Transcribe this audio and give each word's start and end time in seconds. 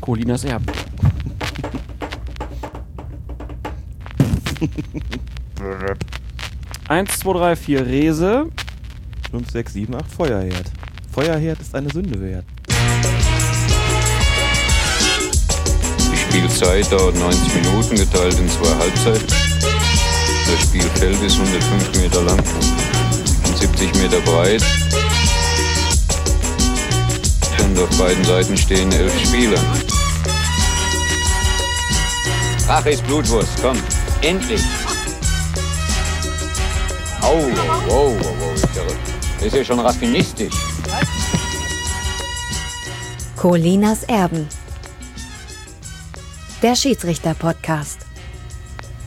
Colinas 0.00 0.44
Erben. 0.44 0.66
1, 6.88 7.18
2, 7.18 7.32
3, 7.32 7.56
4 7.56 7.86
Rese. 7.86 8.46
5, 9.30 9.50
6, 9.50 9.72
7, 9.72 9.94
8 9.94 10.04
Feuerherd. 10.10 10.70
Feuerherd 11.12 11.60
ist 11.60 11.74
eine 11.74 11.88
Sünde 11.90 12.20
wert. 12.20 12.44
Die 16.12 16.16
Spielzeit 16.16 16.92
dauert 16.92 17.16
90 17.16 17.54
Minuten, 17.54 17.96
geteilt 17.96 18.38
in 18.38 18.48
zwei 18.48 18.74
Halbzeiten. 18.76 19.26
Das 19.26 20.62
Spielfeld 20.62 21.22
ist 21.22 21.38
105 21.38 22.02
Meter 22.02 22.22
lang 22.22 22.42
und 23.48 23.56
70 23.58 23.94
Meter 23.96 24.20
breit. 24.20 24.62
Und 27.64 27.78
auf 27.78 27.98
beiden 27.98 28.24
Seiten 28.24 28.56
stehen 28.56 28.92
elf 28.92 29.12
Spieler. 29.26 29.60
Rache 32.66 32.90
ist 32.90 33.06
Blutwurst, 33.06 33.50
komm, 33.62 33.78
endlich! 34.20 34.62
Au, 37.22 37.36
wow, 37.88 38.14
wow, 38.20 38.36
wow, 38.40 38.54
ist 38.54 38.68
ja, 38.74 39.46
ist 39.46 39.56
ja 39.56 39.64
schon 39.64 39.80
raffinistisch. 39.80 40.54
Colinas 43.36 44.04
Erben. 44.04 44.46
Der 46.62 46.74
Schiedsrichter-Podcast. 46.74 48.00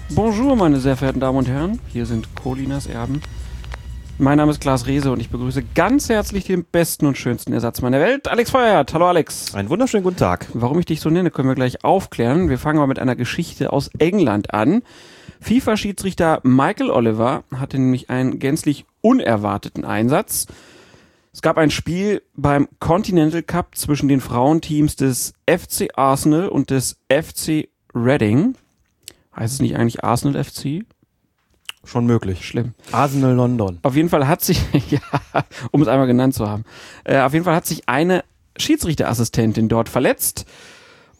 Bonjour, 0.09 0.55
meine 0.55 0.79
sehr 0.79 0.97
verehrten 0.97 1.19
Damen 1.19 1.37
und 1.37 1.47
Herren. 1.47 1.79
Hier 1.87 2.05
sind 2.05 2.33
Colinas 2.35 2.87
Erben. 2.87 3.21
Mein 4.21 4.37
Name 4.37 4.51
ist 4.51 4.61
Klaas 4.61 4.85
Rehse 4.85 5.11
und 5.11 5.19
ich 5.19 5.31
begrüße 5.31 5.63
ganz 5.73 6.07
herzlich 6.07 6.45
den 6.45 6.63
besten 6.63 7.07
und 7.07 7.17
schönsten 7.17 7.53
Ersatzmann 7.53 7.91
der 7.91 8.01
Welt, 8.01 8.27
Alex 8.27 8.51
Feuerhardt. 8.51 8.93
Hallo 8.93 9.07
Alex. 9.07 9.55
Einen 9.55 9.69
wunderschönen 9.69 10.03
guten 10.03 10.17
Tag. 10.17 10.45
Warum 10.53 10.77
ich 10.77 10.85
dich 10.85 11.01
so 11.01 11.09
nenne, 11.09 11.31
können 11.31 11.47
wir 11.47 11.55
gleich 11.55 11.83
aufklären. 11.83 12.47
Wir 12.47 12.59
fangen 12.59 12.77
mal 12.77 12.85
mit 12.85 12.99
einer 12.99 13.15
Geschichte 13.15 13.73
aus 13.73 13.89
England 13.97 14.53
an. 14.53 14.83
FIFA-Schiedsrichter 15.39 16.39
Michael 16.43 16.91
Oliver 16.91 17.45
hatte 17.51 17.79
nämlich 17.79 18.11
einen 18.11 18.37
gänzlich 18.37 18.85
unerwarteten 19.01 19.85
Einsatz. 19.85 20.45
Es 21.33 21.41
gab 21.41 21.57
ein 21.57 21.71
Spiel 21.71 22.21
beim 22.35 22.67
Continental 22.79 23.41
Cup 23.41 23.75
zwischen 23.75 24.07
den 24.07 24.21
Frauenteams 24.21 24.97
des 24.97 25.33
FC 25.49 25.97
Arsenal 25.97 26.47
und 26.47 26.69
des 26.69 26.99
FC 27.09 27.69
Reading. 27.95 28.53
Heißt 29.35 29.55
es 29.55 29.61
nicht 29.61 29.77
eigentlich 29.77 30.03
Arsenal 30.03 30.43
FC? 30.43 30.85
Schon 31.83 32.05
möglich. 32.05 32.45
Schlimm. 32.45 32.73
Arsenal 32.91 33.33
London. 33.33 33.79
Auf 33.81 33.95
jeden 33.95 34.09
Fall 34.09 34.27
hat 34.27 34.41
sich, 34.41 34.61
ja, 34.89 34.99
um 35.71 35.81
es 35.81 35.87
einmal 35.87 36.07
genannt 36.07 36.33
zu 36.33 36.47
haben, 36.47 36.63
äh, 37.03 37.19
auf 37.19 37.33
jeden 37.33 37.45
Fall 37.45 37.55
hat 37.55 37.65
sich 37.65 37.89
eine 37.89 38.23
Schiedsrichterassistentin 38.57 39.69
dort 39.69 39.89
verletzt. 39.89 40.45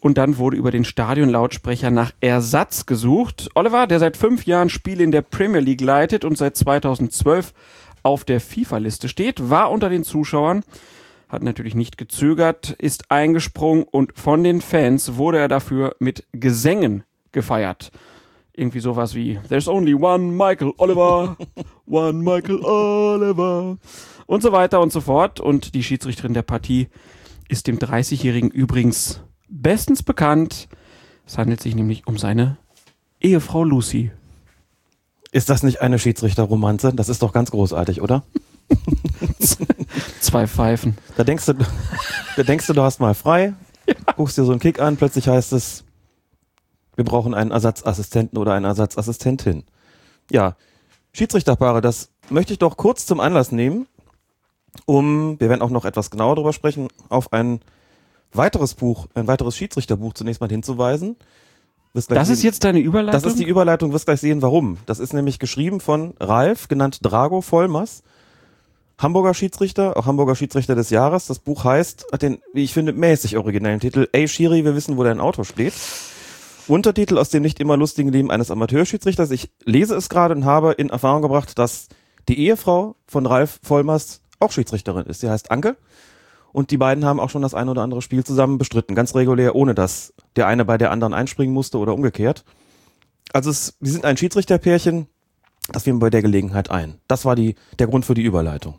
Und 0.00 0.18
dann 0.18 0.36
wurde 0.36 0.56
über 0.56 0.72
den 0.72 0.84
Stadionlautsprecher 0.84 1.90
nach 1.90 2.12
Ersatz 2.20 2.86
gesucht. 2.86 3.50
Oliver, 3.54 3.86
der 3.86 4.00
seit 4.00 4.16
fünf 4.16 4.46
Jahren 4.46 4.68
Spiele 4.68 5.04
in 5.04 5.12
der 5.12 5.22
Premier 5.22 5.60
League 5.60 5.80
leitet 5.80 6.24
und 6.24 6.36
seit 6.36 6.56
2012 6.56 7.52
auf 8.02 8.24
der 8.24 8.40
FIFA-Liste 8.40 9.08
steht, 9.08 9.48
war 9.48 9.70
unter 9.70 9.88
den 9.88 10.02
Zuschauern, 10.02 10.64
hat 11.28 11.44
natürlich 11.44 11.76
nicht 11.76 11.98
gezögert, 11.98 12.70
ist 12.78 13.12
eingesprungen 13.12 13.84
und 13.84 14.18
von 14.18 14.42
den 14.42 14.60
Fans 14.60 15.14
wurde 15.14 15.38
er 15.38 15.46
dafür 15.46 15.94
mit 16.00 16.24
Gesängen 16.32 17.04
gefeiert 17.30 17.92
irgendwie 18.54 18.80
sowas 18.80 19.14
wie 19.14 19.38
There's 19.48 19.68
only 19.68 19.94
one 19.94 20.32
Michael 20.32 20.72
Oliver, 20.78 21.36
one 21.86 22.14
Michael 22.14 22.60
Oliver 22.64 23.78
und 24.26 24.42
so 24.42 24.52
weiter 24.52 24.80
und 24.80 24.92
so 24.92 25.00
fort. 25.00 25.40
Und 25.40 25.74
die 25.74 25.82
Schiedsrichterin 25.82 26.34
der 26.34 26.42
Partie 26.42 26.88
ist 27.48 27.66
dem 27.66 27.78
30-Jährigen 27.78 28.50
übrigens 28.50 29.20
bestens 29.48 30.02
bekannt. 30.02 30.68
Es 31.26 31.38
handelt 31.38 31.60
sich 31.60 31.74
nämlich 31.74 32.06
um 32.06 32.18
seine 32.18 32.58
Ehefrau 33.20 33.64
Lucy. 33.64 34.10
Ist 35.30 35.48
das 35.48 35.62
nicht 35.62 35.80
eine 35.80 35.98
Schiedsrichterromanze? 35.98 36.92
Das 36.92 37.08
ist 37.08 37.22
doch 37.22 37.32
ganz 37.32 37.50
großartig, 37.50 38.02
oder? 38.02 38.22
Zwei 40.20 40.46
Pfeifen. 40.46 40.98
Da 41.16 41.24
denkst 41.24 41.46
du, 41.46 41.54
da 42.36 42.42
denkst 42.42 42.66
du, 42.66 42.72
du 42.72 42.82
hast 42.82 43.00
mal 43.00 43.14
frei, 43.14 43.54
ja. 43.86 43.94
guckst 44.16 44.36
dir 44.36 44.44
so 44.44 44.52
einen 44.52 44.60
Kick 44.60 44.80
an, 44.80 44.96
plötzlich 44.96 45.28
heißt 45.28 45.52
es, 45.52 45.84
wir 46.96 47.04
brauchen 47.04 47.34
einen 47.34 47.50
Ersatzassistenten 47.50 48.38
oder 48.38 48.52
eine 48.54 48.66
Ersatzassistentin. 48.68 49.64
Ja, 50.30 50.56
Schiedsrichterpaare, 51.12 51.80
das 51.80 52.10
möchte 52.30 52.52
ich 52.52 52.58
doch 52.58 52.76
kurz 52.76 53.06
zum 53.06 53.20
Anlass 53.20 53.52
nehmen, 53.52 53.86
um, 54.86 55.38
wir 55.38 55.48
werden 55.48 55.62
auch 55.62 55.70
noch 55.70 55.84
etwas 55.84 56.10
genauer 56.10 56.36
darüber 56.36 56.52
sprechen, 56.52 56.88
auf 57.08 57.32
ein 57.32 57.60
weiteres 58.32 58.74
Buch, 58.74 59.06
ein 59.14 59.26
weiteres 59.26 59.56
Schiedsrichterbuch 59.56 60.14
zunächst 60.14 60.40
mal 60.40 60.48
hinzuweisen. 60.48 61.16
Das 61.92 62.06
sehen, 62.06 62.18
ist 62.18 62.42
jetzt 62.42 62.64
deine 62.64 62.80
Überleitung? 62.80 63.20
Das 63.20 63.30
ist 63.30 63.38
die 63.38 63.44
Überleitung, 63.44 63.92
wirst 63.92 64.06
gleich 64.06 64.20
sehen, 64.20 64.40
warum. 64.40 64.78
Das 64.86 64.98
ist 64.98 65.12
nämlich 65.12 65.38
geschrieben 65.38 65.80
von 65.80 66.14
Ralf, 66.18 66.68
genannt 66.68 67.00
Drago 67.02 67.42
Vollmers, 67.42 68.02
Hamburger 68.98 69.34
Schiedsrichter, 69.34 69.96
auch 69.98 70.06
Hamburger 70.06 70.34
Schiedsrichter 70.34 70.74
des 70.74 70.88
Jahres. 70.88 71.26
Das 71.26 71.38
Buch 71.38 71.64
heißt, 71.64 72.06
hat 72.10 72.22
den, 72.22 72.40
wie 72.54 72.64
ich 72.64 72.72
finde, 72.72 72.94
mäßig 72.94 73.36
originellen 73.36 73.80
Titel, 73.80 74.08
Ey 74.12 74.26
Schiri, 74.26 74.64
wir 74.64 74.74
wissen, 74.74 74.96
wo 74.96 75.04
dein 75.04 75.20
Auto 75.20 75.44
steht. 75.44 75.74
Untertitel 76.68 77.18
aus 77.18 77.30
dem 77.30 77.42
nicht 77.42 77.60
immer 77.60 77.76
lustigen 77.76 78.10
Leben 78.10 78.30
eines 78.30 78.50
Amateurschiedsrichters. 78.50 79.30
Ich 79.30 79.50
lese 79.64 79.96
es 79.96 80.08
gerade 80.08 80.34
und 80.34 80.44
habe 80.44 80.72
in 80.72 80.90
Erfahrung 80.90 81.22
gebracht, 81.22 81.58
dass 81.58 81.88
die 82.28 82.38
Ehefrau 82.38 82.96
von 83.06 83.26
Ralf 83.26 83.60
Vollmers 83.62 84.20
auch 84.38 84.52
Schiedsrichterin 84.52 85.06
ist. 85.06 85.20
Sie 85.20 85.30
heißt 85.30 85.50
Anke. 85.50 85.76
Und 86.52 86.70
die 86.70 86.76
beiden 86.76 87.04
haben 87.04 87.18
auch 87.18 87.30
schon 87.30 87.42
das 87.42 87.54
ein 87.54 87.68
oder 87.68 87.82
andere 87.82 88.02
Spiel 88.02 88.24
zusammen 88.24 88.58
bestritten. 88.58 88.94
Ganz 88.94 89.14
regulär, 89.14 89.54
ohne 89.54 89.74
dass 89.74 90.12
der 90.36 90.46
eine 90.46 90.64
bei 90.64 90.76
der 90.76 90.90
anderen 90.90 91.14
einspringen 91.14 91.54
musste 91.54 91.78
oder 91.78 91.94
umgekehrt. 91.94 92.44
Also 93.32 93.50
es, 93.50 93.76
sie 93.80 93.90
sind 93.90 94.04
ein 94.04 94.18
Schiedsrichterpärchen. 94.18 95.06
Das 95.72 95.84
fiel 95.84 95.94
mir 95.94 96.00
bei 96.00 96.10
der 96.10 96.22
Gelegenheit 96.22 96.70
ein. 96.70 96.98
Das 97.08 97.24
war 97.24 97.36
die, 97.36 97.54
der 97.78 97.86
Grund 97.86 98.04
für 98.04 98.14
die 98.14 98.22
Überleitung. 98.22 98.78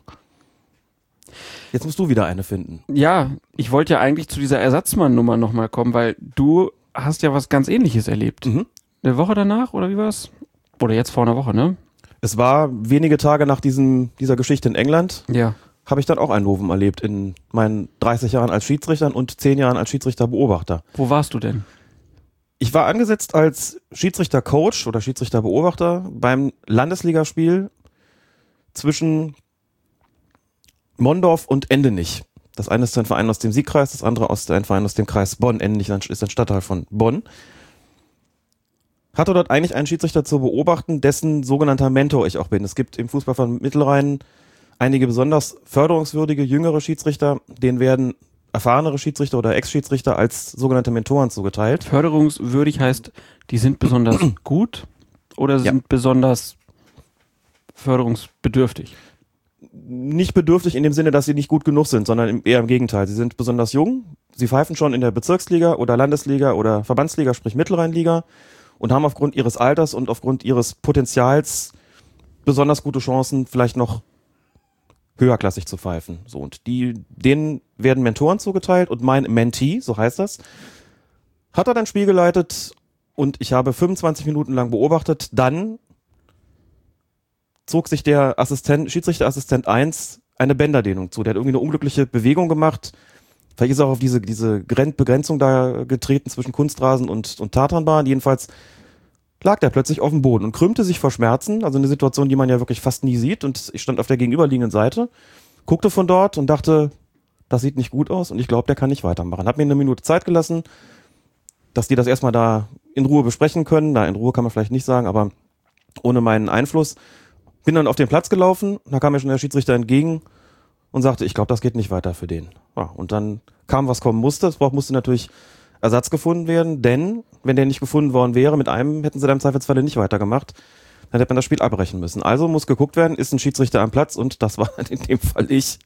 Jetzt 1.72 1.84
musst 1.84 1.98
du 1.98 2.08
wieder 2.08 2.24
eine 2.24 2.44
finden. 2.44 2.84
Ja, 2.86 3.32
ich 3.56 3.72
wollte 3.72 3.94
ja 3.94 4.00
eigentlich 4.00 4.28
zu 4.28 4.38
dieser 4.38 4.60
Ersatzmann-Nummer 4.60 5.36
nochmal 5.36 5.68
kommen, 5.68 5.92
weil 5.92 6.14
du 6.20 6.70
hast 6.94 7.22
ja 7.22 7.32
was 7.32 7.48
ganz 7.48 7.68
ähnliches 7.68 8.08
erlebt. 8.08 8.46
Mhm. 8.46 8.66
Eine 9.02 9.16
Woche 9.16 9.34
danach 9.34 9.72
oder 9.72 9.90
wie 9.90 9.96
war's? 9.96 10.30
Oder 10.80 10.94
jetzt 10.94 11.10
vor 11.10 11.24
einer 11.24 11.36
Woche, 11.36 11.54
ne? 11.54 11.76
Es 12.20 12.36
war 12.36 12.70
wenige 12.72 13.18
Tage 13.18 13.46
nach 13.46 13.60
diesem, 13.60 14.10
dieser 14.18 14.36
Geschichte 14.36 14.68
in 14.68 14.74
England. 14.74 15.24
Ja. 15.30 15.54
Habe 15.84 16.00
ich 16.00 16.06
dann 16.06 16.18
auch 16.18 16.30
ein 16.30 16.44
Novum 16.44 16.70
erlebt 16.70 17.02
in 17.02 17.34
meinen 17.52 17.90
30 18.00 18.32
Jahren 18.32 18.48
als 18.48 18.64
Schiedsrichter 18.64 19.14
und 19.14 19.38
10 19.38 19.58
Jahren 19.58 19.76
als 19.76 19.90
Schiedsrichterbeobachter. 19.90 20.82
Wo 20.94 21.10
warst 21.10 21.34
du 21.34 21.38
denn? 21.38 21.64
Ich 22.58 22.72
war 22.72 22.86
angesetzt 22.86 23.34
als 23.34 23.80
Schiedsrichtercoach 23.92 24.86
oder 24.86 25.02
Schiedsrichterbeobachter 25.02 26.08
beim 26.10 26.52
Landesligaspiel 26.66 27.70
zwischen 28.72 29.34
Mondorf 30.96 31.46
und 31.46 31.70
Endenich. 31.70 32.22
Das 32.56 32.68
eine 32.68 32.84
ist 32.84 32.96
ein 32.96 33.04
Verein 33.04 33.28
aus 33.28 33.38
dem 33.38 33.52
Siegkreis, 33.52 33.92
das 33.92 34.02
andere 34.02 34.32
ist 34.32 34.50
ein 34.50 34.64
Verein 34.64 34.84
aus 34.84 34.94
dem 34.94 35.06
Kreis 35.06 35.36
Bonn. 35.36 35.60
Endlich 35.60 35.88
ist 35.88 36.22
ein 36.22 36.30
Stadtteil 36.30 36.60
von 36.60 36.86
Bonn. 36.90 37.22
Hatte 39.14 39.34
dort 39.34 39.50
eigentlich 39.50 39.74
einen 39.74 39.86
Schiedsrichter 39.86 40.24
zu 40.24 40.40
beobachten, 40.40 41.00
dessen 41.00 41.42
sogenannter 41.42 41.90
Mentor 41.90 42.26
ich 42.26 42.38
auch 42.38 42.48
bin. 42.48 42.64
Es 42.64 42.74
gibt 42.74 42.96
im 42.98 43.08
Fußball 43.08 43.34
von 43.34 43.58
Mittelrhein 43.60 44.18
einige 44.78 45.06
besonders 45.06 45.56
förderungswürdige 45.64 46.42
jüngere 46.42 46.80
Schiedsrichter, 46.80 47.40
denen 47.48 47.78
werden 47.80 48.14
erfahrenere 48.52 48.98
Schiedsrichter 48.98 49.38
oder 49.38 49.56
Ex-Schiedsrichter 49.56 50.16
als 50.16 50.52
sogenannte 50.52 50.90
Mentoren 50.90 51.30
zugeteilt. 51.30 51.84
Förderungswürdig 51.84 52.80
heißt, 52.80 53.12
die 53.50 53.58
sind 53.58 53.78
besonders 53.78 54.18
gut 54.44 54.86
oder 55.36 55.58
sind 55.58 55.76
ja. 55.76 55.82
besonders 55.88 56.56
förderungsbedürftig? 57.74 58.94
Nicht 59.86 60.34
bedürftig 60.34 60.76
in 60.76 60.82
dem 60.82 60.92
Sinne, 60.92 61.10
dass 61.10 61.26
sie 61.26 61.34
nicht 61.34 61.48
gut 61.48 61.64
genug 61.64 61.86
sind, 61.86 62.06
sondern 62.06 62.42
eher 62.44 62.60
im 62.60 62.66
Gegenteil. 62.66 63.06
Sie 63.06 63.14
sind 63.14 63.36
besonders 63.36 63.72
jung, 63.72 64.16
sie 64.34 64.48
pfeifen 64.48 64.76
schon 64.76 64.94
in 64.94 65.00
der 65.00 65.10
Bezirksliga 65.10 65.74
oder 65.74 65.96
Landesliga 65.96 66.52
oder 66.52 66.84
Verbandsliga, 66.84 67.34
sprich 67.34 67.54
Mittelrheinliga 67.54 68.24
und 68.78 68.92
haben 68.92 69.04
aufgrund 69.04 69.34
ihres 69.34 69.56
Alters 69.56 69.94
und 69.94 70.08
aufgrund 70.08 70.44
ihres 70.44 70.74
Potenzials 70.74 71.72
besonders 72.44 72.82
gute 72.82 72.98
Chancen, 72.98 73.46
vielleicht 73.46 73.76
noch 73.76 74.02
höherklassig 75.16 75.66
zu 75.66 75.76
pfeifen. 75.76 76.18
So, 76.26 76.38
und 76.38 76.66
die, 76.66 76.94
denen 77.08 77.60
werden 77.76 78.02
Mentoren 78.02 78.38
zugeteilt 78.38 78.90
und 78.90 79.02
mein 79.02 79.24
Mentee, 79.24 79.80
so 79.80 79.96
heißt 79.96 80.18
das, 80.18 80.38
hat 81.52 81.68
er 81.68 81.74
dann 81.74 81.86
Spiel 81.86 82.06
geleitet 82.06 82.72
und 83.14 83.36
ich 83.38 83.52
habe 83.52 83.72
25 83.72 84.26
Minuten 84.26 84.54
lang 84.54 84.70
beobachtet, 84.70 85.28
dann 85.32 85.78
zog 87.66 87.88
sich 87.88 88.02
der 88.02 88.38
Assistent, 88.38 88.90
Schiedsrichterassistent 88.90 89.68
1 89.68 90.20
eine 90.36 90.54
Bänderdehnung 90.54 91.10
zu. 91.10 91.22
Der 91.22 91.30
hat 91.30 91.36
irgendwie 91.36 91.56
eine 91.56 91.60
unglückliche 91.60 92.06
Bewegung 92.06 92.48
gemacht. 92.48 92.92
Vielleicht 93.56 93.72
ist 93.72 93.78
er 93.78 93.86
auch 93.86 93.92
auf 93.92 93.98
diese, 93.98 94.20
diese 94.20 94.60
Begrenzung 94.60 95.38
da 95.38 95.84
getreten 95.84 96.28
zwischen 96.28 96.52
Kunstrasen 96.52 97.08
und, 97.08 97.40
und 97.40 97.52
Tatanbahn. 97.52 98.06
Jedenfalls 98.06 98.48
lag 99.42 99.60
der 99.60 99.70
plötzlich 99.70 100.00
auf 100.00 100.10
dem 100.10 100.22
Boden 100.22 100.44
und 100.44 100.52
krümmte 100.52 100.82
sich 100.82 100.98
vor 100.98 101.10
Schmerzen. 101.10 101.62
Also 101.62 101.78
eine 101.78 101.86
Situation, 101.86 102.28
die 102.28 102.36
man 102.36 102.48
ja 102.48 102.58
wirklich 102.58 102.80
fast 102.80 103.04
nie 103.04 103.16
sieht. 103.16 103.44
Und 103.44 103.70
ich 103.72 103.82
stand 103.82 104.00
auf 104.00 104.08
der 104.08 104.16
gegenüberliegenden 104.16 104.70
Seite, 104.70 105.08
guckte 105.66 105.90
von 105.90 106.06
dort 106.06 106.36
und 106.36 106.48
dachte, 106.48 106.90
das 107.48 107.62
sieht 107.62 107.76
nicht 107.76 107.90
gut 107.90 108.10
aus 108.10 108.30
und 108.30 108.38
ich 108.38 108.48
glaube, 108.48 108.66
der 108.66 108.74
kann 108.74 108.88
nicht 108.88 109.04
weitermachen. 109.04 109.46
Hat 109.46 109.58
mir 109.58 109.62
eine 109.64 109.74
Minute 109.74 110.02
Zeit 110.02 110.24
gelassen, 110.24 110.64
dass 111.74 111.88
die 111.88 111.94
das 111.94 112.06
erstmal 112.06 112.32
da 112.32 112.68
in 112.94 113.04
Ruhe 113.04 113.22
besprechen 113.22 113.64
können. 113.64 113.92
Na, 113.92 114.06
in 114.08 114.16
Ruhe 114.16 114.32
kann 114.32 114.44
man 114.44 114.50
vielleicht 114.50 114.72
nicht 114.72 114.84
sagen, 114.84 115.06
aber 115.06 115.30
ohne 116.02 116.20
meinen 116.20 116.48
Einfluss. 116.48 116.96
Bin 117.64 117.74
dann 117.74 117.86
auf 117.86 117.96
den 117.96 118.08
Platz 118.08 118.28
gelaufen, 118.28 118.78
da 118.84 119.00
kam 119.00 119.12
mir 119.12 119.20
schon 119.20 119.30
der 119.30 119.38
Schiedsrichter 119.38 119.74
entgegen 119.74 120.22
und 120.90 121.02
sagte, 121.02 121.24
ich 121.24 121.34
glaube, 121.34 121.48
das 121.48 121.60
geht 121.60 121.76
nicht 121.76 121.90
weiter 121.90 122.14
für 122.14 122.26
den. 122.26 122.48
Ja, 122.76 122.84
und 122.94 123.10
dann 123.12 123.40
kam, 123.66 123.88
was 123.88 124.00
kommen 124.00 124.20
musste. 124.20 124.46
Es 124.46 124.60
musste 124.60 124.92
natürlich 124.92 125.30
Ersatz 125.80 126.10
gefunden 126.10 126.46
werden, 126.46 126.82
denn 126.82 127.24
wenn 127.42 127.56
der 127.56 127.66
nicht 127.66 127.80
gefunden 127.80 128.12
worden 128.12 128.34
wäre, 128.34 128.56
mit 128.56 128.68
einem 128.68 129.02
hätten 129.04 129.20
sie 129.20 129.26
dann 129.26 129.36
im 129.36 129.40
Zweifelsfalle 129.40 129.82
nicht 129.82 129.96
weitergemacht. 129.96 130.54
Dann 131.10 131.20
hätte 131.20 131.32
man 131.32 131.36
das 131.36 131.44
Spiel 131.44 131.60
abbrechen 131.60 132.00
müssen. 132.00 132.22
Also 132.22 132.48
muss 132.48 132.66
geguckt 132.66 132.96
werden, 132.96 133.16
ist 133.16 133.32
ein 133.32 133.38
Schiedsrichter 133.38 133.80
am 133.82 133.90
Platz 133.90 134.16
und 134.16 134.42
das 134.42 134.58
war 134.58 134.70
in 134.90 134.98
dem 134.98 135.18
Fall 135.18 135.50
ich. 135.50 135.78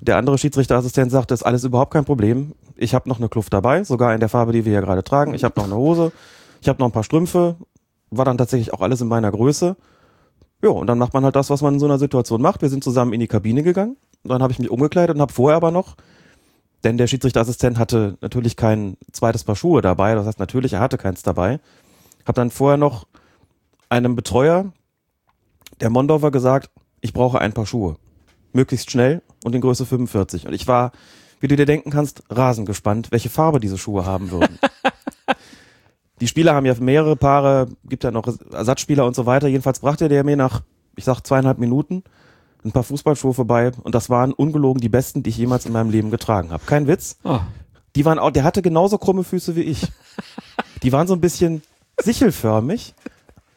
Der 0.00 0.16
andere 0.16 0.38
Schiedsrichterassistent 0.38 1.10
sagte, 1.10 1.34
ist 1.34 1.42
alles 1.42 1.64
überhaupt 1.64 1.92
kein 1.92 2.04
Problem. 2.04 2.52
Ich 2.76 2.94
habe 2.94 3.08
noch 3.08 3.18
eine 3.18 3.28
Kluft 3.28 3.52
dabei, 3.52 3.82
sogar 3.84 4.14
in 4.14 4.20
der 4.20 4.28
Farbe, 4.28 4.52
die 4.52 4.64
wir 4.64 4.72
hier 4.72 4.80
gerade 4.80 5.02
tragen. 5.02 5.34
Ich 5.34 5.44
habe 5.44 5.58
noch 5.58 5.64
eine 5.64 5.76
Hose, 5.76 6.12
ich 6.60 6.68
habe 6.68 6.78
noch 6.78 6.88
ein 6.88 6.92
paar 6.92 7.04
Strümpfe. 7.04 7.56
War 8.10 8.24
dann 8.24 8.38
tatsächlich 8.38 8.72
auch 8.72 8.80
alles 8.80 9.00
in 9.00 9.08
meiner 9.08 9.30
Größe. 9.30 9.76
Ja, 10.62 10.70
und 10.70 10.86
dann 10.86 10.98
macht 10.98 11.14
man 11.14 11.24
halt 11.24 11.36
das, 11.36 11.50
was 11.50 11.62
man 11.62 11.74
in 11.74 11.80
so 11.80 11.86
einer 11.86 11.98
Situation 11.98 12.42
macht. 12.42 12.62
Wir 12.62 12.68
sind 12.68 12.84
zusammen 12.84 13.12
in 13.12 13.20
die 13.20 13.28
Kabine 13.28 13.62
gegangen. 13.62 13.96
Dann 14.24 14.42
habe 14.42 14.52
ich 14.52 14.58
mich 14.58 14.70
umgekleidet 14.70 15.16
und 15.16 15.22
habe 15.22 15.32
vorher 15.32 15.56
aber 15.56 15.70
noch, 15.70 15.96
denn 16.84 16.96
der 16.96 17.06
Schiedsrichterassistent 17.06 17.78
hatte 17.78 18.16
natürlich 18.20 18.56
kein 18.56 18.96
zweites 19.12 19.44
Paar 19.44 19.56
Schuhe 19.56 19.82
dabei. 19.82 20.14
Das 20.14 20.26
heißt 20.26 20.38
natürlich, 20.38 20.74
er 20.74 20.80
hatte 20.80 20.98
keins 20.98 21.22
dabei. 21.22 21.60
Habe 22.24 22.34
dann 22.34 22.50
vorher 22.50 22.76
noch 22.76 23.06
einem 23.88 24.16
Betreuer 24.16 24.72
der 25.80 25.90
Mondorfer 25.90 26.30
gesagt, 26.30 26.70
ich 27.00 27.12
brauche 27.12 27.40
ein 27.40 27.52
paar 27.52 27.66
Schuhe. 27.66 27.96
Möglichst 28.52 28.90
schnell 28.90 29.22
und 29.44 29.54
in 29.54 29.60
Größe 29.60 29.86
45. 29.86 30.46
Und 30.46 30.52
ich 30.52 30.66
war, 30.66 30.92
wie 31.40 31.48
du 31.48 31.56
dir 31.56 31.66
denken 31.66 31.90
kannst, 31.90 32.22
rasend 32.28 32.66
gespannt, 32.66 33.08
welche 33.10 33.30
Farbe 33.30 33.60
diese 33.60 33.78
Schuhe 33.78 34.04
haben 34.04 34.30
würden. 34.30 34.58
die 36.20 36.28
Spieler 36.28 36.54
haben 36.54 36.66
ja 36.66 36.74
mehrere 36.78 37.16
Paare, 37.16 37.68
gibt 37.84 38.04
ja 38.04 38.10
noch 38.10 38.28
Ersatzspieler 38.52 39.06
und 39.06 39.14
so 39.14 39.26
weiter. 39.26 39.48
Jedenfalls 39.48 39.80
brachte 39.80 40.08
der 40.08 40.24
mir 40.24 40.36
nach, 40.36 40.62
ich 40.96 41.04
sag, 41.04 41.20
zweieinhalb 41.26 41.58
Minuten 41.58 42.04
ein 42.64 42.72
paar 42.72 42.82
Fußballschuhe 42.82 43.32
vorbei 43.32 43.72
und 43.82 43.94
das 43.94 44.10
waren 44.10 44.32
ungelogen 44.32 44.80
die 44.80 44.88
besten, 44.88 45.22
die 45.22 45.30
ich 45.30 45.38
jemals 45.38 45.64
in 45.64 45.72
meinem 45.72 45.90
Leben 45.90 46.10
getragen 46.10 46.50
habe. 46.50 46.62
Kein 46.66 46.86
Witz. 46.86 47.16
Oh. 47.24 47.40
Die 47.96 48.04
waren 48.04 48.18
auch, 48.18 48.30
der 48.30 48.44
hatte 48.44 48.62
genauso 48.62 48.98
krumme 48.98 49.24
Füße 49.24 49.56
wie 49.56 49.62
ich. 49.62 49.88
Die 50.82 50.92
waren 50.92 51.06
so 51.06 51.12
ein 51.12 51.20
bisschen 51.20 51.62
sichelförmig. 52.00 52.94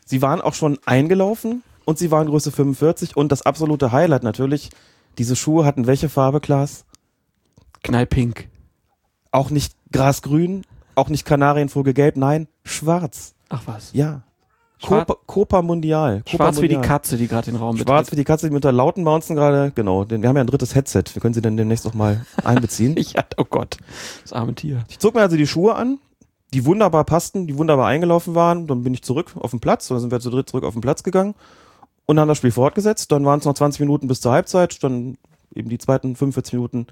Sie 0.05 0.21
waren 0.21 0.41
auch 0.41 0.53
schon 0.53 0.77
eingelaufen 0.85 1.63
und 1.85 1.97
sie 1.97 2.11
waren 2.11 2.27
Größe 2.27 2.51
45 2.51 3.15
und 3.15 3.31
das 3.31 3.43
absolute 3.43 3.93
Highlight 3.93 4.23
natürlich, 4.23 4.71
diese 5.17 5.35
Schuhe 5.35 5.63
hatten 5.63 5.87
welche 5.87 6.09
Farbe, 6.09 6.41
Klaas? 6.41 6.83
Knallpink. 7.83 8.49
Auch 9.31 9.49
nicht 9.51 9.73
grasgrün, 9.91 10.63
auch 10.95 11.07
nicht 11.07 11.25
Kanarienvogelgelb, 11.25 12.17
nein, 12.17 12.47
schwarz. 12.63 13.35
Ach 13.49 13.61
was. 13.65 13.91
Ja. 13.93 14.21
Schwarz- 14.79 15.07
Copa, 15.07 15.21
Copa 15.25 15.61
Mundial. 15.61 16.17
Copa 16.25 16.29
Schwarz 16.37 16.57
wie 16.61 16.67
die 16.67 16.75
Mundial. 16.75 16.81
Katze, 16.97 17.17
die 17.17 17.27
gerade 17.27 17.45
den 17.51 17.55
Raum 17.55 17.77
Schwarz 17.77 18.05
betritt. 18.07 18.11
wie 18.11 18.15
die 18.17 18.23
Katze, 18.25 18.47
die 18.49 18.53
mit 18.53 18.63
der 18.63 18.71
lauten 18.73 19.03
Bouncen 19.05 19.35
gerade, 19.35 19.71
genau. 19.73 20.03
Denn 20.03 20.21
wir 20.21 20.29
haben 20.29 20.35
ja 20.35 20.43
ein 20.43 20.47
drittes 20.47 20.75
Headset. 20.75 21.03
Wir 21.13 21.21
können 21.21 21.33
sie 21.33 21.41
dann 21.41 21.55
demnächst 21.55 21.87
auch 21.87 21.93
mal 21.93 22.25
einbeziehen. 22.43 22.95
Ja, 22.97 23.23
oh 23.37 23.45
Gott. 23.49 23.77
Das 24.23 24.33
arme 24.33 24.55
Tier. 24.55 24.83
Ich 24.89 24.99
zog 24.99 25.15
mir 25.15 25.21
also 25.21 25.37
die 25.37 25.47
Schuhe 25.47 25.75
an, 25.75 25.99
die 26.53 26.65
wunderbar 26.65 27.05
passten, 27.05 27.47
die 27.47 27.57
wunderbar 27.57 27.87
eingelaufen 27.87 28.35
waren. 28.35 28.67
Dann 28.67 28.83
bin 28.83 28.93
ich 28.93 29.03
zurück 29.03 29.31
auf 29.39 29.51
den 29.51 29.59
Platz, 29.61 29.87
dann 29.87 29.99
sind 29.99 30.11
wir 30.11 30.19
zu 30.19 30.29
dritt 30.29 30.49
zurück 30.49 30.65
auf 30.65 30.73
den 30.73 30.81
Platz 30.81 31.03
gegangen 31.03 31.33
und 32.05 32.19
haben 32.19 32.27
das 32.27 32.37
Spiel 32.37 32.51
fortgesetzt. 32.51 33.11
Dann 33.11 33.23
waren 33.25 33.39
es 33.39 33.45
noch 33.45 33.53
20 33.53 33.79
Minuten 33.79 34.07
bis 34.07 34.19
zur 34.19 34.33
Halbzeit, 34.33 34.83
dann 34.83 35.17
eben 35.55 35.69
die 35.69 35.77
zweiten 35.77 36.15
45 36.15 36.53
Minuten 36.53 36.87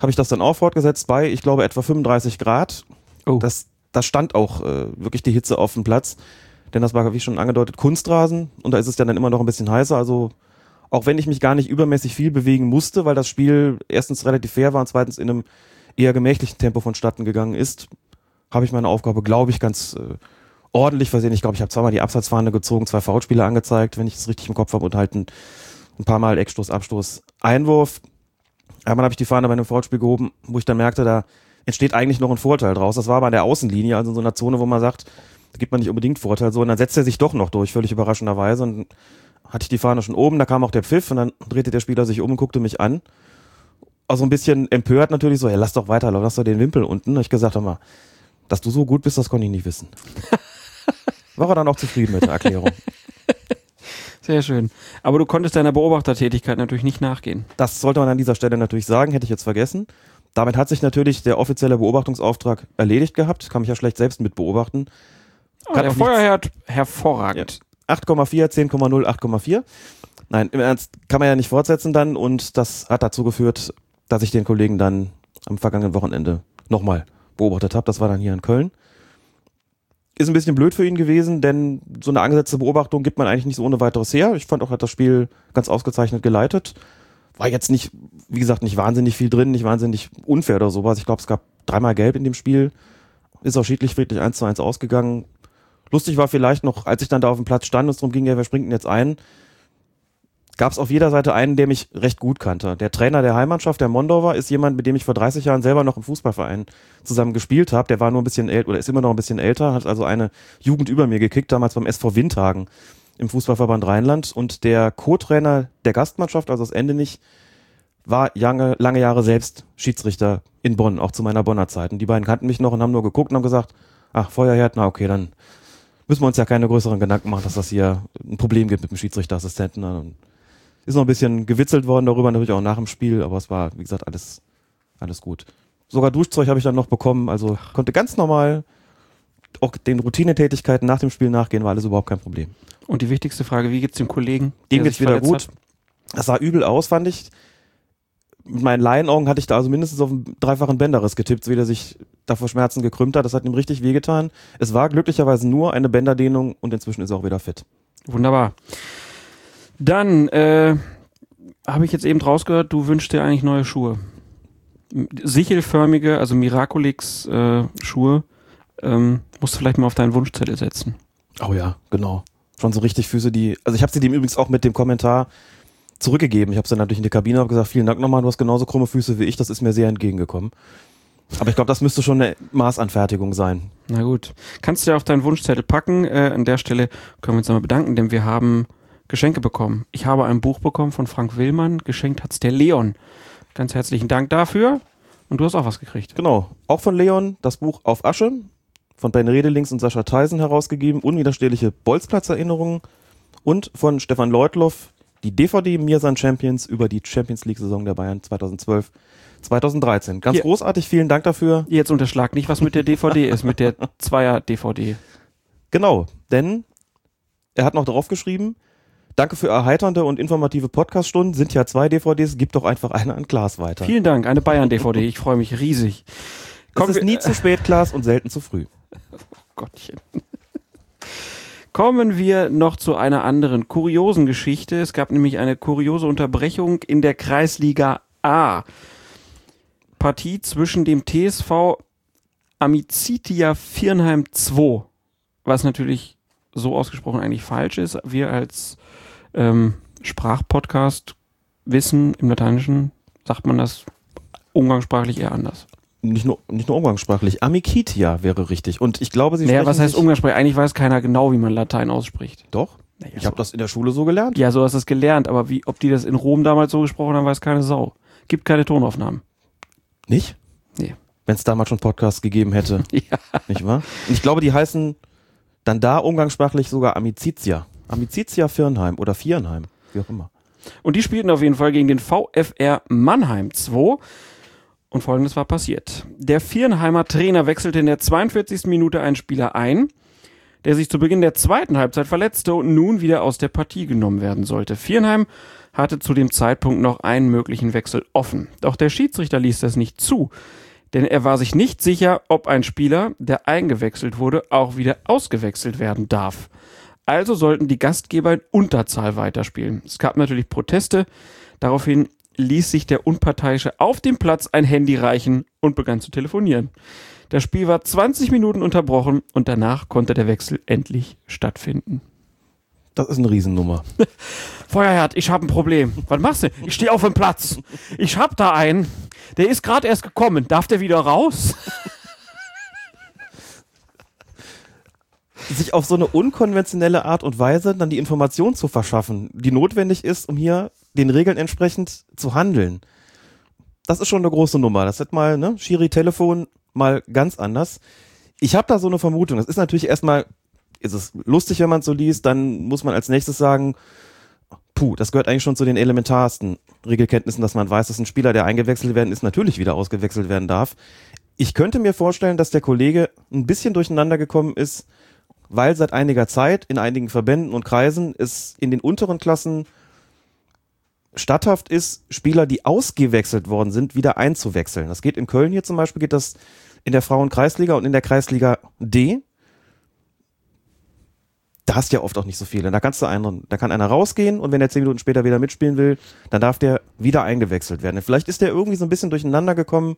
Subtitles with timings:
[0.00, 2.84] habe ich das dann auch fortgesetzt bei, ich glaube, etwa 35 Grad.
[3.26, 3.38] Oh.
[3.38, 6.16] Das, da stand auch äh, wirklich die Hitze auf dem Platz,
[6.72, 9.40] denn das war, wie schon angedeutet, Kunstrasen und da ist es ja dann immer noch
[9.40, 9.96] ein bisschen heißer.
[9.96, 10.30] Also
[10.90, 14.52] auch wenn ich mich gar nicht übermäßig viel bewegen musste, weil das Spiel erstens relativ
[14.52, 15.44] fair war und zweitens in einem
[15.96, 17.88] eher gemächlichen Tempo vonstatten gegangen ist,
[18.50, 20.14] habe ich meine Aufgabe, glaube ich, ganz äh,
[20.72, 21.32] ordentlich versehen.
[21.32, 24.48] Ich glaube, ich habe zweimal die Abseitsfahne gezogen, zwei Foulspiele angezeigt, wenn ich es richtig
[24.48, 25.26] im Kopf habe, und halt ein,
[25.98, 28.00] ein paar Mal Eckstoß, Abstoß, Einwurf.
[28.84, 31.24] Einmal habe ich die Fahne bei einem Foulspiel gehoben, wo ich dann merkte, da
[31.66, 32.96] entsteht eigentlich noch ein Vorteil draus.
[32.96, 35.04] Das war aber an der Außenlinie, also in so einer Zone, wo man sagt,
[35.52, 36.52] da gibt man nicht unbedingt Vorteil.
[36.52, 38.62] So, und dann setzt er sich doch noch durch, völlig überraschenderweise.
[38.64, 38.86] Und
[39.48, 41.80] hatte ich die Fahne schon oben, da kam auch der Pfiff und dann drehte der
[41.80, 43.02] Spieler sich um und guckte mich an.
[44.08, 47.14] Also ein bisschen empört natürlich so, ja, lass doch weiter, lass doch den Wimpel unten.
[47.14, 47.78] Da ich gesagt, hör mal,
[48.48, 49.88] dass du so gut bist, das konnte ich nicht wissen.
[51.36, 52.70] War er dann auch zufrieden mit der Erklärung.
[54.20, 54.70] Sehr schön.
[55.02, 57.44] Aber du konntest deiner Beobachtertätigkeit natürlich nicht nachgehen.
[57.56, 59.86] Das sollte man an dieser Stelle natürlich sagen, hätte ich jetzt vergessen.
[60.34, 63.48] Damit hat sich natürlich der offizielle Beobachtungsauftrag erledigt gehabt.
[63.50, 64.86] Kann mich ja schlecht selbst mit beobachten.
[65.68, 67.60] Oh, Kann der Feuerherd, hervorragend.
[67.88, 69.62] 8,4, 10,0, 8,4.
[70.28, 73.72] Nein, im Ernst kann man ja nicht fortsetzen dann und das hat dazu geführt,
[74.08, 75.10] dass ich den Kollegen dann
[75.46, 77.04] am vergangenen Wochenende nochmal
[77.36, 77.84] beobachtet habe.
[77.84, 78.72] Das war dann hier in Köln.
[80.16, 83.46] Ist ein bisschen blöd für ihn gewesen, denn so eine angesetzte Beobachtung gibt man eigentlich
[83.46, 84.34] nicht so ohne weiteres her.
[84.34, 86.74] Ich fand auch, er hat das Spiel ganz ausgezeichnet geleitet.
[87.36, 87.90] War jetzt nicht,
[88.28, 90.98] wie gesagt, nicht wahnsinnig viel drin, nicht wahnsinnig unfair oder sowas.
[90.98, 92.70] Ich glaube, es gab dreimal Gelb in dem Spiel.
[93.42, 95.24] Ist auch schiedlich friedlich 1 zu 1 ausgegangen.
[95.90, 98.12] Lustig war vielleicht noch, als ich dann da auf dem Platz stand und es darum
[98.12, 99.16] ging, ja, wer springt denn jetzt ein,
[100.56, 102.76] gab es auf jeder Seite einen, der mich recht gut kannte.
[102.76, 105.84] Der Trainer der Heimmannschaft, der Mondorfer, ist jemand, mit dem ich vor 30 Jahren selber
[105.84, 106.66] noch im Fußballverein
[107.02, 107.88] zusammen gespielt habe.
[107.88, 110.04] Der war nur ein bisschen älter oder ist immer noch ein bisschen älter, hat also
[110.04, 112.66] eine Jugend über mir gekickt, damals beim SV Windhagen
[113.18, 114.32] im Fußballverband Rheinland.
[114.34, 117.20] Und der Co-Trainer der Gastmannschaft, also das Ende nicht,
[118.04, 121.92] war lange, lange Jahre selbst Schiedsrichter in Bonn, auch zu meiner Bonner Zeit.
[121.92, 123.74] Und die beiden kannten mich noch und haben nur geguckt und haben gesagt,
[124.12, 125.28] ach, Feuerherd, na okay, dann
[126.06, 128.90] müssen wir uns ja keine größeren Gedanken machen, dass das hier ein Problem gibt mit
[128.90, 130.16] dem Schiedsrichterassistenten.
[130.86, 133.70] Ist noch ein bisschen gewitzelt worden darüber, natürlich auch nach dem Spiel, aber es war,
[133.76, 134.42] wie gesagt, alles,
[135.00, 135.46] alles gut.
[135.88, 138.64] Sogar Duschzeug habe ich dann noch bekommen, also konnte ganz normal
[139.62, 142.48] auch den Routinetätigkeiten nach dem Spiel nachgehen, war alles überhaupt kein Problem.
[142.86, 144.52] Und die wichtigste Frage, wie geht's dem Kollegen?
[144.70, 145.48] Dem geht's wieder gut.
[146.12, 147.30] Das sah übel aus, fand ich.
[148.44, 151.64] Mit meinen Laienaugen hatte ich da also mindestens auf einen dreifachen Bänderriss getippt, wie der
[151.64, 151.96] sich
[152.26, 153.24] da vor Schmerzen gekrümmt hat.
[153.24, 154.30] Das hat ihm richtig wehgetan.
[154.58, 157.60] Es war glücklicherweise nur eine Bänderdehnung und inzwischen ist er auch wieder fit.
[157.60, 158.14] hat?
[158.14, 158.52] Wunderbar.
[159.78, 160.76] Dann äh,
[161.66, 163.98] habe ich jetzt eben rausgehört, du wünschst dir eigentlich neue Schuhe.
[165.22, 168.22] Sichelförmige, also Miraculix äh, Schuhe.
[168.84, 170.94] Ähm, musst du vielleicht mal auf deinen Wunschzettel setzen.
[171.40, 172.24] Oh ja, genau.
[172.60, 173.58] Schon so richtig Füße, die.
[173.64, 175.28] Also ich habe sie dem übrigens auch mit dem Kommentar
[175.98, 176.52] zurückgegeben.
[176.52, 178.38] Ich habe es dann natürlich in die Kabine und gesagt, vielen Dank nochmal, du hast
[178.38, 180.50] genauso krumme Füße wie ich, das ist mir sehr entgegengekommen.
[181.40, 183.70] Aber ich glaube, das müsste schon eine Maßanfertigung sein.
[183.88, 184.34] Na gut.
[184.60, 186.04] Kannst du ja auf deinen Wunschzettel packen.
[186.04, 186.88] Äh, an der Stelle
[187.22, 188.66] können wir uns einmal bedanken, denn wir haben
[189.08, 189.86] Geschenke bekommen.
[189.90, 191.78] Ich habe ein Buch bekommen von Frank Willmann.
[191.78, 192.94] Geschenkt hat's der Leon.
[193.54, 194.80] Ganz herzlichen Dank dafür.
[195.28, 196.14] Und du hast auch was gekriegt.
[196.14, 196.50] Genau.
[196.68, 198.32] Auch von Leon das Buch Auf Asche
[198.96, 201.00] von Ben Redelings und Sascha Theisen herausgegeben.
[201.00, 202.80] Unwiderstehliche Bolzplatzerinnerungen.
[203.42, 204.92] Und von Stefan Leutloff
[205.24, 208.90] die DVD Mirsan Champions über die Champions League Saison der Bayern 2012
[209.40, 210.20] 2013.
[210.20, 210.42] Ganz Hier.
[210.42, 211.66] großartig, vielen Dank dafür.
[211.68, 214.96] Jetzt unterschlag nicht, was mit der DVD ist, mit der Zweier-DVD.
[215.70, 216.64] Genau, denn
[217.54, 218.56] er hat noch drauf geschrieben,
[219.16, 223.28] danke für erheiternde und informative Podcaststunden, sind ja zwei DVDs, gib doch einfach eine an
[223.28, 223.84] Klaas weiter.
[223.84, 225.00] Vielen Dank, eine Bayern-DVD.
[225.00, 226.04] Ich freue mich riesig.
[226.06, 228.64] es Kommen ist nie zu spät, Klaas, und selten zu früh.
[229.56, 230.00] Gottchen.
[231.72, 234.80] Kommen wir noch zu einer anderen kuriosen Geschichte.
[234.80, 238.62] Es gab nämlich eine kuriose Unterbrechung in der Kreisliga A.
[239.98, 241.78] Partie zwischen dem TSV
[242.60, 244.84] Amicitia Viernheim 2,
[245.44, 246.16] was natürlich
[246.54, 247.98] so ausgesprochen eigentlich falsch ist.
[248.04, 248.76] Wir als
[249.34, 251.16] ähm, Sprachpodcast
[251.64, 252.92] wissen, im Lateinischen
[253.26, 253.84] sagt man das
[254.52, 255.66] umgangssprachlich eher anders.
[256.12, 258.80] Nicht nur, nicht nur umgangssprachlich, Amikitia wäre richtig.
[258.80, 260.36] Und ich glaube, sie Naja, was heißt umgangssprachlich?
[260.38, 262.44] Eigentlich weiß keiner genau, wie man Latein ausspricht.
[262.50, 264.36] Doch, Naja, ich habe das in der Schule so gelernt.
[264.36, 266.82] Ja, so hast du es gelernt, aber wie, ob die das in Rom damals so
[266.82, 267.94] gesprochen haben, weiß keine Sau.
[268.28, 269.22] Gibt keine Tonaufnahmen.
[270.08, 270.36] Nicht?
[270.78, 270.94] Nee.
[271.26, 273.18] Wenn es damals schon Podcasts gegeben hätte, Ja.
[273.48, 273.82] nicht wahr?
[274.08, 274.96] Und ich glaube, die heißen
[275.64, 277.66] dann da umgangssprachlich sogar Amicitia.
[277.88, 279.62] Amicitia Firnheim oder Viernheim,
[279.94, 280.30] wie auch immer.
[280.82, 283.96] Und die spielten auf jeden Fall gegen den VfR Mannheim 2.
[284.94, 286.06] Und folgendes war passiert.
[286.18, 288.66] Der Viernheimer Trainer wechselte in der 42.
[288.66, 289.88] Minute einen Spieler ein,
[290.64, 294.20] der sich zu Beginn der zweiten Halbzeit verletzte und nun wieder aus der Partie genommen
[294.20, 294.76] werden sollte.
[294.76, 295.26] Viernheim
[295.72, 298.46] hatte zu dem Zeitpunkt noch einen möglichen Wechsel offen.
[298.60, 300.30] Doch der Schiedsrichter ließ das nicht zu,
[300.92, 305.80] denn er war sich nicht sicher, ob ein Spieler, der eingewechselt wurde, auch wieder ausgewechselt
[305.80, 306.48] werden darf.
[307.04, 309.82] Also sollten die Gastgeber in Unterzahl weiterspielen.
[309.84, 311.04] Es gab natürlich Proteste.
[311.58, 316.70] Daraufhin ließ sich der Unparteiische auf dem Platz ein Handy reichen und begann zu telefonieren.
[317.28, 322.00] Das Spiel war 20 Minuten unterbrochen und danach konnte der Wechsel endlich stattfinden.
[322.94, 323.82] Das ist eine Riesennummer.
[324.68, 325.92] Feuerherd, ich habe ein Problem.
[326.06, 326.50] Was machst du?
[326.64, 327.58] Ich stehe auf dem Platz.
[327.98, 328.86] Ich hab da einen.
[329.36, 330.46] Der ist gerade erst gekommen.
[330.46, 331.56] Darf der wieder raus?
[335.50, 340.04] sich auf so eine unkonventionelle Art und Weise dann die Information zu verschaffen, die notwendig
[340.04, 342.80] ist, um hier den Regeln entsprechend zu handeln.
[343.86, 344.84] Das ist schon eine große Nummer.
[344.84, 347.80] Das hätte mal, ne, Schiri-Telefon mal ganz anders.
[348.40, 349.36] Ich habe da so eine Vermutung.
[349.36, 350.26] Das ist natürlich erstmal,
[350.80, 353.74] ist es lustig, wenn man es so liest, dann muss man als nächstes sagen,
[354.74, 358.32] puh, das gehört eigentlich schon zu den elementarsten Regelkenntnissen, dass man weiß, dass ein Spieler,
[358.32, 360.74] der eingewechselt werden ist, natürlich wieder ausgewechselt werden darf.
[361.36, 364.86] Ich könnte mir vorstellen, dass der Kollege ein bisschen durcheinander gekommen ist,
[365.48, 369.66] weil seit einiger Zeit in einigen Verbänden und Kreisen es in den unteren Klassen
[371.16, 374.88] statthaft ist, Spieler, die ausgewechselt worden sind, wieder einzuwechseln.
[374.88, 376.34] Das geht in Köln hier zum Beispiel, geht das
[376.84, 379.22] in der Frauen-Kreisliga und in der Kreisliga D.
[381.66, 382.70] Da hast du ja oft auch nicht so viele.
[382.70, 385.38] Da kannst du einen, da kann einer rausgehen und wenn er zehn Minuten später wieder
[385.38, 385.98] mitspielen will,
[386.30, 388.02] dann darf der wieder eingewechselt werden.
[388.02, 389.96] Vielleicht ist der irgendwie so ein bisschen durcheinander gekommen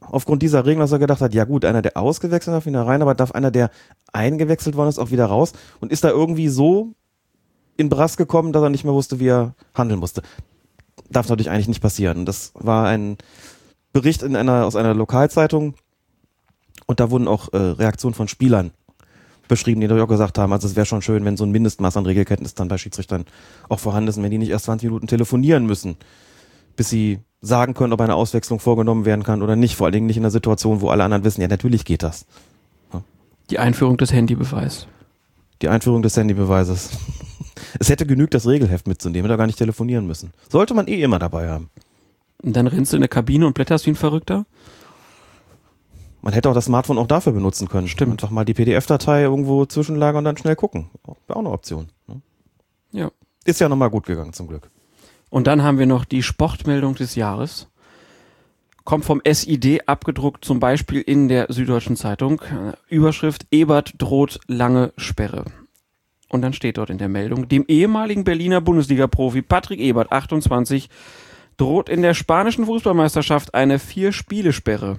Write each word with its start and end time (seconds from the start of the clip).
aufgrund 0.00 0.42
dieser 0.42 0.64
Regeln, 0.64 0.80
dass 0.80 0.92
er 0.92 0.98
gedacht 0.98 1.20
hat, 1.20 1.34
ja 1.34 1.44
gut, 1.44 1.64
einer, 1.64 1.82
der 1.82 1.96
ausgewechselt 1.96 2.54
darf 2.54 2.66
wieder 2.66 2.86
rein, 2.86 3.02
aber 3.02 3.14
darf 3.14 3.32
einer, 3.32 3.50
der 3.50 3.70
eingewechselt 4.12 4.74
worden 4.74 4.88
ist, 4.88 4.98
auch 4.98 5.10
wieder 5.10 5.26
raus 5.26 5.52
und 5.80 5.92
ist 5.92 6.02
da 6.02 6.08
irgendwie 6.08 6.48
so 6.48 6.94
in 7.76 7.88
Brass 7.88 8.16
gekommen, 8.16 8.52
dass 8.52 8.62
er 8.62 8.70
nicht 8.70 8.84
mehr 8.84 8.94
wusste, 8.94 9.20
wie 9.20 9.28
er 9.28 9.54
handeln 9.74 10.00
musste. 10.00 10.22
Darf 11.12 11.28
natürlich 11.28 11.50
eigentlich 11.50 11.68
nicht 11.68 11.82
passieren. 11.82 12.26
Das 12.26 12.52
war 12.54 12.86
ein 12.86 13.16
Bericht 13.92 14.22
in 14.22 14.36
einer, 14.36 14.64
aus 14.64 14.76
einer 14.76 14.94
Lokalzeitung 14.94 15.74
und 16.86 17.00
da 17.00 17.10
wurden 17.10 17.28
auch 17.28 17.52
äh, 17.52 17.56
Reaktionen 17.56 18.14
von 18.14 18.28
Spielern 18.28 18.72
beschrieben, 19.48 19.80
die 19.80 19.86
natürlich 19.86 20.04
auch 20.04 20.08
gesagt 20.08 20.38
haben, 20.38 20.52
also 20.52 20.66
es 20.66 20.76
wäre 20.76 20.86
schon 20.86 21.02
schön, 21.02 21.24
wenn 21.24 21.36
so 21.36 21.44
ein 21.44 21.50
Mindestmaß 21.50 21.96
an 21.98 22.06
Regelkenntnis 22.06 22.54
dann 22.54 22.68
bei 22.68 22.78
Schiedsrichtern 22.78 23.26
auch 23.68 23.78
vorhanden 23.78 24.08
ist 24.08 24.16
und 24.16 24.22
wenn 24.22 24.30
die 24.30 24.38
nicht 24.38 24.50
erst 24.50 24.64
20 24.64 24.88
Minuten 24.88 25.06
telefonieren 25.06 25.66
müssen, 25.66 25.96
bis 26.76 26.88
sie 26.88 27.18
sagen 27.42 27.74
können, 27.74 27.92
ob 27.92 28.00
eine 28.00 28.14
Auswechslung 28.14 28.60
vorgenommen 28.60 29.04
werden 29.04 29.24
kann 29.24 29.42
oder 29.42 29.56
nicht. 29.56 29.76
Vor 29.76 29.86
allen 29.86 29.92
Dingen 29.92 30.06
nicht 30.06 30.16
in 30.16 30.22
einer 30.22 30.30
Situation, 30.30 30.80
wo 30.80 30.88
alle 30.88 31.04
anderen 31.04 31.24
wissen, 31.24 31.42
ja, 31.42 31.48
natürlich 31.48 31.84
geht 31.84 32.02
das. 32.02 32.24
Die 33.50 33.58
Einführung 33.58 33.98
des 33.98 34.12
Handybeweis. 34.12 34.86
Die 35.60 35.68
Einführung 35.68 36.02
des 36.02 36.16
Handybeweises. 36.16 36.90
Es 37.78 37.88
hätte 37.88 38.06
genügt, 38.06 38.34
das 38.34 38.46
Regelheft 38.46 38.86
mitzunehmen, 38.86 39.24
hätte 39.24 39.34
er 39.34 39.38
gar 39.38 39.46
nicht 39.46 39.58
telefonieren 39.58 40.06
müssen. 40.06 40.32
Sollte 40.48 40.74
man 40.74 40.86
eh 40.88 41.02
immer 41.02 41.18
dabei 41.18 41.48
haben. 41.48 41.70
Und 42.42 42.56
dann 42.56 42.66
rennst 42.66 42.92
du 42.92 42.96
in 42.96 43.02
der 43.02 43.08
Kabine 43.08 43.46
und 43.46 43.54
blätterst 43.54 43.86
wie 43.86 43.90
ein 43.90 43.96
Verrückter? 43.96 44.46
Man 46.22 46.32
hätte 46.32 46.48
auch 46.48 46.54
das 46.54 46.66
Smartphone 46.66 46.98
auch 46.98 47.06
dafür 47.06 47.32
benutzen 47.32 47.68
können. 47.68 47.88
Stimmt. 47.88 48.12
Einfach 48.12 48.30
mal 48.30 48.44
die 48.44 48.54
PDF-Datei 48.54 49.22
irgendwo 49.22 49.66
zwischenlagern 49.66 50.18
und 50.18 50.24
dann 50.24 50.36
schnell 50.36 50.54
gucken. 50.56 50.88
Wäre 51.26 51.36
auch 51.36 51.40
eine 51.40 51.50
Option. 51.50 51.88
ne? 52.06 52.20
Ja. 52.92 53.10
Ist 53.44 53.60
ja 53.60 53.68
nochmal 53.68 53.90
gut 53.90 54.06
gegangen, 54.06 54.32
zum 54.32 54.46
Glück. 54.46 54.70
Und 55.30 55.46
dann 55.46 55.62
haben 55.62 55.78
wir 55.78 55.86
noch 55.86 56.04
die 56.04 56.22
Sportmeldung 56.22 56.94
des 56.94 57.16
Jahres. 57.16 57.68
Kommt 58.84 59.04
vom 59.04 59.20
SID 59.24 59.88
abgedruckt, 59.88 60.44
zum 60.44 60.60
Beispiel 60.60 61.00
in 61.00 61.28
der 61.28 61.46
Süddeutschen 61.48 61.96
Zeitung. 61.96 62.40
Äh, 62.42 62.72
Überschrift 62.94 63.46
Ebert 63.50 63.94
droht 63.98 64.40
lange 64.46 64.92
Sperre. 64.96 65.44
Und 66.32 66.40
dann 66.40 66.54
steht 66.54 66.78
dort 66.78 66.88
in 66.88 66.96
der 66.96 67.10
Meldung, 67.10 67.46
dem 67.46 67.66
ehemaligen 67.68 68.24
Berliner 68.24 68.62
Bundesliga-Profi 68.62 69.42
Patrick 69.42 69.78
Ebert, 69.80 70.10
28, 70.10 70.88
droht 71.58 71.90
in 71.90 72.00
der 72.00 72.14
spanischen 72.14 72.64
Fußballmeisterschaft 72.64 73.52
eine 73.52 73.78
Vier-Spiele-Sperre. 73.78 74.98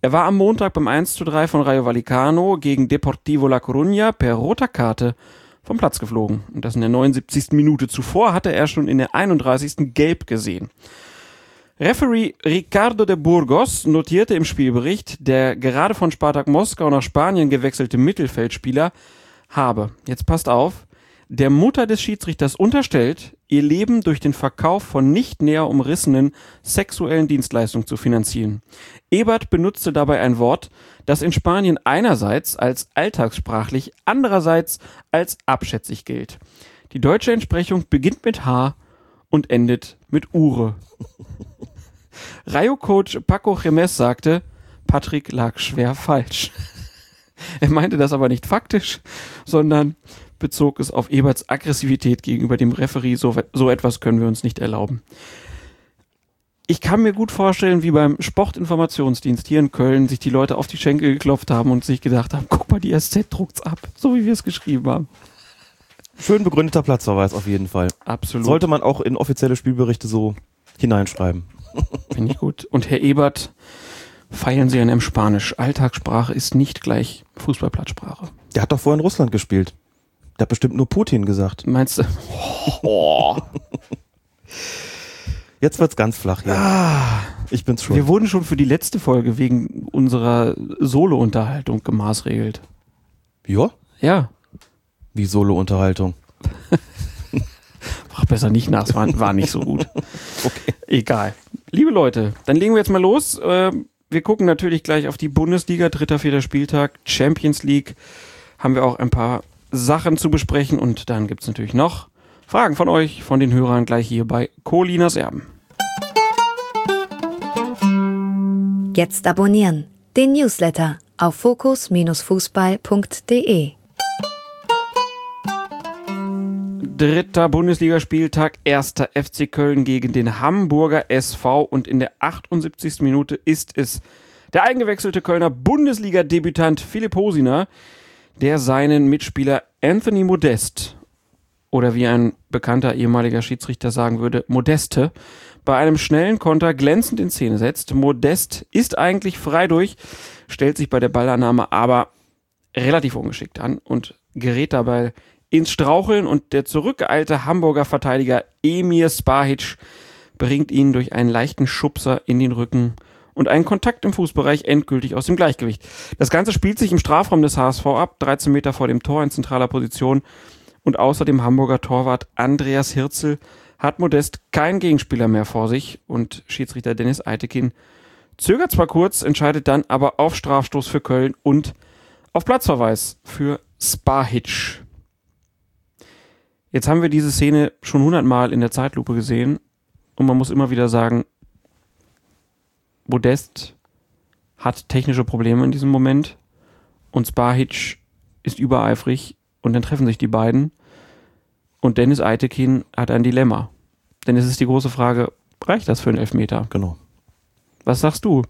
Er 0.00 0.12
war 0.12 0.26
am 0.26 0.36
Montag 0.36 0.72
beim 0.72 0.86
1 0.86 1.14
zu 1.14 1.24
3 1.24 1.48
von 1.48 1.62
Rayo 1.62 1.84
Vallecano 1.84 2.56
gegen 2.56 2.86
Deportivo 2.86 3.48
La 3.48 3.58
Coruña 3.58 4.12
per 4.12 4.34
roter 4.34 4.68
Karte 4.68 5.16
vom 5.64 5.76
Platz 5.76 5.98
geflogen. 5.98 6.44
Und 6.54 6.64
das 6.64 6.76
in 6.76 6.82
der 6.82 6.90
79. 6.90 7.50
Minute. 7.50 7.88
Zuvor 7.88 8.32
hatte 8.32 8.52
er 8.52 8.68
schon 8.68 8.86
in 8.86 8.98
der 8.98 9.12
31. 9.12 9.92
gelb 9.92 10.28
gesehen. 10.28 10.70
Referee 11.80 12.34
Ricardo 12.44 13.04
de 13.04 13.16
Burgos 13.16 13.86
notierte 13.86 14.34
im 14.34 14.44
Spielbericht, 14.44 15.16
der 15.18 15.56
gerade 15.56 15.94
von 15.94 16.12
Spartak 16.12 16.46
Moskau 16.46 16.88
nach 16.90 17.02
Spanien 17.02 17.50
gewechselte 17.50 17.98
Mittelfeldspieler 17.98 18.92
habe, 19.50 19.90
jetzt 20.06 20.26
passt 20.26 20.48
auf, 20.48 20.86
der 21.32 21.48
Mutter 21.48 21.86
des 21.86 22.02
Schiedsrichters 22.02 22.56
unterstellt, 22.56 23.36
ihr 23.46 23.62
Leben 23.62 24.00
durch 24.00 24.18
den 24.18 24.32
Verkauf 24.32 24.82
von 24.82 25.12
nicht 25.12 25.42
näher 25.42 25.68
umrissenen 25.68 26.32
sexuellen 26.64 27.28
Dienstleistungen 27.28 27.86
zu 27.86 27.96
finanzieren. 27.96 28.62
Ebert 29.12 29.48
benutzte 29.48 29.92
dabei 29.92 30.20
ein 30.20 30.38
Wort, 30.38 30.70
das 31.06 31.22
in 31.22 31.30
Spanien 31.30 31.78
einerseits 31.84 32.56
als 32.56 32.88
alltagssprachlich, 32.94 33.92
andererseits 34.04 34.80
als 35.12 35.38
abschätzig 35.46 36.04
gilt. 36.04 36.40
Die 36.92 37.00
deutsche 37.00 37.32
Entsprechung 37.32 37.84
beginnt 37.88 38.24
mit 38.24 38.44
H 38.44 38.74
und 39.28 39.50
endet 39.50 39.98
mit 40.08 40.34
Ure. 40.34 40.74
Rayo-Coach 42.46 43.20
Paco 43.26 43.54
Jiménez 43.54 43.94
sagte, 43.94 44.42
Patrick 44.88 45.30
lag 45.30 45.60
schwer 45.60 45.94
falsch. 45.94 46.50
er 47.60 47.70
meinte 47.70 47.96
das 47.96 48.12
aber 48.12 48.28
nicht 48.28 48.46
faktisch, 48.46 49.00
sondern 49.44 49.96
bezog 50.38 50.80
es 50.80 50.90
auf 50.90 51.10
Eberts 51.10 51.48
Aggressivität 51.48 52.22
gegenüber 52.22 52.56
dem 52.56 52.72
Referee. 52.72 53.14
So, 53.14 53.34
so 53.52 53.70
etwas 53.70 54.00
können 54.00 54.20
wir 54.20 54.28
uns 54.28 54.42
nicht 54.42 54.58
erlauben. 54.58 55.02
Ich 56.66 56.80
kann 56.80 57.02
mir 57.02 57.12
gut 57.12 57.32
vorstellen, 57.32 57.82
wie 57.82 57.90
beim 57.90 58.16
Sportinformationsdienst 58.20 59.48
hier 59.48 59.58
in 59.58 59.72
Köln 59.72 60.06
sich 60.06 60.20
die 60.20 60.30
Leute 60.30 60.56
auf 60.56 60.68
die 60.68 60.76
Schenkel 60.76 61.14
geklopft 61.14 61.50
haben 61.50 61.72
und 61.72 61.84
sich 61.84 62.00
gedacht 62.00 62.32
haben, 62.32 62.46
guck 62.48 62.70
mal, 62.70 62.78
die 62.78 62.96
SZ 62.96 63.26
druckt's 63.28 63.60
ab, 63.60 63.80
so 63.96 64.14
wie 64.14 64.24
wir 64.24 64.32
es 64.32 64.44
geschrieben 64.44 64.88
haben. 64.88 65.08
Schön 66.16 66.44
begründeter 66.44 66.82
Platzverweis 66.82 67.34
auf 67.34 67.46
jeden 67.46 67.66
Fall. 67.66 67.88
Absolut. 68.04 68.46
Sollte 68.46 68.68
man 68.68 68.82
auch 68.82 69.00
in 69.00 69.16
offizielle 69.16 69.56
Spielberichte 69.56 70.06
so 70.06 70.36
hineinschreiben. 70.78 71.42
Finde 72.12 72.32
ich 72.32 72.38
gut. 72.38 72.66
Und 72.66 72.88
Herr 72.88 73.00
Ebert, 73.00 73.52
feilen 74.30 74.68
Sie 74.70 74.80
an 74.80 74.88
einem 74.90 75.00
Spanisch. 75.00 75.58
Alltagssprache 75.58 76.32
ist 76.32 76.54
nicht 76.54 76.80
gleich 76.82 77.24
Fußballplatzsprache. 77.36 78.28
Der 78.54 78.62
hat 78.62 78.72
doch 78.72 78.80
vorhin 78.80 79.00
Russland 79.00 79.32
gespielt. 79.32 79.74
Der 80.38 80.44
hat 80.44 80.48
bestimmt 80.48 80.74
nur 80.74 80.88
Putin 80.88 81.24
gesagt. 81.26 81.66
Meinst 81.66 81.98
du? 81.98 82.02
Oh. 82.82 83.36
Jetzt 85.60 85.78
wird's 85.78 85.96
ganz 85.96 86.16
flach 86.16 86.42
hier. 86.42 86.56
Ah, 86.56 87.20
Ich 87.50 87.64
bin's 87.66 87.82
schon. 87.82 87.94
wir 87.96 88.06
wurden 88.06 88.26
schon 88.26 88.44
für 88.44 88.56
die 88.56 88.64
letzte 88.64 88.98
Folge 88.98 89.36
wegen 89.36 89.86
unserer 89.92 90.54
Solo-Unterhaltung 90.78 91.82
gemaßregelt. 91.82 92.62
Ja? 93.46 93.70
Ja. 94.00 94.30
Wie 95.12 95.26
Solo-Unterhaltung. 95.26 96.14
Ach, 98.14 98.24
besser 98.26 98.48
nicht 98.50 98.70
nach, 98.70 98.84
es 98.84 98.94
war, 98.94 99.18
war 99.18 99.32
nicht 99.32 99.50
so 99.50 99.60
gut. 99.60 99.86
Okay. 100.42 100.72
Egal. 100.86 101.34
Liebe 101.70 101.90
Leute, 101.90 102.32
dann 102.46 102.56
legen 102.56 102.72
wir 102.72 102.78
jetzt 102.78 102.88
mal 102.88 103.00
los. 103.00 103.38
Ähm, 103.44 103.86
Wir 104.12 104.22
gucken 104.22 104.44
natürlich 104.44 104.82
gleich 104.82 105.06
auf 105.06 105.16
die 105.16 105.28
Bundesliga, 105.28 105.88
dritter, 105.88 106.18
vierter 106.18 106.42
Spieltag, 106.42 106.98
Champions 107.04 107.62
League. 107.62 107.94
Haben 108.58 108.74
wir 108.74 108.84
auch 108.84 108.98
ein 108.98 109.10
paar 109.10 109.44
Sachen 109.70 110.16
zu 110.16 110.32
besprechen 110.32 110.80
und 110.80 111.08
dann 111.10 111.28
gibt's 111.28 111.46
natürlich 111.46 111.74
noch 111.74 112.08
Fragen 112.44 112.74
von 112.74 112.88
euch, 112.88 113.22
von 113.22 113.38
den 113.38 113.52
Hörern 113.52 113.86
gleich 113.86 114.08
hier 114.08 114.24
bei 114.24 114.50
Colinas 114.64 115.14
Erben. 115.14 115.46
Jetzt 118.96 119.28
abonnieren. 119.28 119.86
Den 120.16 120.32
Newsletter 120.32 120.98
auf 121.16 121.36
fokus-fußball.de. 121.36 123.79
Dritter 126.82 127.50
Bundesligaspieltag, 127.50 128.54
erster 128.64 129.10
FC 129.14 129.52
Köln 129.52 129.84
gegen 129.84 130.12
den 130.12 130.40
Hamburger 130.40 131.10
SV 131.10 131.60
und 131.60 131.86
in 131.86 131.98
der 131.98 132.12
78. 132.20 133.02
Minute 133.02 133.34
ist 133.34 133.76
es 133.76 134.00
der 134.54 134.62
eingewechselte 134.62 135.20
Kölner 135.20 135.50
Bundesliga-Debütant 135.50 136.80
Philipp 136.80 137.16
Hosiner, 137.16 137.68
der 138.40 138.58
seinen 138.58 139.08
Mitspieler 139.08 139.64
Anthony 139.82 140.24
Modest 140.24 140.96
oder 141.70 141.94
wie 141.94 142.06
ein 142.06 142.32
bekannter 142.48 142.94
ehemaliger 142.94 143.42
Schiedsrichter 143.42 143.90
sagen 143.90 144.20
würde, 144.20 144.46
Modeste, 144.48 145.12
bei 145.66 145.76
einem 145.76 145.98
schnellen 145.98 146.38
Konter 146.38 146.72
glänzend 146.72 147.20
in 147.20 147.30
Szene 147.30 147.58
setzt. 147.58 147.92
Modest 147.94 148.66
ist 148.70 148.96
eigentlich 148.96 149.38
frei 149.38 149.68
durch, 149.68 149.96
stellt 150.48 150.78
sich 150.78 150.88
bei 150.88 150.98
der 150.98 151.10
Ballannahme 151.10 151.72
aber 151.72 152.08
relativ 152.74 153.16
ungeschickt 153.16 153.60
an 153.60 153.78
und 153.78 154.14
gerät 154.34 154.72
dabei 154.72 155.12
ins 155.50 155.70
Straucheln 155.70 156.26
und 156.26 156.52
der 156.52 156.64
zurückgeeilte 156.64 157.44
Hamburger 157.44 157.84
Verteidiger 157.84 158.44
Emir 158.62 159.10
Spahic 159.10 159.76
bringt 160.38 160.70
ihn 160.70 160.92
durch 160.92 161.12
einen 161.12 161.28
leichten 161.28 161.66
Schubser 161.66 162.22
in 162.26 162.38
den 162.38 162.52
Rücken 162.52 162.94
und 163.34 163.48
einen 163.48 163.64
Kontakt 163.64 164.04
im 164.04 164.12
Fußbereich 164.12 164.64
endgültig 164.64 165.14
aus 165.14 165.26
dem 165.26 165.36
Gleichgewicht. 165.36 165.86
Das 166.18 166.30
Ganze 166.30 166.52
spielt 166.52 166.78
sich 166.78 166.92
im 166.92 166.98
Strafraum 166.98 167.42
des 167.42 167.56
HSV 167.56 167.86
ab, 167.86 168.18
13 168.20 168.52
Meter 168.52 168.72
vor 168.72 168.88
dem 168.88 169.02
Tor 169.02 169.22
in 169.22 169.30
zentraler 169.30 169.68
Position 169.68 170.22
und 170.82 170.98
außer 170.98 171.24
dem 171.24 171.42
Hamburger 171.42 171.80
Torwart 171.80 172.28
Andreas 172.36 172.92
Hirzel 172.92 173.38
hat 173.78 173.98
Modest 173.98 174.40
keinen 174.52 174.78
Gegenspieler 174.78 175.28
mehr 175.28 175.44
vor 175.44 175.68
sich 175.68 176.00
und 176.06 176.44
Schiedsrichter 176.46 176.94
Dennis 176.94 177.26
Eitekin 177.26 177.72
zögert 178.36 178.70
zwar 178.70 178.86
kurz, 178.86 179.22
entscheidet 179.22 179.68
dann 179.68 179.84
aber 179.88 180.20
auf 180.20 180.34
Strafstoß 180.34 180.86
für 180.86 181.00
Köln 181.00 181.34
und 181.42 181.74
auf 182.32 182.44
Platzverweis 182.44 183.18
für 183.24 183.60
Spahic. 183.80 184.82
Jetzt 186.72 186.86
haben 186.86 187.02
wir 187.02 187.08
diese 187.08 187.32
Szene 187.32 187.72
schon 187.82 188.02
hundertmal 188.02 188.52
in 188.52 188.60
der 188.60 188.70
Zeitlupe 188.70 189.14
gesehen 189.14 189.58
und 190.14 190.26
man 190.26 190.36
muss 190.36 190.50
immer 190.50 190.70
wieder 190.70 190.88
sagen, 190.88 191.24
Modest 193.06 193.74
hat 194.56 194.88
technische 194.88 195.24
Probleme 195.24 195.64
in 195.64 195.72
diesem 195.72 195.88
Moment 195.88 196.36
und 197.10 197.26
Spahic 197.26 197.98
ist 198.42 198.58
übereifrig 198.58 199.36
und 199.62 199.72
dann 199.72 199.82
treffen 199.82 200.06
sich 200.06 200.18
die 200.18 200.28
beiden 200.28 200.70
und 201.80 201.98
Dennis 201.98 202.20
Eitekin 202.20 202.84
hat 202.96 203.10
ein 203.10 203.24
Dilemma. 203.24 203.70
Denn 204.26 204.36
es 204.36 204.46
ist 204.46 204.60
die 204.60 204.66
große 204.66 204.90
Frage, 204.90 205.32
reicht 205.64 205.88
das 205.88 206.00
für 206.00 206.10
einen 206.10 206.18
Elfmeter? 206.18 206.66
Genau. 206.70 206.98
Was 207.84 208.00
sagst 208.00 208.24
du? 208.24 208.42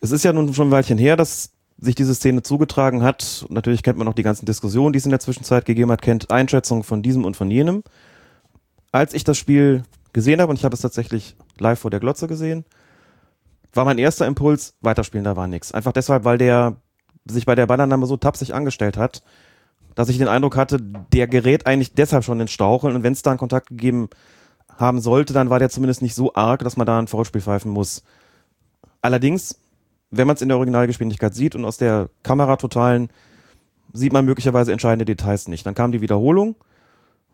Es 0.00 0.10
ist 0.10 0.24
ja 0.24 0.32
nun 0.32 0.52
schon 0.52 0.68
ein 0.68 0.72
Weilchen 0.72 0.98
her, 0.98 1.16
dass 1.16 1.53
sich 1.84 1.94
diese 1.94 2.14
Szene 2.14 2.42
zugetragen 2.42 3.02
hat. 3.02 3.46
Natürlich 3.48 3.82
kennt 3.82 3.98
man 3.98 4.06
noch 4.06 4.14
die 4.14 4.22
ganzen 4.22 4.46
Diskussionen, 4.46 4.92
die 4.92 4.98
es 4.98 5.04
in 5.04 5.10
der 5.10 5.20
Zwischenzeit 5.20 5.64
gegeben 5.64 5.90
hat, 5.90 6.02
kennt 6.02 6.30
Einschätzungen 6.30 6.82
von 6.82 7.02
diesem 7.02 7.24
und 7.24 7.36
von 7.36 7.50
jenem. 7.50 7.82
Als 8.92 9.14
ich 9.14 9.24
das 9.24 9.38
Spiel 9.38 9.84
gesehen 10.12 10.40
habe, 10.40 10.50
und 10.50 10.56
ich 10.56 10.64
habe 10.64 10.74
es 10.74 10.80
tatsächlich 10.80 11.36
live 11.58 11.78
vor 11.78 11.90
der 11.90 12.00
Glotze 12.00 12.26
gesehen, 12.26 12.64
war 13.72 13.84
mein 13.84 13.98
erster 13.98 14.26
Impuls, 14.26 14.74
weiterspielen, 14.80 15.24
da 15.24 15.36
war 15.36 15.46
nichts. 15.46 15.72
Einfach 15.72 15.92
deshalb, 15.92 16.24
weil 16.24 16.38
der 16.38 16.76
sich 17.26 17.46
bei 17.46 17.54
der 17.54 17.66
Ballannahme 17.66 18.06
so 18.06 18.16
tapsig 18.16 18.54
angestellt 18.54 18.96
hat, 18.96 19.22
dass 19.94 20.08
ich 20.08 20.18
den 20.18 20.28
Eindruck 20.28 20.56
hatte, 20.56 20.78
der 21.12 21.26
gerät 21.26 21.66
eigentlich 21.66 21.94
deshalb 21.94 22.24
schon 22.24 22.40
ins 22.40 22.50
Staucheln 22.50 22.94
und 22.96 23.02
wenn 23.02 23.12
es 23.12 23.22
da 23.22 23.30
einen 23.30 23.38
Kontakt 23.38 23.68
gegeben 23.68 24.08
haben 24.76 25.00
sollte, 25.00 25.32
dann 25.32 25.50
war 25.50 25.58
der 25.58 25.70
zumindest 25.70 26.02
nicht 26.02 26.14
so 26.14 26.34
arg, 26.34 26.60
dass 26.64 26.76
man 26.76 26.86
da 26.86 26.98
ein 26.98 27.06
Foulspiel 27.06 27.40
pfeifen 27.40 27.70
muss. 27.70 28.02
Allerdings, 29.02 29.58
wenn 30.16 30.26
man 30.26 30.36
es 30.36 30.42
in 30.42 30.48
der 30.48 30.56
Originalgeschwindigkeit 30.56 31.34
sieht 31.34 31.54
und 31.54 31.64
aus 31.64 31.76
der 31.76 32.08
Kameratotalen 32.22 33.08
sieht 33.92 34.12
man 34.12 34.24
möglicherweise 34.24 34.72
entscheidende 34.72 35.04
Details 35.04 35.48
nicht. 35.48 35.64
Dann 35.64 35.74
kam 35.74 35.92
die 35.92 36.00
Wiederholung 36.00 36.56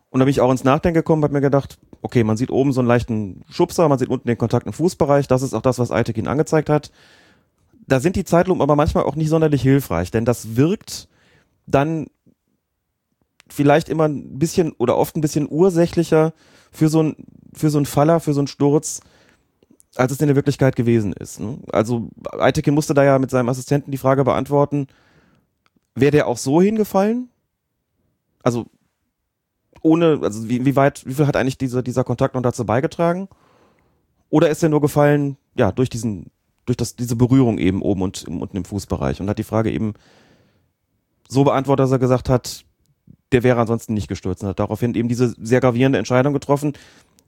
und 0.09 0.19
da 0.19 0.25
bin 0.25 0.31
ich 0.31 0.41
auch 0.41 0.51
ins 0.51 0.63
Nachdenken 0.63 0.95
gekommen, 0.95 1.23
habe 1.23 1.33
mir 1.33 1.41
gedacht, 1.41 1.79
okay, 2.01 2.23
man 2.23 2.37
sieht 2.37 2.51
oben 2.51 2.73
so 2.73 2.81
einen 2.81 2.87
leichten 2.87 3.43
Schubser, 3.49 3.87
man 3.87 3.97
sieht 3.97 4.09
unten 4.09 4.27
den 4.27 4.37
Kontakt 4.37 4.67
im 4.67 4.73
Fußbereich, 4.73 5.27
das 5.27 5.41
ist 5.41 5.53
auch 5.53 5.61
das, 5.61 5.79
was 5.79 5.91
Eitekin 5.91 6.27
angezeigt 6.27 6.69
hat. 6.69 6.91
Da 7.87 7.99
sind 7.99 8.15
die 8.15 8.25
Zeitlupen 8.25 8.61
aber 8.61 8.75
manchmal 8.75 9.05
auch 9.05 9.15
nicht 9.15 9.29
sonderlich 9.29 9.61
hilfreich, 9.61 10.11
denn 10.11 10.25
das 10.25 10.55
wirkt 10.55 11.07
dann 11.65 12.07
vielleicht 13.47 13.89
immer 13.89 14.07
ein 14.07 14.39
bisschen 14.39 14.73
oder 14.73 14.97
oft 14.97 15.15
ein 15.15 15.21
bisschen 15.21 15.47
ursächlicher 15.49 16.33
für 16.71 16.89
so 16.89 17.03
ein, 17.03 17.15
für 17.53 17.69
so 17.69 17.79
ein 17.79 17.85
Faller, 17.85 18.19
für 18.19 18.33
so 18.33 18.39
einen 18.39 18.47
Sturz, 18.47 19.01
als 19.95 20.11
es 20.11 20.21
in 20.21 20.27
der 20.27 20.35
Wirklichkeit 20.35 20.75
gewesen 20.75 21.13
ist. 21.13 21.39
Ne? 21.39 21.57
Also 21.71 22.09
Eitekin 22.31 22.73
musste 22.73 22.93
da 22.93 23.03
ja 23.03 23.19
mit 23.19 23.29
seinem 23.29 23.49
Assistenten 23.49 23.91
die 23.91 23.97
Frage 23.97 24.23
beantworten, 24.23 24.87
wäre 25.95 26.11
der 26.11 26.27
auch 26.27 26.37
so 26.37 26.61
hingefallen? 26.61 27.29
Also 28.43 28.67
ohne, 29.81 30.19
also 30.21 30.47
wie, 30.47 30.65
wie 30.65 30.75
weit, 30.75 31.05
wie 31.05 31.13
viel 31.13 31.27
hat 31.27 31.35
eigentlich 31.35 31.57
dieser, 31.57 31.83
dieser 31.83 32.03
Kontakt 32.03 32.35
noch 32.35 32.41
dazu 32.41 32.65
beigetragen? 32.65 33.27
Oder 34.29 34.49
ist 34.49 34.63
er 34.63 34.69
nur 34.69 34.81
gefallen, 34.81 35.37
ja, 35.55 35.71
durch 35.71 35.89
diesen, 35.89 36.31
durch 36.65 36.77
das, 36.77 36.95
diese 36.95 37.15
Berührung 37.15 37.57
eben 37.57 37.81
oben 37.81 38.01
und 38.01 38.25
unten 38.27 38.57
im 38.57 38.65
Fußbereich 38.65 39.19
und 39.19 39.29
hat 39.29 39.39
die 39.39 39.43
Frage 39.43 39.71
eben 39.71 39.93
so 41.27 41.43
beantwortet, 41.43 41.83
dass 41.83 41.91
er 41.91 41.99
gesagt 41.99 42.29
hat, 42.29 42.63
der 43.31 43.43
wäre 43.43 43.59
ansonsten 43.59 43.93
nicht 43.93 44.07
gestürzt 44.07 44.43
und 44.43 44.49
hat 44.49 44.59
daraufhin 44.59 44.93
eben 44.95 45.09
diese 45.09 45.33
sehr 45.37 45.61
gravierende 45.61 45.97
Entscheidung 45.97 46.33
getroffen. 46.33 46.73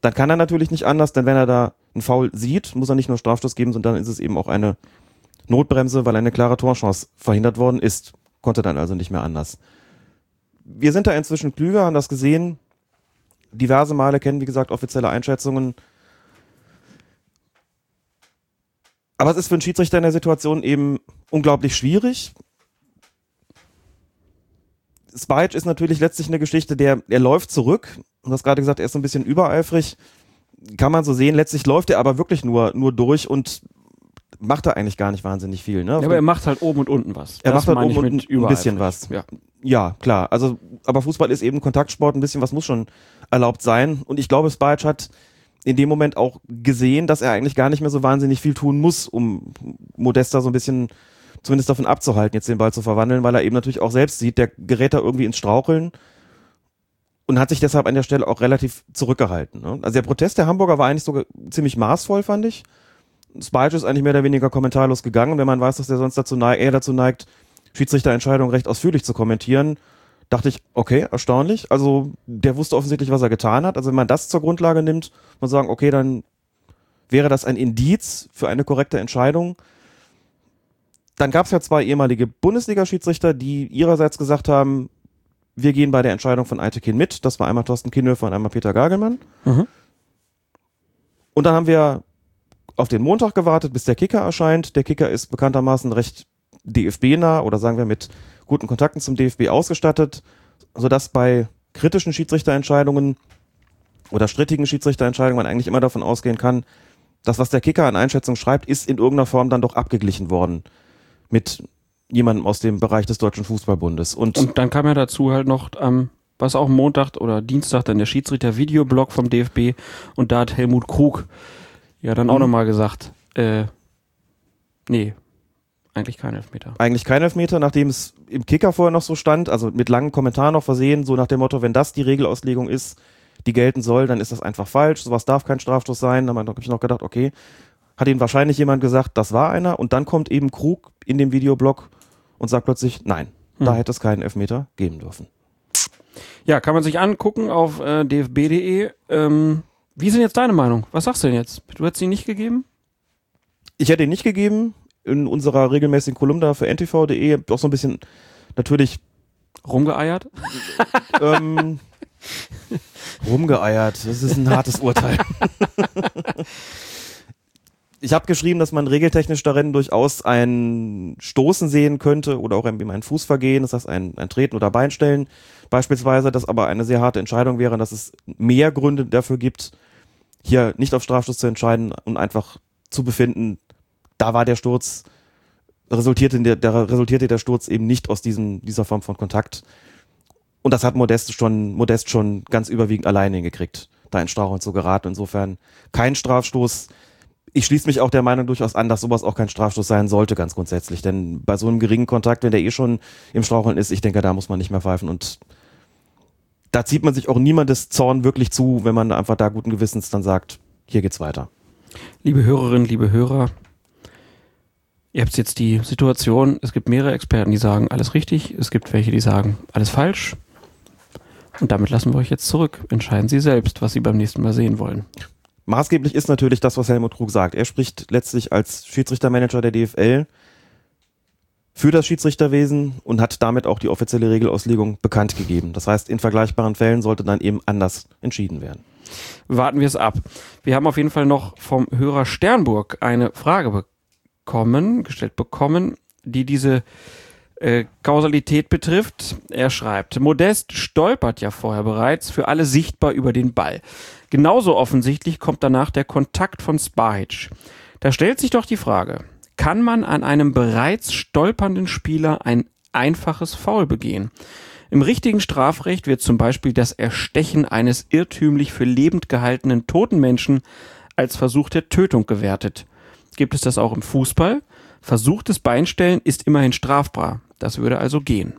Dann 0.04 0.14
kann 0.14 0.30
er 0.30 0.36
natürlich 0.36 0.70
nicht 0.70 0.84
anders, 0.84 1.14
denn 1.14 1.26
wenn 1.26 1.38
er 1.38 1.46
da 1.46 1.76
einen 1.96 2.02
Foul 2.02 2.30
sieht, 2.34 2.76
muss 2.76 2.90
er 2.90 2.96
nicht 2.96 3.08
nur 3.08 3.18
Strafstoß 3.18 3.56
geben, 3.56 3.72
sondern 3.72 3.94
dann 3.94 4.04
ist 4.04 4.10
es 4.10 4.20
eben 4.20 4.38
auch 4.38 4.50
eine 4.50 4.76
Notbremse, 5.48 6.06
weil 6.06 6.18
eine 6.18 6.34
klare 6.34 6.58
Torchance 6.58 7.08
verhindert 7.16 7.58
worden 7.58 7.80
ist. 7.80 8.12
Konnte 8.42 8.62
dann 8.62 8.78
also 8.78 8.96
nicht 8.96 9.12
mehr 9.12 9.24
anders. 9.24 9.58
wir 10.66 10.92
sind 10.92 11.08
da 11.08 11.14
inzwischen 11.14 11.56
klüger, 11.56 11.86
haben 11.86 11.94
das 11.94 12.10
gesehen. 12.10 12.60
Diverse 13.54 13.94
Male 13.94 14.20
kennen, 14.20 14.42
wie 14.42 14.46
gesagt, 14.46 14.72
offizielle 14.72 15.08
Einschätzungen. 15.08 15.74
Aber 19.18 19.32
es 19.32 19.38
ist 19.38 19.48
für 19.48 19.56
einen 19.56 19.62
Schiedsrichter 19.62 20.00
in 20.00 20.04
der 20.04 20.12
Situation 20.12 20.64
eben 20.64 21.00
unglaublich 21.30 21.78
schwierig. 21.78 22.34
Spike 25.16 25.56
ist 25.56 25.66
natürlich 25.66 26.00
letztlich 26.00 26.28
eine 26.28 26.40
Geschichte, 26.40 26.76
der, 26.76 27.02
er 27.08 27.20
läuft 27.20 27.52
zurück. 27.52 28.00
Du 28.24 28.32
hast 28.32 28.44
gerade 28.44 28.62
gesagt, 28.62 28.80
er 28.80 28.86
ist 28.86 28.94
so 28.94 29.00
ein 29.00 29.04
bisschen 29.04 29.24
übereifrig. 29.24 29.98
Kann 30.78 30.92
man 30.92 31.04
so 31.04 31.14
sehen. 31.14 31.36
Letztlich 31.36 31.66
läuft 31.66 31.90
er 31.90 32.00
aber 32.00 32.18
wirklich 32.18 32.46
nur, 32.46 32.72
nur 32.74 32.94
durch 32.94 33.30
und 33.30 33.62
macht 34.40 34.66
er 34.66 34.78
eigentlich 34.78 34.98
gar 34.98 35.12
nicht 35.12 35.24
wahnsinnig 35.24 35.64
viel. 35.64 35.84
Ne? 35.84 35.92
Ja, 35.92 35.98
aber 36.00 36.16
er 36.16 36.22
macht 36.22 36.48
halt 36.48 36.62
oben 36.62 36.80
und 36.80 36.90
unten 36.90 37.16
was. 37.16 37.40
Er 37.44 37.52
Das 37.52 37.66
macht 37.68 37.78
halt 37.78 37.90
oben 37.90 37.98
und 37.98 38.30
ein 38.30 38.48
bisschen 38.48 38.80
was. 38.80 39.10
Ja. 39.10 39.24
Ja, 39.64 39.96
klar. 40.00 40.32
Also, 40.32 40.60
aber 40.86 41.02
Fußball 41.02 41.32
ist 41.32 41.42
eben 41.42 41.62
Kontaktsport, 41.62 42.16
ein 42.16 42.20
bisschen 42.20 42.42
was 42.42 42.52
muss 42.52 42.66
schon 42.66 42.88
erlaubt 43.32 43.62
sein. 43.62 44.02
Und 44.06 44.20
ich 44.20 44.28
glaube, 44.28 44.52
Spajic 44.52 44.84
hat 44.84 45.10
in 45.64 45.78
dem 45.78 45.88
Moment 45.88 46.18
auch 46.18 46.42
gesehen, 46.48 47.08
dass 47.08 47.22
er 47.22 47.32
eigentlich 47.32 47.56
gar 47.56 47.70
nicht 47.70 47.80
mehr 47.80 47.90
so 47.90 48.04
wahnsinnig 48.04 48.42
viel 48.42 48.54
tun 48.54 48.82
muss, 48.82 49.08
um 49.08 49.54
Modesta 49.96 50.42
so 50.42 50.50
ein 50.50 50.54
bisschen 50.54 50.90
zumindest 51.44 51.70
davon 51.70 51.86
abzuhalten, 51.86 52.36
jetzt 52.36 52.48
den 52.48 52.58
Ball 52.58 52.74
zu 52.74 52.82
verwandeln, 52.82 53.24
weil 53.24 53.36
er 53.36 53.44
eben 53.44 53.54
natürlich 53.54 53.82
auch 53.82 53.92
selbst 53.92 54.20
sieht, 54.20 54.38
der 54.38 54.52
gerät 54.58 54.94
da 54.94 55.00
irgendwie 55.00 55.26
ins 55.26 55.38
Straucheln 55.38 55.92
und 57.26 57.40
hat 57.40 57.50
sich 57.50 57.60
deshalb 57.60 57.88
an 57.88 57.96
der 57.96 58.04
Stelle 58.04 58.28
auch 58.28 58.42
relativ 58.42 58.84
zurückgehalten. 58.94 59.62
Ne? 59.62 59.80
Also 59.82 59.94
der 59.94 60.02
Protest 60.02 60.38
der 60.38 60.48
Hamburger 60.48 60.78
war 60.78 60.88
eigentlich 60.88 61.04
sogar 61.04 61.26
ziemlich 61.50 61.78
maßvoll, 61.78 62.24
fand 62.24 62.46
ich. 62.46 62.64
Spajic 63.40 63.74
ist 63.74 63.84
eigentlich 63.84 64.04
mehr 64.04 64.14
oder 64.14 64.24
weniger 64.24 64.50
kommentarlos 64.50 65.04
gegangen, 65.04 65.38
wenn 65.38 65.48
man 65.48 65.60
weiß, 65.60 65.78
dass 65.78 65.90
er 65.90 65.98
sonst 65.98 66.18
dazu 66.18 66.36
neigt, 66.36 66.62
eher 66.62 66.72
dazu 66.72 66.94
neigt, 66.94 67.26
Schiedsrichterentscheidungen 67.74 68.52
recht 68.52 68.68
ausführlich 68.68 69.04
zu 69.04 69.14
kommentieren, 69.14 69.78
dachte 70.30 70.50
ich, 70.50 70.62
okay, 70.74 71.08
erstaunlich. 71.12 71.72
Also 71.72 72.12
der 72.28 72.56
wusste 72.56 72.78
offensichtlich, 72.78 73.10
was 73.10 73.22
er 73.22 73.30
getan 73.30 73.66
hat. 73.66 73.78
Also 73.78 73.90
wenn 73.90 73.96
man 73.96 74.08
das 74.08 74.30
zur 74.30 74.42
Grundlage 74.42 74.84
nimmt, 74.84 75.12
muss 75.40 75.42
man 75.42 75.50
sagen, 75.50 75.70
okay, 75.70 75.90
dann 75.90 76.24
wäre 77.10 77.30
das 77.30 77.46
ein 77.46 77.58
Indiz 77.58 78.30
für 78.32 78.48
eine 78.48 78.64
korrekte 78.64 79.00
Entscheidung. 79.00 79.56
Dann 81.16 81.32
gab 81.32 81.46
es 81.46 81.52
ja 81.52 81.60
zwei 81.60 81.84
ehemalige 81.84 82.28
Bundesliga-Schiedsrichter, 82.28 83.34
die 83.34 83.68
ihrerseits 83.68 84.18
gesagt 84.18 84.50
haben, 84.50 84.90
wir 85.56 85.74
gehen 85.74 85.92
bei 85.92 86.02
der 86.02 86.12
Entscheidung 86.12 86.46
von 86.46 86.60
Eitekin 86.60 86.98
mit. 86.98 87.26
Das 87.26 87.40
war 87.40 87.48
einmal 87.48 87.64
Thorsten 87.64 87.92
Kienhöfer 87.92 88.28
und 88.28 88.34
einmal 88.34 88.50
Peter 88.50 88.74
Gagelmann. 88.74 89.20
Mhm. 89.46 89.68
Und 91.36 91.44
dann 91.46 91.54
haben 91.54 91.68
wir 91.68 92.04
auf 92.76 92.88
den 92.88 93.04
Montag 93.04 93.36
gewartet, 93.36 93.74
bis 93.74 93.84
der 93.84 93.96
Kicker 93.96 94.20
erscheint. 94.20 94.76
Der 94.76 94.84
Kicker 94.84 95.10
ist 95.10 95.28
bekanntermaßen 95.28 95.94
recht 95.94 96.26
DFB-nah 96.64 97.42
oder 97.42 97.60
sagen 97.60 97.78
wir 97.78 97.86
mit 97.86 98.10
guten 98.48 98.68
Kontakten 98.68 99.00
zum 99.00 99.16
DFB 99.16 99.50
ausgestattet, 99.50 100.24
sodass 100.74 101.10
bei 101.10 101.48
kritischen 101.74 102.14
Schiedsrichterentscheidungen 102.14 103.18
oder 104.10 104.28
strittigen 104.28 104.66
Schiedsrichterentscheidungen 104.66 105.38
man 105.38 105.46
eigentlich 105.46 105.68
immer 105.68 105.80
davon 105.80 106.04
ausgehen 106.04 106.38
kann, 106.38 106.66
dass 107.24 107.40
was 107.40 107.50
der 107.50 107.62
Kicker 107.62 107.86
an 107.86 107.96
Einschätzung 107.96 108.36
schreibt, 108.36 108.66
ist 108.66 108.90
in 108.90 108.98
irgendeiner 108.98 109.26
Form 109.26 109.50
dann 109.50 109.62
doch 109.62 109.76
abgeglichen 109.76 110.30
worden 110.30 110.64
mit 111.34 111.64
jemandem 112.12 112.46
aus 112.46 112.60
dem 112.60 112.80
Bereich 112.80 113.08
des 113.08 113.18
Deutschen 113.18 113.44
Fußballbundes. 113.44 114.14
Und, 114.14 114.38
Und 114.38 114.58
dann 114.58 114.70
kam 114.70 114.86
ja 114.86 114.94
dazu 114.94 115.32
halt 115.32 115.48
noch 115.48 115.72
am, 115.80 116.10
was 116.38 116.56
auch 116.56 116.70
Montag 116.70 117.18
oder 117.18 117.42
Dienstag 117.42 117.86
dann 117.86 117.98
der 117.98 118.06
Schiedsrichter-Videoblog 118.06 119.12
vom 119.12 119.30
DFB 119.30 119.74
und 120.16 120.32
da 120.32 120.42
hat 120.42 120.56
Helmut 120.56 120.88
Krug 120.88 121.26
ja 122.02 122.14
dann 122.14 122.30
auch 122.30 122.36
Mhm. 122.36 122.42
nochmal 122.42 122.66
gesagt, 122.66 123.12
äh, 123.34 123.64
nee, 124.90 125.14
eigentlich 125.96 126.18
kein 126.18 126.36
Elfmeter. 126.36 126.74
eigentlich 126.78 127.04
kein 127.04 127.22
Elfmeter, 127.24 127.60
nachdem 127.60 127.88
es 127.90 128.14
im 128.30 128.46
Kicker 128.46 128.74
vorher 128.74 128.92
noch 128.92 129.02
so 129.02 129.16
stand, 129.16 129.50
also 129.50 129.72
mit 129.72 129.90
langen 129.90 130.12
Kommentaren 130.12 130.54
noch 130.54 130.64
versehen, 130.64 131.04
so 131.06 131.16
nach 131.16 131.28
dem 131.28 131.40
Motto, 131.40 131.62
wenn 131.64 131.74
das 131.74 131.94
die 131.94 132.02
Regelauslegung 132.04 132.70
ist, 132.70 133.00
die 133.48 133.54
gelten 133.54 133.82
soll, 133.82 134.06
dann 134.08 134.20
ist 134.22 134.32
das 134.32 134.42
einfach 134.42 134.68
falsch, 134.68 135.04
sowas 135.04 135.26
darf 135.26 135.46
kein 135.46 135.60
Strafstoß 135.60 136.00
sein. 136.00 136.28
Dann 136.28 136.38
habe 136.38 136.62
ich 136.62 136.68
noch 136.68 136.80
gedacht, 136.80 137.02
okay, 137.04 137.32
hat 137.98 138.08
ihnen 138.08 138.20
wahrscheinlich 138.20 138.58
jemand 138.58 138.82
gesagt, 138.82 139.18
das 139.18 139.32
war 139.32 139.52
einer 139.52 139.80
und 139.80 139.94
dann 139.94 140.06
kommt 140.06 140.32
eben 140.32 140.52
Krug 140.52 140.92
in 141.06 141.18
dem 141.18 141.32
Videoblog 141.32 141.90
und 142.38 142.48
sagt 142.50 142.66
plötzlich, 142.66 143.06
nein, 143.06 143.28
da 143.60 143.72
Hm. 143.72 143.78
hätte 143.78 143.92
es 143.92 144.00
keinen 144.00 144.22
Elfmeter 144.22 144.68
geben 144.76 145.00
dürfen. 145.00 145.28
Ja, 146.46 146.60
kann 146.60 146.74
man 146.74 146.84
sich 146.84 147.00
angucken 147.00 147.50
auf 147.50 147.80
äh, 147.80 148.04
dfb.de. 148.04 148.92
Ähm, 149.10 149.64
wie 149.96 150.12
denn 150.12 150.22
jetzt 150.22 150.38
deine 150.38 150.54
Meinung? 150.54 150.86
Was 150.92 151.06
sagst 151.06 151.24
du 151.24 151.28
denn 151.28 151.36
jetzt? 151.36 151.62
Du 151.76 151.86
hättest 151.86 152.02
ihn 152.02 152.10
nicht 152.10 152.26
gegeben? 152.26 152.66
Ich 153.78 153.90
hätte 153.90 154.04
ihn 154.04 154.10
nicht 154.10 154.24
gegeben, 154.24 154.74
in 155.04 155.28
unserer 155.28 155.72
regelmäßigen 155.72 156.18
Kolumne 156.18 156.54
für 156.56 156.68
ntv.de 156.68 157.40
auch 157.50 157.60
so 157.60 157.68
ein 157.68 157.72
bisschen 157.72 158.00
natürlich 158.56 159.00
Rumgeeiert? 159.68 160.28
ähm, 161.22 161.80
rumgeeiert. 163.28 163.96
Das 164.06 164.24
ist 164.24 164.38
ein 164.38 164.50
hartes 164.50 164.80
Urteil. 164.80 165.18
ich 168.04 168.12
habe 168.12 168.26
geschrieben, 168.26 168.60
dass 168.60 168.74
man 168.74 168.88
regeltechnisch 168.88 169.44
darin 169.44 169.72
durchaus 169.72 170.24
ein 170.24 171.16
Stoßen 171.20 171.70
sehen 171.70 172.00
könnte 172.00 172.42
oder 172.42 172.58
auch 172.58 172.66
eben 172.66 172.92
ein 172.92 173.02
Fußvergehen, 173.02 173.62
das 173.62 173.72
heißt 173.72 173.88
ein, 173.88 174.18
ein 174.18 174.28
Treten 174.28 174.58
oder 174.58 174.70
Beinstellen 174.72 175.30
beispielsweise, 175.70 176.30
das 176.30 176.44
aber 176.44 176.68
eine 176.68 176.84
sehr 176.84 177.00
harte 177.00 177.20
Entscheidung 177.20 177.60
wäre, 177.60 177.78
dass 177.78 177.94
es 177.94 178.12
mehr 178.26 178.74
Gründe 178.74 179.06
dafür 179.06 179.38
gibt, 179.38 179.72
hier 180.44 180.74
nicht 180.78 180.94
auf 180.94 181.02
Strafstoß 181.02 181.38
zu 181.38 181.48
entscheiden 181.48 181.94
und 182.04 182.18
einfach 182.18 182.58
zu 182.90 183.06
befinden, 183.06 183.58
da 184.18 184.34
war 184.34 184.44
der 184.44 184.58
Sturz, 184.58 185.06
resultierte 185.90 186.42
der, 186.42 186.58
der, 186.58 186.90
resultierte 186.90 187.30
der 187.30 187.38
Sturz 187.38 187.70
eben 187.70 187.88
nicht 187.88 188.10
aus 188.10 188.22
diesem, 188.22 188.60
dieser 188.60 188.84
Form 188.84 189.02
von 189.02 189.16
Kontakt. 189.16 189.64
Und 190.62 190.72
das 190.72 190.84
hat 190.84 190.96
Modest 190.96 191.32
schon, 191.32 191.74
Modest 191.74 192.10
schon 192.10 192.44
ganz 192.46 192.68
überwiegend 192.68 193.08
alleine 193.08 193.38
hingekriegt, 193.38 193.88
da 194.12 194.22
in 194.22 194.28
Straucheln 194.28 194.60
zu 194.60 194.74
geraten. 194.74 195.08
Insofern 195.08 195.58
kein 195.94 196.16
Strafstoß. 196.16 196.90
Ich 197.56 197.66
schließe 197.66 197.88
mich 197.88 198.02
auch 198.02 198.10
der 198.10 198.24
Meinung 198.24 198.48
durchaus 198.48 198.74
an, 198.74 198.90
dass 198.90 199.02
sowas 199.02 199.24
auch 199.24 199.36
kein 199.36 199.48
Strafstoß 199.48 199.88
sein 199.88 200.08
sollte, 200.08 200.34
ganz 200.34 200.56
grundsätzlich. 200.56 201.04
Denn 201.04 201.44
bei 201.44 201.56
so 201.56 201.68
einem 201.68 201.80
geringen 201.80 202.08
Kontakt, 202.08 202.44
wenn 202.44 202.52
der 202.52 202.62
eh 202.62 202.72
schon 202.72 203.00
im 203.32 203.44
Straucheln 203.44 203.78
ist, 203.78 203.92
ich 203.92 204.02
denke, 204.02 204.22
da 204.22 204.34
muss 204.34 204.50
man 204.50 204.58
nicht 204.58 204.72
mehr 204.72 204.82
pfeifen. 204.82 205.08
Und 205.08 205.40
da 206.72 206.84
zieht 206.84 207.04
man 207.04 207.14
sich 207.14 207.30
auch 207.30 207.38
niemandes 207.38 207.90
Zorn 207.90 208.24
wirklich 208.24 208.50
zu, 208.50 208.82
wenn 208.84 208.96
man 208.96 209.12
einfach 209.12 209.36
da 209.36 209.50
guten 209.50 209.70
Gewissens 209.70 210.10
dann 210.10 210.24
sagt, 210.24 210.60
hier 210.88 211.04
geht's 211.04 211.20
weiter. 211.20 211.50
Liebe 212.24 212.44
Hörerinnen, 212.44 212.88
liebe 212.88 213.12
Hörer, 213.12 213.52
ihr 215.12 215.22
habt 215.22 215.38
jetzt 215.38 215.60
die 215.60 215.80
Situation, 215.84 216.58
es 216.64 216.74
gibt 216.74 216.90
mehrere 216.90 217.14
Experten, 217.14 217.52
die 217.52 217.58
sagen 217.58 217.90
alles 217.90 218.16
richtig, 218.16 218.56
es 218.58 218.72
gibt 218.72 218.92
welche, 218.94 219.12
die 219.12 219.20
sagen 219.20 219.60
alles 219.72 219.90
falsch. 219.90 220.36
Und 221.60 221.72
damit 221.72 221.92
lassen 221.92 222.12
wir 222.12 222.18
euch 222.18 222.32
jetzt 222.32 222.48
zurück. 222.48 222.84
Entscheiden 222.90 223.30
Sie 223.30 223.40
selbst, 223.40 223.84
was 223.84 223.94
Sie 223.94 224.00
beim 224.00 224.18
nächsten 224.18 224.42
Mal 224.42 224.54
sehen 224.54 224.80
wollen. 224.80 225.06
Maßgeblich 225.66 226.14
ist 226.14 226.28
natürlich 226.28 226.60
das, 226.60 226.78
was 226.78 226.90
Helmut 226.90 227.16
Krug 227.16 227.32
sagt. 227.32 227.56
Er 227.56 227.66
spricht 227.66 228.12
letztlich 228.12 228.52
als 228.52 228.86
Schiedsrichtermanager 228.86 229.62
der 229.62 229.72
DFL 229.72 230.26
für 231.74 231.92
das 231.92 232.06
Schiedsrichterwesen 232.06 232.96
und 233.04 233.20
hat 233.20 233.42
damit 233.42 233.66
auch 233.66 233.80
die 233.80 233.90
offizielle 233.90 234.30
Regelauslegung 234.30 235.00
bekannt 235.02 235.36
gegeben. 235.38 235.74
Das 235.74 235.88
heißt, 235.88 236.10
in 236.10 236.20
vergleichbaren 236.20 236.76
Fällen 236.76 237.02
sollte 237.02 237.24
dann 237.24 237.40
eben 237.40 237.62
anders 237.66 238.08
entschieden 238.22 238.62
werden. 238.62 238.84
Warten 239.48 239.80
wir 239.80 239.88
es 239.88 239.96
ab. 239.96 240.16
Wir 240.64 240.76
haben 240.76 240.88
auf 240.88 240.98
jeden 240.98 241.10
Fall 241.10 241.26
noch 241.26 241.58
vom 241.58 241.88
Hörer 241.96 242.26
Sternburg 242.26 242.98
eine 243.02 243.32
Frage 243.34 243.86
bekommen, 244.46 245.04
gestellt 245.04 245.36
bekommen, 245.36 245.96
die 246.24 246.46
diese 246.46 246.84
äh, 247.56 247.86
Kausalität 248.04 248.70
betrifft. 248.70 249.36
Er 249.50 249.70
schreibt, 249.70 250.20
Modest 250.20 250.74
stolpert 250.74 251.42
ja 251.42 251.52
vorher 251.52 251.84
bereits 251.84 252.30
für 252.30 252.48
alle 252.48 252.66
sichtbar 252.66 253.12
über 253.12 253.34
den 253.34 253.54
Ball. 253.54 253.82
Genauso 254.34 254.76
offensichtlich 254.76 255.38
kommt 255.38 255.62
danach 255.62 255.92
der 255.92 256.06
Kontakt 256.06 256.64
von 256.64 256.80
Spahic. 256.80 257.52
Da 258.00 258.12
stellt 258.12 258.40
sich 258.40 258.50
doch 258.50 258.66
die 258.66 258.78
Frage, 258.78 259.26
kann 259.58 259.84
man 259.84 260.04
an 260.04 260.24
einem 260.24 260.54
bereits 260.54 261.14
stolpernden 261.14 261.86
Spieler 261.86 262.44
ein 262.44 262.68
einfaches 262.94 263.54
Foul 263.54 263.86
begehen? 263.86 264.32
Im 264.90 265.04
richtigen 265.04 265.40
Strafrecht 265.40 266.08
wird 266.08 266.22
zum 266.22 266.40
Beispiel 266.40 266.74
das 266.74 266.94
Erstechen 266.94 267.66
eines 267.66 268.08
irrtümlich 268.10 268.74
für 268.74 268.86
lebend 268.86 269.30
gehaltenen 269.30 269.86
toten 269.86 270.20
Menschen 270.20 270.62
als 271.16 271.36
Versuch 271.36 271.70
der 271.70 271.90
Tötung 271.90 272.26
gewertet. 272.26 272.88
Gibt 273.38 273.54
es 273.54 273.62
das 273.62 273.78
auch 273.78 273.94
im 273.94 274.02
Fußball? 274.02 274.64
Versuchtes 275.00 275.60
Beinstellen 275.60 276.22
ist 276.24 276.48
immerhin 276.48 276.74
strafbar. 276.74 277.42
Das 277.60 277.78
würde 277.78 278.00
also 278.00 278.20
gehen. 278.20 278.56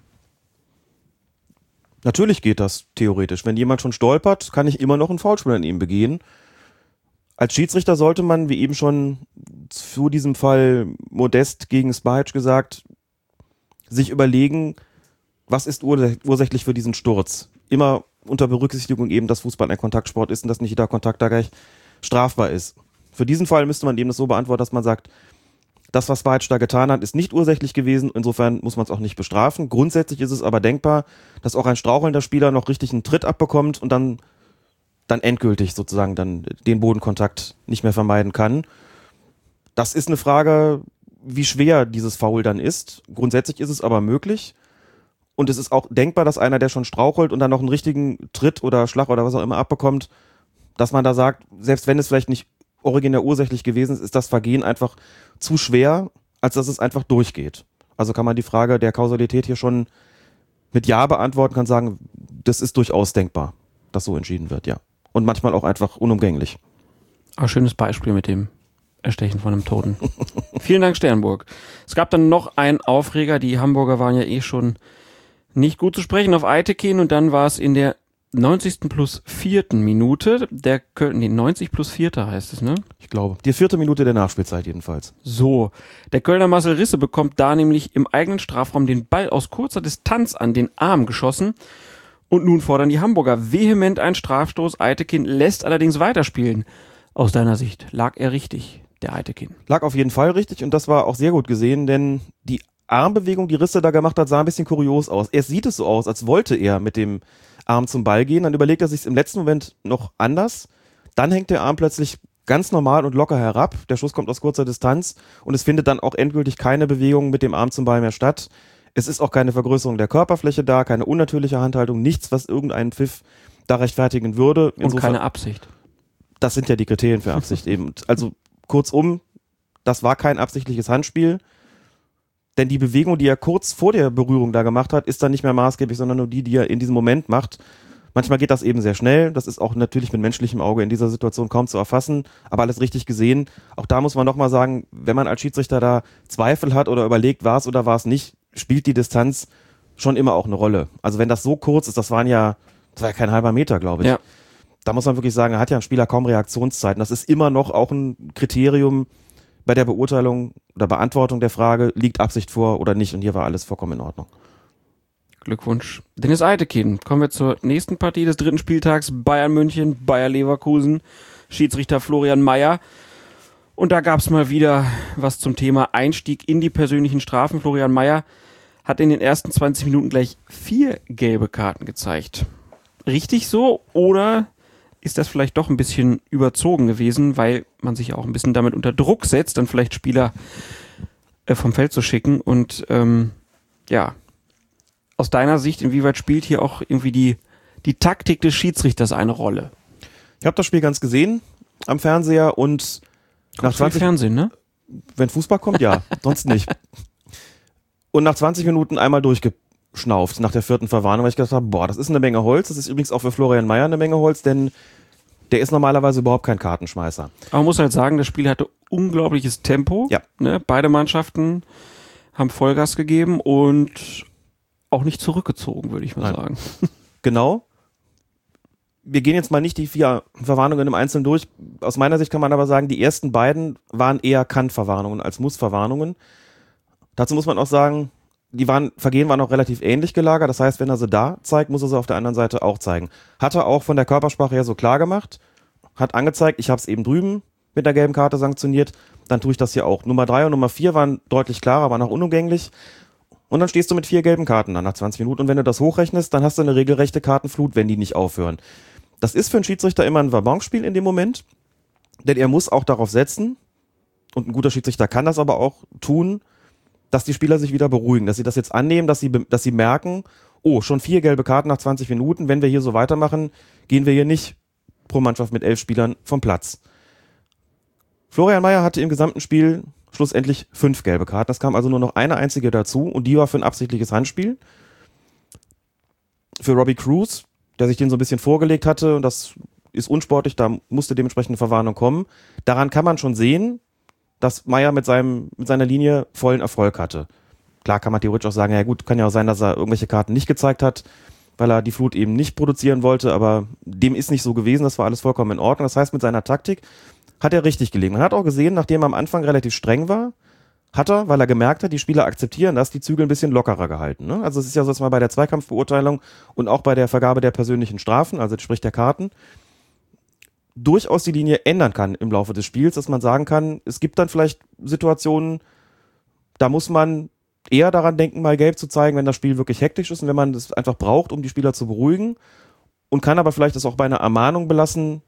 Natürlich 2.04 2.42
geht 2.42 2.60
das 2.60 2.86
theoretisch. 2.94 3.44
Wenn 3.44 3.56
jemand 3.56 3.80
schon 3.80 3.92
stolpert, 3.92 4.52
kann 4.52 4.68
ich 4.68 4.78
immer 4.78 4.96
noch 4.96 5.10
einen 5.10 5.18
Foulspiel 5.18 5.52
an 5.52 5.62
ihm 5.62 5.78
begehen. 5.78 6.20
Als 7.36 7.54
Schiedsrichter 7.54 7.96
sollte 7.96 8.22
man, 8.22 8.48
wie 8.48 8.60
eben 8.60 8.74
schon 8.74 9.18
zu 9.70 10.08
diesem 10.08 10.34
Fall 10.34 10.86
Modest 11.10 11.68
gegen 11.68 11.92
Spahic 11.92 12.32
gesagt, 12.32 12.84
sich 13.88 14.10
überlegen, 14.10 14.76
was 15.48 15.66
ist 15.66 15.82
urs 15.82 16.18
ursächlich 16.24 16.64
für 16.64 16.74
diesen 16.74 16.94
Sturz? 16.94 17.48
Immer 17.68 18.04
unter 18.24 18.48
Berücksichtigung 18.48 19.10
eben, 19.10 19.26
dass 19.26 19.40
Fußball 19.40 19.70
ein 19.70 19.76
Kontaktsport 19.76 20.30
ist 20.30 20.44
und 20.44 20.48
dass 20.48 20.60
nicht 20.60 20.70
jeder 20.70 20.86
Kontakt 20.86 21.20
da 21.22 21.28
gleich 21.28 21.50
strafbar 22.02 22.50
ist. 22.50 22.76
Für 23.12 23.26
diesen 23.26 23.46
Fall 23.46 23.66
müsste 23.66 23.86
man 23.86 23.96
eben 23.98 24.08
das 24.08 24.16
so 24.16 24.26
beantworten, 24.26 24.58
dass 24.58 24.72
man 24.72 24.82
sagt, 24.82 25.08
Das, 25.94 26.08
was 26.08 26.24
Bajic 26.24 26.48
da 26.48 26.58
getan 26.58 26.90
hat, 26.90 27.04
ist 27.04 27.14
nicht 27.14 27.32
ursächlich 27.32 27.72
gewesen. 27.72 28.10
Insofern 28.12 28.58
muss 28.64 28.76
man 28.76 28.82
es 28.82 28.90
auch 28.90 28.98
nicht 28.98 29.14
bestrafen. 29.14 29.68
Grundsätzlich 29.68 30.20
ist 30.20 30.32
es 30.32 30.42
aber 30.42 30.58
denkbar, 30.58 31.04
dass 31.40 31.54
auch 31.54 31.66
ein 31.66 31.76
strauchelnder 31.76 32.20
Spieler 32.20 32.50
noch 32.50 32.68
richtig 32.68 32.92
einen 32.92 33.04
Tritt 33.04 33.24
abbekommt 33.24 33.80
und 33.80 33.92
dann, 33.92 34.18
dann 35.06 35.20
endgültig 35.20 35.72
sozusagen 35.72 36.16
dann 36.16 36.46
den 36.66 36.80
Bodenkontakt 36.80 37.54
nicht 37.66 37.84
mehr 37.84 37.92
vermeiden 37.92 38.32
kann. 38.32 38.66
Das 39.76 39.94
ist 39.94 40.08
eine 40.08 40.16
Frage, 40.16 40.80
wie 41.22 41.44
schwer 41.44 41.86
dieses 41.86 42.16
Foul 42.16 42.42
dann 42.42 42.58
ist. 42.58 43.04
Grundsätzlich 43.14 43.60
ist 43.60 43.70
es 43.70 43.80
aber 43.80 44.00
möglich. 44.00 44.56
Und 45.36 45.48
es 45.48 45.58
ist 45.58 45.70
auch 45.70 45.86
denkbar, 45.90 46.24
dass 46.24 46.38
einer, 46.38 46.58
der 46.58 46.70
schon 46.70 46.84
strauchelt 46.84 47.32
und 47.32 47.38
dann 47.38 47.52
noch 47.52 47.60
einen 47.60 47.68
richtigen 47.68 48.30
Tritt 48.32 48.64
oder 48.64 48.88
Schlag 48.88 49.10
oder 49.10 49.24
was 49.24 49.36
auch 49.36 49.42
immer 49.42 49.58
abbekommt, 49.58 50.08
dass 50.76 50.90
man 50.90 51.04
da 51.04 51.14
sagt, 51.14 51.44
selbst 51.60 51.86
wenn 51.86 52.00
es 52.00 52.08
vielleicht 52.08 52.28
nicht 52.28 52.48
originär 52.84 53.24
ursächlich 53.24 53.64
gewesen 53.64 53.92
ist, 53.92 54.00
ist 54.00 54.14
das 54.14 54.28
Vergehen 54.28 54.62
einfach 54.62 54.96
zu 55.38 55.56
schwer, 55.56 56.10
als 56.40 56.54
dass 56.54 56.68
es 56.68 56.78
einfach 56.78 57.02
durchgeht. 57.02 57.64
Also 57.96 58.12
kann 58.12 58.24
man 58.24 58.36
die 58.36 58.42
Frage 58.42 58.78
der 58.78 58.92
Kausalität 58.92 59.46
hier 59.46 59.56
schon 59.56 59.86
mit 60.72 60.86
Ja 60.86 61.06
beantworten, 61.06 61.54
kann 61.54 61.66
sagen, 61.66 61.98
das 62.44 62.60
ist 62.60 62.76
durchaus 62.76 63.12
denkbar, 63.12 63.54
dass 63.92 64.04
so 64.04 64.16
entschieden 64.16 64.50
wird, 64.50 64.66
ja. 64.66 64.76
Und 65.12 65.24
manchmal 65.24 65.54
auch 65.54 65.64
einfach 65.64 65.96
unumgänglich. 65.96 66.58
Aber 67.36 67.48
schönes 67.48 67.74
Beispiel 67.74 68.12
mit 68.12 68.26
dem 68.26 68.48
Erstechen 69.02 69.38
von 69.38 69.52
einem 69.52 69.64
Toten. 69.64 69.96
Vielen 70.60 70.80
Dank, 70.80 70.96
Sternburg. 70.96 71.46
Es 71.86 71.94
gab 71.94 72.10
dann 72.10 72.28
noch 72.28 72.56
einen 72.56 72.80
Aufreger. 72.80 73.38
Die 73.38 73.58
Hamburger 73.58 73.98
waren 73.98 74.16
ja 74.16 74.22
eh 74.22 74.40
schon 74.40 74.76
nicht 75.52 75.78
gut 75.78 75.94
zu 75.94 76.02
sprechen 76.02 76.34
auf 76.34 76.44
Eitekin 76.44 76.98
und 76.98 77.12
dann 77.12 77.30
war 77.30 77.46
es 77.46 77.58
in 77.58 77.74
der 77.74 77.96
90. 78.34 78.80
plus 78.88 79.22
vierten 79.24 79.80
Minute, 79.80 80.48
der 80.50 80.80
Köln, 80.80 81.18
nee, 81.18 81.28
90 81.28 81.70
plus 81.70 81.90
vierter 81.90 82.26
heißt 82.26 82.52
es, 82.52 82.62
ne? 82.62 82.74
Ich 82.98 83.08
glaube. 83.08 83.38
Die 83.44 83.52
vierte 83.52 83.76
Minute 83.76 84.04
der 84.04 84.14
Nachspielzeit 84.14 84.66
jedenfalls. 84.66 85.14
So. 85.22 85.70
Der 86.12 86.20
Kölner 86.20 86.48
Marcel 86.48 86.74
Risse 86.74 86.98
bekommt 86.98 87.34
da 87.38 87.54
nämlich 87.54 87.94
im 87.94 88.06
eigenen 88.06 88.38
Strafraum 88.38 88.86
den 88.86 89.06
Ball 89.06 89.30
aus 89.30 89.50
kurzer 89.50 89.80
Distanz 89.80 90.34
an 90.34 90.52
den 90.52 90.70
Arm 90.76 91.06
geschossen. 91.06 91.54
Und 92.28 92.44
nun 92.44 92.60
fordern 92.60 92.88
die 92.88 93.00
Hamburger 93.00 93.52
vehement 93.52 94.00
einen 94.00 94.16
Strafstoß. 94.16 94.80
Eitekin 94.80 95.24
lässt 95.24 95.64
allerdings 95.64 96.00
weiterspielen. 96.00 96.64
Aus 97.14 97.30
deiner 97.30 97.54
Sicht 97.54 97.86
lag 97.92 98.16
er 98.16 98.32
richtig, 98.32 98.82
der 99.02 99.14
Eitekin. 99.14 99.50
Lag 99.68 99.82
auf 99.82 99.94
jeden 99.94 100.10
Fall 100.10 100.32
richtig 100.32 100.64
und 100.64 100.74
das 100.74 100.88
war 100.88 101.06
auch 101.06 101.14
sehr 101.14 101.30
gut 101.30 101.46
gesehen, 101.46 101.86
denn 101.86 102.20
die 102.42 102.60
Armbewegung, 102.86 103.48
die 103.48 103.54
Risse 103.54 103.80
da 103.80 103.90
gemacht 103.90 104.18
hat, 104.18 104.28
sah 104.28 104.40
ein 104.40 104.44
bisschen 104.44 104.66
kurios 104.66 105.08
aus. 105.08 105.28
Erst 105.28 105.48
sieht 105.48 105.66
es 105.66 105.76
so 105.76 105.86
aus, 105.86 106.06
als 106.06 106.26
wollte 106.26 106.56
er 106.56 106.80
mit 106.80 106.96
dem 106.96 107.20
Arm 107.64 107.86
zum 107.86 108.04
Ball 108.04 108.24
gehen, 108.24 108.42
dann 108.42 108.54
überlegt 108.54 108.82
er 108.82 108.88
sich 108.88 109.06
im 109.06 109.14
letzten 109.14 109.38
Moment 109.38 109.76
noch 109.82 110.12
anders. 110.18 110.68
Dann 111.14 111.32
hängt 111.32 111.50
der 111.50 111.62
Arm 111.62 111.76
plötzlich 111.76 112.18
ganz 112.46 112.72
normal 112.72 113.04
und 113.04 113.14
locker 113.14 113.38
herab. 113.38 113.76
Der 113.88 113.96
Schuss 113.96 114.12
kommt 114.12 114.28
aus 114.28 114.40
kurzer 114.40 114.64
Distanz 114.64 115.14
und 115.44 115.54
es 115.54 115.62
findet 115.62 115.86
dann 115.86 116.00
auch 116.00 116.14
endgültig 116.14 116.56
keine 116.56 116.86
Bewegung 116.86 117.30
mit 117.30 117.42
dem 117.42 117.54
Arm 117.54 117.70
zum 117.70 117.84
Ball 117.84 118.00
mehr 118.00 118.12
statt. 118.12 118.48
Es 118.94 119.08
ist 119.08 119.20
auch 119.20 119.30
keine 119.30 119.52
Vergrößerung 119.52 119.98
der 119.98 120.08
Körperfläche 120.08 120.62
da, 120.62 120.84
keine 120.84 121.04
unnatürliche 121.04 121.58
Handhaltung, 121.58 122.00
nichts, 122.00 122.30
was 122.30 122.46
irgendeinen 122.46 122.92
Pfiff 122.92 123.22
da 123.66 123.76
rechtfertigen 123.76 124.36
würde. 124.36 124.72
Insofern, 124.76 124.92
und 124.92 125.00
keine 125.00 125.20
Absicht. 125.20 125.68
Das 126.38 126.54
sind 126.54 126.68
ja 126.68 126.76
die 126.76 126.86
Kriterien 126.86 127.22
für 127.22 127.34
Absicht 127.34 127.66
eben. 127.66 127.92
Also 128.06 128.32
kurzum, 128.68 129.20
das 129.82 130.02
war 130.02 130.16
kein 130.16 130.38
absichtliches 130.38 130.88
Handspiel. 130.88 131.38
Denn 132.56 132.68
die 132.68 132.78
Bewegung, 132.78 133.18
die 133.18 133.26
er 133.26 133.36
kurz 133.36 133.72
vor 133.72 133.92
der 133.92 134.10
Berührung 134.10 134.52
da 134.52 134.62
gemacht 134.62 134.92
hat, 134.92 135.06
ist 135.06 135.22
dann 135.22 135.32
nicht 135.32 135.42
mehr 135.42 135.52
maßgeblich, 135.52 135.98
sondern 135.98 136.18
nur 136.18 136.26
die, 136.26 136.42
die 136.42 136.56
er 136.56 136.70
in 136.70 136.78
diesem 136.78 136.94
Moment 136.94 137.28
macht. 137.28 137.58
Manchmal 138.14 138.38
geht 138.38 138.52
das 138.52 138.62
eben 138.62 138.80
sehr 138.80 138.94
schnell. 138.94 139.32
Das 139.32 139.48
ist 139.48 139.60
auch 139.60 139.74
natürlich 139.74 140.12
mit 140.12 140.22
menschlichem 140.22 140.60
Auge 140.60 140.84
in 140.84 140.88
dieser 140.88 141.08
Situation 141.08 141.48
kaum 141.48 141.66
zu 141.66 141.78
erfassen, 141.78 142.24
aber 142.48 142.62
alles 142.62 142.80
richtig 142.80 143.06
gesehen. 143.06 143.46
Auch 143.74 143.86
da 143.86 144.00
muss 144.00 144.14
man 144.14 144.24
nochmal 144.24 144.50
sagen, 144.50 144.86
wenn 144.92 145.16
man 145.16 145.26
als 145.26 145.40
Schiedsrichter 145.40 145.80
da 145.80 146.02
Zweifel 146.28 146.74
hat 146.74 146.88
oder 146.88 147.04
überlegt, 147.04 147.42
war 147.42 147.56
es 147.56 147.66
oder 147.66 147.86
war 147.86 147.96
es 147.96 148.06
nicht, 148.06 148.34
spielt 148.54 148.86
die 148.86 148.94
Distanz 148.94 149.48
schon 149.96 150.16
immer 150.16 150.34
auch 150.34 150.46
eine 150.46 150.54
Rolle. 150.54 150.88
Also 151.02 151.18
wenn 151.18 151.28
das 151.28 151.42
so 151.42 151.56
kurz 151.56 151.88
ist, 151.88 151.98
das 151.98 152.12
waren 152.12 152.28
ja, 152.28 152.56
das 152.94 153.02
war 153.02 153.10
ja 153.10 153.16
kein 153.16 153.32
halber 153.32 153.50
Meter, 153.50 153.80
glaube 153.80 154.04
ich. 154.04 154.08
Ja. 154.08 154.20
Da 154.84 154.92
muss 154.92 155.06
man 155.06 155.16
wirklich 155.16 155.34
sagen, 155.34 155.54
da 155.54 155.58
hat 155.58 155.70
ja 155.70 155.78
ein 155.78 155.82
Spieler 155.82 156.06
kaum 156.06 156.26
Reaktionszeiten. 156.26 157.00
Das 157.00 157.10
ist 157.10 157.28
immer 157.28 157.50
noch 157.50 157.70
auch 157.70 157.90
ein 157.90 158.16
Kriterium, 158.34 159.06
bei 159.64 159.74
der 159.74 159.84
Beurteilung 159.84 160.52
oder 160.74 160.86
Beantwortung 160.86 161.40
der 161.40 161.50
Frage, 161.50 161.92
liegt 161.94 162.20
Absicht 162.20 162.50
vor 162.50 162.80
oder 162.80 162.94
nicht. 162.94 163.14
Und 163.14 163.22
hier 163.22 163.34
war 163.34 163.44
alles 163.44 163.64
vollkommen 163.64 163.94
in 163.94 164.00
Ordnung. 164.00 164.26
Glückwunsch. 165.40 166.02
Dennis 166.16 166.42
Eitekin. 166.42 167.00
Kommen 167.00 167.22
wir 167.22 167.30
zur 167.30 167.56
nächsten 167.62 167.98
Partie 167.98 168.24
des 168.24 168.36
dritten 168.36 168.58
Spieltags. 168.58 169.10
Bayern 169.12 169.52
München, 169.52 170.04
Bayer 170.04 170.28
Leverkusen, 170.28 171.02
Schiedsrichter 171.48 172.00
Florian 172.00 172.42
Mayer. 172.42 172.80
Und 173.74 173.92
da 173.92 174.00
gab 174.00 174.20
es 174.20 174.30
mal 174.30 174.50
wieder 174.50 174.86
was 175.16 175.38
zum 175.38 175.56
Thema 175.56 175.90
Einstieg 175.92 176.48
in 176.48 176.60
die 176.60 176.70
persönlichen 176.70 177.20
Strafen. 177.20 177.60
Florian 177.60 177.92
Mayer 177.92 178.24
hat 178.84 179.00
in 179.00 179.08
den 179.08 179.20
ersten 179.20 179.50
20 179.50 179.86
Minuten 179.86 180.10
gleich 180.10 180.36
vier 180.48 181.00
gelbe 181.08 181.48
Karten 181.48 181.84
gezeigt. 181.84 182.46
Richtig 183.06 183.48
so? 183.48 183.80
Oder 183.92 184.46
ist 185.04 185.18
das 185.18 185.28
vielleicht 185.28 185.56
doch 185.56 185.68
ein 185.68 185.76
bisschen 185.76 186.20
überzogen 186.30 186.86
gewesen, 186.86 187.36
weil 187.36 187.66
man 187.82 187.94
sich 187.94 188.14
auch 188.14 188.24
ein 188.24 188.32
bisschen 188.32 188.54
damit 188.54 188.74
unter 188.74 188.92
Druck 188.92 189.26
setzt, 189.26 189.58
dann 189.58 189.66
vielleicht 189.66 189.94
Spieler 189.94 190.32
äh, 191.46 191.54
vom 191.54 191.74
Feld 191.74 191.92
zu 191.92 192.00
schicken. 192.00 192.40
Und 192.40 192.86
ähm, 192.88 193.30
ja, 193.88 194.14
aus 195.18 195.28
deiner 195.28 195.58
Sicht, 195.58 195.82
inwieweit 195.82 196.16
spielt 196.16 196.44
hier 196.44 196.62
auch 196.62 196.80
irgendwie 196.80 197.12
die, 197.12 197.36
die 197.84 197.94
Taktik 197.94 198.40
des 198.40 198.54
Schiedsrichters 198.54 199.12
eine 199.12 199.32
Rolle? 199.32 199.70
Ich 200.40 200.46
habe 200.46 200.56
das 200.56 200.66
Spiel 200.66 200.80
ganz 200.80 201.00
gesehen 201.00 201.42
am 201.86 201.98
Fernseher 201.98 202.56
und 202.56 203.02
Kommt 203.56 203.72
nach 203.72 203.76
20 203.76 204.00
Fernsehen, 204.00 204.34
ne? 204.34 204.50
Wenn 205.16 205.28
Fußball 205.28 205.58
kommt, 205.58 205.80
ja, 205.80 206.02
sonst 206.22 206.46
nicht. 206.46 206.68
Und 208.10 208.24
nach 208.24 208.34
20 208.34 208.64
Minuten 208.64 208.96
einmal 208.98 209.22
durchge 209.22 209.52
schnauft 209.94 210.40
nach 210.40 210.52
der 210.52 210.62
vierten 210.62 210.88
Verwarnung, 210.88 211.24
weil 211.24 211.30
ich 211.30 211.36
gedacht 211.36 211.52
habe, 211.52 211.66
boah, 211.66 211.86
das 211.86 211.96
ist 211.96 212.10
eine 212.10 212.20
Menge 212.20 212.42
Holz. 212.42 212.68
Das 212.68 212.76
ist 212.76 212.88
übrigens 212.88 213.12
auch 213.12 213.20
für 213.20 213.32
Florian 213.32 213.66
Mayer 213.66 213.84
eine 213.84 213.96
Menge 213.96 214.16
Holz, 214.16 214.42
denn 214.42 214.72
der 215.52 215.60
ist 215.60 215.70
normalerweise 215.70 216.20
überhaupt 216.20 216.46
kein 216.46 216.58
Kartenschmeißer. 216.58 217.30
Aber 217.50 217.58
man 217.58 217.64
muss 217.64 217.78
halt 217.78 217.92
sagen, 217.92 218.18
das 218.18 218.26
Spiel 218.26 218.48
hatte 218.48 218.68
unglaubliches 218.90 219.62
Tempo. 219.62 220.08
Ja. 220.10 220.20
Ne? 220.38 220.60
Beide 220.60 220.88
Mannschaften 220.88 221.62
haben 222.32 222.50
Vollgas 222.50 222.96
gegeben 222.96 223.40
und 223.40 224.24
auch 224.90 225.04
nicht 225.04 225.20
zurückgezogen, 225.20 225.90
würde 225.90 226.06
ich 226.06 226.16
mal 226.16 226.32
Nein. 226.32 226.34
sagen. 226.34 226.58
Genau. 227.22 227.64
Wir 229.02 229.22
gehen 229.22 229.34
jetzt 229.34 229.50
mal 229.50 229.62
nicht 229.62 229.78
die 229.78 229.86
vier 229.86 230.24
Verwarnungen 230.34 230.86
im 230.86 230.92
Einzelnen 230.92 231.24
durch. 231.24 231.48
Aus 231.80 231.96
meiner 231.96 232.18
Sicht 232.18 232.30
kann 232.30 232.42
man 232.42 232.52
aber 232.52 232.66
sagen, 232.66 232.86
die 232.86 233.02
ersten 233.02 233.32
beiden 233.32 233.78
waren 233.90 234.20
eher 234.20 234.44
Kann-Verwarnungen 234.44 235.22
als 235.22 235.40
Muss-Verwarnungen. 235.40 236.16
Dazu 237.16 237.34
muss 237.34 237.46
man 237.46 237.56
auch 237.56 237.66
sagen, 237.66 238.10
die 238.54 238.68
waren, 238.68 238.92
Vergehen 238.96 239.28
waren 239.28 239.40
auch 239.40 239.50
relativ 239.50 239.82
ähnlich 239.82 240.14
gelagert. 240.14 240.48
Das 240.48 240.60
heißt, 240.60 240.80
wenn 240.80 240.88
er 240.88 240.96
sie 240.96 241.08
da 241.08 241.38
zeigt, 241.42 241.70
muss 241.70 241.82
er 241.82 241.88
sie 241.88 241.98
auf 241.98 242.06
der 242.06 242.16
anderen 242.16 242.34
Seite 242.34 242.62
auch 242.62 242.78
zeigen. 242.78 243.10
Hat 243.38 243.54
er 243.54 243.66
auch 243.66 243.82
von 243.82 243.96
der 243.96 244.04
Körpersprache 244.04 244.54
her 244.54 244.64
so 244.64 244.74
klar 244.74 244.98
gemacht, 244.98 245.40
hat 245.96 246.14
angezeigt, 246.14 246.58
ich 246.60 246.70
habe 246.70 246.78
es 246.78 246.88
eben 246.88 247.04
drüben 247.04 247.42
mit 247.74 247.86
der 247.86 247.94
gelben 247.94 248.12
Karte 248.12 248.38
sanktioniert, 248.38 248.92
dann 249.26 249.40
tue 249.40 249.50
ich 249.50 249.56
das 249.56 249.72
hier 249.72 249.86
auch. 249.86 250.04
Nummer 250.04 250.26
drei 250.26 250.44
und 250.44 250.52
Nummer 250.52 250.68
vier 250.68 250.94
waren 250.94 251.20
deutlich 251.28 251.60
klarer, 251.60 251.90
waren 251.90 252.02
auch 252.02 252.10
unumgänglich. 252.10 252.70
Und 253.48 253.60
dann 253.60 253.68
stehst 253.68 253.90
du 253.90 253.94
mit 253.94 254.06
vier 254.06 254.22
gelben 254.22 254.44
Karten 254.44 254.74
dann 254.74 254.84
nach 254.84 254.94
20 254.94 255.20
Minuten. 255.20 255.42
Und 255.42 255.48
wenn 255.48 255.56
du 255.56 255.64
das 255.64 255.80
hochrechnest, 255.80 256.32
dann 256.32 256.42
hast 256.42 256.58
du 256.58 256.62
eine 256.62 256.74
regelrechte 256.74 257.20
Kartenflut, 257.20 257.74
wenn 257.74 257.88
die 257.88 257.96
nicht 257.96 258.14
aufhören. 258.16 258.58
Das 259.20 259.34
ist 259.34 259.50
für 259.50 259.56
einen 259.56 259.64
Schiedsrichter 259.64 260.04
immer 260.04 260.20
ein 260.20 260.32
Wabonspiel 260.32 260.84
in 260.84 260.94
dem 260.94 261.04
Moment, 261.04 261.44
denn 262.22 262.36
er 262.36 262.48
muss 262.48 262.68
auch 262.68 262.84
darauf 262.84 263.10
setzen, 263.10 263.56
und 264.34 264.48
ein 264.48 264.52
guter 264.52 264.70
Schiedsrichter 264.70 265.08
kann 265.08 265.24
das 265.24 265.38
aber 265.38 265.58
auch 265.58 265.84
tun, 266.00 266.40
dass 267.14 267.24
die 267.24 267.32
Spieler 267.32 267.60
sich 267.60 267.72
wieder 267.72 267.88
beruhigen, 267.88 268.26
dass 268.26 268.36
sie 268.36 268.42
das 268.42 268.56
jetzt 268.56 268.74
annehmen, 268.74 269.06
dass 269.06 269.20
sie, 269.20 269.30
dass 269.30 269.62
sie 269.62 269.70
merken, 269.70 270.24
oh, 270.62 270.80
schon 270.80 270.98
vier 270.98 271.20
gelbe 271.20 271.44
Karten 271.44 271.68
nach 271.68 271.78
20 271.78 272.08
Minuten, 272.08 272.48
wenn 272.48 272.60
wir 272.60 272.68
hier 272.68 272.80
so 272.80 272.92
weitermachen, 272.92 273.52
gehen 273.86 274.04
wir 274.04 274.12
hier 274.12 274.24
nicht 274.24 274.56
pro 275.06 275.20
Mannschaft 275.20 275.52
mit 275.52 275.62
elf 275.62 275.78
Spielern 275.78 276.16
vom 276.24 276.40
Platz. 276.40 276.80
Florian 278.30 278.62
Mayer 278.62 278.82
hatte 278.82 279.00
im 279.00 279.08
gesamten 279.08 279.40
Spiel 279.40 279.84
schlussendlich 280.10 280.66
fünf 280.72 281.04
gelbe 281.04 281.24
Karten. 281.24 281.52
Es 281.52 281.60
kam 281.60 281.76
also 281.76 281.88
nur 281.88 282.00
noch 282.00 282.16
eine 282.16 282.34
einzige 282.34 282.72
dazu 282.72 283.02
und 283.02 283.28
die 283.28 283.36
war 283.36 283.46
für 283.46 283.58
ein 283.58 283.62
absichtliches 283.62 284.10
Handspiel. 284.10 284.58
Für 286.60 286.72
Robbie 286.72 286.96
Cruz, 286.96 287.44
der 287.78 287.86
sich 287.86 287.96
den 287.96 288.10
so 288.10 288.16
ein 288.16 288.18
bisschen 288.18 288.40
vorgelegt 288.40 288.86
hatte 288.86 289.14
und 289.14 289.22
das 289.22 289.54
ist 289.92 290.10
unsportlich, 290.10 290.56
da 290.56 290.76
musste 290.88 291.14
dementsprechend 291.14 291.50
eine 291.50 291.58
Verwarnung 291.58 291.94
kommen. 291.94 292.26
Daran 292.64 292.90
kann 292.90 293.04
man 293.04 293.18
schon 293.18 293.36
sehen, 293.36 293.78
dass 294.44 294.66
Meyer 294.66 294.92
mit, 294.92 295.06
seinem, 295.06 295.48
mit 295.56 295.66
seiner 295.66 295.86
Linie 295.86 296.26
vollen 296.34 296.60
Erfolg 296.60 296.98
hatte. 296.98 297.26
Klar 297.82 297.98
kann 297.98 298.12
man 298.12 298.20
theoretisch 298.20 298.46
auch 298.46 298.54
sagen, 298.54 298.74
ja 298.74 298.82
gut, 298.82 299.06
kann 299.06 299.18
ja 299.18 299.26
auch 299.26 299.30
sein, 299.30 299.46
dass 299.46 299.62
er 299.62 299.76
irgendwelche 299.76 300.06
Karten 300.06 300.34
nicht 300.34 300.46
gezeigt 300.46 300.82
hat, 300.82 301.02
weil 301.56 301.70
er 301.70 301.80
die 301.80 301.92
Flut 301.92 302.14
eben 302.14 302.34
nicht 302.34 302.54
produzieren 302.54 303.02
wollte, 303.02 303.32
aber 303.32 303.66
dem 303.80 304.14
ist 304.14 304.30
nicht 304.30 304.42
so 304.42 304.52
gewesen, 304.52 304.84
das 304.84 304.98
war 304.98 305.06
alles 305.06 305.22
vollkommen 305.22 305.52
in 305.52 305.58
Ordnung. 305.58 305.86
Das 305.86 305.96
heißt, 305.96 306.12
mit 306.12 306.20
seiner 306.20 306.44
Taktik 306.44 306.82
hat 307.40 307.54
er 307.54 307.64
richtig 307.64 307.90
gelegen. 307.90 308.14
Man 308.14 308.22
hat 308.22 308.34
auch 308.34 308.44
gesehen, 308.44 308.74
nachdem 308.74 309.02
er 309.02 309.06
am 309.06 309.14
Anfang 309.14 309.44
relativ 309.44 309.72
streng 309.72 310.08
war, 310.10 310.34
hat 310.92 311.08
er, 311.08 311.26
weil 311.26 311.40
er 311.40 311.46
gemerkt 311.46 311.82
hat, 311.82 311.92
die 311.92 311.98
Spieler 311.98 312.26
akzeptieren 312.26 312.74
das, 312.74 312.90
die 312.90 313.00
Zügel 313.00 313.24
ein 313.24 313.28
bisschen 313.28 313.50
lockerer 313.50 313.88
gehalten. 313.88 314.26
Ne? 314.26 314.42
Also 314.42 314.60
es 314.60 314.66
ist 314.66 314.76
ja 314.76 314.84
so, 314.84 314.90
dass 314.90 315.00
man 315.00 315.10
bei 315.10 315.18
der 315.20 315.30
Zweikampfbeurteilung 315.30 316.20
und 316.54 316.68
auch 316.68 316.82
bei 316.82 316.94
der 316.94 317.08
Vergabe 317.08 317.40
der 317.40 317.50
persönlichen 317.50 317.98
Strafen, 317.98 318.40
also 318.40 318.56
sprich 318.58 318.82
der 318.82 318.92
Karten, 318.92 319.30
durchaus 320.74 321.24
die 321.24 321.32
Linie 321.32 321.64
ändern 321.64 321.92
kann 321.92 322.14
im 322.14 322.30
Laufe 322.30 322.52
des 322.52 322.64
Spiels, 322.64 322.96
dass 322.96 323.08
man 323.08 323.20
sagen 323.20 323.44
kann, 323.44 323.80
es 323.84 324.00
gibt 324.00 324.18
dann 324.18 324.28
vielleicht 324.28 324.60
Situationen, 324.82 325.60
Da 326.58 326.68
muss 326.68 326.88
man 326.88 327.30
eher 327.70 327.90
daran 327.90 328.16
denken, 328.16 328.42
mal 328.42 328.56
gelb 328.56 328.78
zu 328.78 328.86
zeigen, 328.86 329.16
wenn 329.16 329.24
das 329.24 329.36
Spiel 329.36 329.56
wirklich 329.56 329.80
hektisch 329.80 330.10
ist 330.10 330.22
und 330.22 330.28
wenn 330.28 330.36
man 330.36 330.52
das 330.52 330.72
einfach 330.72 330.94
braucht, 330.94 331.32
um 331.32 331.42
die 331.42 331.48
Spieler 331.48 331.72
zu 331.72 331.86
beruhigen. 331.86 332.36
Und 333.08 333.20
kann 333.20 333.38
aber 333.38 333.52
vielleicht 333.52 333.76
das 333.76 333.86
auch 333.86 333.96
bei 333.96 334.04
einer 334.04 334.16
Ermahnung 334.16 334.68
belassen, 334.68 335.22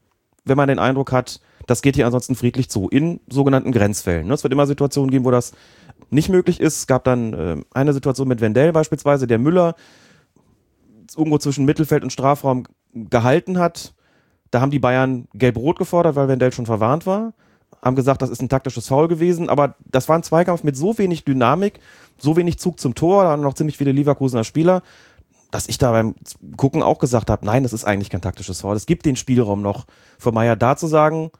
wenn 0.45 0.57
man 0.57 0.67
den 0.67 0.79
Eindruck 0.79 1.11
hat, 1.11 1.41
das 1.67 1.81
geht 1.81 1.95
hier 1.95 2.05
ansonsten 2.05 2.35
friedlich 2.35 2.69
zu, 2.69 2.87
in 2.89 3.19
sogenannten 3.29 3.71
Grenzfällen. 3.71 4.27
Ne? 4.27 4.33
Es 4.33 4.43
wird 4.43 4.53
immer 4.53 4.67
Situationen 4.67 5.11
geben, 5.11 5.25
wo 5.25 5.31
das 5.31 5.51
nicht 6.09 6.29
möglich 6.29 6.59
ist. 6.59 6.77
Es 6.77 6.87
gab 6.87 7.03
dann 7.03 7.33
äh, 7.33 7.57
eine 7.73 7.93
Situation 7.93 8.27
mit 8.27 8.41
Wendell 8.41 8.71
beispielsweise, 8.71 9.27
der 9.27 9.37
Müller 9.37 9.75
irgendwo 11.15 11.37
zwischen 11.37 11.65
Mittelfeld 11.65 12.03
und 12.03 12.13
Strafraum 12.13 12.63
gehalten 12.93 13.59
hat. 13.59 13.93
Da 14.51 14.61
haben 14.61 14.71
die 14.71 14.79
Bayern 14.79 15.27
gelb-rot 15.33 15.77
gefordert, 15.77 16.15
weil 16.15 16.27
Wendell 16.27 16.51
schon 16.51 16.65
verwarnt 16.65 17.05
war. 17.05 17.33
Haben 17.81 17.95
gesagt, 17.95 18.21
das 18.21 18.29
ist 18.29 18.41
ein 18.41 18.49
taktisches 18.49 18.87
Foul 18.87 19.07
gewesen, 19.07 19.49
aber 19.49 19.75
das 19.85 20.09
war 20.09 20.17
ein 20.17 20.23
Zweikampf 20.23 20.63
mit 20.63 20.75
so 20.75 20.97
wenig 20.97 21.25
Dynamik, 21.25 21.79
so 22.17 22.35
wenig 22.35 22.57
Zug 22.59 22.79
zum 22.79 22.95
Tor, 22.95 23.23
da 23.23 23.29
waren 23.29 23.41
noch 23.41 23.53
ziemlich 23.53 23.77
viele 23.77 23.91
Leverkusener 23.91 24.43
Spieler, 24.43 24.81
dass 25.51 25.69
ich 25.69 25.77
da 25.77 25.91
beim 25.91 26.15
Gucken 26.57 26.81
auch 26.81 26.99
gesagt 26.99 27.29
habe, 27.29 27.45
nein, 27.45 27.63
das 27.63 27.73
ist 27.73 27.85
eigentlich 27.85 28.09
kein 28.09 28.21
taktisches 28.21 28.61
Foul. 28.61 28.75
Es 28.75 28.85
gibt 28.85 29.05
den 29.05 29.15
Spielraum 29.15 29.61
noch 29.61 29.85
für 30.17 30.31
Meier 30.31 30.55
da 30.55 30.75
zu 30.75 30.87
sagen, 30.87 31.31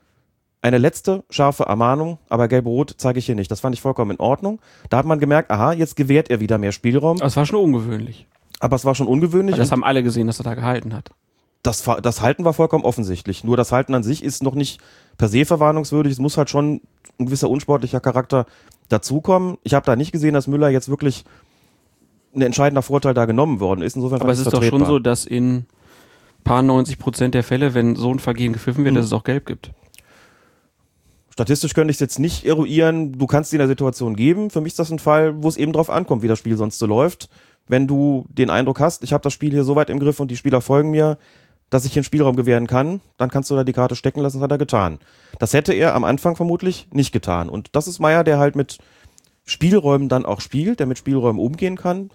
eine 0.61 0.77
letzte 0.77 1.23
scharfe 1.29 1.63
Ermahnung, 1.63 2.17
aber 2.29 2.47
gelb-rot 2.47 2.95
zeige 2.97 3.19
ich 3.19 3.25
hier 3.25 3.35
nicht. 3.35 3.49
Das 3.51 3.59
fand 3.59 3.75
ich 3.75 3.81
vollkommen 3.81 4.11
in 4.11 4.19
Ordnung. 4.19 4.59
Da 4.89 4.97
hat 4.97 5.05
man 5.05 5.19
gemerkt, 5.19 5.51
aha, 5.51 5.73
jetzt 5.73 5.95
gewährt 5.95 6.29
er 6.29 6.39
wieder 6.39 6.57
mehr 6.57 6.71
Spielraum. 6.71 7.17
Das 7.17 7.37
war 7.37 7.45
schon 7.45 7.59
ungewöhnlich. 7.59 8.27
Aber 8.59 8.75
es 8.75 8.85
war 8.85 8.95
schon 8.95 9.07
ungewöhnlich. 9.07 9.55
Das 9.55 9.71
haben 9.71 9.83
alle 9.83 10.03
gesehen, 10.03 10.27
dass 10.27 10.39
er 10.39 10.43
da 10.43 10.55
gehalten 10.55 10.93
hat. 10.93 11.11
Das, 11.63 11.83
das 12.01 12.21
Halten 12.21 12.45
war 12.45 12.53
vollkommen 12.53 12.85
offensichtlich. 12.85 13.43
Nur 13.43 13.57
das 13.57 13.71
Halten 13.71 13.93
an 13.93 14.03
sich 14.03 14.23
ist 14.23 14.43
noch 14.43 14.55
nicht 14.55 14.79
per 15.17 15.27
se 15.27 15.43
verwarnungswürdig. 15.43 16.13
Es 16.13 16.19
muss 16.19 16.37
halt 16.37 16.49
schon 16.49 16.81
ein 17.19 17.25
gewisser 17.25 17.49
unsportlicher 17.49 17.99
Charakter 17.99 18.45
dazukommen. 18.89 19.57
Ich 19.63 19.73
habe 19.73 19.85
da 19.85 19.95
nicht 19.95 20.11
gesehen, 20.11 20.33
dass 20.33 20.47
Müller 20.47 20.69
jetzt 20.69 20.89
wirklich 20.89 21.25
ein 22.35 22.41
entscheidender 22.41 22.81
Vorteil 22.81 23.13
da 23.13 23.25
genommen 23.25 23.59
worden 23.59 23.81
ist. 23.81 23.95
Insofern 23.95 24.21
Aber 24.21 24.31
es 24.31 24.39
ist 24.39 24.53
doch 24.53 24.63
schon 24.63 24.85
so, 24.85 24.99
dass 24.99 25.25
in 25.25 25.65
paar 26.43 26.61
90 26.61 26.97
Prozent 26.97 27.33
der 27.33 27.43
Fälle, 27.43 27.73
wenn 27.73 27.95
so 27.95 28.11
ein 28.11 28.19
Vergehen 28.19 28.53
gepfiffen 28.53 28.83
wird, 28.85 28.93
mhm. 28.93 28.97
dass 28.97 29.05
es 29.05 29.13
auch 29.13 29.23
gelb 29.23 29.45
gibt. 29.45 29.71
Statistisch 31.33 31.73
könnte 31.73 31.91
ich 31.91 31.97
es 31.97 32.01
jetzt 32.01 32.19
nicht 32.19 32.45
eruieren. 32.45 33.13
Du 33.13 33.27
kannst 33.27 33.53
in 33.53 33.59
der 33.59 33.67
Situation 33.67 34.15
geben. 34.15 34.49
Für 34.49 34.61
mich 34.61 34.71
ist 34.71 34.79
das 34.79 34.89
ein 34.89 34.97
Fall, 34.97 35.43
wo 35.43 35.47
es 35.47 35.57
eben 35.57 35.73
drauf 35.73 35.89
ankommt, 35.89 36.23
wie 36.23 36.27
das 36.27 36.39
Spiel 36.39 36.57
sonst 36.57 36.79
so 36.79 36.87
läuft. 36.87 37.29
Wenn 37.67 37.85
du 37.85 38.25
den 38.29 38.49
Eindruck 38.49 38.79
hast, 38.79 39.03
ich 39.03 39.13
habe 39.13 39.21
das 39.21 39.33
Spiel 39.33 39.51
hier 39.51 39.63
so 39.63 39.75
weit 39.75 39.89
im 39.89 39.99
Griff 39.99 40.19
und 40.19 40.31
die 40.31 40.37
Spieler 40.37 40.61
folgen 40.61 40.89
mir, 40.89 41.17
dass 41.69 41.85
ich 41.85 41.93
hier 41.93 42.01
einen 42.01 42.05
Spielraum 42.05 42.35
gewähren 42.35 42.67
kann, 42.67 43.01
dann 43.17 43.29
kannst 43.29 43.49
du 43.49 43.55
da 43.55 43.63
die 43.63 43.73
Karte 43.73 43.95
stecken 43.95 44.21
lassen, 44.21 44.37
das 44.37 44.43
hat 44.43 44.51
er 44.51 44.57
getan. 44.57 44.99
Das 45.39 45.53
hätte 45.53 45.73
er 45.73 45.95
am 45.95 46.03
Anfang 46.03 46.35
vermutlich 46.35 46.87
nicht 46.91 47.11
getan. 47.11 47.49
Und 47.49 47.69
das 47.75 47.87
ist 47.87 47.99
Meier, 47.99 48.23
der 48.23 48.39
halt 48.39 48.55
mit 48.55 48.77
Spielräumen 49.45 50.09
dann 50.09 50.25
auch 50.25 50.41
spielt, 50.41 50.79
der 50.79 50.87
mit 50.87 50.97
Spielräumen 50.97 51.41
umgehen 51.41 51.77
kann. 51.77 52.09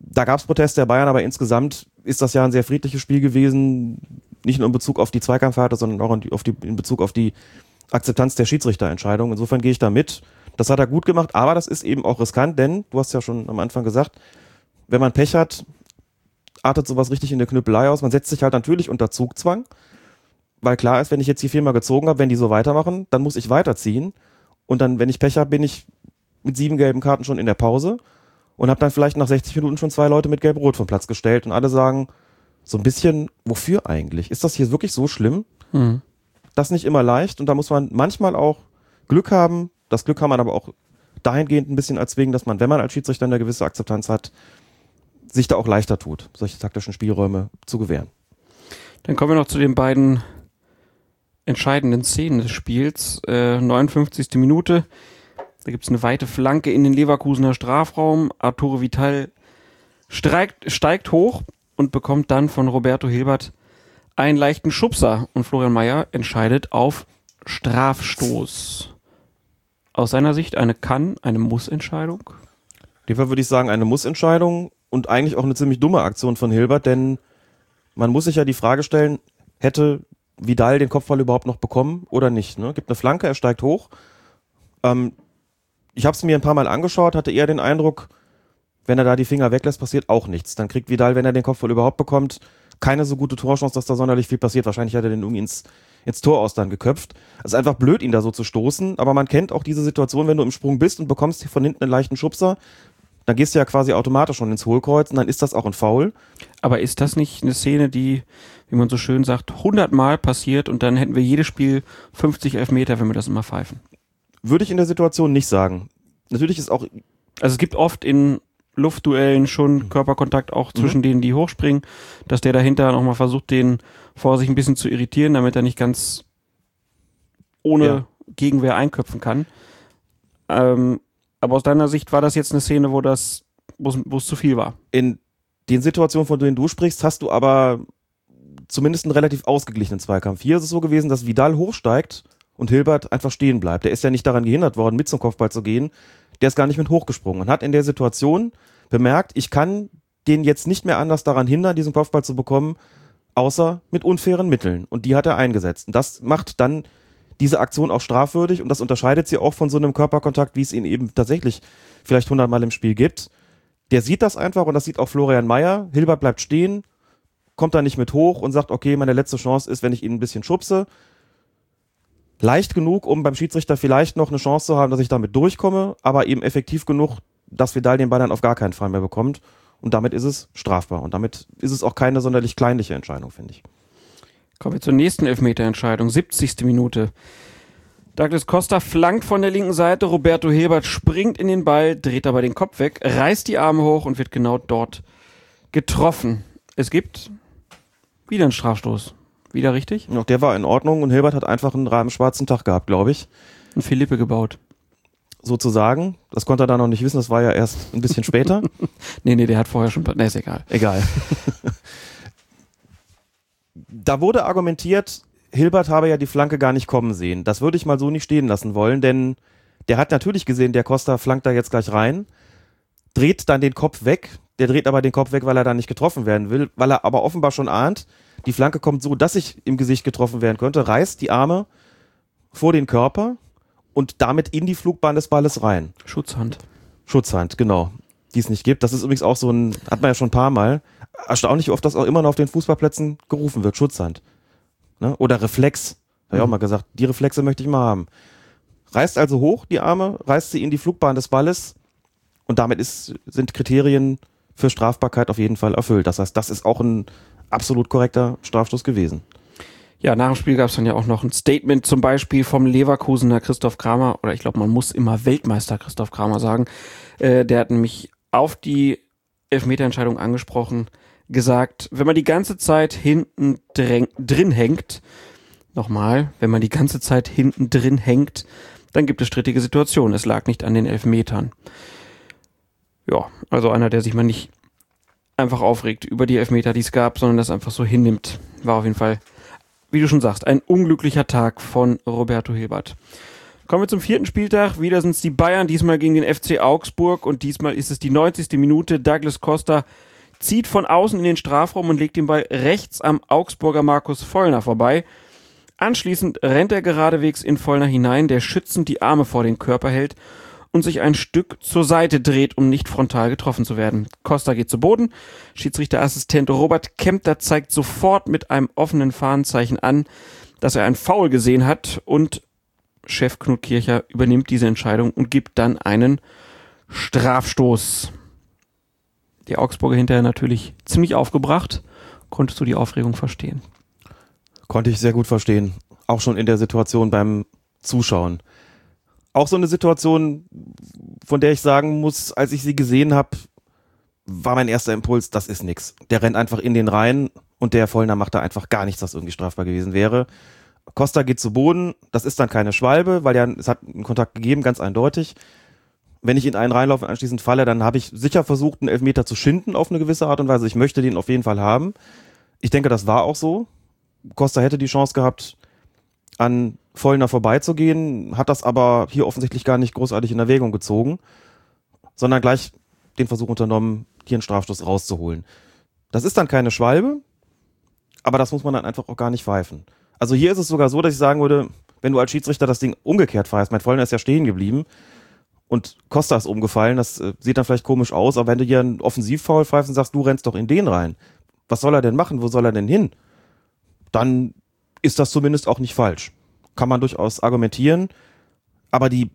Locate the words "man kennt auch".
99.14-99.64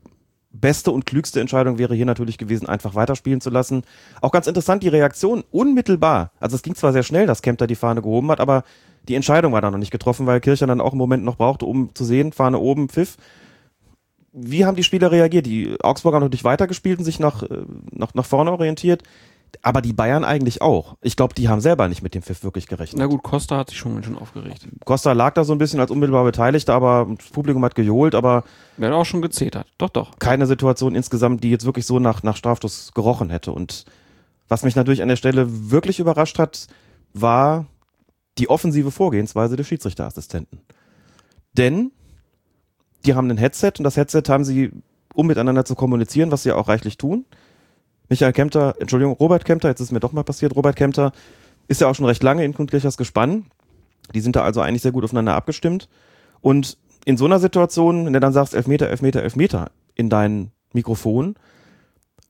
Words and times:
beste 0.54 0.92
und 0.92 1.06
klügste 1.06 1.42
Entscheidung 1.42 1.78
wäre 1.78 1.96
hier 1.96 2.06
natürlich 2.06 2.38
gewesen, 2.38 2.68
einfach 2.68 2.96
weiterspielen 2.96 3.42
zu 3.42 3.50
lassen. 3.50 3.84
Auch 4.22 4.32
ganz 4.32 4.48
interessant, 4.48 4.84
die 4.84 4.88
Reaktion 4.88 5.44
unmittelbar. 5.52 6.32
Also 6.40 6.56
es 6.56 6.62
ging 6.62 6.76
zwar 6.76 6.94
sehr 6.94 7.04
schnell, 7.04 7.26
dass 7.26 7.42
Kempter 7.42 7.68
die 7.68 7.76
Fahne 7.76 8.02
gehoben 8.02 8.30
hat, 8.30 8.40
aber 8.40 8.64
die 9.08 9.16
Entscheidung 9.16 9.54
war 9.54 9.62
da 9.62 9.72
noch 9.72 9.78
nicht 9.78 9.92
getroffen, 9.92 10.26
weil 10.26 10.40
Kircher 10.40 10.68
dann 10.68 10.82
auch 10.82 10.92
einen 10.92 10.98
Moment 10.98 11.24
noch 11.24 11.38
brauchte, 11.38 11.66
um 11.66 11.94
zu 11.94 12.06
sehen, 12.06 12.32
Fahne 12.32 12.60
oben, 12.60 12.90
Pfiff. 12.90 13.18
Wie 14.32 14.66
haben 14.66 14.76
die 14.76 14.84
Spieler 14.84 15.12
reagiert? 15.12 15.46
Die 15.46 15.78
Augsburger 15.82 16.16
haben 16.16 16.24
natürlich 16.24 16.44
weitergespielt 16.44 17.00
und 17.00 17.06
sich 17.06 17.20
nach, 17.20 17.44
äh, 17.44 17.66
nach, 17.92 18.14
nach 18.14 18.26
vorne 18.26 18.52
orientiert. 18.52 19.04
Aber 19.62 19.82
die 19.82 19.94
Bayern 19.94 20.24
eigentlich 20.24 20.64
auch. 20.64 20.96
Ich 21.02 21.16
glaube, 21.16 21.36
die 21.36 21.48
haben 21.48 21.62
selber 21.62 21.88
nicht 21.88 22.02
mit 22.02 22.16
dem 22.16 22.24
Pfiff 22.24 22.44
wirklich 22.44 22.66
gerechnet. 22.66 23.00
Na 23.00 23.06
gut, 23.06 23.22
Costa 23.22 23.58
hat 23.58 23.70
sich 23.70 23.78
schon 23.78 23.94
ganz 23.94 24.08
schön 24.08 24.18
aufgeregt. 24.18 24.68
Costa 24.84 25.12
lag 25.12 25.36
da 25.36 25.44
so 25.44 25.54
ein 25.54 25.60
bisschen 25.60 25.80
als 25.80 25.92
unmittelbar 25.92 26.24
Beteiligter, 26.24 26.74
aber 26.74 27.08
das 27.16 27.30
Publikum 27.30 27.64
hat 27.64 27.76
gejohlt, 27.76 28.16
aber 28.16 28.44
Wer 28.78 28.90
hat 28.90 28.96
auch 28.96 29.06
schon 29.06 29.22
gezetert. 29.22 29.68
Doch, 29.78 29.90
doch. 29.90 30.18
keine 30.18 30.48
Situation 30.48 30.96
insgesamt, 30.96 31.44
die 31.44 31.52
jetzt 31.52 31.66
wirklich 31.66 31.86
so 31.86 32.00
nach, 32.00 32.24
nach 32.24 32.36
Strafstoß 32.36 32.94
gerochen 32.96 33.30
hätte. 33.30 33.52
Und 33.52 33.86
was 34.48 34.64
mich 34.64 34.76
natürlich 34.76 35.04
an 35.04 35.08
der 35.10 35.18
Stelle 35.18 35.46
wirklich 35.70 36.00
überrascht 36.00 36.40
hat, 36.40 36.68
war 37.14 37.68
die 38.38 38.50
offensive 38.50 38.92
Vorgehensweise 38.92 39.56
des 39.56 39.68
Schiedsrichterassistenten. 39.68 40.62
Denn 41.54 41.92
die 43.06 43.16
haben 43.16 43.30
ein 43.30 43.38
Headset 43.38 43.74
und 43.78 43.84
das 43.84 43.98
Headset 43.98 44.24
haben 44.28 44.44
sie, 44.44 44.72
um 45.14 45.28
miteinander 45.28 45.66
zu 45.66 45.76
kommunizieren, 45.76 46.32
was 46.32 46.44
sie 46.44 46.50
ja 46.50 46.56
auch 46.56 46.68
reichlich 46.68 46.98
tun. 46.98 47.26
Michael 48.10 48.34
Kempter, 48.34 48.76
Entschuldigung, 48.80 49.16
Robert 49.16 49.46
Kempter, 49.46 49.70
jetzt 49.70 49.80
ist 49.80 49.92
mir 49.92 50.00
doch 50.00 50.14
mal 50.14 50.24
passiert, 50.24 50.56
Robert 50.56 50.76
Kempter 50.76 51.12
ist 51.68 51.82
ja 51.82 51.88
auch 51.88 51.96
schon 51.96 52.06
recht 52.06 52.24
lange 52.24 52.44
in 52.44 52.54
Kundkirchers 52.54 52.98
Gespann. 52.98 53.46
Die 54.14 54.20
sind 54.20 54.36
da 54.36 54.44
also 54.44 54.62
eigentlich 54.62 54.82
sehr 54.82 54.92
gut 54.92 55.04
aufeinander 55.04 55.36
abgestimmt. 55.36 55.90
Und 56.42 56.78
in 57.06 57.18
so 57.18 57.26
einer 57.26 57.40
Situation, 57.40 58.06
wenn 58.06 58.14
du 58.14 58.20
dann 58.20 58.34
sagst, 58.34 58.54
Elfmeter, 58.54 58.90
Elfmeter, 58.90 59.24
Elfmeter 59.24 59.72
in 59.96 60.10
dein 60.10 60.52
Mikrofon, 60.74 61.36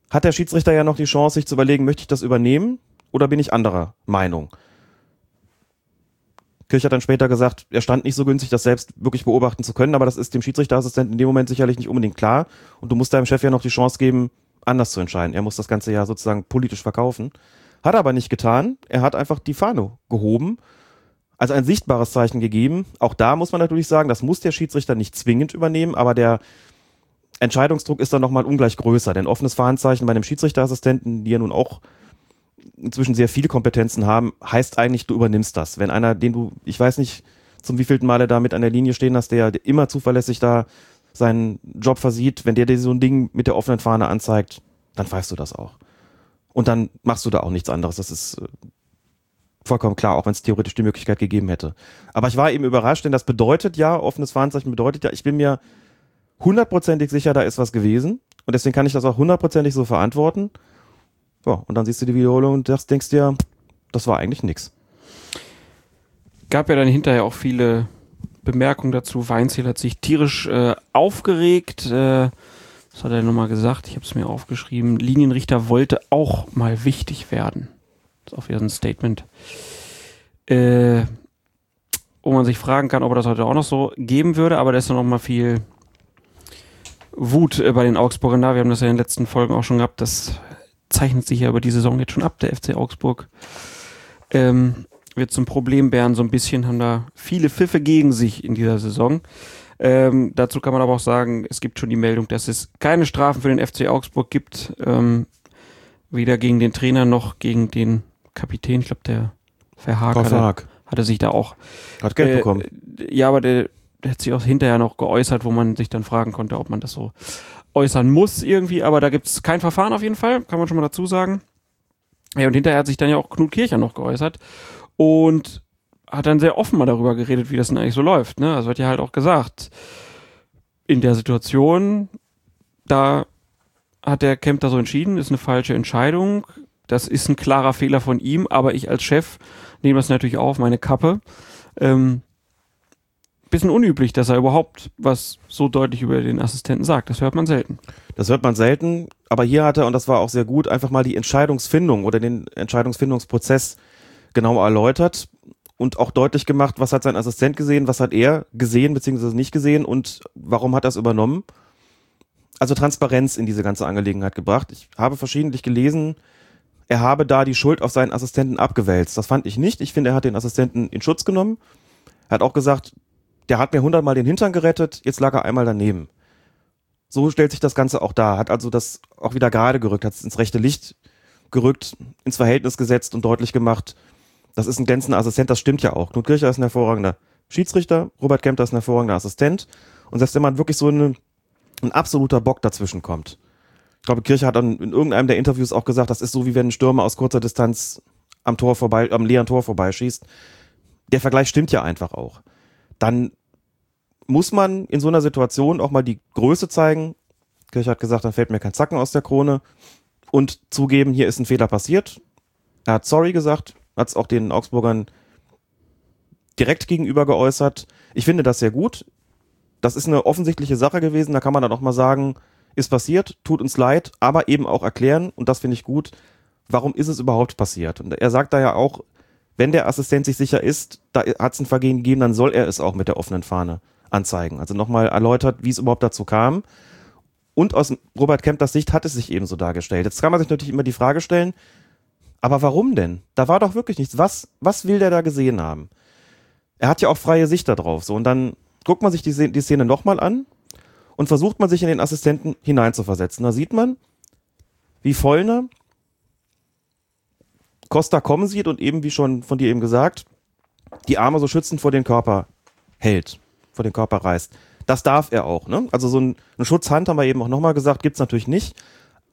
hat 0.09 0.23
der 0.23 0.31
Schiedsrichter 0.31 0.71
ja 0.73 0.83
noch 0.83 0.95
die 0.95 1.05
Chance, 1.05 1.35
sich 1.35 1.47
zu 1.47 1.55
überlegen, 1.55 1.85
möchte 1.85 2.01
ich 2.01 2.07
das 2.07 2.21
übernehmen 2.21 2.79
oder 3.11 3.27
bin 3.27 3.39
ich 3.39 3.53
anderer 3.53 3.95
Meinung? 4.05 4.55
Kirch 6.73 6.85
hat 6.85 6.91
dann 6.91 7.01
später 7.01 7.27
gesagt, 7.27 7.67
er 7.69 7.81
stand 7.81 8.03
nicht 8.03 8.15
so 8.15 8.25
günstig, 8.25 8.49
das 8.49 8.63
selbst 8.63 8.93
wirklich 8.95 9.25
beobachten 9.25 9.63
zu 9.63 9.75
können, 9.75 9.93
aber 9.93 10.05
das 10.05 10.17
ist 10.17 10.33
dem 10.33 10.41
Schiedsrichterassistenten 10.41 11.11
in 11.11 11.17
dem 11.19 11.27
Moment 11.27 11.47
sicherlich 11.47 11.77
nicht 11.77 11.87
unbedingt 11.87 12.17
klar. 12.17 12.47
Und 12.81 12.91
du 12.91 12.95
musst 12.95 13.13
deinem 13.13 13.27
Chef 13.27 13.43
ja 13.43 13.51
noch 13.51 13.61
die 13.61 13.69
Chance 13.69 13.99
geben, 13.99 14.31
anders 14.65 14.89
zu 14.89 14.99
entscheiden. 14.99 15.35
Er 15.35 15.43
muss 15.43 15.55
das 15.55 15.67
Ganze 15.67 15.91
ja 15.91 16.07
sozusagen 16.07 16.45
politisch 16.45 16.81
verkaufen. 16.81 17.31
Hat 17.83 17.93
er 17.93 17.99
aber 17.99 18.11
nicht 18.11 18.31
getan. 18.31 18.79
Er 18.89 19.01
hat 19.01 19.13
einfach 19.13 19.37
die 19.37 19.53
Fahne 19.53 19.91
gehoben, 20.09 20.57
also 21.37 21.53
ein 21.53 21.63
sichtbares 21.63 22.11
Zeichen 22.11 22.39
gegeben. 22.39 22.87
Auch 22.97 23.13
da 23.13 23.35
muss 23.35 23.51
man 23.51 23.61
natürlich 23.61 23.87
sagen, 23.87 24.09
das 24.09 24.23
muss 24.23 24.39
der 24.39 24.51
Schiedsrichter 24.51 24.95
nicht 24.95 25.15
zwingend 25.15 25.53
übernehmen, 25.53 25.93
aber 25.93 26.15
der 26.15 26.39
Entscheidungsdruck 27.39 27.99
ist 27.99 28.13
dann 28.13 28.21
nochmal 28.21 28.45
ungleich 28.45 28.77
größer. 28.77 29.13
Denn 29.13 29.27
offenes 29.27 29.53
Fahnenzeichen 29.53 30.07
bei 30.07 30.11
einem 30.11 30.23
Schiedsrichterassistenten, 30.23 31.23
die 31.23 31.29
ja 31.29 31.37
nun 31.37 31.51
auch 31.51 31.81
inzwischen 32.77 33.15
sehr 33.15 33.29
viele 33.29 33.47
Kompetenzen 33.47 34.05
haben, 34.05 34.33
heißt 34.43 34.77
eigentlich, 34.77 35.07
du 35.07 35.15
übernimmst 35.15 35.57
das. 35.57 35.77
Wenn 35.77 35.91
einer, 35.91 36.15
den 36.15 36.33
du, 36.33 36.51
ich 36.65 36.79
weiß 36.79 36.97
nicht, 36.97 37.23
zum 37.61 37.77
wievielten 37.77 38.07
Male 38.07 38.27
da 38.27 38.39
mit 38.39 38.53
an 38.53 38.61
der 38.61 38.69
Linie 38.69 38.93
stehen 38.93 39.15
hast, 39.15 39.31
der 39.31 39.65
immer 39.65 39.87
zuverlässig 39.87 40.39
da 40.39 40.65
seinen 41.13 41.59
Job 41.63 41.99
versieht, 41.99 42.45
wenn 42.45 42.55
der 42.55 42.65
dir 42.65 42.77
so 42.77 42.91
ein 42.91 42.99
Ding 42.99 43.29
mit 43.33 43.47
der 43.47 43.55
offenen 43.55 43.79
Fahne 43.79 44.07
anzeigt, 44.07 44.61
dann 44.95 45.07
pfeifst 45.07 45.31
du 45.31 45.35
das 45.35 45.53
auch. 45.53 45.77
Und 46.51 46.67
dann 46.67 46.89
machst 47.03 47.25
du 47.25 47.29
da 47.29 47.39
auch 47.39 47.49
nichts 47.49 47.69
anderes. 47.69 47.95
Das 47.95 48.11
ist 48.11 48.39
äh, 48.39 48.47
vollkommen 49.65 49.95
klar, 49.95 50.15
auch 50.15 50.25
wenn 50.25 50.31
es 50.31 50.41
theoretisch 50.41 50.75
die 50.75 50.83
Möglichkeit 50.83 51.19
gegeben 51.19 51.49
hätte. 51.49 51.75
Aber 52.13 52.27
ich 52.27 52.37
war 52.37 52.51
eben 52.51 52.63
überrascht, 52.63 53.05
denn 53.05 53.11
das 53.11 53.23
bedeutet 53.23 53.77
ja, 53.77 53.99
offenes 53.99 54.31
Fahnenzeichen 54.31 54.71
bedeutet 54.71 55.03
ja, 55.03 55.11
ich 55.11 55.23
bin 55.23 55.37
mir 55.37 55.59
hundertprozentig 56.39 57.09
sicher, 57.09 57.33
da 57.33 57.41
ist 57.41 57.57
was 57.57 57.71
gewesen. 57.71 58.19
Und 58.45 58.53
deswegen 58.53 58.73
kann 58.73 58.85
ich 58.85 58.93
das 58.93 59.05
auch 59.05 59.17
hundertprozentig 59.17 59.73
so 59.73 59.85
verantworten. 59.85 60.51
Ja, 61.45 61.63
und 61.67 61.75
dann 61.75 61.85
siehst 61.85 62.01
du 62.01 62.05
die 62.05 62.15
Wiederholung 62.15 62.53
und 62.53 62.69
das 62.69 62.87
denkst 62.87 63.09
dir, 63.09 63.35
das 63.91 64.07
war 64.07 64.17
eigentlich 64.17 64.43
nix. 64.43 64.71
Gab 66.49 66.69
ja 66.69 66.75
dann 66.75 66.87
hinterher 66.87 67.23
auch 67.23 67.33
viele 67.33 67.87
Bemerkungen 68.43 68.91
dazu. 68.91 69.27
Weinziel 69.29 69.65
hat 69.65 69.77
sich 69.77 69.97
tierisch 69.99 70.47
äh, 70.47 70.75
aufgeregt. 70.93 71.87
Äh, 71.87 72.29
was 72.91 73.03
hat 73.03 73.11
er 73.11 73.23
nochmal 73.23 73.47
gesagt? 73.47 73.87
Ich 73.87 73.95
habe 73.95 74.05
es 74.05 74.15
mir 74.15 74.27
aufgeschrieben. 74.27 74.97
Linienrichter 74.97 75.67
wollte 75.67 75.99
auch 76.09 76.47
mal 76.53 76.85
wichtig 76.85 77.31
werden. 77.31 77.69
Das 78.25 78.33
ist 78.33 78.39
auch 78.39 78.49
wieder 78.49 78.59
ein 78.59 78.69
Statement. 78.69 79.25
Äh, 80.45 81.03
wo 82.21 82.31
man 82.31 82.45
sich 82.45 82.57
fragen 82.57 82.87
kann, 82.87 83.03
ob 83.03 83.11
er 83.11 83.15
das 83.15 83.25
heute 83.25 83.45
auch 83.45 83.53
noch 83.53 83.63
so 83.63 83.91
geben 83.97 84.35
würde, 84.35 84.57
aber 84.57 84.71
da 84.71 84.77
ist 84.77 84.89
noch 84.89 85.03
mal 85.03 85.19
viel 85.19 85.61
Wut 87.11 87.59
äh, 87.59 87.71
bei 87.73 87.83
den 87.83 87.97
Augsburgern 87.97 88.41
da. 88.41 88.53
Wir 88.53 88.61
haben 88.61 88.69
das 88.69 88.81
ja 88.81 88.87
in 88.87 88.93
den 88.93 88.97
letzten 88.97 89.27
Folgen 89.27 89.53
auch 89.53 89.63
schon 89.63 89.77
gehabt. 89.77 90.01
Das 90.01 90.39
zeichnet 90.93 91.27
sich 91.27 91.41
ja 91.41 91.49
über 91.49 91.61
die 91.61 91.71
Saison 91.71 91.99
jetzt 91.99 92.11
schon 92.11 92.23
ab, 92.23 92.39
der 92.39 92.55
FC 92.55 92.75
Augsburg. 92.75 93.27
Ähm, 94.31 94.85
wird 95.15 95.31
zum 95.31 95.45
Problembären 95.45 96.15
so 96.15 96.23
ein 96.23 96.29
bisschen, 96.29 96.67
haben 96.67 96.79
da 96.79 97.05
viele 97.13 97.49
Pfiffe 97.49 97.81
gegen 97.81 98.13
sich 98.13 98.43
in 98.43 98.55
dieser 98.55 98.79
Saison. 98.79 99.21
Ähm, 99.79 100.31
dazu 100.35 100.59
kann 100.59 100.73
man 100.73 100.81
aber 100.81 100.93
auch 100.93 100.99
sagen, 100.99 101.45
es 101.49 101.59
gibt 101.59 101.79
schon 101.79 101.89
die 101.89 101.95
Meldung, 101.95 102.27
dass 102.27 102.47
es 102.47 102.71
keine 102.79 103.05
Strafen 103.05 103.41
für 103.41 103.53
den 103.53 103.65
FC 103.65 103.87
Augsburg 103.87 104.31
gibt. 104.31 104.73
Ähm, 104.83 105.27
weder 106.09 106.37
gegen 106.37 106.59
den 106.59 106.73
Trainer 106.73 107.05
noch 107.05 107.39
gegen 107.39 107.69
den 107.71 108.03
Kapitän. 108.33 108.81
Ich 108.81 108.87
glaube, 108.87 109.01
der 109.05 109.33
Verhaag 109.75 110.15
hatte, 110.15 110.67
hatte 110.85 111.03
sich 111.03 111.17
da 111.17 111.29
auch. 111.29 111.55
Hat 112.01 112.15
Geld 112.15 112.31
äh, 112.31 112.35
bekommen. 112.37 112.63
Ja, 113.09 113.27
aber 113.29 113.41
der, 113.41 113.69
der 114.03 114.11
hat 114.11 114.21
sich 114.21 114.31
auch 114.31 114.43
hinterher 114.43 114.77
noch 114.77 114.97
geäußert, 114.97 115.43
wo 115.43 115.51
man 115.51 115.75
sich 115.75 115.89
dann 115.89 116.03
fragen 116.03 116.31
konnte, 116.31 116.59
ob 116.59 116.69
man 116.69 116.79
das 116.79 116.91
so 116.91 117.11
äußern 117.73 118.09
muss 118.09 118.43
irgendwie. 118.43 118.83
Aber 118.83 119.01
da 119.01 119.09
gibt 119.09 119.27
es 119.27 119.43
kein 119.43 119.59
Verfahren 119.59 119.93
auf 119.93 120.03
jeden 120.03 120.15
Fall, 120.15 120.43
kann 120.43 120.59
man 120.59 120.67
schon 120.67 120.77
mal 120.77 120.83
dazu 120.83 121.05
sagen. 121.05 121.41
Ja, 122.35 122.47
und 122.47 122.53
hinterher 122.53 122.79
hat 122.79 122.87
sich 122.87 122.97
dann 122.97 123.09
ja 123.09 123.17
auch 123.17 123.29
Knut 123.29 123.51
Kircher 123.51 123.77
noch 123.77 123.93
geäußert 123.93 124.39
und 124.95 125.61
hat 126.09 126.25
dann 126.25 126.39
sehr 126.39 126.57
offen 126.57 126.77
mal 126.77 126.85
darüber 126.85 127.15
geredet, 127.15 127.51
wie 127.51 127.57
das 127.57 127.69
denn 127.69 127.77
eigentlich 127.77 127.93
so 127.93 128.01
läuft. 128.01 128.39
Ne? 128.39 128.55
Also 128.55 128.69
hat 128.69 128.79
ja 128.79 128.87
halt 128.87 128.99
auch 128.99 129.11
gesagt, 129.11 129.69
in 130.87 131.01
der 131.01 131.15
Situation, 131.15 132.09
da 132.85 133.25
hat 134.05 134.21
der 134.21 134.37
Camp 134.37 134.59
da 134.61 134.69
so 134.69 134.77
entschieden, 134.77 135.17
ist 135.17 135.29
eine 135.29 135.37
falsche 135.37 135.73
Entscheidung. 135.73 136.45
Das 136.87 137.07
ist 137.07 137.29
ein 137.29 137.35
klarer 137.35 137.73
Fehler 137.73 138.01
von 138.01 138.19
ihm, 138.19 138.47
aber 138.47 138.73
ich 138.73 138.89
als 138.89 139.03
Chef 139.03 139.37
nehme 139.81 139.97
das 139.97 140.09
natürlich 140.09 140.37
auf, 140.37 140.59
meine 140.59 140.77
Kappe. 140.77 141.21
Ähm, 141.79 142.21
bisschen 143.53 143.69
unüblich, 143.69 144.13
dass 144.13 144.29
er 144.29 144.37
überhaupt 144.37 144.89
was 144.97 145.37
so 145.47 145.69
deutlich 145.69 146.01
über 146.01 146.19
den 146.21 146.41
Assistenten 146.41 146.83
sagt. 146.83 147.11
Das 147.11 147.21
hört 147.21 147.35
man 147.35 147.45
selten. 147.45 147.77
Das 148.15 148.27
hört 148.29 148.41
man 148.41 148.55
selten, 148.55 149.07
aber 149.29 149.43
hier 149.43 149.63
hat 149.63 149.77
er, 149.77 149.85
und 149.85 149.93
das 149.93 150.07
war 150.07 150.19
auch 150.19 150.29
sehr 150.29 150.43
gut, 150.43 150.67
einfach 150.67 150.89
mal 150.89 151.03
die 151.03 151.15
Entscheidungsfindung 151.15 152.03
oder 152.03 152.19
den 152.19 152.47
Entscheidungsfindungsprozess 152.55 153.77
genau 154.33 154.63
erläutert 154.63 155.29
und 155.77 155.99
auch 155.99 156.09
deutlich 156.09 156.47
gemacht, 156.47 156.79
was 156.79 156.93
hat 156.93 157.03
sein 157.03 157.15
Assistent 157.15 157.55
gesehen, 157.55 157.87
was 157.87 157.99
hat 157.99 158.11
er 158.11 158.47
gesehen 158.53 158.95
bzw. 158.95 159.35
nicht 159.35 159.51
gesehen 159.51 159.85
und 159.85 160.21
warum 160.33 160.75
hat 160.75 160.85
er 160.85 160.89
es 160.89 160.95
übernommen. 160.95 161.43
Also 162.57 162.73
Transparenz 162.73 163.37
in 163.37 163.45
diese 163.45 163.61
ganze 163.61 163.85
Angelegenheit 163.85 164.33
gebracht. 164.33 164.71
Ich 164.71 164.89
habe 164.97 165.15
verschiedentlich 165.15 165.61
gelesen, 165.61 166.15
er 166.87 167.01
habe 167.01 167.27
da 167.27 167.45
die 167.45 167.55
Schuld 167.55 167.83
auf 167.83 167.91
seinen 167.91 168.13
Assistenten 168.13 168.57
abgewälzt. 168.57 169.15
Das 169.15 169.27
fand 169.27 169.45
ich 169.45 169.57
nicht. 169.57 169.79
Ich 169.79 169.93
finde, 169.93 170.09
er 170.09 170.15
hat 170.15 170.25
den 170.25 170.35
Assistenten 170.35 170.89
in 170.89 171.01
Schutz 171.01 171.23
genommen. 171.23 171.59
Er 172.29 172.35
hat 172.35 172.41
auch 172.41 172.53
gesagt, 172.53 172.93
der 173.49 173.57
hat 173.57 173.73
mir 173.73 173.81
hundertmal 173.81 174.15
den 174.15 174.25
Hintern 174.25 174.53
gerettet, 174.53 175.01
jetzt 175.03 175.19
lag 175.19 175.33
er 175.33 175.45
einmal 175.45 175.65
daneben. 175.65 176.09
So 177.09 177.29
stellt 177.29 177.51
sich 177.51 177.59
das 177.59 177.75
Ganze 177.75 178.01
auch 178.01 178.13
da. 178.13 178.37
Hat 178.37 178.49
also 178.49 178.69
das 178.69 178.99
auch 179.17 179.35
wieder 179.35 179.51
gerade 179.51 179.79
gerückt, 179.79 180.05
hat 180.05 180.13
es 180.13 180.23
ins 180.23 180.39
rechte 180.39 180.57
Licht 180.57 180.95
gerückt, 181.51 181.95
ins 182.23 182.37
Verhältnis 182.37 182.77
gesetzt 182.77 183.13
und 183.13 183.23
deutlich 183.23 183.53
gemacht, 183.53 183.95
das 184.55 184.67
ist 184.67 184.79
ein 184.79 184.85
glänzender 184.85 185.17
Assistent, 185.17 185.49
das 185.49 185.59
stimmt 185.59 185.81
ja 185.81 185.93
auch. 185.93 186.11
Knut 186.11 186.25
Kircher 186.25 186.49
ist 186.49 186.57
ein 186.57 186.63
hervorragender 186.63 187.17
Schiedsrichter, 187.49 188.11
Robert 188.21 188.41
Kempter 188.41 188.63
ist 188.63 188.71
ein 188.71 188.77
hervorragender 188.77 189.15
Assistent. 189.15 189.67
Und 190.11 190.19
selbst 190.19 190.35
wenn 190.35 190.41
man 190.41 190.57
wirklich 190.57 190.77
so 190.77 190.87
eine, 190.87 191.13
ein 191.81 191.91
absoluter 191.91 192.41
Bock 192.41 192.61
dazwischen 192.61 193.01
kommt. 193.01 193.39
Ich 194.01 194.05
glaube, 194.05 194.21
Kircher 194.21 194.47
hat 194.47 194.55
dann 194.55 194.77
in 194.77 194.91
irgendeinem 194.91 195.27
der 195.27 195.37
Interviews 195.37 195.71
auch 195.71 195.85
gesagt, 195.85 196.09
das 196.09 196.21
ist 196.21 196.31
so 196.31 196.45
wie 196.45 196.55
wenn 196.55 196.67
ein 196.67 196.71
Stürmer 196.71 197.03
aus 197.03 197.15
kurzer 197.15 197.39
Distanz 197.39 198.01
am 198.43 198.57
Tor 198.57 198.75
vorbei, 198.75 199.09
am 199.11 199.25
leeren 199.25 199.45
Tor 199.45 199.63
vorbeischießt. 199.63 200.25
Der 201.11 201.21
Vergleich 201.21 201.47
stimmt 201.49 201.71
ja 201.71 201.81
einfach 201.81 202.13
auch. 202.13 202.41
Dann 203.03 203.33
muss 204.27 204.53
man 204.53 204.85
in 204.85 205.01
so 205.01 205.09
einer 205.09 205.19
Situation 205.19 205.81
auch 205.81 205.91
mal 205.91 206.03
die 206.03 206.21
Größe 206.35 206.69
zeigen. 206.69 207.15
Kircher 207.69 207.91
hat 207.91 207.99
gesagt, 207.99 208.23
dann 208.23 208.31
fällt 208.31 208.49
mir 208.49 208.61
kein 208.61 208.71
Zacken 208.71 208.97
aus 208.97 209.11
der 209.11 209.21
Krone 209.21 209.59
und 210.31 210.61
zugeben, 210.73 211.11
hier 211.11 211.27
ist 211.27 211.37
ein 211.37 211.45
Fehler 211.45 211.67
passiert. 211.67 212.21
Er 212.85 212.93
hat 212.93 213.05
sorry 213.05 213.33
gesagt, 213.33 213.75
hat 213.97 214.07
es 214.07 214.15
auch 214.15 214.25
den 214.25 214.53
Augsburgern 214.53 215.07
direkt 216.57 216.87
gegenüber 216.87 217.25
geäußert. 217.25 217.87
Ich 218.13 218.23
finde 218.23 218.41
das 218.41 218.59
sehr 218.59 218.71
gut. 218.71 219.05
Das 219.81 219.97
ist 219.97 220.07
eine 220.07 220.25
offensichtliche 220.25 220.77
Sache 220.77 221.01
gewesen. 221.01 221.33
Da 221.33 221.41
kann 221.41 221.51
man 221.51 221.61
dann 221.61 221.73
auch 221.73 221.81
mal 221.81 221.91
sagen, 221.91 222.35
ist 222.73 222.87
passiert, 222.87 223.37
tut 223.43 223.59
uns 223.59 223.75
leid, 223.75 224.13
aber 224.21 224.47
eben 224.47 224.65
auch 224.65 224.81
erklären, 224.81 225.33
und 225.35 225.49
das 225.49 225.59
finde 225.59 225.73
ich 225.73 225.83
gut, 225.83 226.11
warum 226.69 226.93
ist 226.93 227.09
es 227.09 227.19
überhaupt 227.19 227.57
passiert? 227.57 227.99
Und 227.99 228.13
er 228.13 228.31
sagt 228.31 228.53
da 228.53 228.61
ja 228.61 228.75
auch, 228.75 229.01
wenn 229.57 229.71
der 229.71 229.87
Assistent 229.87 230.25
sich 230.25 230.37
sicher 230.37 230.63
ist, 230.63 231.01
da 231.11 231.21
hat 231.39 231.53
es 231.53 231.59
ein 231.59 231.65
Vergehen 231.65 231.97
gegeben, 231.97 232.21
dann 232.21 232.33
soll 232.33 232.53
er 232.53 232.67
es 232.67 232.79
auch 232.79 232.95
mit 232.95 233.07
der 233.07 233.17
offenen 233.17 233.43
Fahne 233.43 233.81
anzeigen. 234.09 234.59
Also 234.59 234.73
nochmal 234.73 235.07
erläutert, 235.07 235.57
wie 235.61 235.69
es 235.69 235.77
überhaupt 235.77 236.03
dazu 236.03 236.25
kam. 236.25 236.63
Und 237.55 237.75
aus 237.75 237.93
Robert 238.17 238.41
Kempters 238.41 238.73
Sicht 238.73 238.93
hat 238.93 239.05
es 239.05 239.13
sich 239.13 239.31
eben 239.31 239.45
so 239.45 239.55
dargestellt. 239.55 240.05
Jetzt 240.05 240.21
kann 240.21 240.31
man 240.31 240.39
sich 240.39 240.49
natürlich 240.49 240.73
immer 240.73 240.83
die 240.83 240.91
Frage 240.91 241.21
stellen, 241.21 241.53
aber 242.41 242.61
warum 242.61 242.95
denn? 242.95 243.21
Da 243.35 243.47
war 243.47 243.59
doch 243.59 243.75
wirklich 243.75 243.99
nichts. 243.99 244.17
Was, 244.17 244.49
was 244.59 244.85
will 244.85 244.99
der 244.99 245.11
da 245.11 245.21
gesehen 245.21 245.61
haben? 245.61 245.89
Er 246.77 246.89
hat 246.89 247.01
ja 247.01 247.09
auch 247.09 247.17
freie 247.17 247.47
Sicht 247.47 247.67
darauf. 247.67 248.03
So, 248.03 248.15
und 248.15 248.23
dann 248.23 248.53
guckt 248.83 249.01
man 249.01 249.11
sich 249.11 249.21
die, 249.21 249.51
die 249.51 249.61
Szene 249.61 249.85
nochmal 249.85 250.19
an 250.19 250.45
und 251.15 251.27
versucht 251.27 251.59
man 251.59 251.69
sich 251.69 251.83
in 251.83 251.87
den 251.87 251.99
Assistenten 251.99 252.55
hineinzuversetzen. 252.61 253.43
Da 253.43 253.51
sieht 253.51 253.71
man, 253.71 253.97
wie 255.01 255.13
Vollner 255.13 255.65
Costa 257.93 258.21
kommen 258.21 258.47
sieht 258.47 258.67
und 258.67 258.81
eben, 258.81 259.03
wie 259.03 259.11
schon 259.11 259.43
von 259.43 259.59
dir 259.59 259.69
eben 259.69 259.79
gesagt, 259.79 260.25
die 261.07 261.19
Arme 261.19 261.37
so 261.37 261.47
schützend 261.47 261.79
vor 261.79 261.91
den 261.91 262.03
Körper 262.03 262.47
hält, 262.97 263.39
vor 263.71 263.83
den 263.83 263.93
Körper 263.93 264.17
reißt. 264.17 264.51
Das 264.87 265.03
darf 265.03 265.31
er 265.31 265.45
auch. 265.45 265.67
Ne? 265.67 265.89
Also 265.91 266.07
so 266.07 266.19
ein, 266.19 266.35
eine 266.57 266.65
Schutzhand, 266.65 267.07
haben 267.07 267.17
wir 267.17 267.25
eben 267.25 267.43
auch 267.43 267.47
nochmal 267.47 267.75
gesagt, 267.75 268.01
gibt's 268.01 268.19
natürlich 268.19 268.47
nicht. 268.47 268.75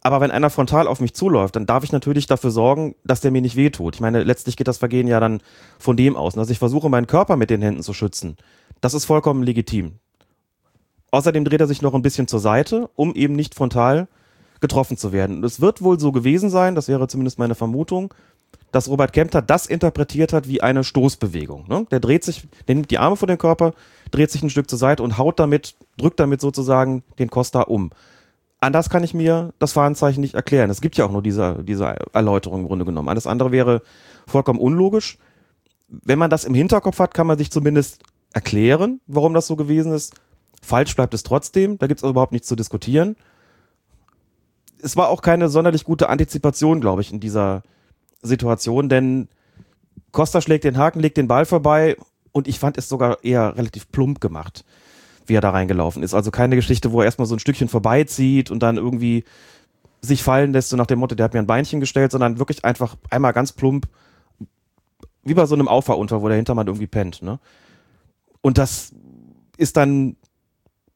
Aber 0.03 0.21
wenn 0.21 0.31
einer 0.31 0.51
frontal 0.51 0.89
auf 0.89 1.01
mich 1.01 1.15
zuläuft, 1.15 1.57
dann 1.57 1.65
darf 1.65 1.85
ich 1.85 1.93
natürlich 1.93 2.27
dafür 2.27 2.51
sorgen, 2.51 2.97
dass 3.03 3.23
der 3.23 3.31
mir 3.31 3.41
nicht 3.41 3.57
wehtut. 3.57 3.95
Ich 3.95 4.03
meine, 4.03 4.25
letztlich 4.25 4.59
geht 4.59 4.69
das 4.69 4.77
Vergehen 4.77 5.09
ja 5.09 5.21
dann 5.21 5.41
von 5.79 5.97
dem 5.97 6.15
aus, 6.15 6.35
dass 6.35 6.51
ich 6.51 6.59
versuche, 6.59 6.91
meinen 6.91 7.07
Körper 7.07 7.37
mit 7.37 7.49
den 7.49 7.63
Händen 7.63 7.83
zu 7.83 7.95
schützen. 7.95 8.37
Das 8.83 8.93
ist 8.93 9.07
vollkommen 9.07 9.43
legitim. 9.43 10.01
Außerdem 11.13 11.47
dreht 11.47 11.63
er 11.63 11.67
sich 11.67 11.81
noch 11.81 11.95
ein 11.95 12.03
bisschen 12.03 12.29
zur 12.29 12.41
Seite, 12.41 12.91
um 12.95 13.15
eben 13.15 13.35
nicht 13.35 13.55
frontal 13.55 14.07
getroffen 14.61 14.97
zu 14.97 15.13
werden. 15.13 15.39
Und 15.39 15.45
es 15.45 15.61
wird 15.61 15.83
wohl 15.83 15.99
so 15.99 16.13
gewesen 16.13 16.51
sein, 16.51 16.75
das 16.75 16.89
wäre 16.89 17.09
zumindest 17.09 17.39
meine 17.39 17.55
Vermutung, 17.55 18.15
dass 18.73 18.89
Robert 18.89 19.13
Kempter 19.13 19.43
das 19.43 19.67
interpretiert 19.67 20.33
hat 20.33 20.49
wie 20.49 20.61
eine 20.61 20.85
Stoßbewegung. 20.85 21.67
Ne? 21.69 21.87
Der 21.91 22.01
dreht 22.01 22.25
sich, 22.25 22.47
der 22.69 22.77
nimmt 22.77 22.91
die 22.91 22.99
Arme 22.99 23.17
vor 23.17 23.27
den 23.27 23.39
Körper, 23.39 23.75
dreht 24.11 24.31
sich 24.31 24.43
ein 24.43 24.51
Stück 24.51 24.71
zur 24.71 24.79
Seite 24.79 25.03
und 25.03 25.19
haut 25.19 25.41
damit, 25.41 25.75
drückt 25.97 26.21
damit 26.21 26.41
sozusagen 26.41 27.03
den 27.19 27.31
Costa 27.31 27.63
um 27.63 27.91
anders 28.61 28.91
kann 28.91 29.03
ich 29.03 29.15
mir 29.15 29.53
das 29.59 29.73
Fahnenzeichen 29.73 30.21
nicht 30.21 30.35
erklären. 30.35 30.71
Es 30.71 30.81
gibt 30.81 30.97
ja 30.97 31.07
auch 31.07 31.11
nur 31.11 31.23
diese, 31.23 31.65
diese 31.65 31.97
Erläuterung 32.13 32.61
im 32.61 32.67
Grunde 32.67 32.85
genommen. 32.85 33.09
Alles 33.09 33.27
andere 33.27 33.53
wäre 33.53 33.83
vollkommen 34.27 34.61
unlogisch. 34.61 35.19
Wenn 35.89 36.19
man 36.19 36.31
das 36.31 36.45
im 36.45 36.55
Hinterkopf 36.55 36.99
hat, 36.99 37.15
kann 37.15 37.27
man 37.27 37.39
sich 37.39 37.51
zumindest 37.51 38.03
erklären, 38.33 39.01
warum 39.07 39.35
das 39.35 39.47
so 39.47 39.57
gewesen 39.57 39.93
ist. 39.93 40.15
Falsch 40.63 40.95
bleibt 40.95 41.15
es 41.15 41.23
trotzdem. 41.23 41.79
Da 41.79 41.87
gibt 41.87 42.03
es 42.03 42.09
überhaupt 42.09 42.33
nichts 42.33 42.47
zu 42.47 42.55
diskutieren. 42.55 43.17
Es 44.83 44.97
war 44.97 45.09
auch 45.09 45.23
keine 45.23 45.49
sonderlich 45.49 45.85
gute 45.85 46.09
Antizipation, 46.09 46.81
glaube 46.81 47.03
ich, 47.03 47.13
in 47.13 47.21
dieser 47.21 47.63
Situation, 48.23 48.89
denn 48.89 49.29
Costa 50.13 50.41
schlägt 50.41 50.65
den 50.65 50.77
Haken, 50.77 51.01
legt 51.01 51.17
den 51.17 51.29
Ball 51.29 51.47
vorbei 51.47 51.97
und 52.33 52.49
ich 52.49 52.59
fand 52.59 52.79
es 52.79 52.89
sogar 52.89 53.23
eher 53.25 53.57
relativ 53.57 53.91
plump 53.91 54.21
gemacht 54.21 54.65
wie 55.31 55.37
er 55.37 55.41
da 55.41 55.51
reingelaufen 55.51 56.03
ist. 56.03 56.13
Also 56.13 56.31
keine 56.31 56.57
Geschichte, 56.57 56.93
wo 56.93 57.01
er 57.01 57.07
erstmal 57.07 57.27
so 57.27 57.35
ein 57.35 57.39
Stückchen 57.39 57.69
vorbeizieht 57.69 58.51
und 58.51 58.63
dann 58.63 58.77
irgendwie 58.77 59.25
sich 60.03 60.23
fallen 60.23 60.53
lässt, 60.53 60.71
so 60.71 60.77
nach 60.77 60.87
dem 60.87 60.99
Motto, 60.99 61.15
der 61.15 61.25
hat 61.25 61.33
mir 61.33 61.39
ein 61.39 61.47
Beinchen 61.47 61.81
gestellt, 61.81 62.11
sondern 62.11 62.39
wirklich 62.39 62.65
einfach 62.65 62.97
einmal 63.11 63.33
ganz 63.33 63.53
plump, 63.53 63.87
wie 65.23 65.35
bei 65.35 65.47
so 65.47 65.55
einem 65.55 65.69
Auffahrunfall, 65.69 66.21
wo 66.21 66.29
der 66.29 66.37
Hintermann 66.37 66.67
irgendwie 66.67 66.87
pennt. 66.87 67.23
Ne? 67.23 67.39
Und 68.43 68.59
das 68.59 68.93
ist 69.57 69.77
dann 69.77 70.17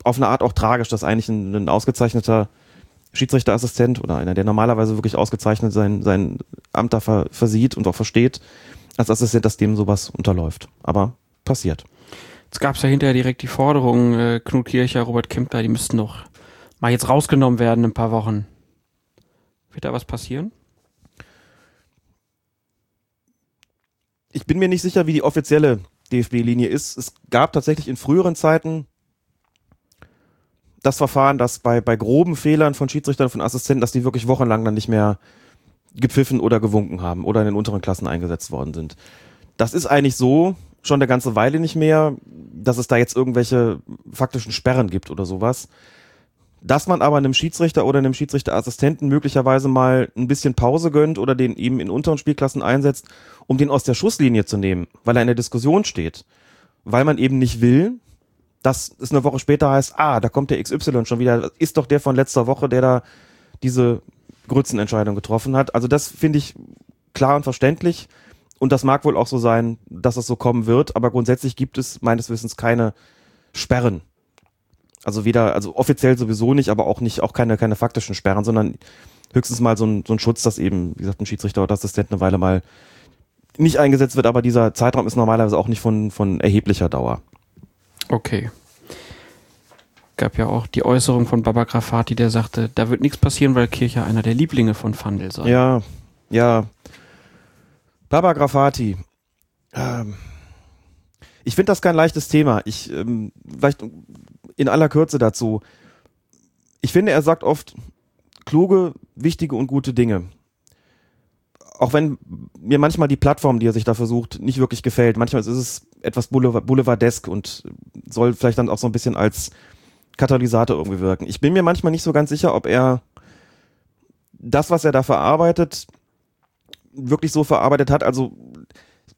auf 0.02 0.16
eine 0.16 0.28
Art 0.28 0.42
auch 0.42 0.52
tragisch, 0.52 0.88
dass 0.88 1.04
eigentlich 1.04 1.28
ein, 1.28 1.54
ein 1.54 1.68
ausgezeichneter 1.68 2.48
Schiedsrichterassistent 3.14 4.02
oder 4.02 4.16
einer, 4.16 4.34
der 4.34 4.44
normalerweise 4.44 4.96
wirklich 4.96 5.16
ausgezeichnet 5.16 5.72
sein, 5.72 6.02
sein 6.02 6.38
Amt 6.72 6.92
da 6.92 7.00
ver, 7.00 7.26
versieht 7.30 7.76
und 7.76 7.86
auch 7.86 7.94
versteht, 7.94 8.40
als 8.96 9.10
Assistent, 9.10 9.44
dass 9.44 9.56
dem 9.56 9.76
sowas 9.76 10.10
unterläuft. 10.10 10.68
Aber 10.82 11.16
passiert. 11.44 11.84
Jetzt 12.46 12.60
gab 12.60 12.76
es 12.76 12.82
ja 12.82 12.88
hinterher 12.88 13.14
direkt 13.14 13.42
die 13.42 13.48
Forderung, 13.48 14.14
äh, 14.14 14.40
Knut 14.44 14.66
Kircher, 14.66 15.02
Robert 15.02 15.28
Kempter, 15.28 15.62
die 15.62 15.68
müssten 15.68 15.96
doch 15.96 16.24
mal 16.80 16.90
jetzt 16.90 17.08
rausgenommen 17.08 17.58
werden 17.58 17.84
in 17.84 17.90
ein 17.90 17.94
paar 17.94 18.10
Wochen. 18.10 18.46
Wird 19.72 19.84
da 19.84 19.92
was 19.92 20.04
passieren? 20.04 20.52
Ich 24.32 24.46
bin 24.46 24.58
mir 24.58 24.68
nicht 24.68 24.82
sicher, 24.82 25.06
wie 25.06 25.12
die 25.12 25.22
offizielle 25.22 25.80
DFB-Linie 26.12 26.68
ist. 26.68 26.96
Es 26.96 27.14
gab 27.30 27.52
tatsächlich 27.52 27.88
in 27.88 27.96
früheren 27.96 28.34
Zeiten 28.34 28.86
das 30.84 30.98
Verfahren, 30.98 31.38
dass 31.38 31.58
bei, 31.58 31.80
bei 31.80 31.96
groben 31.96 32.36
Fehlern 32.36 32.74
von 32.74 32.88
Schiedsrichtern, 32.88 33.30
von 33.30 33.40
Assistenten, 33.40 33.80
dass 33.80 33.92
die 33.92 34.04
wirklich 34.04 34.28
wochenlang 34.28 34.64
dann 34.64 34.74
nicht 34.74 34.88
mehr 34.88 35.18
gepfiffen 35.94 36.40
oder 36.40 36.60
gewunken 36.60 37.00
haben 37.00 37.24
oder 37.24 37.40
in 37.40 37.46
den 37.46 37.56
unteren 37.56 37.80
Klassen 37.80 38.06
eingesetzt 38.06 38.50
worden 38.50 38.74
sind. 38.74 38.96
Das 39.56 39.72
ist 39.72 39.86
eigentlich 39.86 40.16
so 40.16 40.56
schon 40.82 40.98
eine 40.98 41.06
ganze 41.06 41.34
Weile 41.34 41.58
nicht 41.58 41.76
mehr, 41.76 42.14
dass 42.26 42.76
es 42.76 42.86
da 42.86 42.96
jetzt 42.96 43.16
irgendwelche 43.16 43.80
faktischen 44.12 44.52
Sperren 44.52 44.90
gibt 44.90 45.10
oder 45.10 45.24
sowas. 45.24 45.68
Dass 46.60 46.86
man 46.86 47.00
aber 47.00 47.16
einem 47.16 47.34
Schiedsrichter 47.34 47.86
oder 47.86 47.98
einem 47.98 48.14
Schiedsrichterassistenten 48.14 49.08
möglicherweise 49.08 49.68
mal 49.68 50.10
ein 50.16 50.28
bisschen 50.28 50.54
Pause 50.54 50.90
gönnt 50.90 51.18
oder 51.18 51.34
den 51.34 51.56
eben 51.56 51.80
in 51.80 51.90
unteren 51.90 52.18
Spielklassen 52.18 52.62
einsetzt, 52.62 53.06
um 53.46 53.56
den 53.56 53.70
aus 53.70 53.84
der 53.84 53.94
Schusslinie 53.94 54.44
zu 54.44 54.58
nehmen, 54.58 54.86
weil 55.04 55.16
er 55.16 55.22
in 55.22 55.28
der 55.28 55.34
Diskussion 55.34 55.84
steht. 55.84 56.24
Weil 56.84 57.04
man 57.04 57.18
eben 57.18 57.38
nicht 57.38 57.60
will, 57.60 58.00
dass 58.64 58.96
es 58.98 59.10
eine 59.10 59.22
Woche 59.24 59.38
später 59.38 59.70
heißt, 59.70 59.92
ah, 59.98 60.20
da 60.20 60.30
kommt 60.30 60.50
der 60.50 60.60
XY 60.60 61.04
schon 61.04 61.18
wieder, 61.18 61.50
ist 61.58 61.76
doch 61.76 61.84
der 61.84 62.00
von 62.00 62.16
letzter 62.16 62.46
Woche, 62.46 62.66
der 62.66 62.80
da 62.80 63.02
diese 63.62 64.00
Grützenentscheidung 64.48 65.14
getroffen 65.14 65.54
hat. 65.54 65.74
Also 65.74 65.86
das 65.86 66.08
finde 66.08 66.38
ich 66.38 66.54
klar 67.12 67.36
und 67.36 67.42
verständlich. 67.42 68.08
Und 68.58 68.72
das 68.72 68.82
mag 68.82 69.04
wohl 69.04 69.18
auch 69.18 69.26
so 69.26 69.36
sein, 69.36 69.76
dass 69.90 70.16
es 70.16 70.26
so 70.26 70.36
kommen 70.36 70.64
wird, 70.64 70.96
aber 70.96 71.10
grundsätzlich 71.10 71.56
gibt 71.56 71.76
es 71.76 72.00
meines 72.00 72.30
Wissens 72.30 72.56
keine 72.56 72.94
Sperren. 73.52 74.00
Also 75.04 75.26
weder, 75.26 75.54
also 75.54 75.76
offiziell 75.76 76.16
sowieso 76.16 76.54
nicht, 76.54 76.70
aber 76.70 76.86
auch 76.86 77.02
nicht, 77.02 77.20
auch 77.20 77.34
keine, 77.34 77.58
keine 77.58 77.76
faktischen 77.76 78.14
Sperren, 78.14 78.44
sondern 78.44 78.76
höchstens 79.34 79.60
mal 79.60 79.76
so 79.76 79.84
ein, 79.84 80.04
so 80.06 80.14
ein 80.14 80.18
Schutz, 80.18 80.42
dass 80.42 80.58
eben, 80.58 80.94
wie 80.96 81.02
gesagt, 81.02 81.20
ein 81.20 81.26
Schiedsrichter 81.26 81.62
oder 81.62 81.74
Assistent 81.74 82.10
eine 82.10 82.20
Weile 82.20 82.38
mal 82.38 82.62
nicht 83.58 83.78
eingesetzt 83.78 84.16
wird, 84.16 84.24
aber 84.24 84.40
dieser 84.40 84.72
Zeitraum 84.72 85.06
ist 85.06 85.16
normalerweise 85.16 85.58
auch 85.58 85.68
nicht 85.68 85.80
von, 85.80 86.10
von 86.10 86.40
erheblicher 86.40 86.88
Dauer. 86.88 87.20
Okay. 88.08 88.50
Gab 90.16 90.38
ja 90.38 90.46
auch 90.46 90.66
die 90.66 90.84
Äußerung 90.84 91.26
von 91.26 91.42
Baba 91.42 91.64
Grafati, 91.64 92.14
der 92.14 92.30
sagte, 92.30 92.70
da 92.74 92.88
wird 92.88 93.00
nichts 93.00 93.16
passieren, 93.16 93.54
weil 93.54 93.66
Kircher 93.66 94.04
einer 94.04 94.22
der 94.22 94.34
Lieblinge 94.34 94.74
von 94.74 94.94
Fandel 94.94 95.32
sei. 95.32 95.48
Ja, 95.48 95.82
ja. 96.30 96.66
Baba 98.08 98.32
Grafati. 98.32 98.96
Ähm, 99.72 100.14
ich 101.42 101.56
finde 101.56 101.70
das 101.70 101.82
kein 101.82 101.96
leichtes 101.96 102.28
Thema. 102.28 102.62
Ich, 102.64 102.92
ähm, 102.92 103.32
vielleicht 103.58 103.84
in 104.56 104.68
aller 104.68 104.88
Kürze 104.88 105.18
dazu. 105.18 105.60
Ich 106.80 106.92
finde, 106.92 107.12
er 107.12 107.22
sagt 107.22 107.42
oft 107.42 107.74
kluge, 108.44 108.94
wichtige 109.16 109.56
und 109.56 109.66
gute 109.66 109.94
Dinge. 109.94 110.24
Auch 111.76 111.92
wenn 111.92 112.18
mir 112.60 112.78
manchmal 112.78 113.08
die 113.08 113.16
Plattform, 113.16 113.58
die 113.58 113.66
er 113.66 113.72
sich 113.72 113.84
da 113.84 113.94
versucht, 113.94 114.40
nicht 114.40 114.58
wirklich 114.58 114.82
gefällt. 114.82 115.16
Manchmal 115.16 115.40
ist 115.40 115.48
es 115.48 115.86
etwas 116.02 116.28
Boulevardesk 116.28 117.26
und 117.26 117.64
soll 118.08 118.32
vielleicht 118.32 118.58
dann 118.58 118.68
auch 118.68 118.78
so 118.78 118.86
ein 118.86 118.92
bisschen 118.92 119.16
als 119.16 119.50
Katalysator 120.16 120.76
irgendwie 120.76 121.00
wirken. 121.00 121.26
Ich 121.26 121.40
bin 121.40 121.52
mir 121.52 121.64
manchmal 121.64 121.90
nicht 121.90 122.04
so 122.04 122.12
ganz 122.12 122.30
sicher, 122.30 122.54
ob 122.54 122.66
er 122.66 123.02
das, 124.32 124.70
was 124.70 124.84
er 124.84 124.92
da 124.92 125.02
verarbeitet, 125.02 125.88
wirklich 126.92 127.32
so 127.32 127.42
verarbeitet 127.42 127.90
hat. 127.90 128.04
Also 128.04 128.36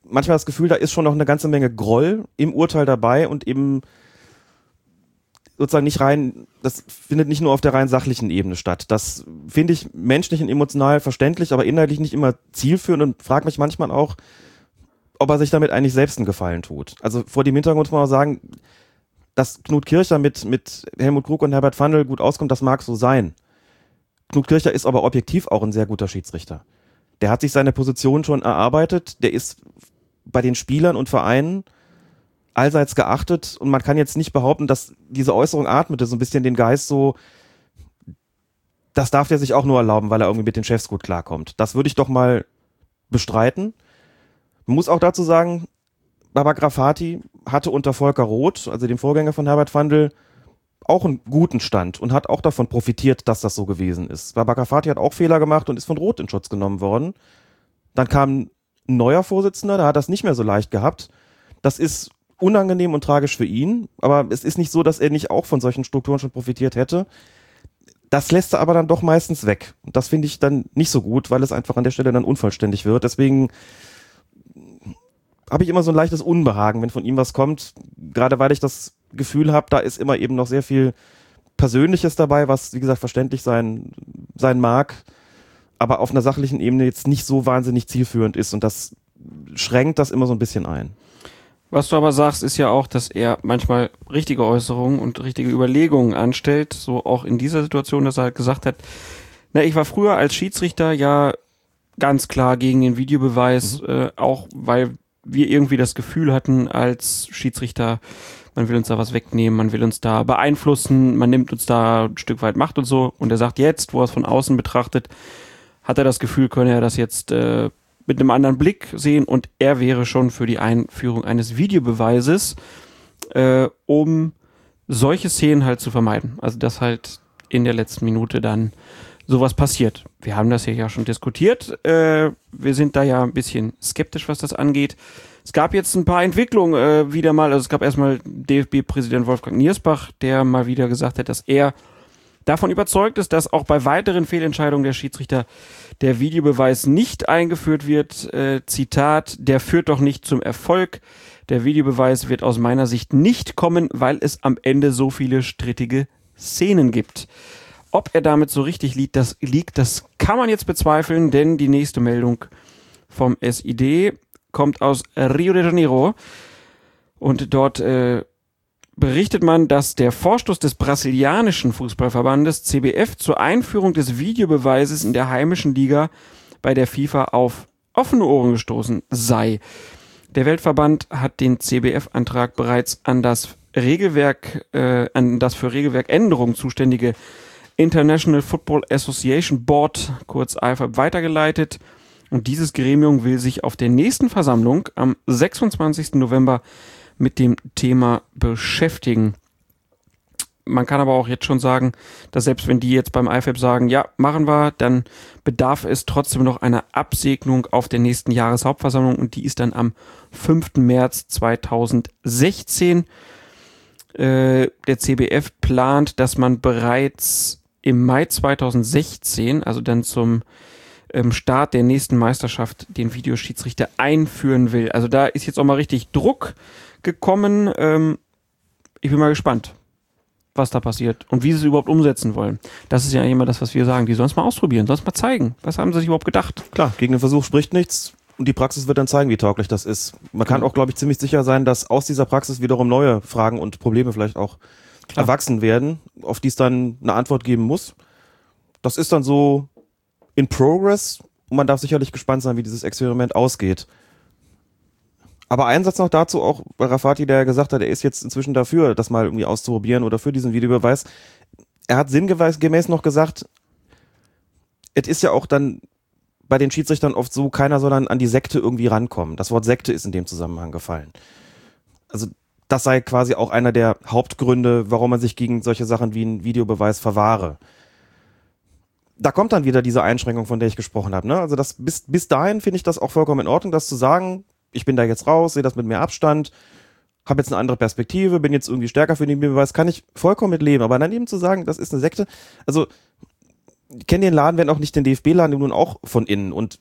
manchmal 0.03 0.37
das 0.37 0.47
Gefühl, 0.47 0.69
da 0.69 0.77
ist 0.77 0.93
schon 0.93 1.05
noch 1.05 1.13
eine 1.13 1.27
ganze 1.27 1.49
Menge 1.49 1.71
Groll 1.71 2.25
im 2.39 2.55
Urteil 2.55 2.87
dabei 2.87 3.29
und 3.29 3.47
eben 3.47 3.83
sozusagen 5.59 5.85
nicht 5.85 6.01
rein, 6.01 6.47
das 6.63 6.85
findet 6.87 7.29
nicht 7.29 7.41
nur 7.41 7.53
auf 7.53 7.61
der 7.61 7.75
rein 7.75 7.89
sachlichen 7.89 8.31
Ebene 8.31 8.57
statt. 8.57 8.85
Das 8.89 9.25
finde 9.49 9.73
ich 9.73 9.93
menschlich 9.95 10.43
und 10.43 10.49
emotional 10.49 11.01
verständlich, 11.01 11.53
aber 11.53 11.65
inhaltlich 11.65 12.01
nicht 12.01 12.13
immer 12.13 12.35
zielführend 12.53 13.03
und 13.03 13.23
frage 13.23 13.47
mich 13.47 13.59
manchmal 13.59 13.91
auch, 13.91 14.17
ob 15.19 15.31
er 15.31 15.39
sich 15.39 15.51
damit 15.51 15.71
eigentlich 15.71 15.95
selbst 15.95 16.19
einen 16.19 16.27
Gefallen 16.27 16.63
tut. 16.63 16.95
Also 17.01 17.25
vor 17.27 17.45
dem 17.45 17.55
Hintergrund 17.55 17.87
muss 17.87 17.93
man 17.93 18.05
auch 18.05 18.09
sagen, 18.09 18.41
dass 19.35 19.63
Knut 19.63 19.87
Kircher 19.87 20.19
mit, 20.19 20.45
mit 20.45 20.85
Helmut 20.99 21.25
Krug 21.25 21.43
und 21.43 21.53
Herbert 21.53 21.75
Fandl 21.75 22.05
gut 22.05 22.21
auskommt, 22.21 22.51
das 22.51 22.63
mag 22.63 22.83
so 22.83 22.95
sein. 22.95 23.35
Knut 24.33 24.49
Kircher 24.49 24.73
ist 24.73 24.87
aber 24.87 25.05
objektiv 25.05 25.49
auch 25.49 25.63
ein 25.63 25.73
sehr 25.73 25.87
guter 25.87 26.09
Schiedsrichter. 26.09 26.65
Der 27.21 27.31
hat 27.31 27.41
sich 27.41 27.53
seine 27.53 27.73
Position 27.73 28.25
schon 28.25 28.43
erarbeitet, 28.43 29.23
der 29.23 29.33
ist 29.33 29.59
bei 30.27 30.43
den 30.43 30.55
Spielern 30.55 30.97
und 30.97 31.09
Vereinen 31.09 31.65
allseits 32.57 32.95
geachtet 32.95 33.57
und 33.61 33.69
man 33.69 33.83
kann 33.83 33.99
jetzt 33.99 34.17
nicht 34.17 34.33
behaupten, 34.33 34.67
dass 34.67 34.95
diese 35.09 35.35
Äußerung 35.35 35.67
atmete 35.67 36.07
so 36.07 36.17
ein 36.17 36.19
bisschen 36.19 36.43
den 36.43 36.55
Geist 36.55 36.89
so, 36.89 37.15
das 38.95 39.11
darf 39.11 39.29
der 39.29 39.39
sich 39.39 39.53
auch 39.53 39.67
nur 39.67 39.79
erlauben, 39.79 40.09
weil 40.09 40.23
er 40.23 40.27
irgendwie 40.27 40.47
mit 40.47 40.57
den 40.57 40.65
Chefs 40.65 40.89
gut 40.89 41.03
klarkommt. 41.03 41.61
Das 41.61 41.75
würde 41.75 41.89
ich 41.89 41.95
doch 41.95 42.09
mal 42.09 42.47
bestreiten. 43.11 43.75
Man 44.65 44.75
muss 44.75 44.89
auch 44.89 44.99
dazu 44.99 45.23
sagen, 45.23 45.69
Baba 46.33 46.55
Grafati 46.55 47.21
hatte 47.47 47.71
unter 47.71 47.93
Volker 47.93 48.23
Roth, 48.23 48.69
also 48.69 48.87
dem 48.87 48.99
Vorgänger 48.99 49.35
von 49.35 49.47
Herbert 49.47 49.71
Fandl, 49.71 50.11
auch 50.85 51.05
einen 51.05 51.21
guten 51.29 51.61
Stand 51.61 52.01
und 52.01 52.13
hat 52.13 52.29
auch 52.29 52.41
davon 52.41 52.69
profitiert, 52.69 53.29
dass 53.29 53.43
das 53.43 53.55
so 53.55 53.67
gewesen 53.67 54.09
ist. 54.09 54.35
Baba 54.35 54.55
Grafati 54.55 54.89
hat 54.89 54.99
auch 54.99 55.13
Fehler 55.13 55.41
gemacht 55.41 55.69
und 55.69 55.77
ist 55.77 55.85
von 55.85 55.99
Roth 55.99 56.21
in 56.21 56.29
Schutz 56.29 56.49
genommen 56.49 56.81
worden. 56.81 57.13
Dann 57.95 58.09
kam 58.09 58.39
ein 58.39 58.51
neuer 58.87 59.23
Vorsitzender, 59.23 59.77
der 59.77 59.87
hat 59.87 59.97
das 59.97 60.09
nicht 60.09 60.25
mehr 60.25 60.35
so 60.35 60.43
leicht 60.43 60.71
gehabt. 60.71 61.11
Das 61.61 61.79
ist 61.79 62.11
unangenehm 62.39 62.95
und 62.95 63.03
tragisch 63.03 63.37
für 63.37 63.45
ihn, 63.45 63.89
aber 64.01 64.27
es 64.31 64.45
ist 64.45 64.59
nicht 64.59 64.71
so, 64.71 64.83
dass 64.83 64.99
er 64.99 65.11
nicht 65.11 65.31
auch 65.31 65.47
von 65.47 65.61
solchen 65.61 65.85
Strukturen 65.85 66.19
schon 66.19 66.31
profitiert 66.31 66.77
hätte. 66.77 67.07
Das 68.11 68.31
lässt 68.31 68.53
er 68.53 68.61
aber 68.61 68.75
dann 68.75 68.89
doch 68.89 69.03
meistens 69.03 69.47
weg. 69.47 69.75
Und 69.85 69.97
das 69.97 70.09
finde 70.09 70.27
ich 70.27 70.39
dann 70.39 70.67
nicht 70.75 70.91
so 70.91 71.03
gut, 71.03 71.31
weil 71.31 71.43
es 71.43 71.53
einfach 71.53 71.77
an 71.77 71.85
der 71.85 71.91
Stelle 71.91 72.13
dann 72.13 72.25
unvollständig 72.25 72.85
wird. 72.85 73.05
Deswegen 73.05 73.49
habe 75.51 75.65
ich 75.65 75.71
immer 75.71 75.83
so 75.83 75.91
ein 75.91 75.97
leichtes 75.97 76.23
Unbehagen, 76.23 76.83
wenn 76.83 76.91
von 76.91 77.05
ihm 77.05 77.17
was 77.17 77.33
kommt. 77.33 77.75
Gerade 77.97 78.39
weil 78.39 78.53
ich 78.53 78.61
das 78.61 78.95
Gefühl 79.13 79.53
habe, 79.53 79.67
da 79.71 79.79
ist 79.79 79.99
immer 79.99 80.17
eben 80.19 80.35
noch 80.35 80.47
sehr 80.47 80.63
viel 80.63 80.95
Persönliches 81.57 82.17
dabei, 82.17 82.49
was, 82.49 82.75
wie 82.75 82.81
gesagt, 82.81 83.01
verständlich 83.01 83.43
sein, 83.43 83.93
sein 84.37 84.61
mag, 84.61 84.95
aber 85.79 86.01
auf 86.01 86.11
einer 86.11 86.23
sachlichen 86.23 86.61
Ebene 86.61 86.85
jetzt 86.85 87.09
nicht 87.09 87.25
so 87.25 87.47
wahnsinnig 87.47 87.89
zielführend 87.89 88.37
ist. 88.37 88.53
Und 88.55 88.63
das 88.63 88.95
schränkt 89.55 89.99
das 89.99 90.11
immer 90.11 90.27
so 90.27 90.35
ein 90.35 90.39
bisschen 90.39 90.67
ein. 90.67 90.91
Was 91.71 91.89
du 91.89 91.97
aber 91.97 92.13
sagst, 92.13 92.43
ist 92.43 92.57
ja 92.57 92.69
auch, 92.69 92.87
dass 92.87 93.11
er 93.11 93.39
manchmal 93.43 93.91
richtige 94.11 94.45
Äußerungen 94.45 95.01
und 95.01 95.23
richtige 95.23 95.51
Überlegungen 95.51 96.15
anstellt, 96.15 96.73
so 96.73 97.05
auch 97.05 97.25
in 97.25 97.39
dieser 97.39 97.63
Situation, 97.63 98.05
dass 98.05 98.19
er 98.19 98.25
halt 98.25 98.35
gesagt 98.37 98.67
hat, 98.67 98.77
na, 99.53 99.63
ich 99.63 99.75
war 99.75 99.85
früher 99.85 100.17
als 100.17 100.35
Schiedsrichter 100.35 100.93
ja 100.93 101.33
ganz 101.99 102.29
klar 102.29 102.57
gegen 102.57 102.83
den 102.83 102.97
Videobeweis, 102.97 103.81
mhm. 103.81 103.89
äh, 103.89 104.11
auch 104.17 104.49
weil 104.55 104.97
wir 105.25 105.49
irgendwie 105.49 105.77
das 105.77 105.95
Gefühl 105.95 106.33
hatten 106.33 106.69
als 106.69 107.27
Schiedsrichter, 107.31 108.01
man 108.55 108.69
will 108.69 108.77
uns 108.77 108.89
da 108.89 108.97
was 108.97 109.13
wegnehmen, 109.13 109.57
man 109.57 109.73
will 109.73 109.83
uns 109.83 110.01
da 110.01 110.23
beeinflussen, 110.23 111.17
man 111.17 111.31
nimmt 111.31 111.53
uns 111.53 111.67
da 111.67 112.07
ein 112.07 112.17
Stück 112.17 112.43
weit 112.43 112.57
Macht 112.57 112.79
und 112.79 112.85
so. 112.85 113.13
Und 113.19 113.31
er 113.31 113.39
sagt 113.39 113.59
jetzt, 113.59 113.93
wo 113.93 114.01
er 114.01 114.05
es 114.05 114.11
von 114.13 114.25
außen 114.25 114.57
betrachtet, 114.57 115.09
hat 115.83 115.99
er 115.99 116.05
das 116.05 116.21
Gefühl, 116.21 116.49
könne 116.49 116.73
er 116.73 116.81
das 116.81 116.97
jetzt 116.97 117.33
äh, 117.33 117.71
mit 118.07 118.21
einem 118.21 118.31
anderen 118.31 118.59
Blick 118.59 118.89
sehen 118.95 119.25
und 119.25 119.49
er 119.59 119.81
wäre 119.81 120.07
schon 120.07 120.31
für 120.31 120.47
die 120.47 120.59
Einführung 120.59 121.25
eines 121.25 121.57
Videobeweises, 121.57 122.57
äh, 123.31 123.69
um 123.87 124.33
solche 124.89 125.29
Szenen 125.29 125.65
halt 125.65 125.81
zu 125.81 125.91
vermeiden. 125.91 126.39
Also 126.41 126.59
dass 126.59 126.81
halt 126.81 127.21
in 127.49 127.65
der 127.65 127.75
letzten 127.75 128.05
Minute 128.05 128.41
dann 128.41 128.73
sowas 129.27 129.55
passiert. 129.55 130.05
Wir 130.21 130.37
haben 130.37 130.51
das 130.51 130.65
hier 130.65 130.75
ja 130.75 130.89
schon 130.89 131.05
diskutiert. 131.05 131.85
Äh, 131.85 132.31
wir 132.53 132.75
sind 132.75 132.95
da 132.97 133.03
ja 133.03 133.23
ein 133.23 133.33
bisschen 133.33 133.73
skeptisch, 133.83 134.29
was 134.29 134.39
das 134.39 134.53
angeht. 134.53 134.97
Es 135.45 135.53
gab 135.53 135.75
jetzt 135.75 135.95
ein 135.95 136.05
paar 136.05 136.23
Entwicklungen 136.23 136.75
äh, 136.75 137.13
wieder 137.13 137.33
mal. 137.33 137.53
Also 137.53 137.63
es 137.63 137.69
gab 137.69 137.83
erstmal 137.83 138.21
DFB-Präsident 138.25 139.27
Wolfgang 139.27 139.57
Niersbach, 139.57 140.13
der 140.21 140.45
mal 140.45 140.67
wieder 140.67 140.89
gesagt 140.89 141.19
hat, 141.19 141.29
dass 141.29 141.41
er 141.41 141.75
davon 142.47 142.71
überzeugt 142.71 143.19
ist, 143.19 143.35
dass 143.35 143.53
auch 143.53 143.65
bei 143.65 143.85
weiteren 143.85 144.25
Fehlentscheidungen 144.25 144.85
der 144.85 144.95
Schiedsrichter 144.95 145.45
der 146.01 146.19
Videobeweis 146.19 146.87
nicht 146.87 147.29
eingeführt 147.29 147.87
wird. 147.87 148.33
Äh, 148.33 148.63
Zitat, 148.65 149.37
der 149.39 149.61
führt 149.61 149.91
doch 149.91 150.01
nicht 150.01 150.25
zum 150.25 150.41
Erfolg. 150.41 151.03
Der 151.51 151.65
Videobeweis 151.65 152.29
wird 152.31 152.43
aus 152.43 152.59
meiner 152.59 152.87
Sicht 152.87 153.13
nicht 153.13 153.57
kommen, 153.57 153.89
weil 153.93 154.19
es 154.21 154.43
am 154.43 154.57
Ende 154.63 154.93
so 154.93 155.11
viele 155.11 155.43
strittige 155.43 156.09
Szenen 156.39 156.91
gibt. 156.91 157.29
Ob 157.91 158.11
er 158.13 158.21
damit 158.21 158.51
so 158.51 158.63
richtig 158.63 158.95
liegt, 158.95 159.17
das 159.17 159.37
liegt, 159.41 159.79
das 159.79 160.05
kann 160.19 160.39
man 160.39 160.49
jetzt 160.49 160.67
bezweifeln, 160.67 161.31
denn 161.31 161.57
die 161.59 161.69
nächste 161.69 162.01
Meldung 162.01 162.45
vom 163.09 163.37
SID 163.41 164.15
kommt 164.53 164.81
aus 164.83 165.03
Rio 165.17 165.53
de 165.53 165.65
Janeiro 165.65 166.15
und 167.19 167.55
dort 167.55 167.81
äh, 167.81 168.25
berichtet 168.97 169.43
man, 169.43 169.69
dass 169.69 169.95
der 169.95 170.11
Vorstoß 170.11 170.59
des 170.59 170.75
brasilianischen 170.75 171.73
Fußballverbandes 171.73 172.65
CBF 172.65 173.17
zur 173.17 173.39
Einführung 173.39 173.93
des 173.93 174.19
Videobeweises 174.19 175.05
in 175.05 175.13
der 175.13 175.29
heimischen 175.29 175.75
Liga 175.75 176.11
bei 176.63 176.75
der 176.75 176.87
FIFA 176.87 177.27
auf 177.27 177.69
offene 177.93 178.25
Ohren 178.25 178.53
gestoßen 178.53 179.03
sei. 179.11 179.61
Der 180.31 180.47
Weltverband 180.47 181.07
hat 181.11 181.41
den 181.41 181.61
CBF-Antrag 181.61 182.57
bereits 182.57 183.01
an 183.05 183.23
das 183.23 183.57
Regelwerk, 183.75 184.67
äh, 184.73 185.09
an 185.13 185.39
das 185.39 185.55
für 185.55 185.73
Regelwerkänderungen 185.73 186.55
zuständige 186.55 187.13
International 187.77 188.43
Football 188.43 188.83
Association 188.91 189.65
Board, 189.65 190.13
kurz 190.27 190.57
IFAB, 190.61 190.97
weitergeleitet. 190.97 191.79
Und 192.31 192.47
dieses 192.47 192.73
Gremium 192.73 193.25
will 193.25 193.39
sich 193.39 193.65
auf 193.65 193.77
der 193.77 193.91
nächsten 193.91 194.31
Versammlung 194.31 194.89
am 194.95 195.17
26. 195.27 196.15
November 196.15 196.63
mit 197.19 197.39
dem 197.39 197.57
Thema 197.75 198.23
beschäftigen. 198.35 199.35
Man 200.69 200.85
kann 200.85 201.01
aber 201.01 201.13
auch 201.13 201.29
jetzt 201.29 201.45
schon 201.45 201.61
sagen, 201.61 201.93
dass 202.33 202.45
selbst 202.45 202.67
wenn 202.67 202.81
die 202.81 202.91
jetzt 202.91 203.13
beim 203.13 203.29
IFAB 203.29 203.57
sagen, 203.57 203.89
ja, 203.89 204.09
machen 204.17 204.49
wir, 204.49 204.73
dann 204.77 205.05
bedarf 205.45 205.85
es 205.85 206.07
trotzdem 206.07 206.43
noch 206.43 206.57
einer 206.57 206.85
Absegnung 206.91 207.67
auf 207.67 207.89
der 207.89 208.01
nächsten 208.01 208.33
Jahreshauptversammlung 208.33 209.15
und 209.15 209.37
die 209.37 209.45
ist 209.45 209.61
dann 209.61 209.73
am 209.73 209.93
5. 210.33 210.75
März 210.79 211.29
2016. 211.29 213.05
Äh, 214.15 214.71
der 214.87 214.99
CBF 214.99 215.53
plant, 215.61 216.19
dass 216.19 216.37
man 216.37 216.61
bereits 216.61 217.63
im 217.83 218.05
Mai 218.05 218.25
2016, 218.25 219.63
also 219.63 219.81
dann 219.81 220.03
zum 220.03 220.43
ähm, 221.13 221.31
Start 221.31 221.75
der 221.75 221.85
nächsten 221.85 222.17
Meisterschaft, 222.17 222.87
den 222.89 223.15
Videoschiedsrichter 223.15 223.89
einführen 223.97 224.73
will. 224.73 224.91
Also 224.91 225.07
da 225.07 225.27
ist 225.27 225.47
jetzt 225.47 225.59
auch 225.61 225.65
mal 225.65 225.75
richtig 225.75 226.09
Druck 226.09 226.55
gekommen. 227.07 227.73
Ähm, 227.79 228.19
ich 229.01 229.11
bin 229.11 229.19
mal 229.19 229.31
gespannt, 229.31 229.75
was 230.55 230.69
da 230.69 230.81
passiert 230.81 231.25
und 231.31 231.43
wie 231.43 231.53
sie 231.53 231.59
es 231.59 231.65
überhaupt 231.65 231.89
umsetzen 231.89 232.35
wollen. 232.35 232.59
Das 232.91 233.07
ist 233.07 233.15
ja 233.15 233.23
immer 233.23 233.47
das, 233.47 233.63
was 233.63 233.75
wir 233.75 233.87
sagen. 233.87 234.05
Die 234.05 234.15
sollen 234.15 234.27
es 234.27 234.37
mal 234.37 234.43
ausprobieren, 234.43 234.87
sollen 234.87 234.99
es 234.99 235.07
mal 235.07 235.15
zeigen. 235.15 235.55
Was 235.63 235.79
haben 235.79 235.93
sie 235.93 236.01
sich 236.01 236.09
überhaupt 236.09 236.27
gedacht? 236.27 236.65
Klar, 236.73 236.93
gegen 236.99 237.15
den 237.15 237.21
Versuch 237.21 237.45
spricht 237.45 237.73
nichts. 237.73 238.13
Und 238.39 238.47
die 238.47 238.53
Praxis 238.53 238.87
wird 238.87 238.99
dann 238.99 239.07
zeigen, 239.07 239.31
wie 239.31 239.39
tauglich 239.39 239.67
das 239.69 239.87
ist. 239.87 240.13
Man 240.33 240.47
kann 240.47 240.63
auch, 240.63 240.75
glaube 240.75 240.91
ich, 240.91 240.97
ziemlich 240.97 241.17
sicher 241.17 241.43
sein, 241.43 241.65
dass 241.65 241.89
aus 241.89 242.05
dieser 242.05 242.27
Praxis 242.27 242.61
wiederum 242.61 242.87
neue 242.87 243.23
Fragen 243.23 243.59
und 243.59 243.79
Probleme 243.79 244.13
vielleicht 244.13 244.37
auch 244.37 244.59
Klar. 245.09 245.25
erwachsen 245.25 245.63
werden, 245.63 246.01
auf 246.21 246.41
die 246.41 246.49
es 246.49 246.57
dann 246.57 246.99
eine 247.03 247.15
Antwort 247.15 247.45
geben 247.45 247.63
muss. 247.63 247.95
Das 248.83 248.99
ist 248.99 249.13
dann 249.13 249.23
so 249.23 249.69
in 250.35 250.49
progress 250.49 251.21
und 251.49 251.57
man 251.57 251.67
darf 251.67 251.81
sicherlich 251.81 252.13
gespannt 252.13 252.43
sein, 252.43 252.59
wie 252.59 252.63
dieses 252.63 252.83
Experiment 252.83 253.35
ausgeht. 253.35 253.87
Aber 255.49 255.67
ein 255.67 255.85
Satz 255.85 255.99
noch 255.99 256.09
dazu, 256.09 256.43
auch 256.43 256.63
bei 256.77 256.87
Rafati, 256.87 257.27
der 257.27 257.45
gesagt 257.45 257.73
hat, 257.73 257.81
er 257.81 257.89
ist 257.89 258.03
jetzt 258.03 258.25
inzwischen 258.25 258.55
dafür, 258.55 258.95
das 258.95 259.11
mal 259.11 259.25
irgendwie 259.25 259.45
auszuprobieren 259.45 260.03
oder 260.03 260.19
für 260.19 260.33
diesen 260.33 260.53
Videobeweis. 260.53 261.05
Er 261.87 261.97
hat 261.97 262.11
sinngemäß 262.11 262.89
noch 262.89 263.03
gesagt, 263.03 263.47
es 264.95 265.07
ist 265.07 265.23
ja 265.23 265.31
auch 265.31 265.47
dann 265.47 265.81
bei 266.49 266.59
den 266.59 266.71
Schiedsrichtern 266.71 267.15
oft 267.15 267.33
so, 267.33 267.51
keiner 267.51 267.81
soll 267.81 267.91
dann 267.91 268.09
an 268.09 268.19
die 268.19 268.27
Sekte 268.27 268.59
irgendwie 268.59 268.87
rankommen. 268.87 269.37
Das 269.37 269.51
Wort 269.51 269.65
Sekte 269.65 269.93
ist 269.93 270.05
in 270.05 270.13
dem 270.13 270.27
Zusammenhang 270.27 270.73
gefallen. 270.73 271.13
Also 272.09 272.29
das 272.69 272.85
sei 272.85 273.01
quasi 273.01 273.35
auch 273.35 273.51
einer 273.51 273.73
der 273.73 273.97
Hauptgründe, 274.07 274.91
warum 274.91 275.11
man 275.11 275.21
sich 275.21 275.37
gegen 275.37 275.63
solche 275.63 275.87
Sachen 275.87 276.15
wie 276.15 276.23
einen 276.23 276.45
Videobeweis 276.45 276.99
verwahre. 276.99 277.59
Da 279.19 279.33
kommt 279.33 279.53
dann 279.53 279.65
wieder 279.65 279.83
diese 279.83 280.03
Einschränkung, 280.03 280.47
von 280.47 280.61
der 280.61 280.69
ich 280.69 280.77
gesprochen 280.77 281.15
habe. 281.15 281.29
Ne? 281.29 281.39
Also 281.39 281.57
das 281.57 281.75
bis, 281.75 282.03
bis 282.07 282.29
dahin 282.29 282.61
finde 282.61 282.77
ich 282.77 282.83
das 282.83 282.99
auch 282.99 283.11
vollkommen 283.11 283.43
in 283.43 283.47
Ordnung, 283.47 283.73
das 283.73 283.87
zu 283.87 283.97
sagen, 283.97 284.45
ich 284.77 284.85
bin 284.85 284.97
da 284.97 285.05
jetzt 285.05 285.27
raus, 285.27 285.55
sehe 285.55 285.63
das 285.63 285.77
mit 285.77 285.87
mehr 285.87 286.01
Abstand, 286.01 286.53
habe 287.25 287.41
jetzt 287.41 287.53
eine 287.53 287.59
andere 287.59 287.77
Perspektive, 287.77 288.41
bin 288.41 288.53
jetzt 288.53 288.69
irgendwie 288.69 288.89
stärker 288.89 289.17
für 289.17 289.27
den 289.27 289.41
Videobeweis, 289.41 289.73
kann 289.73 289.89
ich 289.89 290.05
vollkommen 290.15 290.53
mit 290.53 290.63
leben. 290.63 290.85
Aber 290.85 290.99
dann 290.99 291.13
eben 291.13 291.27
zu 291.27 291.39
sagen, 291.39 291.65
das 291.65 291.79
ist 291.79 291.93
eine 291.93 292.01
Sekte, 292.01 292.27
also 292.67 292.87
kenne 294.07 294.27
den 294.27 294.35
Laden, 294.35 294.59
wenn 294.59 294.71
auch 294.71 294.79
nicht 294.79 294.95
den 294.95 295.05
DFB-Laden, 295.05 295.59
nun 295.59 295.73
auch 295.73 295.99
von 296.05 296.27
innen. 296.27 296.53
Und 296.53 296.79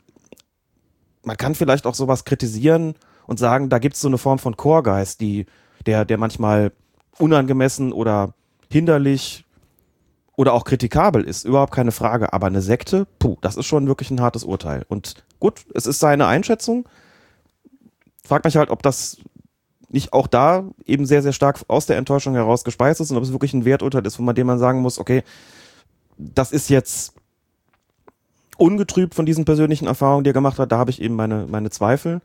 man 1.23 1.37
kann 1.37 1.55
vielleicht 1.55 1.87
auch 1.87 1.95
sowas 1.95 2.25
kritisieren 2.25 2.95
und 3.25 3.39
sagen, 3.39 3.69
da 3.69 3.79
gibt 3.79 3.95
es 3.95 4.01
so 4.01 4.07
eine 4.07 4.17
Form 4.17 4.39
von 4.39 4.55
Chorgeist, 4.55 5.19
die, 5.21 5.45
der, 5.85 6.05
der 6.05 6.17
manchmal 6.17 6.71
unangemessen 7.17 7.91
oder 7.91 8.33
hinderlich 8.71 9.45
oder 10.35 10.53
auch 10.53 10.65
kritikabel 10.65 11.23
ist, 11.23 11.45
überhaupt 11.45 11.73
keine 11.73 11.91
Frage. 11.91 12.33
Aber 12.33 12.47
eine 12.47 12.61
Sekte, 12.61 13.07
puh, 13.19 13.37
das 13.41 13.55
ist 13.55 13.65
schon 13.65 13.87
wirklich 13.87 14.11
ein 14.11 14.21
hartes 14.21 14.43
Urteil. 14.43 14.85
Und 14.87 15.23
gut, 15.39 15.65
es 15.73 15.85
ist 15.85 15.99
seine 15.99 16.27
Einschätzung. 16.27 16.87
Frag 18.25 18.43
mich 18.43 18.57
halt, 18.57 18.69
ob 18.69 18.83
das 18.83 19.17
nicht 19.89 20.13
auch 20.13 20.27
da 20.27 20.65
eben 20.85 21.05
sehr, 21.05 21.21
sehr 21.21 21.33
stark 21.33 21.61
aus 21.67 21.85
der 21.85 21.97
Enttäuschung 21.97 22.33
heraus 22.33 22.63
gespeist 22.63 22.99
ist 22.99 23.11
und 23.11 23.17
ob 23.17 23.23
es 23.23 23.31
wirklich 23.31 23.53
ein 23.53 23.65
Werturteil 23.65 24.05
ist, 24.05 24.15
von 24.15 24.35
dem 24.35 24.47
man 24.47 24.59
sagen 24.59 24.81
muss, 24.81 24.99
okay, 24.99 25.23
das 26.17 26.51
ist 26.51 26.69
jetzt 26.69 27.13
ungetrübt 28.57 29.15
von 29.15 29.25
diesen 29.25 29.45
persönlichen 29.45 29.87
Erfahrungen, 29.87 30.23
die 30.23 30.29
er 30.29 30.33
gemacht 30.33 30.59
hat, 30.59 30.71
da 30.71 30.77
habe 30.77 30.91
ich 30.91 31.01
eben 31.01 31.15
meine, 31.15 31.45
meine 31.47 31.69
Zweifel. 31.69 32.21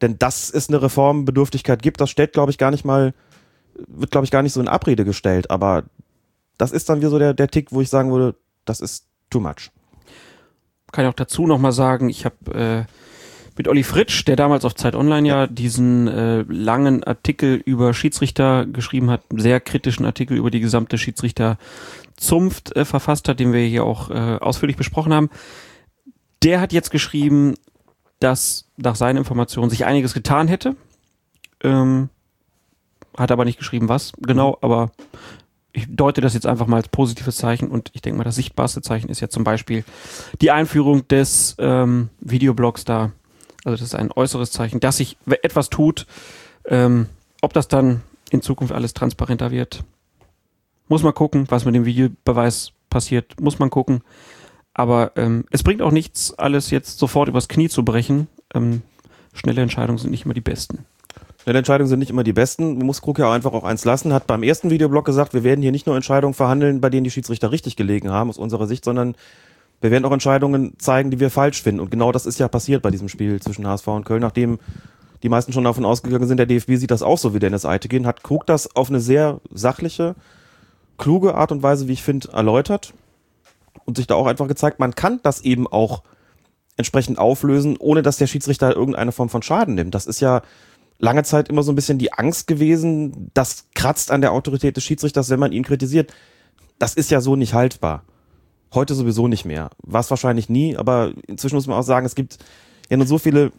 Denn 0.00 0.18
dass 0.18 0.50
es 0.50 0.68
eine 0.68 0.80
Reformbedürftigkeit 0.82 1.82
gibt, 1.82 2.00
das 2.00 2.10
stellt, 2.10 2.32
glaube 2.32 2.50
ich, 2.50 2.58
gar 2.58 2.70
nicht 2.70 2.84
mal, 2.84 3.12
wird, 3.86 4.10
glaube 4.10 4.24
ich, 4.24 4.30
gar 4.30 4.42
nicht 4.42 4.52
so 4.52 4.60
in 4.60 4.68
Abrede 4.68 5.04
gestellt. 5.04 5.50
Aber 5.50 5.84
das 6.58 6.72
ist 6.72 6.88
dann 6.88 6.98
wieder 6.98 7.10
so 7.10 7.18
der, 7.18 7.34
der 7.34 7.48
Tick, 7.48 7.72
wo 7.72 7.80
ich 7.80 7.88
sagen 7.88 8.10
würde, 8.10 8.36
das 8.64 8.80
ist 8.80 9.06
too 9.28 9.40
much. 9.40 9.70
Kann 10.92 11.04
ich 11.04 11.10
auch 11.10 11.14
dazu 11.14 11.46
nochmal 11.46 11.72
sagen, 11.72 12.08
ich 12.08 12.24
habe 12.24 12.54
äh, 12.54 12.84
mit 13.60 13.68
Olli 13.68 13.82
Fritsch, 13.82 14.24
der 14.24 14.36
damals 14.36 14.64
auf 14.64 14.74
Zeit 14.74 14.94
Online 14.94 15.28
ja 15.28 15.46
diesen 15.46 16.08
äh, 16.08 16.46
langen 16.48 17.04
Artikel 17.04 17.56
über 17.56 17.92
Schiedsrichter 17.92 18.64
geschrieben 18.64 19.10
hat, 19.10 19.20
sehr 19.36 19.60
kritischen 19.60 20.06
Artikel 20.06 20.38
über 20.38 20.50
die 20.50 20.60
gesamte 20.60 20.96
Schiedsrichterzunft 20.96 22.74
äh, 22.74 22.86
verfasst 22.86 23.28
hat, 23.28 23.38
den 23.38 23.52
wir 23.52 23.60
hier 23.60 23.84
auch 23.84 24.08
äh, 24.08 24.38
ausführlich 24.40 24.78
besprochen 24.78 25.12
haben. 25.12 25.28
Der 26.42 26.62
hat 26.62 26.72
jetzt 26.72 26.90
geschrieben, 26.90 27.52
dass 28.18 28.66
nach 28.78 28.96
seinen 28.96 29.18
Informationen 29.18 29.68
sich 29.68 29.84
einiges 29.84 30.14
getan 30.14 30.48
hätte. 30.48 30.74
Ähm, 31.62 32.08
hat 33.14 33.30
aber 33.30 33.44
nicht 33.44 33.58
geschrieben, 33.58 33.90
was 33.90 34.12
genau, 34.22 34.56
aber 34.62 34.90
ich 35.74 35.84
deute 35.86 36.22
das 36.22 36.32
jetzt 36.32 36.46
einfach 36.46 36.66
mal 36.66 36.78
als 36.78 36.88
positives 36.88 37.36
Zeichen 37.36 37.68
und 37.68 37.90
ich 37.92 38.00
denke 38.00 38.16
mal, 38.16 38.24
das 38.24 38.36
sichtbarste 38.36 38.80
Zeichen 38.80 39.10
ist 39.10 39.20
ja 39.20 39.28
zum 39.28 39.44
Beispiel 39.44 39.84
die 40.40 40.50
Einführung 40.50 41.06
des 41.08 41.56
ähm, 41.58 42.08
Videoblogs 42.20 42.86
da 42.86 43.12
also 43.64 43.76
das 43.76 43.82
ist 43.82 43.94
ein 43.94 44.10
äußeres 44.12 44.50
Zeichen, 44.50 44.80
dass 44.80 44.96
sich 44.96 45.16
etwas 45.42 45.70
tut. 45.70 46.06
Ähm, 46.66 47.06
ob 47.42 47.52
das 47.52 47.68
dann 47.68 48.02
in 48.30 48.42
Zukunft 48.42 48.72
alles 48.72 48.94
transparenter 48.94 49.50
wird, 49.50 49.84
muss 50.88 51.02
man 51.02 51.14
gucken. 51.14 51.46
Was 51.48 51.64
mit 51.64 51.74
dem 51.74 51.84
Videobeweis 51.84 52.72
passiert, 52.88 53.40
muss 53.40 53.58
man 53.58 53.70
gucken. 53.70 54.02
Aber 54.74 55.12
ähm, 55.16 55.44
es 55.50 55.62
bringt 55.62 55.82
auch 55.82 55.90
nichts, 55.90 56.38
alles 56.38 56.70
jetzt 56.70 56.98
sofort 56.98 57.28
übers 57.28 57.48
Knie 57.48 57.68
zu 57.68 57.84
brechen. 57.84 58.28
Ähm, 58.54 58.82
schnelle 59.32 59.62
Entscheidungen 59.62 59.98
sind 59.98 60.10
nicht 60.10 60.24
immer 60.24 60.34
die 60.34 60.40
besten. 60.40 60.86
Schnelle 61.42 61.58
Entscheidungen 61.58 61.88
sind 61.88 61.98
nicht 61.98 62.10
immer 62.10 62.24
die 62.24 62.32
besten. 62.32 62.76
Man 62.78 62.86
muss 62.86 63.02
Krug 63.02 63.18
ja 63.18 63.28
auch 63.28 63.32
einfach 63.32 63.52
auch 63.52 63.64
eins 63.64 63.84
lassen. 63.84 64.12
Hat 64.12 64.26
beim 64.26 64.42
ersten 64.42 64.70
Videoblog 64.70 65.04
gesagt, 65.04 65.32
wir 65.32 65.42
werden 65.42 65.62
hier 65.62 65.72
nicht 65.72 65.86
nur 65.86 65.96
Entscheidungen 65.96 66.34
verhandeln, 66.34 66.80
bei 66.80 66.90
denen 66.90 67.04
die 67.04 67.10
Schiedsrichter 67.10 67.50
richtig 67.50 67.76
gelegen 67.76 68.10
haben, 68.10 68.30
aus 68.30 68.38
unserer 68.38 68.66
Sicht, 68.66 68.84
sondern 68.84 69.14
wir 69.80 69.90
werden 69.90 70.04
auch 70.04 70.12
Entscheidungen 70.12 70.74
zeigen, 70.78 71.10
die 71.10 71.20
wir 71.20 71.30
falsch 71.30 71.62
finden. 71.62 71.80
Und 71.80 71.90
genau 71.90 72.12
das 72.12 72.26
ist 72.26 72.38
ja 72.38 72.48
passiert 72.48 72.82
bei 72.82 72.90
diesem 72.90 73.08
Spiel 73.08 73.40
zwischen 73.40 73.66
HSV 73.66 73.86
und 73.88 74.04
Köln, 74.04 74.20
nachdem 74.20 74.58
die 75.22 75.28
meisten 75.28 75.52
schon 75.52 75.64
davon 75.64 75.84
ausgegangen 75.84 76.26
sind, 76.26 76.38
der 76.38 76.46
DFB 76.46 76.76
sieht 76.76 76.90
das 76.90 77.02
auch 77.02 77.18
so 77.18 77.34
wie 77.34 77.38
Dennis 77.38 77.64
Eitegen, 77.64 78.06
hat 78.06 78.22
Krug 78.22 78.46
das 78.46 78.74
auf 78.74 78.88
eine 78.88 79.00
sehr 79.00 79.40
sachliche, 79.52 80.14
kluge 80.98 81.34
Art 81.34 81.52
und 81.52 81.62
Weise, 81.62 81.88
wie 81.88 81.92
ich 81.92 82.02
finde, 82.02 82.32
erläutert 82.32 82.94
und 83.84 83.96
sich 83.96 84.06
da 84.06 84.14
auch 84.14 84.26
einfach 84.26 84.48
gezeigt, 84.48 84.80
man 84.80 84.94
kann 84.94 85.20
das 85.22 85.42
eben 85.42 85.66
auch 85.66 86.02
entsprechend 86.76 87.18
auflösen, 87.18 87.76
ohne 87.78 88.02
dass 88.02 88.16
der 88.16 88.26
Schiedsrichter 88.26 88.74
irgendeine 88.74 89.12
Form 89.12 89.28
von 89.28 89.42
Schaden 89.42 89.74
nimmt. 89.74 89.94
Das 89.94 90.06
ist 90.06 90.20
ja 90.20 90.42
lange 90.98 91.22
Zeit 91.22 91.48
immer 91.48 91.62
so 91.62 91.72
ein 91.72 91.74
bisschen 91.74 91.98
die 91.98 92.12
Angst 92.12 92.46
gewesen, 92.46 93.30
das 93.34 93.66
kratzt 93.74 94.10
an 94.10 94.20
der 94.20 94.32
Autorität 94.32 94.76
des 94.76 94.84
Schiedsrichters, 94.84 95.30
wenn 95.30 95.40
man 95.40 95.52
ihn 95.52 95.64
kritisiert. 95.64 96.12
Das 96.78 96.94
ist 96.94 97.10
ja 97.10 97.20
so 97.20 97.36
nicht 97.36 97.52
haltbar. 97.54 98.04
Heute 98.72 98.94
sowieso 98.94 99.28
nicht 99.28 99.44
mehr. 99.44 99.70
War 99.82 100.08
wahrscheinlich 100.08 100.48
nie, 100.48 100.76
aber 100.76 101.12
inzwischen 101.26 101.56
muss 101.56 101.66
man 101.66 101.78
auch 101.78 101.82
sagen, 101.82 102.06
es 102.06 102.14
gibt 102.14 102.38
ja 102.88 102.96
nur 102.96 103.06
so 103.06 103.18
viele 103.18 103.52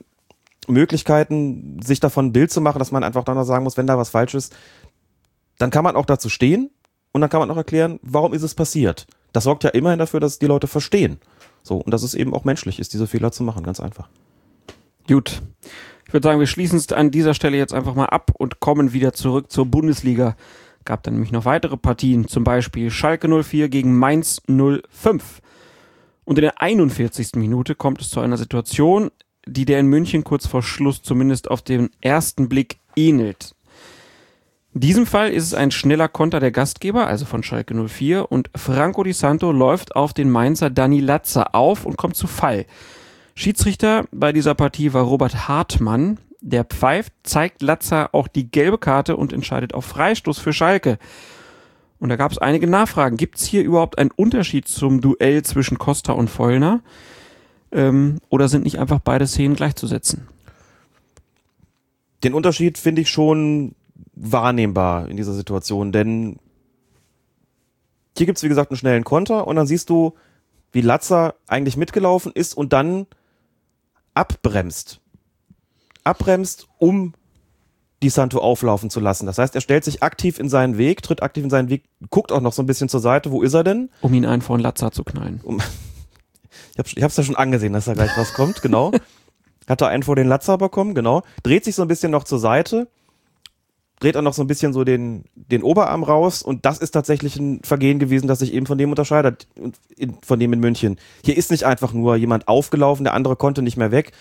Möglichkeiten, 0.67 1.79
sich 1.83 1.99
davon 1.99 2.27
ein 2.27 2.33
Bild 2.33 2.51
zu 2.51 2.61
machen, 2.61 2.79
dass 2.79 2.91
man 2.91 3.03
einfach 3.03 3.23
dann 3.23 3.35
noch 3.35 3.43
sagen 3.43 3.63
muss, 3.63 3.77
wenn 3.77 3.87
da 3.87 3.97
was 3.97 4.09
falsch 4.09 4.35
ist, 4.35 4.55
dann 5.57 5.69
kann 5.69 5.83
man 5.83 5.95
auch 5.95 6.05
dazu 6.05 6.29
stehen 6.29 6.69
und 7.11 7.21
dann 7.21 7.29
kann 7.29 7.39
man 7.39 7.51
auch 7.51 7.57
erklären, 7.57 7.99
warum 8.03 8.33
ist 8.33 8.43
es 8.43 8.55
passiert. 8.55 9.07
Das 9.33 9.43
sorgt 9.43 9.63
ja 9.63 9.69
immerhin 9.71 9.99
dafür, 9.99 10.19
dass 10.19 10.39
die 10.39 10.47
Leute 10.47 10.67
verstehen. 10.67 11.19
So, 11.63 11.77
und 11.77 11.91
dass 11.91 12.03
es 12.03 12.13
eben 12.13 12.33
auch 12.33 12.43
menschlich 12.43 12.79
ist, 12.79 12.93
diese 12.93 13.07
Fehler 13.07 13.31
zu 13.31 13.43
machen, 13.43 13.63
ganz 13.63 13.79
einfach. 13.79 14.09
Gut. 15.07 15.41
Ich 16.07 16.13
würde 16.13 16.27
sagen, 16.27 16.39
wir 16.39 16.47
schließen 16.47 16.77
es 16.77 16.91
an 16.91 17.11
dieser 17.11 17.33
Stelle 17.33 17.57
jetzt 17.57 17.73
einfach 17.73 17.95
mal 17.95 18.07
ab 18.07 18.31
und 18.37 18.59
kommen 18.59 18.91
wieder 18.91 19.13
zurück 19.13 19.51
zur 19.51 19.65
Bundesliga 19.65 20.35
gab 20.85 21.03
dann 21.03 21.15
nämlich 21.15 21.31
noch 21.31 21.45
weitere 21.45 21.77
Partien, 21.77 22.27
zum 22.27 22.43
Beispiel 22.43 22.91
Schalke 22.91 23.27
04 23.43 23.69
gegen 23.69 23.97
Mainz 23.97 24.41
05. 24.47 25.41
Und 26.23 26.37
in 26.37 26.43
der 26.43 26.61
41. 26.61 27.35
Minute 27.35 27.75
kommt 27.75 28.01
es 28.01 28.09
zu 28.09 28.19
einer 28.19 28.37
Situation, 28.37 29.11
die 29.45 29.65
der 29.65 29.79
in 29.79 29.87
München 29.87 30.23
kurz 30.23 30.47
vor 30.47 30.63
Schluss 30.63 31.01
zumindest 31.01 31.49
auf 31.49 31.61
den 31.61 31.89
ersten 32.01 32.47
Blick 32.47 32.79
ähnelt. 32.95 33.55
In 34.73 34.81
diesem 34.81 35.05
Fall 35.05 35.31
ist 35.31 35.43
es 35.43 35.53
ein 35.53 35.71
schneller 35.71 36.07
Konter 36.07 36.39
der 36.39 36.51
Gastgeber, 36.51 37.07
also 37.07 37.25
von 37.25 37.43
Schalke 37.43 37.73
04, 37.75 38.31
und 38.31 38.49
Franco 38.55 39.03
Di 39.03 39.11
Santo 39.11 39.51
läuft 39.51 39.95
auf 39.95 40.13
den 40.13 40.29
Mainzer 40.29 40.69
Dani 40.69 41.01
Latzer 41.01 41.53
auf 41.53 41.85
und 41.85 41.97
kommt 41.97 42.15
zu 42.15 42.27
Fall. 42.27 42.65
Schiedsrichter 43.35 44.05
bei 44.11 44.31
dieser 44.31 44.55
Partie 44.55 44.93
war 44.93 45.03
Robert 45.03 45.49
Hartmann. 45.49 46.19
Der 46.41 46.63
pfeift, 46.63 47.13
zeigt 47.23 47.61
Latzer 47.61 48.09
auch 48.13 48.27
die 48.27 48.49
gelbe 48.49 48.77
Karte 48.77 49.15
und 49.15 49.31
entscheidet 49.31 49.73
auf 49.73 49.85
Freistoß 49.85 50.39
für 50.39 50.53
Schalke. 50.53 50.97
Und 51.99 52.09
da 52.09 52.15
gab 52.15 52.31
es 52.31 52.39
einige 52.39 52.65
Nachfragen. 52.65 53.15
Gibt 53.15 53.37
es 53.37 53.45
hier 53.45 53.63
überhaupt 53.63 53.99
einen 53.99 54.09
Unterschied 54.09 54.67
zum 54.67 55.01
Duell 55.01 55.43
zwischen 55.43 55.77
Costa 55.77 56.13
und 56.13 56.29
Vollner? 56.29 56.81
Ähm, 57.71 58.17
oder 58.29 58.49
sind 58.49 58.63
nicht 58.63 58.79
einfach 58.79 58.99
beide 58.99 59.27
Szenen 59.27 59.55
gleichzusetzen? 59.55 60.27
Den 62.23 62.33
Unterschied 62.33 62.79
finde 62.79 63.01
ich 63.01 63.09
schon 63.09 63.75
wahrnehmbar 64.13 65.09
in 65.09 65.17
dieser 65.17 65.33
Situation, 65.33 65.91
denn 65.91 66.37
hier 68.17 68.25
gibt's 68.25 68.43
wie 68.43 68.49
gesagt 68.49 68.71
einen 68.71 68.77
schnellen 68.77 69.03
Konter 69.03 69.47
und 69.47 69.55
dann 69.55 69.67
siehst 69.67 69.89
du, 69.89 70.13
wie 70.71 70.81
Latzer 70.81 71.35
eigentlich 71.47 71.77
mitgelaufen 71.77 72.31
ist 72.33 72.55
und 72.55 72.73
dann 72.73 73.07
abbremst. 74.13 75.00
Abbremst, 76.03 76.67
um 76.77 77.13
die 78.01 78.09
Santo 78.09 78.39
auflaufen 78.39 78.89
zu 78.89 78.99
lassen. 78.99 79.25
Das 79.25 79.37
heißt, 79.37 79.53
er 79.53 79.61
stellt 79.61 79.83
sich 79.83 80.01
aktiv 80.01 80.39
in 80.39 80.49
seinen 80.49 80.77
Weg, 80.77 81.03
tritt 81.03 81.21
aktiv 81.21 81.43
in 81.43 81.49
seinen 81.49 81.69
Weg, 81.69 81.83
guckt 82.09 82.31
auch 82.31 82.41
noch 82.41 82.53
so 82.53 82.63
ein 82.63 82.65
bisschen 82.65 82.89
zur 82.89 82.99
Seite, 82.99 83.31
wo 83.31 83.43
ist 83.43 83.53
er 83.53 83.63
denn? 83.63 83.89
Um 84.01 84.13
ihn 84.13 84.25
einen 84.25 84.41
von 84.41 84.59
Latzer 84.59 84.91
zu 84.91 85.03
knallen. 85.03 85.39
Um, 85.43 85.57
ich, 86.71 86.79
hab, 86.79 86.87
ich 86.87 87.03
hab's 87.03 87.17
ja 87.17 87.23
schon 87.23 87.35
angesehen, 87.35 87.73
dass 87.73 87.85
da 87.85 87.93
gleich 87.93 88.15
was 88.17 88.33
kommt, 88.33 88.61
genau. 88.61 88.91
Hat 89.67 89.81
er 89.81 89.89
einen 89.89 90.03
vor 90.03 90.15
den 90.15 90.27
Latzer 90.27 90.57
bekommen, 90.57 90.95
genau. 90.95 91.21
Dreht 91.43 91.63
sich 91.63 91.75
so 91.75 91.83
ein 91.83 91.87
bisschen 91.87 92.11
noch 92.11 92.23
zur 92.23 92.39
Seite, 92.39 92.87
dreht 93.99 94.17
auch 94.17 94.23
noch 94.23 94.33
so 94.33 94.41
ein 94.41 94.47
bisschen 94.47 94.73
so 94.73 94.83
den, 94.83 95.25
den 95.35 95.61
Oberarm 95.61 96.03
raus 96.03 96.41
und 96.41 96.65
das 96.65 96.79
ist 96.79 96.91
tatsächlich 96.91 97.37
ein 97.37 97.61
Vergehen 97.63 97.99
gewesen, 97.99 98.27
das 98.27 98.39
sich 98.39 98.53
eben 98.53 98.65
von 98.65 98.79
dem 98.79 98.89
unterscheidet, 98.89 99.47
von 100.23 100.39
dem 100.39 100.53
in 100.53 100.59
München. 100.59 100.97
Hier 101.23 101.37
ist 101.37 101.51
nicht 101.51 101.65
einfach 101.65 101.93
nur 101.93 102.15
jemand 102.15 102.47
aufgelaufen, 102.47 103.03
der 103.03 103.13
andere 103.13 103.35
konnte 103.35 103.61
nicht 103.61 103.77
mehr 103.77 103.91
weg. 103.91 104.11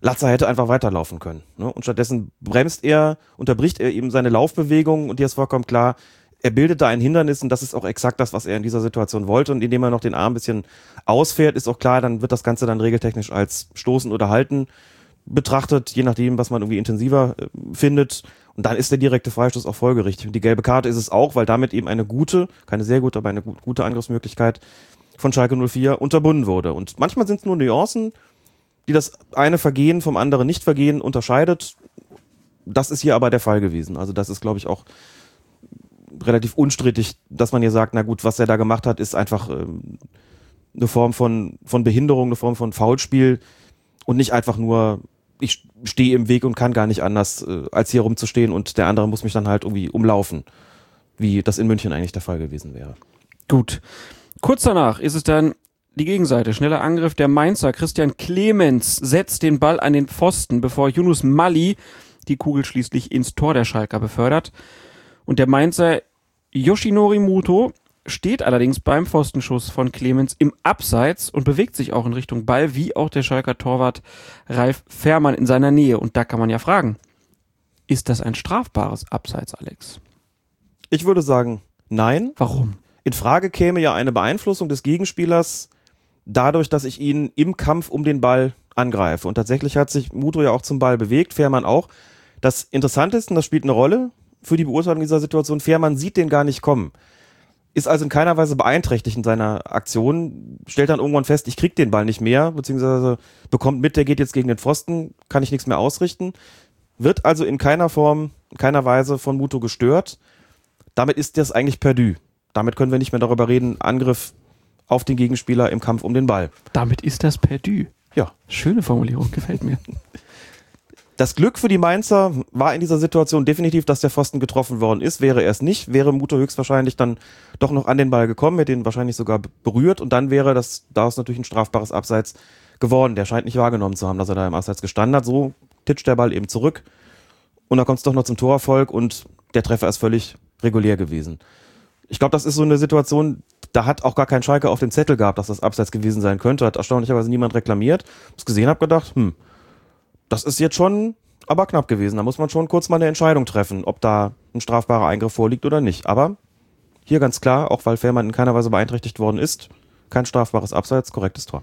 Latzer 0.00 0.28
hätte 0.28 0.46
einfach 0.46 0.68
weiterlaufen 0.68 1.18
können. 1.18 1.42
Ne? 1.56 1.72
Und 1.72 1.82
stattdessen 1.82 2.30
bremst 2.40 2.84
er, 2.84 3.18
unterbricht 3.36 3.80
er 3.80 3.92
eben 3.92 4.10
seine 4.10 4.28
Laufbewegung 4.28 5.10
und 5.10 5.18
dir 5.18 5.26
ist 5.26 5.34
vollkommen 5.34 5.66
klar, 5.66 5.96
er 6.40 6.50
bildet 6.50 6.80
da 6.80 6.86
ein 6.86 7.00
Hindernis 7.00 7.42
und 7.42 7.48
das 7.48 7.62
ist 7.62 7.74
auch 7.74 7.84
exakt 7.84 8.20
das, 8.20 8.32
was 8.32 8.46
er 8.46 8.56
in 8.56 8.62
dieser 8.62 8.80
Situation 8.80 9.26
wollte. 9.26 9.50
Und 9.50 9.62
indem 9.62 9.82
er 9.82 9.90
noch 9.90 10.00
den 10.00 10.14
Arm 10.14 10.32
ein 10.32 10.34
bisschen 10.34 10.64
ausfährt, 11.04 11.56
ist 11.56 11.66
auch 11.66 11.80
klar, 11.80 12.00
dann 12.00 12.22
wird 12.22 12.30
das 12.30 12.44
Ganze 12.44 12.64
dann 12.64 12.80
regeltechnisch 12.80 13.32
als 13.32 13.70
Stoßen 13.74 14.12
oder 14.12 14.28
Halten 14.28 14.68
betrachtet, 15.26 15.90
je 15.90 16.04
nachdem, 16.04 16.38
was 16.38 16.50
man 16.50 16.62
irgendwie 16.62 16.78
intensiver 16.78 17.34
äh, 17.38 17.46
findet. 17.72 18.22
Und 18.54 18.66
dann 18.66 18.76
ist 18.76 18.90
der 18.90 18.98
direkte 18.98 19.30
Freistoß 19.30 19.66
auch 19.66 19.74
folgerichtig. 19.74 20.26
Und 20.26 20.32
die 20.32 20.40
gelbe 20.40 20.62
Karte 20.62 20.88
ist 20.88 20.96
es 20.96 21.10
auch, 21.10 21.34
weil 21.34 21.44
damit 21.44 21.74
eben 21.74 21.88
eine 21.88 22.04
gute, 22.04 22.48
keine 22.66 22.84
sehr 22.84 23.00
gute, 23.00 23.18
aber 23.18 23.28
eine 23.28 23.42
gut, 23.42 23.60
gute 23.62 23.84
Angriffsmöglichkeit 23.84 24.60
von 25.16 25.32
Schalke 25.32 25.56
04 25.56 26.00
unterbunden 26.00 26.46
wurde. 26.46 26.72
Und 26.72 26.98
manchmal 26.98 27.26
sind 27.26 27.40
es 27.40 27.46
nur 27.46 27.56
Nuancen, 27.56 28.12
die 28.88 28.92
das 28.94 29.12
eine 29.32 29.58
Vergehen 29.58 30.00
vom 30.00 30.16
anderen 30.16 30.46
Nicht-Vergehen 30.46 31.00
unterscheidet. 31.00 31.76
Das 32.64 32.90
ist 32.90 33.02
hier 33.02 33.14
aber 33.14 33.30
der 33.30 33.40
Fall 33.40 33.60
gewesen. 33.60 33.96
Also 33.96 34.12
das 34.12 34.30
ist, 34.30 34.40
glaube 34.40 34.58
ich, 34.58 34.66
auch 34.66 34.84
relativ 36.24 36.54
unstrittig, 36.54 37.16
dass 37.28 37.52
man 37.52 37.62
hier 37.62 37.70
sagt, 37.70 37.94
na 37.94 38.02
gut, 38.02 38.24
was 38.24 38.38
er 38.38 38.46
da 38.46 38.56
gemacht 38.56 38.86
hat, 38.86 38.98
ist 38.98 39.14
einfach 39.14 39.50
ähm, 39.50 39.98
eine 40.74 40.88
Form 40.88 41.12
von, 41.12 41.58
von 41.64 41.84
Behinderung, 41.84 42.28
eine 42.28 42.36
Form 42.36 42.56
von 42.56 42.72
Foulspiel 42.72 43.40
und 44.06 44.16
nicht 44.16 44.32
einfach 44.32 44.56
nur, 44.56 45.00
ich 45.38 45.68
stehe 45.84 46.16
im 46.16 46.28
Weg 46.28 46.44
und 46.44 46.56
kann 46.56 46.72
gar 46.72 46.86
nicht 46.86 47.02
anders, 47.02 47.42
äh, 47.42 47.64
als 47.70 47.90
hier 47.90 48.00
rumzustehen 48.00 48.52
und 48.52 48.78
der 48.78 48.86
andere 48.86 49.06
muss 49.06 49.22
mich 49.22 49.34
dann 49.34 49.48
halt 49.48 49.64
irgendwie 49.64 49.90
umlaufen, 49.90 50.44
wie 51.18 51.42
das 51.42 51.58
in 51.58 51.66
München 51.66 51.92
eigentlich 51.92 52.12
der 52.12 52.22
Fall 52.22 52.38
gewesen 52.38 52.74
wäre. 52.74 52.94
Gut. 53.48 53.82
Kurz 54.40 54.62
danach 54.62 54.98
ist 54.98 55.14
es 55.14 55.24
dann 55.24 55.54
die 55.98 56.04
Gegenseite. 56.04 56.54
Schneller 56.54 56.80
Angriff 56.80 57.14
der 57.14 57.28
Mainzer. 57.28 57.72
Christian 57.72 58.16
Clemens 58.16 58.96
setzt 58.96 59.42
den 59.42 59.58
Ball 59.58 59.80
an 59.80 59.92
den 59.92 60.08
Pfosten, 60.08 60.60
bevor 60.60 60.88
Yunus 60.88 61.22
Mali 61.22 61.76
die 62.28 62.36
Kugel 62.36 62.64
schließlich 62.64 63.12
ins 63.12 63.34
Tor 63.34 63.54
der 63.54 63.64
Schalker 63.64 64.00
befördert. 64.00 64.52
Und 65.24 65.38
der 65.38 65.48
Mainzer 65.48 66.02
Yoshinori 66.52 67.18
Muto 67.18 67.72
steht 68.06 68.42
allerdings 68.42 68.80
beim 68.80 69.06
Pfostenschuss 69.06 69.68
von 69.68 69.92
Clemens 69.92 70.34
im 70.38 70.54
Abseits 70.62 71.28
und 71.28 71.44
bewegt 71.44 71.76
sich 71.76 71.92
auch 71.92 72.06
in 72.06 72.14
Richtung 72.14 72.46
Ball, 72.46 72.74
wie 72.74 72.96
auch 72.96 73.10
der 73.10 73.22
Schalker 73.22 73.58
Torwart 73.58 74.02
Ralf 74.48 74.84
Fährmann 74.88 75.34
in 75.34 75.46
seiner 75.46 75.70
Nähe. 75.70 76.00
Und 76.00 76.16
da 76.16 76.24
kann 76.24 76.40
man 76.40 76.50
ja 76.50 76.58
fragen, 76.58 76.96
ist 77.86 78.08
das 78.08 78.20
ein 78.20 78.34
strafbares 78.34 79.10
Abseits, 79.10 79.54
Alex? 79.54 80.00
Ich 80.90 81.04
würde 81.04 81.22
sagen, 81.22 81.62
nein. 81.88 82.32
Warum? 82.36 82.74
In 83.04 83.12
Frage 83.12 83.50
käme 83.50 83.80
ja 83.80 83.94
eine 83.94 84.12
Beeinflussung 84.12 84.68
des 84.68 84.82
Gegenspielers 84.82 85.70
dadurch, 86.28 86.68
dass 86.68 86.84
ich 86.84 87.00
ihn 87.00 87.32
im 87.34 87.56
Kampf 87.56 87.88
um 87.88 88.04
den 88.04 88.20
Ball 88.20 88.52
angreife. 88.76 89.26
Und 89.26 89.34
tatsächlich 89.34 89.76
hat 89.76 89.90
sich 89.90 90.12
Muto 90.12 90.42
ja 90.42 90.50
auch 90.50 90.62
zum 90.62 90.78
Ball 90.78 90.96
bewegt, 90.96 91.34
Fährmann 91.34 91.64
auch. 91.64 91.88
Das 92.40 92.62
Interessante 92.62 93.16
ist, 93.16 93.30
und 93.30 93.34
das 93.34 93.44
spielt 93.44 93.64
eine 93.64 93.72
Rolle 93.72 94.10
für 94.42 94.56
die 94.56 94.64
Beurteilung 94.64 95.00
dieser 95.00 95.18
Situation, 95.18 95.58
Fährmann 95.58 95.96
sieht 95.96 96.16
den 96.16 96.28
gar 96.28 96.44
nicht 96.44 96.62
kommen. 96.62 96.92
Ist 97.74 97.88
also 97.88 98.04
in 98.04 98.08
keiner 98.08 98.36
Weise 98.36 98.54
beeinträchtigt 98.54 99.16
in 99.16 99.24
seiner 99.24 99.72
Aktion, 99.72 100.58
stellt 100.66 100.90
dann 100.90 101.00
irgendwann 101.00 101.24
fest, 101.24 101.48
ich 101.48 101.56
krieg 101.56 101.74
den 101.74 101.90
Ball 101.90 102.04
nicht 102.04 102.20
mehr, 102.20 102.52
beziehungsweise 102.52 103.18
bekommt 103.50 103.80
mit, 103.80 103.96
der 103.96 104.04
geht 104.04 104.20
jetzt 104.20 104.32
gegen 104.32 104.48
den 104.48 104.58
Pfosten, 104.58 105.14
kann 105.28 105.42
ich 105.42 105.50
nichts 105.50 105.66
mehr 105.66 105.78
ausrichten. 105.78 106.34
Wird 106.98 107.24
also 107.24 107.44
in 107.44 107.58
keiner 107.58 107.88
Form, 107.88 108.30
in 108.50 108.58
keiner 108.58 108.84
Weise 108.84 109.18
von 109.18 109.36
Muto 109.36 109.60
gestört. 109.60 110.18
Damit 110.94 111.16
ist 111.16 111.36
das 111.36 111.52
eigentlich 111.52 111.80
perdu. 111.80 112.14
Damit 112.52 112.76
können 112.76 112.90
wir 112.90 112.98
nicht 112.98 113.12
mehr 113.12 113.20
darüber 113.20 113.48
reden, 113.48 113.80
Angriff 113.80 114.32
auf 114.88 115.04
den 115.04 115.16
Gegenspieler 115.16 115.70
im 115.70 115.80
Kampf 115.80 116.02
um 116.02 116.14
den 116.14 116.26
Ball. 116.26 116.50
Damit 116.72 117.02
ist 117.02 117.22
das 117.22 117.38
perdu. 117.38 117.84
Ja. 118.14 118.32
Schöne 118.48 118.82
Formulierung, 118.82 119.30
gefällt 119.30 119.62
mir. 119.62 119.78
Das 121.18 121.34
Glück 121.34 121.58
für 121.58 121.66
die 121.66 121.78
Mainzer 121.78 122.32
war 122.52 122.72
in 122.74 122.80
dieser 122.80 122.98
Situation 122.98 123.44
definitiv, 123.44 123.84
dass 123.84 123.98
der 123.98 124.08
Pfosten 124.08 124.38
getroffen 124.38 124.80
worden 124.80 125.00
ist. 125.00 125.20
Wäre 125.20 125.42
er 125.42 125.50
es 125.50 125.60
nicht, 125.60 125.92
wäre 125.92 126.12
Muto 126.12 126.36
höchstwahrscheinlich 126.36 126.94
dann 126.94 127.18
doch 127.58 127.72
noch 127.72 127.86
an 127.86 127.98
den 127.98 128.08
Ball 128.08 128.28
gekommen, 128.28 128.60
hätte 128.60 128.70
ihn 128.70 128.84
wahrscheinlich 128.84 129.16
sogar 129.16 129.40
berührt 129.64 130.00
und 130.00 130.12
dann 130.12 130.30
wäre 130.30 130.54
das 130.54 130.86
daraus 130.94 131.16
natürlich 131.16 131.40
ein 131.40 131.44
strafbares 131.44 131.90
Abseits 131.90 132.34
geworden. 132.78 133.16
Der 133.16 133.24
scheint 133.24 133.46
nicht 133.46 133.56
wahrgenommen 133.56 133.96
zu 133.96 134.06
haben, 134.06 134.16
dass 134.16 134.28
er 134.28 134.36
da 134.36 134.46
im 134.46 134.54
Abseits 134.54 134.80
gestanden 134.80 135.16
hat. 135.16 135.24
So 135.24 135.54
titscht 135.86 136.06
der 136.06 136.14
Ball 136.14 136.32
eben 136.32 136.46
zurück 136.46 136.84
und 137.66 137.78
dann 137.78 137.86
kommt 137.86 137.98
es 137.98 138.04
doch 138.04 138.12
noch 138.12 138.22
zum 138.22 138.36
Torerfolg 138.36 138.92
und 138.92 139.24
der 139.54 139.64
Treffer 139.64 139.88
ist 139.88 139.96
völlig 139.96 140.36
regulär 140.62 140.96
gewesen. 140.96 141.40
Ich 142.08 142.18
glaube, 142.18 142.32
das 142.32 142.46
ist 142.46 142.54
so 142.54 142.62
eine 142.62 142.78
Situation, 142.78 143.42
da 143.72 143.84
hat 143.84 144.04
auch 144.04 144.14
gar 144.14 144.26
kein 144.26 144.42
Schalke 144.42 144.70
auf 144.70 144.80
dem 144.80 144.90
Zettel 144.90 145.16
gehabt, 145.16 145.38
dass 145.38 145.48
das 145.48 145.60
Abseits 145.60 145.90
gewesen 145.90 146.22
sein 146.22 146.38
könnte. 146.38 146.64
Hat 146.66 146.76
erstaunlicherweise 146.76 147.28
niemand 147.28 147.54
reklamiert. 147.54 148.04
Hab's 148.32 148.44
gesehen, 148.44 148.68
hab 148.68 148.80
gedacht, 148.80 149.14
hm, 149.14 149.34
das 150.28 150.44
ist 150.44 150.58
jetzt 150.58 150.76
schon 150.76 151.14
aber 151.46 151.66
knapp 151.66 151.88
gewesen. 151.88 152.16
Da 152.16 152.22
muss 152.22 152.38
man 152.38 152.48
schon 152.48 152.68
kurz 152.68 152.88
mal 152.88 152.96
eine 152.96 153.06
Entscheidung 153.06 153.46
treffen, 153.46 153.84
ob 153.84 154.00
da 154.00 154.32
ein 154.54 154.60
strafbarer 154.60 155.06
Eingriff 155.06 155.32
vorliegt 155.32 155.64
oder 155.64 155.80
nicht. 155.80 156.06
Aber 156.06 156.36
hier 157.04 157.20
ganz 157.20 157.40
klar, 157.40 157.70
auch 157.70 157.84
weil 157.86 157.96
Fährmann 157.96 158.26
in 158.26 158.32
keiner 158.32 158.54
Weise 158.54 158.70
beeinträchtigt 158.70 159.18
worden 159.18 159.38
ist, 159.38 159.70
kein 160.10 160.26
strafbares 160.26 160.72
Abseits, 160.72 161.12
korrektes 161.12 161.46
Tor. 161.46 161.62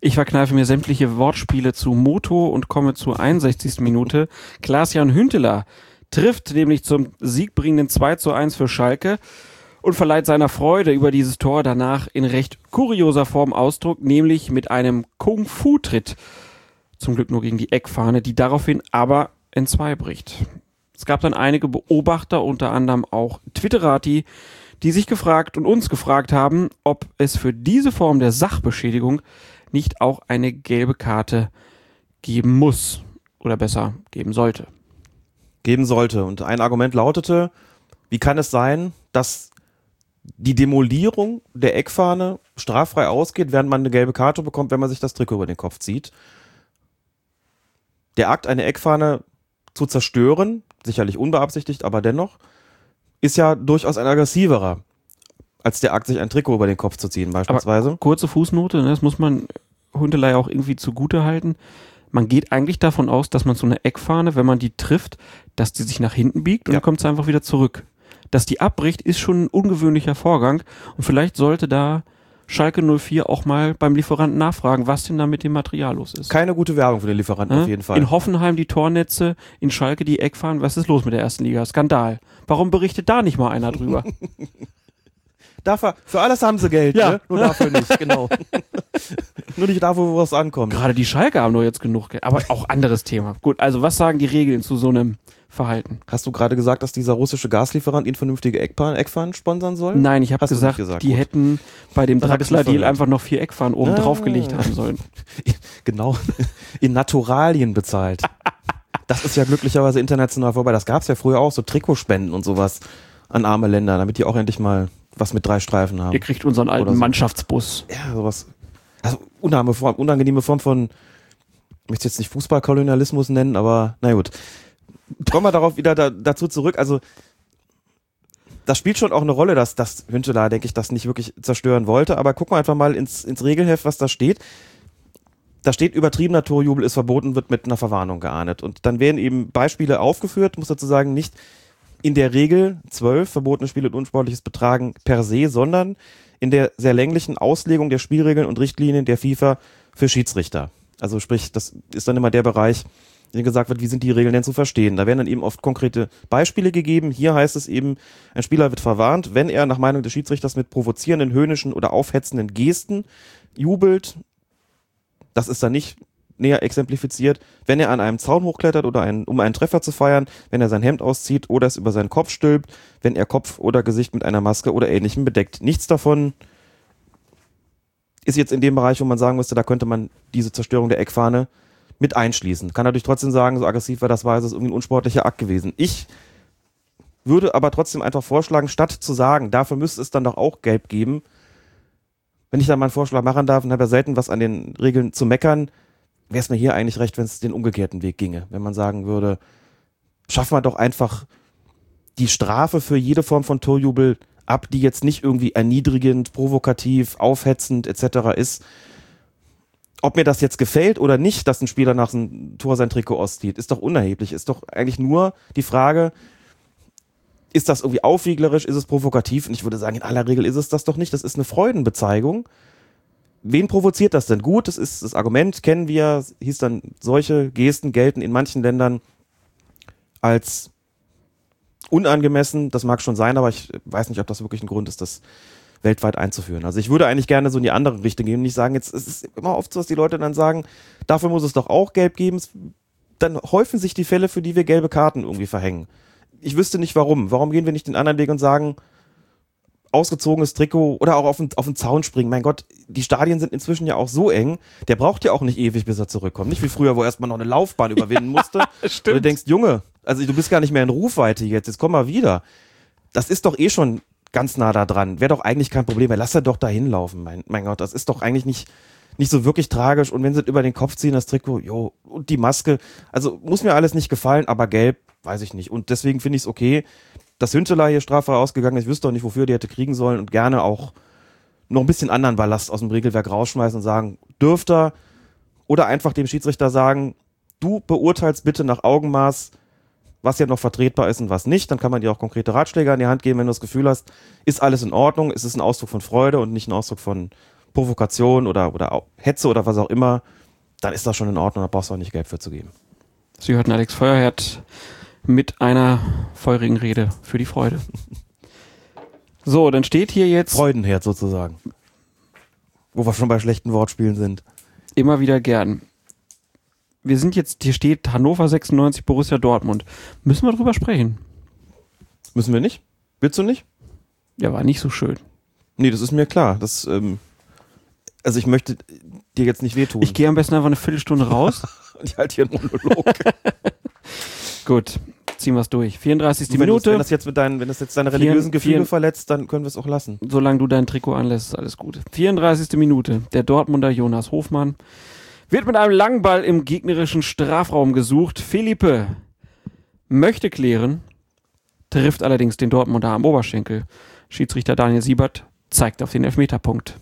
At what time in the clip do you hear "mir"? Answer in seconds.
0.54-0.64, 196.48-196.56, 210.16-210.24, 273.62-273.74, 326.12-326.26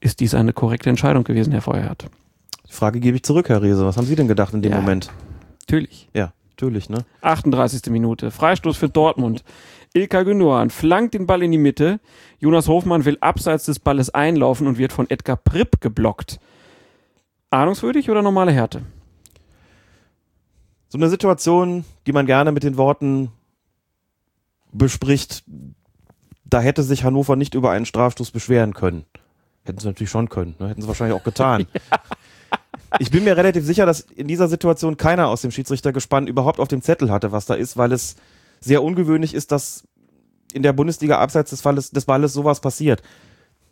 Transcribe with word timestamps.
Ist 0.00 0.20
dies 0.20 0.34
eine 0.34 0.52
korrekte 0.52 0.90
Entscheidung 0.90 1.24
gewesen, 1.24 1.52
Herr 1.52 1.62
Feuerhardt? 1.62 2.06
Die 2.68 2.72
Frage 2.72 3.00
gebe 3.00 3.16
ich 3.16 3.22
zurück, 3.22 3.48
Herr 3.48 3.62
Rehse. 3.62 3.84
Was 3.84 3.96
haben 3.96 4.06
Sie 4.06 4.16
denn 4.16 4.28
gedacht 4.28 4.54
in 4.54 4.62
dem 4.62 4.72
Ja. 4.72 4.80
Moment? 4.80 5.10
Natürlich. 5.62 6.08
Ja, 6.14 6.32
natürlich, 6.50 6.88
ne? 6.88 7.04
38. 7.22 7.90
Minute. 7.90 8.30
Freistoß 8.30 8.76
für 8.76 8.88
Dortmund. 8.88 9.42
Ilkay 9.92 10.24
Gündogan 10.24 10.70
flankt 10.70 11.14
den 11.14 11.26
Ball 11.26 11.42
in 11.42 11.50
die 11.50 11.58
Mitte. 11.58 11.98
Jonas 12.38 12.68
Hofmann 12.68 13.04
will 13.04 13.18
abseits 13.20 13.64
des 13.64 13.78
Balles 13.80 14.10
einlaufen 14.10 14.66
und 14.66 14.78
wird 14.78 14.92
von 14.92 15.10
Edgar 15.10 15.36
Pripp 15.36 15.80
geblockt. 15.80 16.38
Ahnungswürdig 17.50 18.10
oder 18.10 18.22
normale 18.22 18.52
Härte? 18.52 18.82
So 20.88 20.98
eine 20.98 21.08
Situation, 21.08 21.84
die 22.06 22.12
man 22.12 22.26
gerne 22.26 22.52
mit 22.52 22.62
den 22.62 22.76
Worten 22.76 23.30
bespricht, 24.72 25.44
da 26.44 26.60
hätte 26.60 26.82
sich 26.82 27.04
Hannover 27.04 27.36
nicht 27.36 27.54
über 27.54 27.70
einen 27.70 27.86
Strafstoß 27.86 28.30
beschweren 28.30 28.74
können. 28.74 29.04
Hätten 29.64 29.78
sie 29.78 29.86
natürlich 29.86 30.10
schon 30.10 30.28
können, 30.28 30.56
ne? 30.58 30.68
hätten 30.68 30.82
sie 30.82 30.88
wahrscheinlich 30.88 31.18
auch 31.18 31.24
getan. 31.24 31.66
Ich 32.98 33.10
bin 33.10 33.22
mir 33.22 33.36
relativ 33.36 33.64
sicher, 33.64 33.86
dass 33.86 34.00
in 34.00 34.26
dieser 34.26 34.48
Situation 34.48 34.96
keiner 34.96 35.28
aus 35.28 35.42
dem 35.42 35.52
Schiedsrichtergespann 35.52 36.26
überhaupt 36.26 36.58
auf 36.58 36.68
dem 36.68 36.82
Zettel 36.82 37.10
hatte, 37.10 37.30
was 37.30 37.46
da 37.46 37.54
ist, 37.54 37.76
weil 37.76 37.92
es 37.92 38.16
sehr 38.58 38.82
ungewöhnlich 38.82 39.32
ist, 39.32 39.52
dass 39.52 39.84
in 40.52 40.62
der 40.62 40.72
Bundesliga 40.72 41.18
abseits 41.18 41.50
des, 41.50 41.60
Falles, 41.60 41.92
des 41.92 42.04
Balles 42.04 42.32
sowas 42.32 42.60
passiert. 42.60 43.02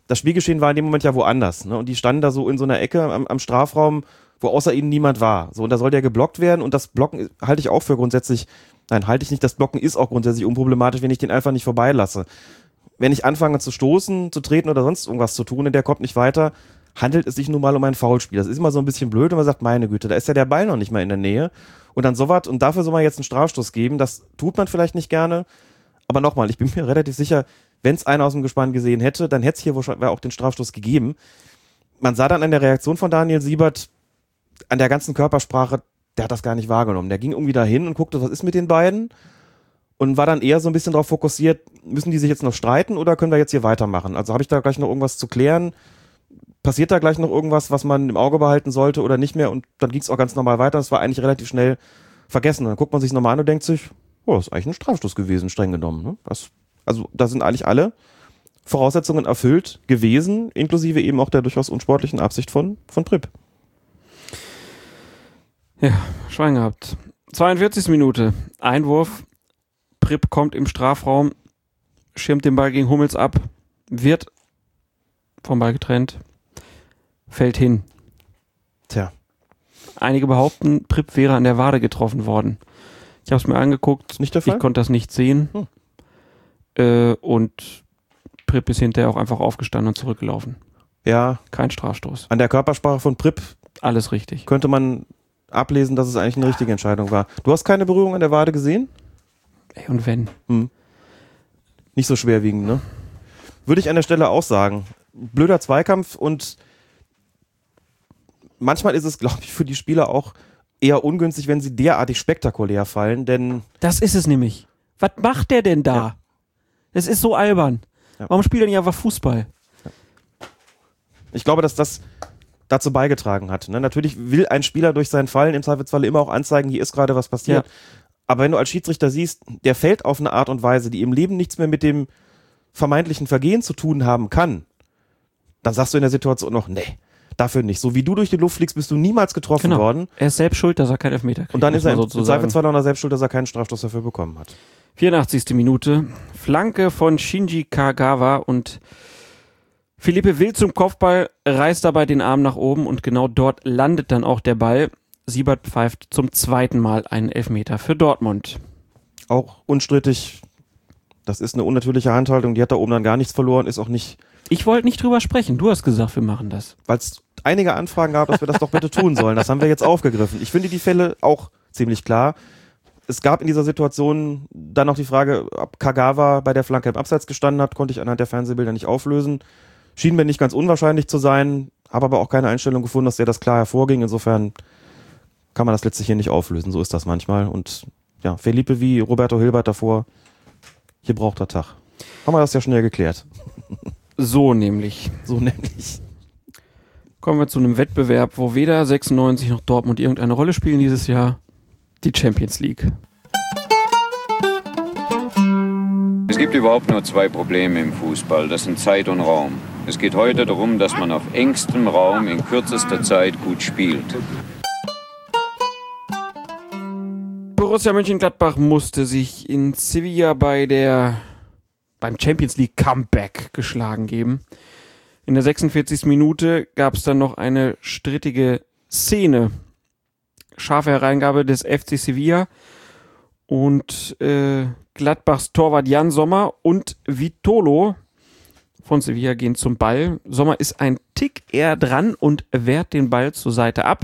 Das 0.09 0.17
Spielgeschehen 0.17 0.59
war 0.59 0.71
in 0.71 0.75
dem 0.75 0.85
Moment 0.85 1.03
ja 1.03 1.13
woanders. 1.13 1.65
Ne? 1.65 1.77
Und 1.77 1.87
die 1.87 1.95
standen 1.95 2.21
da 2.21 2.31
so 2.31 2.49
in 2.49 2.57
so 2.57 2.63
einer 2.63 2.81
Ecke 2.81 3.03
am, 3.03 3.27
am 3.27 3.37
Strafraum, 3.37 4.03
wo 4.39 4.47
außer 4.47 4.73
ihnen 4.73 4.89
niemand 4.89 5.21
war. 5.21 5.49
So, 5.53 5.63
und 5.63 5.69
da 5.69 5.77
soll 5.77 5.91
der 5.91 6.01
geblockt 6.01 6.39
werden 6.39 6.63
und 6.63 6.73
das 6.73 6.87
Blocken 6.87 7.29
halte 7.41 7.59
ich 7.59 7.69
auch 7.69 7.83
für 7.83 7.95
grundsätzlich, 7.95 8.47
nein, 8.89 9.05
halte 9.05 9.23
ich 9.23 9.29
nicht, 9.29 9.43
das 9.43 9.53
Blocken 9.53 9.79
ist 9.79 9.97
auch 9.97 10.09
grundsätzlich 10.09 10.45
unproblematisch, 10.45 11.03
wenn 11.03 11.11
ich 11.11 11.19
den 11.19 11.29
einfach 11.29 11.51
nicht 11.51 11.63
vorbeilasse. 11.63 12.25
Wenn 12.97 13.11
ich 13.11 13.23
anfange 13.23 13.59
zu 13.59 13.69
stoßen, 13.69 14.31
zu 14.31 14.41
treten 14.41 14.69
oder 14.69 14.81
sonst 14.81 15.05
irgendwas 15.05 15.35
zu 15.35 15.43
tun 15.43 15.67
und 15.67 15.73
der 15.73 15.83
kommt 15.83 16.01
nicht 16.01 16.15
weiter, 16.15 16.53
handelt 16.95 17.27
es 17.27 17.35
sich 17.35 17.47
nun 17.47 17.61
mal 17.61 17.75
um 17.75 17.83
ein 17.83 17.93
Foulspiel. 17.93 18.39
Das 18.39 18.47
ist 18.47 18.57
immer 18.57 18.71
so 18.71 18.79
ein 18.79 18.85
bisschen 18.85 19.11
blöd, 19.11 19.29
wenn 19.31 19.37
man 19.37 19.45
sagt, 19.45 19.61
meine 19.61 19.87
Güte, 19.87 20.07
da 20.07 20.15
ist 20.15 20.27
ja 20.27 20.33
der 20.33 20.45
Ball 20.45 20.65
noch 20.65 20.75
nicht 20.75 20.91
mal 20.91 21.03
in 21.03 21.09
der 21.09 21.19
Nähe. 21.19 21.51
Und 21.93 22.03
dann 22.03 22.15
sowas, 22.15 22.47
und 22.47 22.63
dafür 22.63 22.83
soll 22.83 22.93
man 22.93 23.03
jetzt 23.03 23.19
einen 23.19 23.25
Strafstoß 23.25 23.71
geben, 23.71 23.97
das 23.99 24.23
tut 24.37 24.57
man 24.57 24.67
vielleicht 24.67 24.95
nicht 24.95 25.09
gerne. 25.09 25.45
Aber 26.07 26.21
nochmal, 26.21 26.49
ich 26.49 26.57
bin 26.57 26.71
mir 26.75 26.87
relativ 26.87 27.15
sicher, 27.15 27.45
wenn 27.83 27.95
es 27.95 28.05
einer 28.05 28.25
aus 28.25 28.33
dem 28.33 28.41
Gespann 28.41 28.73
gesehen 28.73 28.99
hätte, 28.99 29.29
dann 29.29 29.43
hätte 29.43 29.57
es 29.57 29.63
hier 29.63 29.75
wahrscheinlich 29.75 30.07
auch 30.07 30.19
den 30.19 30.31
Strafstoß 30.31 30.71
gegeben. 30.73 31.15
Man 31.99 32.15
sah 32.15 32.27
dann 32.27 32.43
an 32.43 32.51
der 32.51 32.61
Reaktion 32.61 32.97
von 32.97 33.11
Daniel 33.11 33.41
Siebert, 33.41 33.89
an 34.67 34.77
der 34.77 34.89
ganzen 34.89 35.13
Körpersprache, 35.13 35.81
der 36.17 36.25
hat 36.25 36.31
das 36.31 36.43
gar 36.43 36.55
nicht 36.55 36.69
wahrgenommen. 36.69 37.09
Der 37.09 37.17
ging 37.17 37.31
irgendwie 37.31 37.53
dahin 37.53 37.87
und 37.87 37.93
guckte, 37.93 38.21
was 38.21 38.29
ist 38.29 38.43
mit 38.43 38.53
den 38.53 38.67
beiden? 38.67 39.09
Und 39.97 40.17
war 40.17 40.25
dann 40.25 40.41
eher 40.41 40.59
so 40.59 40.69
ein 40.69 40.73
bisschen 40.73 40.93
darauf 40.93 41.07
fokussiert, 41.07 41.61
müssen 41.83 42.11
die 42.11 42.17
sich 42.17 42.29
jetzt 42.29 42.43
noch 42.43 42.53
streiten 42.53 42.97
oder 42.97 43.15
können 43.15 43.31
wir 43.31 43.37
jetzt 43.37 43.51
hier 43.51 43.63
weitermachen? 43.63 44.15
Also 44.15 44.33
habe 44.33 44.41
ich 44.41 44.47
da 44.47 44.59
gleich 44.59 44.79
noch 44.79 44.87
irgendwas 44.87 45.17
zu 45.17 45.27
klären? 45.27 45.73
Passiert 46.63 46.91
da 46.91 46.99
gleich 46.99 47.17
noch 47.17 47.29
irgendwas, 47.29 47.71
was 47.71 47.83
man 47.83 48.09
im 48.09 48.17
Auge 48.17 48.39
behalten 48.39 48.71
sollte 48.71 49.01
oder 49.01 49.17
nicht 49.17 49.35
mehr? 49.35 49.51
Und 49.51 49.65
dann 49.77 49.91
ging 49.91 50.01
es 50.01 50.09
auch 50.09 50.17
ganz 50.17 50.35
normal 50.35 50.59
weiter. 50.59 50.77
Das 50.77 50.91
war 50.91 50.99
eigentlich 50.99 51.21
relativ 51.21 51.47
schnell 51.47 51.77
vergessen. 52.27 52.65
Und 52.65 52.71
dann 52.71 52.77
guckt 52.77 52.93
man 52.93 53.01
sich 53.01 53.11
nochmal 53.11 53.33
an 53.33 53.39
und 53.39 53.49
denkt 53.49 53.63
sich, 53.63 53.89
oh, 54.25 54.35
das 54.35 54.47
ist 54.47 54.53
eigentlich 54.53 54.67
ein 54.67 54.73
Strafstoß 54.73 55.15
gewesen, 55.15 55.49
streng 55.49 55.71
genommen. 55.71 56.03
Ne? 56.03 56.17
Das, 56.23 56.49
also 56.89 57.09
da 57.13 57.27
sind 57.27 57.43
eigentlich 57.43 57.67
alle 57.67 57.93
Voraussetzungen 58.65 59.25
erfüllt 59.25 59.79
gewesen, 59.87 60.51
inklusive 60.51 61.01
eben 61.01 61.19
auch 61.19 61.29
der 61.29 61.41
durchaus 61.41 61.69
unsportlichen 61.69 62.19
Absicht 62.19 62.51
von, 62.51 62.77
von 62.87 63.03
Pripp. 63.03 63.29
Ja, 65.79 65.93
Schwein 66.29 66.55
gehabt. 66.55 66.97
42. 67.31 67.87
Minute. 67.87 68.33
Einwurf. 68.59 69.25
Pripp 69.99 70.29
kommt 70.29 70.55
im 70.55 70.65
Strafraum, 70.65 71.31
schirmt 72.15 72.45
den 72.45 72.55
Ball 72.55 72.71
gegen 72.71 72.89
Hummels 72.89 73.15
ab, 73.15 73.35
wird 73.89 74.27
vom 75.43 75.59
Ball 75.59 75.73
getrennt, 75.73 76.19
fällt 77.27 77.57
hin. 77.57 77.83
Tja, 78.87 79.11
Einige 79.99 80.27
behaupten, 80.27 80.85
Pripp 80.85 81.17
wäre 81.17 81.35
an 81.35 81.43
der 81.43 81.57
Wade 81.57 81.79
getroffen 81.79 82.25
worden. 82.25 82.57
Ich 83.25 83.31
habe 83.31 83.41
es 83.41 83.47
mir 83.47 83.57
angeguckt. 83.57 84.19
nicht 84.19 84.33
der 84.33 84.41
Fall? 84.41 84.55
Ich 84.55 84.59
konnte 84.59 84.79
das 84.79 84.89
nicht 84.89 85.11
sehen. 85.11 85.49
Hm. 85.51 85.67
Äh, 86.79 87.13
und 87.21 87.83
Pripp 88.45 88.69
ist 88.69 88.79
hinterher 88.79 89.09
auch 89.09 89.17
einfach 89.17 89.39
aufgestanden 89.39 89.89
und 89.89 89.97
zurückgelaufen. 89.97 90.55
ja, 91.05 91.39
Kein 91.51 91.69
Strafstoß. 91.71 92.27
an 92.29 92.37
der 92.39 92.49
Körpersprache 92.49 92.99
von 92.99 93.15
Pripp 93.15 93.41
Alles 93.81 94.11
richtig. 94.11 94.45
könnte 94.45 94.67
man 94.67 95.05
ablesen, 95.51 95.95
dass 95.95 96.07
es 96.07 96.15
eigentlich 96.15 96.37
eine 96.37 96.47
richtige 96.47 96.71
Entscheidung 96.71 97.11
war. 97.11 97.27
Du 97.43 97.51
hast 97.51 97.63
keine 97.63 97.85
Berührung 97.85 98.13
an 98.15 98.19
der 98.21 98.31
Wade 98.31 98.51
gesehen? 98.51 98.87
Ey, 99.75 99.87
und 99.87 100.05
wenn? 100.05 100.29
Nicht 101.95 102.07
so 102.07 102.15
schwerwiegend, 102.15 102.65
ne? 102.65 102.81
Würde 103.65 103.79
ich 103.81 103.89
an 103.89 103.95
der 103.95 104.03
Stelle 104.03 104.29
auch 104.29 104.43
sagen. 104.43 104.85
Blöder 105.13 105.59
Zweikampf 105.59 106.15
und 106.15 106.57
manchmal 108.59 108.95
ist 108.95 109.03
es, 109.05 109.17
glaube 109.17 109.39
ich, 109.41 109.51
für 109.51 109.65
die 109.65 109.75
Spieler 109.75 110.09
auch 110.09 110.33
eher 110.81 111.03
ungünstig, 111.03 111.47
wenn 111.47 111.61
sie 111.61 111.75
derartig 111.75 112.17
spektakulär 112.19 112.85
fallen, 112.85 113.25
denn 113.25 113.61
Das 113.79 113.99
ist 113.99 114.15
es 114.15 114.27
nämlich. 114.27 114.67
Was 114.99 115.11
macht 115.21 115.51
der 115.51 115.61
denn 115.61 115.83
da? 115.83 115.95
Ja. 115.95 116.15
Das 116.93 117.07
ist 117.07 117.21
so 117.21 117.35
albern. 117.35 117.81
Ja. 118.19 118.25
Warum 118.29 118.43
spielt 118.43 118.63
er 118.63 118.67
nicht 118.67 118.77
einfach 118.77 118.93
Fußball? 118.93 119.47
ich 121.31 121.43
glaube, 121.43 121.61
dass 121.61 121.75
das 121.75 122.01
dazu 122.67 122.91
beigetragen 122.91 123.51
hat. 123.51 123.67
Ne? 123.69 123.79
Natürlich 123.79 124.15
will 124.31 124.47
ein 124.47 124.63
Spieler 124.63 124.93
durch 124.93 125.09
seinen 125.09 125.27
Fallen 125.27 125.53
im 125.55 125.63
Zweifelsfalle 125.63 126.07
immer 126.07 126.19
auch 126.19 126.29
anzeigen, 126.29 126.69
hier 126.69 126.81
ist 126.81 126.91
gerade 126.91 127.15
was 127.15 127.29
passiert. 127.29 127.65
Ja. 127.65 127.71
Aber 128.27 128.43
wenn 128.43 128.51
du 128.51 128.57
als 128.57 128.69
Schiedsrichter 128.69 129.09
siehst, 129.09 129.43
der 129.63 129.73
fällt 129.75 130.05
auf 130.05 130.19
eine 130.19 130.33
Art 130.33 130.49
und 130.49 130.61
Weise, 130.61 130.89
die 130.91 131.01
im 131.01 131.13
Leben 131.13 131.35
nichts 131.35 131.57
mehr 131.57 131.67
mit 131.67 131.81
dem 131.81 132.07
vermeintlichen 132.73 133.25
Vergehen 133.27 133.61
zu 133.61 133.73
tun 133.73 134.05
haben 134.05 134.29
kann, 134.29 134.65
dann 135.63 135.73
sagst 135.73 135.93
du 135.93 135.97
in 135.97 136.03
der 136.03 136.11
Situation 136.11 136.53
noch, 136.53 136.67
nee, 136.67 136.99
dafür 137.37 137.63
nicht. 137.63 137.79
So 137.79 137.95
wie 137.95 138.03
du 138.03 138.13
durch 138.15 138.29
die 138.29 138.37
Luft 138.37 138.57
fliegst, 138.57 138.75
bist 138.75 138.91
du 138.91 138.95
niemals 138.95 139.33
getroffen 139.33 139.71
Genau. 139.71 139.81
worden. 139.81 140.07
Er 140.17 140.27
ist 140.27 140.37
selbst 140.37 140.57
schuld, 140.57 140.77
dass 140.77 140.89
er 140.91 140.97
keinen 140.97 141.13
Elfmeter 141.13 141.43
kriegt. 141.43 141.55
Und 141.55 141.61
dann 141.61 141.73
ist 141.73 141.85
er 141.85 141.93
im. 141.93 142.07
Zweifelsfall 142.09 142.65
auch 142.65 142.71
noch 142.71 142.83
selbst 142.83 142.99
schuld, 142.99 143.13
dass 143.13 143.21
er 143.21 143.29
keinen 143.29 143.47
Strafstoß 143.47 143.81
dafür 143.81 144.01
bekommen 144.01 144.37
hat. 144.37 144.55
84. 144.99 145.51
Minute. 145.55 146.07
Flanke 146.33 146.91
von 146.91 147.17
Shinji 147.17 147.63
Kagawa 147.63 148.35
und 148.35 148.81
Philippe 149.97 150.39
will 150.39 150.51
zum 150.51 150.73
Kopfball, 150.73 151.29
reißt 151.45 151.85
dabei 151.85 152.05
den 152.05 152.19
Arm 152.19 152.41
nach 152.41 152.57
oben 152.57 152.85
und 152.85 153.01
genau 153.01 153.29
dort 153.29 153.61
landet 153.63 154.11
dann 154.11 154.25
auch 154.25 154.41
der 154.41 154.55
Ball. 154.55 154.91
Siebert 155.25 155.65
pfeift 155.65 156.07
zum 156.09 156.33
zweiten 156.33 156.79
Mal 156.79 157.05
einen 157.09 157.29
Elfmeter 157.29 157.77
für 157.77 157.95
Dortmund. 157.95 158.59
Auch 159.29 159.61
unstrittig, 159.67 160.41
das 161.23 161.39
ist 161.39 161.53
eine 161.53 161.63
unnatürliche 161.63 162.11
Handhaltung, 162.11 162.53
die 162.53 162.61
hat 162.61 162.73
da 162.73 162.75
oben 162.75 162.91
dann 162.91 163.03
gar 163.03 163.15
nichts 163.15 163.31
verloren, 163.31 163.67
ist 163.67 163.79
auch 163.79 163.87
nicht, 163.87 164.17
Ich 164.49 164.65
wollte 164.65 164.85
nicht 164.85 165.01
drüber 165.01 165.21
sprechen. 165.21 165.57
Du 165.57 165.69
hast 165.69 165.83
gesagt, 165.83 166.13
wir 166.17 166.23
machen 166.23 166.49
das. 166.49 166.75
weil 166.87 166.97
es 166.97 167.21
einige 167.45 167.73
Anfragen 167.73 168.11
gab, 168.11 168.27
dass 168.27 168.41
wir 168.41 168.47
das 168.47 168.59
doch 168.59 168.69
bitte 168.71 168.89
tun 168.89 169.15
sollen. 169.15 169.37
Das 169.37 169.47
haben 169.47 169.61
wir 169.61 169.69
jetzt 169.69 169.81
aufgegriffen. 169.83 170.41
Ich 170.41 170.51
finde 170.51 170.67
die 170.67 170.79
Fälle 170.79 171.15
auch 171.21 171.51
ziemlich 171.71 172.03
klar. 172.03 172.35
Es 173.09 173.21
gab 173.21 173.41
in 173.41 173.47
dieser 173.47 173.63
Situation 173.63 174.45
dann 174.51 174.85
noch 174.85 174.95
die 174.95 175.03
Frage, 175.03 175.47
ob 175.51 175.79
Kagawa 175.79 176.41
bei 176.41 176.53
der 176.53 176.63
Flanke 176.63 176.89
im 176.89 176.95
Abseits 176.95 177.25
gestanden 177.25 177.59
hat, 177.59 177.73
konnte 177.73 177.91
ich 177.91 178.01
anhand 178.01 178.19
der 178.19 178.27
Fernsehbilder 178.27 178.71
nicht 178.71 178.85
auflösen. 178.85 179.39
Schien 179.95 180.15
mir 180.15 180.25
nicht 180.25 180.39
ganz 180.39 180.53
unwahrscheinlich 180.53 181.07
zu 181.07 181.17
sein, 181.17 181.71
habe 181.89 182.05
aber 182.05 182.19
auch 182.19 182.29
keine 182.29 182.49
Einstellung 182.49 182.83
gefunden, 182.83 183.05
dass 183.05 183.15
der 183.15 183.25
das 183.25 183.39
klar 183.39 183.57
hervorging. 183.57 184.03
Insofern 184.03 184.53
kann 185.55 185.65
man 185.65 185.73
das 185.73 185.83
letztlich 185.83 186.05
hier 186.05 186.15
nicht 186.15 186.29
auflösen. 186.29 186.71
So 186.71 186.81
ist 186.81 186.93
das 186.93 187.07
manchmal. 187.07 187.47
Und 187.47 187.87
ja, 188.21 188.37
Felipe 188.37 188.79
wie 188.79 188.99
Roberto 188.99 189.39
Hilbert 189.39 189.67
davor, 189.67 190.05
hier 191.01 191.15
braucht 191.15 191.39
er 191.39 191.47
Tag. 191.47 191.73
Haben 192.27 192.35
wir 192.35 192.41
das 192.41 192.53
ja 192.53 192.61
schnell 192.61 192.83
geklärt. 192.83 193.25
So 194.21 194.53
nämlich. 194.53 195.09
So 195.23 195.39
nämlich. 195.39 196.01
Kommen 197.21 197.39
wir 197.39 197.47
zu 197.47 197.59
einem 197.59 197.77
Wettbewerb, 197.77 198.37
wo 198.37 198.53
weder 198.53 198.85
96 198.85 199.47
noch 199.47 199.61
Dortmund 199.61 200.01
irgendeine 200.01 200.33
Rolle 200.33 200.51
spielen 200.51 200.79
dieses 200.79 201.07
Jahr. 201.07 201.39
Die 202.03 202.11
Champions 202.13 202.59
League. 202.59 202.85
Gibt 206.39 206.53
überhaupt 206.53 206.89
nur 206.89 207.03
zwei 207.03 207.27
Probleme 207.27 207.81
im 207.81 207.91
Fußball, 207.91 208.47
das 208.47 208.63
sind 208.63 208.79
Zeit 208.79 209.09
und 209.09 209.19
Raum. 209.19 209.59
Es 209.85 209.99
geht 209.99 210.15
heute 210.15 210.45
darum, 210.45 210.79
dass 210.79 210.97
man 210.97 211.11
auf 211.11 211.21
engstem 211.33 211.85
Raum 211.85 212.29
in 212.29 212.45
kürzester 212.45 213.03
Zeit 213.03 213.33
gut 213.43 213.61
spielt. 213.61 214.05
Borussia 217.57 217.91
Mönchengladbach 217.91 218.55
musste 218.55 219.05
sich 219.05 219.49
in 219.49 219.73
Sevilla 219.73 220.33
bei 220.33 220.65
der 220.65 221.19
beim 221.99 222.15
Champions 222.17 222.55
League 222.55 222.77
Comeback 222.77 223.49
geschlagen 223.51 224.07
geben. 224.07 224.39
In 225.25 225.33
der 225.33 225.43
46. 225.43 226.05
Minute 226.05 226.69
gab 226.75 226.93
es 226.93 227.03
dann 227.03 227.17
noch 227.17 227.33
eine 227.33 227.77
strittige 227.81 228.61
Szene. 228.89 229.51
Scharfe 230.55 230.91
Hereingabe 230.91 231.43
des 231.43 231.63
FC 231.63 231.97
Sevilla 231.97 232.47
und 233.45 234.15
äh, 234.21 234.67
Gladbachs 234.99 235.53
Torwart 235.53 235.87
Jan 235.87 236.11
Sommer 236.11 236.55
und 236.61 236.97
Vitolo 237.05 237.95
von 238.83 238.99
Sevilla 238.99 239.33
gehen 239.33 239.55
zum 239.55 239.77
Ball. 239.77 240.19
Sommer 240.25 240.59
ist 240.59 240.81
ein 240.81 240.99
Tick 241.15 241.43
eher 241.53 241.77
dran 241.77 242.15
und 242.15 242.43
wehrt 242.51 242.91
den 242.91 243.09
Ball 243.09 243.31
zur 243.31 243.53
Seite 243.53 243.85
ab. 243.85 244.03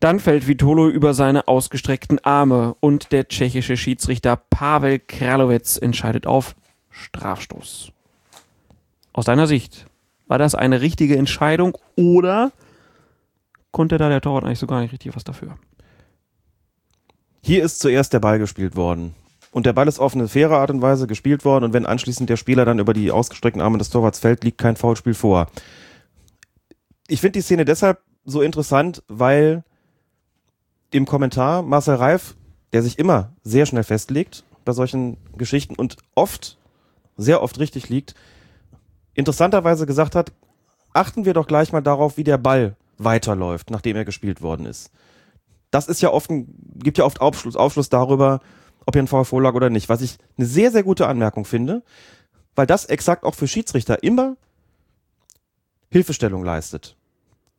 Dann 0.00 0.18
fällt 0.18 0.48
Vitolo 0.48 0.88
über 0.88 1.12
seine 1.12 1.46
ausgestreckten 1.46 2.24
Arme 2.24 2.74
und 2.80 3.12
der 3.12 3.28
tschechische 3.28 3.76
Schiedsrichter 3.76 4.36
Pavel 4.36 4.98
Kralowitz 4.98 5.76
entscheidet 5.76 6.26
auf 6.26 6.56
Strafstoß. 6.88 7.92
Aus 9.12 9.26
deiner 9.26 9.46
Sicht, 9.46 9.84
war 10.26 10.38
das 10.38 10.54
eine 10.54 10.80
richtige 10.80 11.18
Entscheidung 11.18 11.76
oder 11.96 12.50
konnte 13.72 13.98
da 13.98 14.08
der 14.08 14.22
Torwart 14.22 14.44
eigentlich 14.44 14.58
so 14.58 14.66
gar 14.66 14.80
nicht 14.80 14.92
richtig 14.92 15.14
was 15.14 15.24
dafür. 15.24 15.58
Hier 17.42 17.62
ist 17.62 17.80
zuerst 17.80 18.14
der 18.14 18.20
Ball 18.20 18.38
gespielt 18.38 18.74
worden. 18.74 19.14
Und 19.52 19.66
der 19.66 19.74
Ball 19.74 19.86
ist 19.86 20.00
auf 20.00 20.14
eine 20.14 20.28
faire 20.28 20.56
Art 20.56 20.70
und 20.70 20.82
Weise 20.82 21.06
gespielt 21.06 21.44
worden. 21.44 21.64
Und 21.64 21.72
wenn 21.74 21.86
anschließend 21.86 22.28
der 22.28 22.38
Spieler 22.38 22.64
dann 22.64 22.78
über 22.78 22.94
die 22.94 23.12
ausgestreckten 23.12 23.62
Arme 23.62 23.78
des 23.78 23.90
Torwarts 23.90 24.18
fällt, 24.18 24.42
liegt 24.42 24.58
kein 24.58 24.76
Foulspiel 24.76 25.14
vor. 25.14 25.46
Ich 27.06 27.20
finde 27.20 27.38
die 27.38 27.42
Szene 27.42 27.66
deshalb 27.66 28.00
so 28.24 28.40
interessant, 28.40 29.02
weil 29.08 29.62
im 30.90 31.04
Kommentar 31.04 31.62
Marcel 31.62 31.96
Reif, 31.96 32.34
der 32.72 32.82
sich 32.82 32.98
immer 32.98 33.32
sehr 33.42 33.66
schnell 33.66 33.84
festlegt 33.84 34.44
bei 34.64 34.72
solchen 34.72 35.18
Geschichten 35.36 35.74
und 35.74 35.98
oft, 36.14 36.56
sehr 37.18 37.42
oft 37.42 37.58
richtig 37.58 37.90
liegt, 37.90 38.14
interessanterweise 39.14 39.84
gesagt 39.84 40.14
hat, 40.14 40.32
achten 40.94 41.26
wir 41.26 41.34
doch 41.34 41.46
gleich 41.46 41.72
mal 41.72 41.82
darauf, 41.82 42.16
wie 42.16 42.24
der 42.24 42.38
Ball 42.38 42.76
weiterläuft, 42.96 43.70
nachdem 43.70 43.96
er 43.96 44.04
gespielt 44.06 44.40
worden 44.40 44.64
ist. 44.64 44.90
Das 45.70 45.88
ist 45.88 46.00
ja 46.00 46.10
oft, 46.10 46.30
gibt 46.30 46.98
ja 46.98 47.04
oft 47.04 47.20
Aufschluss, 47.20 47.56
Aufschluss 47.56 47.88
darüber, 47.88 48.40
ob 48.86 48.94
hier 48.94 49.02
ein 49.02 49.08
Foul 49.08 49.24
vorlag 49.24 49.54
oder 49.54 49.70
nicht. 49.70 49.88
Was 49.88 50.02
ich 50.02 50.18
eine 50.36 50.46
sehr, 50.46 50.70
sehr 50.70 50.82
gute 50.82 51.06
Anmerkung 51.06 51.44
finde, 51.44 51.82
weil 52.54 52.66
das 52.66 52.84
exakt 52.86 53.24
auch 53.24 53.34
für 53.34 53.48
Schiedsrichter 53.48 54.02
immer 54.02 54.36
Hilfestellung 55.90 56.44
leistet. 56.44 56.96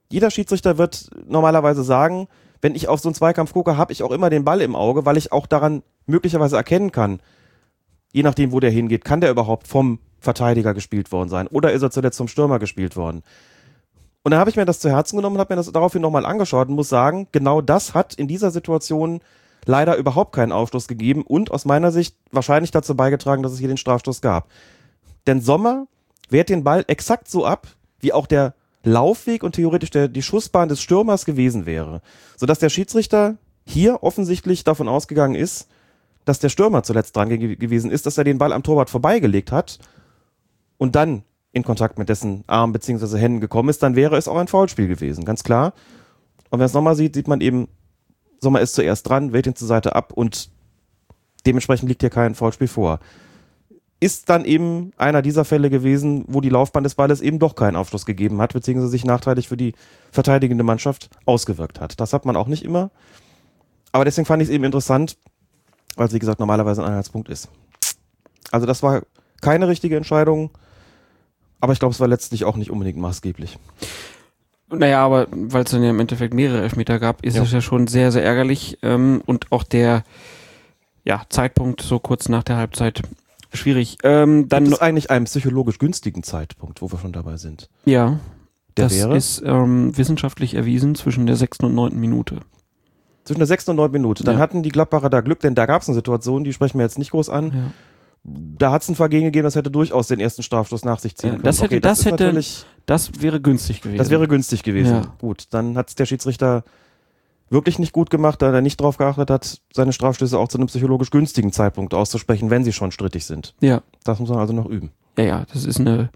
Jeder 0.09 0.31
Schiedsrichter 0.31 0.77
wird 0.77 1.09
normalerweise 1.27 1.83
sagen, 1.83 2.27
wenn 2.61 2.75
ich 2.75 2.87
auf 2.87 2.99
so 2.99 3.09
einen 3.09 3.15
Zweikampf 3.15 3.53
gucke, 3.53 3.77
habe 3.77 3.91
ich 3.91 4.03
auch 4.03 4.11
immer 4.11 4.29
den 4.29 4.43
Ball 4.43 4.61
im 4.61 4.75
Auge, 4.75 5.05
weil 5.05 5.17
ich 5.17 5.31
auch 5.31 5.47
daran 5.47 5.83
möglicherweise 6.05 6.55
erkennen 6.55 6.91
kann, 6.91 7.19
je 8.11 8.23
nachdem, 8.23 8.51
wo 8.51 8.59
der 8.59 8.71
hingeht, 8.71 9.05
kann 9.05 9.21
der 9.21 9.31
überhaupt 9.31 9.67
vom 9.67 9.99
Verteidiger 10.19 10.73
gespielt 10.73 11.11
worden 11.11 11.29
sein 11.29 11.47
oder 11.47 11.73
ist 11.73 11.81
er 11.81 11.91
zuletzt 11.91 12.17
vom 12.17 12.27
Stürmer 12.27 12.59
gespielt 12.59 12.95
worden. 12.95 13.23
Und 14.23 14.31
dann 14.31 14.39
habe 14.39 14.49
ich 14.49 14.55
mir 14.55 14.65
das 14.65 14.79
zu 14.79 14.89
Herzen 14.89 15.17
genommen 15.17 15.35
und 15.35 15.41
habe 15.41 15.53
mir 15.53 15.57
das 15.57 15.71
daraufhin 15.71 16.01
nochmal 16.01 16.25
angeschaut 16.25 16.69
und 16.69 16.75
muss 16.75 16.89
sagen, 16.89 17.27
genau 17.33 17.59
das 17.59 17.93
hat 17.93 18.13
in 18.13 18.27
dieser 18.27 18.51
Situation 18.51 19.19
leider 19.65 19.95
überhaupt 19.97 20.33
keinen 20.33 20.51
Aufschluss 20.51 20.87
gegeben 20.87 21.23
und 21.23 21.51
aus 21.51 21.65
meiner 21.65 21.91
Sicht 21.91 22.15
wahrscheinlich 22.31 22.71
dazu 22.71 22.95
beigetragen, 22.95 23.43
dass 23.43 23.53
es 23.53 23.59
hier 23.59 23.67
den 23.67 23.77
Strafstoß 23.77 24.21
gab. 24.21 24.49
Denn 25.27 25.41
Sommer 25.41 25.87
wehrt 26.29 26.49
den 26.49 26.63
Ball 26.63 26.83
exakt 26.87 27.29
so 27.29 27.45
ab, 27.45 27.67
wie 27.99 28.13
auch 28.13 28.27
der 28.27 28.53
Laufweg 28.83 29.43
und 29.43 29.55
theoretisch 29.55 29.91
der, 29.91 30.07
die 30.07 30.21
Schussbahn 30.21 30.69
des 30.69 30.81
Stürmers 30.81 31.25
gewesen 31.25 31.65
wäre. 31.65 32.01
Sodass 32.35 32.59
der 32.59 32.69
Schiedsrichter 32.69 33.37
hier 33.65 34.03
offensichtlich 34.03 34.63
davon 34.63 34.89
ausgegangen 34.89 35.35
ist, 35.35 35.69
dass 36.25 36.39
der 36.39 36.49
Stürmer 36.49 36.83
zuletzt 36.83 37.15
dran 37.15 37.29
ge 37.29 37.55
gewesen 37.55 37.91
ist, 37.91 38.05
dass 38.05 38.17
er 38.17 38.23
den 38.23 38.37
Ball 38.37 38.53
am 38.53 38.63
Torwart 38.63 38.89
vorbeigelegt 38.89 39.51
hat 39.51 39.79
und 40.77 40.95
dann 40.95 41.23
in 41.51 41.63
Kontakt 41.63 41.97
mit 41.97 42.09
dessen 42.09 42.43
Arm 42.47 42.73
bzw. 42.73 43.17
Händen 43.17 43.39
gekommen 43.39 43.69
ist, 43.69 43.83
dann 43.83 43.95
wäre 43.95 44.17
es 44.17 44.27
auch 44.27 44.37
ein 44.37 44.47
Foulspiel 44.47 44.87
gewesen, 44.87 45.23
ganz 45.23 45.43
klar. 45.43 45.73
Und 46.49 46.53
wenn 46.53 46.59
man 46.59 46.65
es 46.65 46.73
nochmal 46.73 46.95
sieht, 46.95 47.15
sieht 47.15 47.27
man 47.27 47.41
eben, 47.41 47.67
Sommer 48.43 48.61
ist 48.61 48.75
zuerst 48.75 49.09
dran, 49.09 49.33
wählt 49.33 49.47
ihn 49.47 49.55
zur 49.55 49.67
Seite 49.67 49.95
ab 49.95 50.13
und 50.13 50.49
dementsprechend 51.45 51.89
liegt 51.89 52.01
hier 52.01 52.09
kein 52.09 52.35
Foulspiel 52.35 52.67
vor. 52.67 52.99
Ist 53.99 54.29
dann 54.29 54.45
eben 54.45 54.91
einer 54.97 55.21
dieser 55.21 55.45
Fälle 55.45 55.69
gewesen, 55.69 56.25
wo 56.27 56.41
die 56.41 56.49
Laufbahn 56.49 56.83
des 56.83 56.95
Balles 56.95 57.21
eben 57.21 57.39
doch 57.39 57.55
keinen 57.55 57.75
Aufschluss 57.75 58.05
gegeben 58.05 58.41
hat, 58.41 58.53
beziehungsweise 58.53 58.91
sich 58.91 59.05
nachteilig 59.05 59.47
für 59.47 59.57
die 59.57 59.73
verteidigende 60.11 60.63
Mannschaft 60.63 61.09
ausgewirkt 61.25 61.79
hat. 61.79 61.99
Das 61.99 62.13
hat 62.13 62.25
man 62.25 62.35
auch 62.35 62.47
nicht 62.47 62.63
immer. 62.63 62.91
Aber 63.93 64.05
deswegen 64.05 64.25
fand 64.25 64.41
ich 64.41 64.49
es 64.49 64.53
eben 64.53 64.65
interessant, 64.65 65.17
weil 65.95 66.07
es, 66.07 66.13
wie 66.13 66.19
gesagt, 66.19 66.39
normalerweise 66.39 66.83
ein 66.83 66.89
Einheitspunkt 66.89 67.29
ist. 67.29 67.49
Also 68.51 68.65
das 68.65 68.83
war 68.83 69.03
keine 69.41 69.67
richtige 69.67 69.95
Entscheidung, 69.97 70.51
aber 71.61 71.73
ich 71.73 71.79
glaube, 71.79 71.93
es 71.93 71.99
war 71.99 72.07
letztlich 72.07 72.43
auch 72.43 72.57
nicht 72.57 72.71
unbedingt 72.71 72.97
maßgeblich. 72.97 73.57
Naja, 74.77 75.05
aber 75.05 75.27
weil 75.31 75.63
es 75.63 75.71
dann 75.71 75.83
ja 75.83 75.89
im 75.89 75.99
Endeffekt 75.99 76.33
mehrere 76.33 76.61
Elfmeter 76.61 76.99
gab, 76.99 77.23
ist 77.23 77.35
Ja. 77.35 77.43
es 77.43 77.51
ja 77.51 77.61
schon 77.61 77.87
sehr, 77.87 78.11
sehr 78.11 78.23
ärgerlich. 78.23 78.77
Ähm, 78.81 79.21
und 79.25 79.51
auch 79.51 79.63
der 79.63 80.03
ja, 81.03 81.23
Zeitpunkt 81.29 81.81
so 81.81 81.99
kurz 81.99 82.29
nach 82.29 82.43
der 82.43 82.57
Halbzeit 82.57 83.01
schwierig. 83.53 83.97
Ähm, 84.03 84.47
dann 84.49 84.63
Gibt 84.65 84.75
es 84.75 84.81
eigentlich 84.81 85.11
einen 85.11 85.25
psychologisch 85.25 85.77
günstigen 85.77 86.23
Zeitpunkt, 86.23 86.81
wo 86.81 86.91
wir 86.91 86.97
schon 86.99 87.11
dabei 87.13 87.37
sind? 87.37 87.69
ja, 87.85 88.19
Der 88.77 88.85
das 88.85 88.93
wäre 88.95 89.15
ist 89.15 89.43
ähm, 89.45 89.95
wissenschaftlich 89.97 90.55
erwiesen 90.55 90.95
zwischen 90.95 91.25
der 91.27 91.35
sechsten 91.35 91.65
und 91.65 91.75
neunten 91.75 91.99
Minute. 91.99 92.39
zwischen 93.25 93.39
der 93.39 93.47
sechsten 93.47 93.71
und 93.71 93.77
neunten 93.77 93.93
Minute. 94.01 94.23
Dann 94.23 94.35
Ja. 94.35 94.41
hatten 94.41 94.63
die 94.63 94.69
Gladbacher 94.69 95.09
da 95.09 95.21
Glück, 95.21 95.39
denn 95.41 95.55
da 95.55 95.65
gab 95.65 95.81
es 95.81 95.87
eine 95.87 95.95
Situation, 95.95 96.43
die 96.43 96.51
sprechen 96.53 96.77
wir 96.79 96.83
jetzt 96.85 96.97
nicht 96.97 97.11
groß 97.11 97.29
an. 97.29 97.45
Ja. 97.53 97.71
Da 98.25 98.71
hat 98.71 98.81
es 98.83 98.89
ein 98.89 98.95
Vergehen 98.95 99.23
gegeben, 99.25 99.43
das 99.43 99.55
hätte 99.55 99.69
durchaus 99.69 100.07
den 100.07 100.19
ersten 100.21 100.43
Strafstoß 100.43 100.85
nach 100.85 100.99
sich 100.99 101.15
ziehen 101.17 101.31
können. 101.31 101.43
das 101.43 101.61
hätte- 101.61 101.81
das 101.81 101.99
ist 101.99 102.05
hätte- 102.05 102.33
Das 102.85 103.21
wäre 103.21 103.41
günstig 103.41 103.81
gewesen. 103.81 103.97
Das 103.97 104.09
wäre 104.09 104.27
günstig 104.27 104.63
gewesen. 104.63 104.93
Ja. 104.93 105.13
Gut, 105.19 105.45
dann 105.49 105.75
hat 105.77 105.89
es 105.89 105.95
der 105.95 106.05
Schiedsrichter 106.05 106.63
wirklich 107.49 107.79
nicht 107.79 107.91
gut 107.91 108.09
gemacht, 108.09 108.41
da 108.41 108.51
er 108.53 108.61
nicht 108.61 108.79
darauf 108.79 108.97
geachtet 108.97 109.29
hat, 109.29 109.61
seine 109.73 109.91
Strafstöße 109.93 110.37
auch 110.39 110.47
zu 110.47 110.57
einem 110.57 110.67
psychologisch 110.67 111.11
günstigen 111.11 111.51
Zeitpunkt 111.51 111.93
auszusprechen, 111.93 112.49
wenn 112.49 112.63
sie 112.63 112.71
schon 112.73 112.91
strittig 112.91 113.25
sind. 113.25 113.53
ja. 113.59 113.81
Das 114.05 114.19
muss 114.19 114.29
man 114.29 114.39
also 114.39 114.53
noch 114.53 114.65
üben. 114.67 114.91
Ja, 115.17 115.23
ja, 115.25 115.45
das 115.53 115.65
ist 115.65 115.79
eine, 115.79 116.09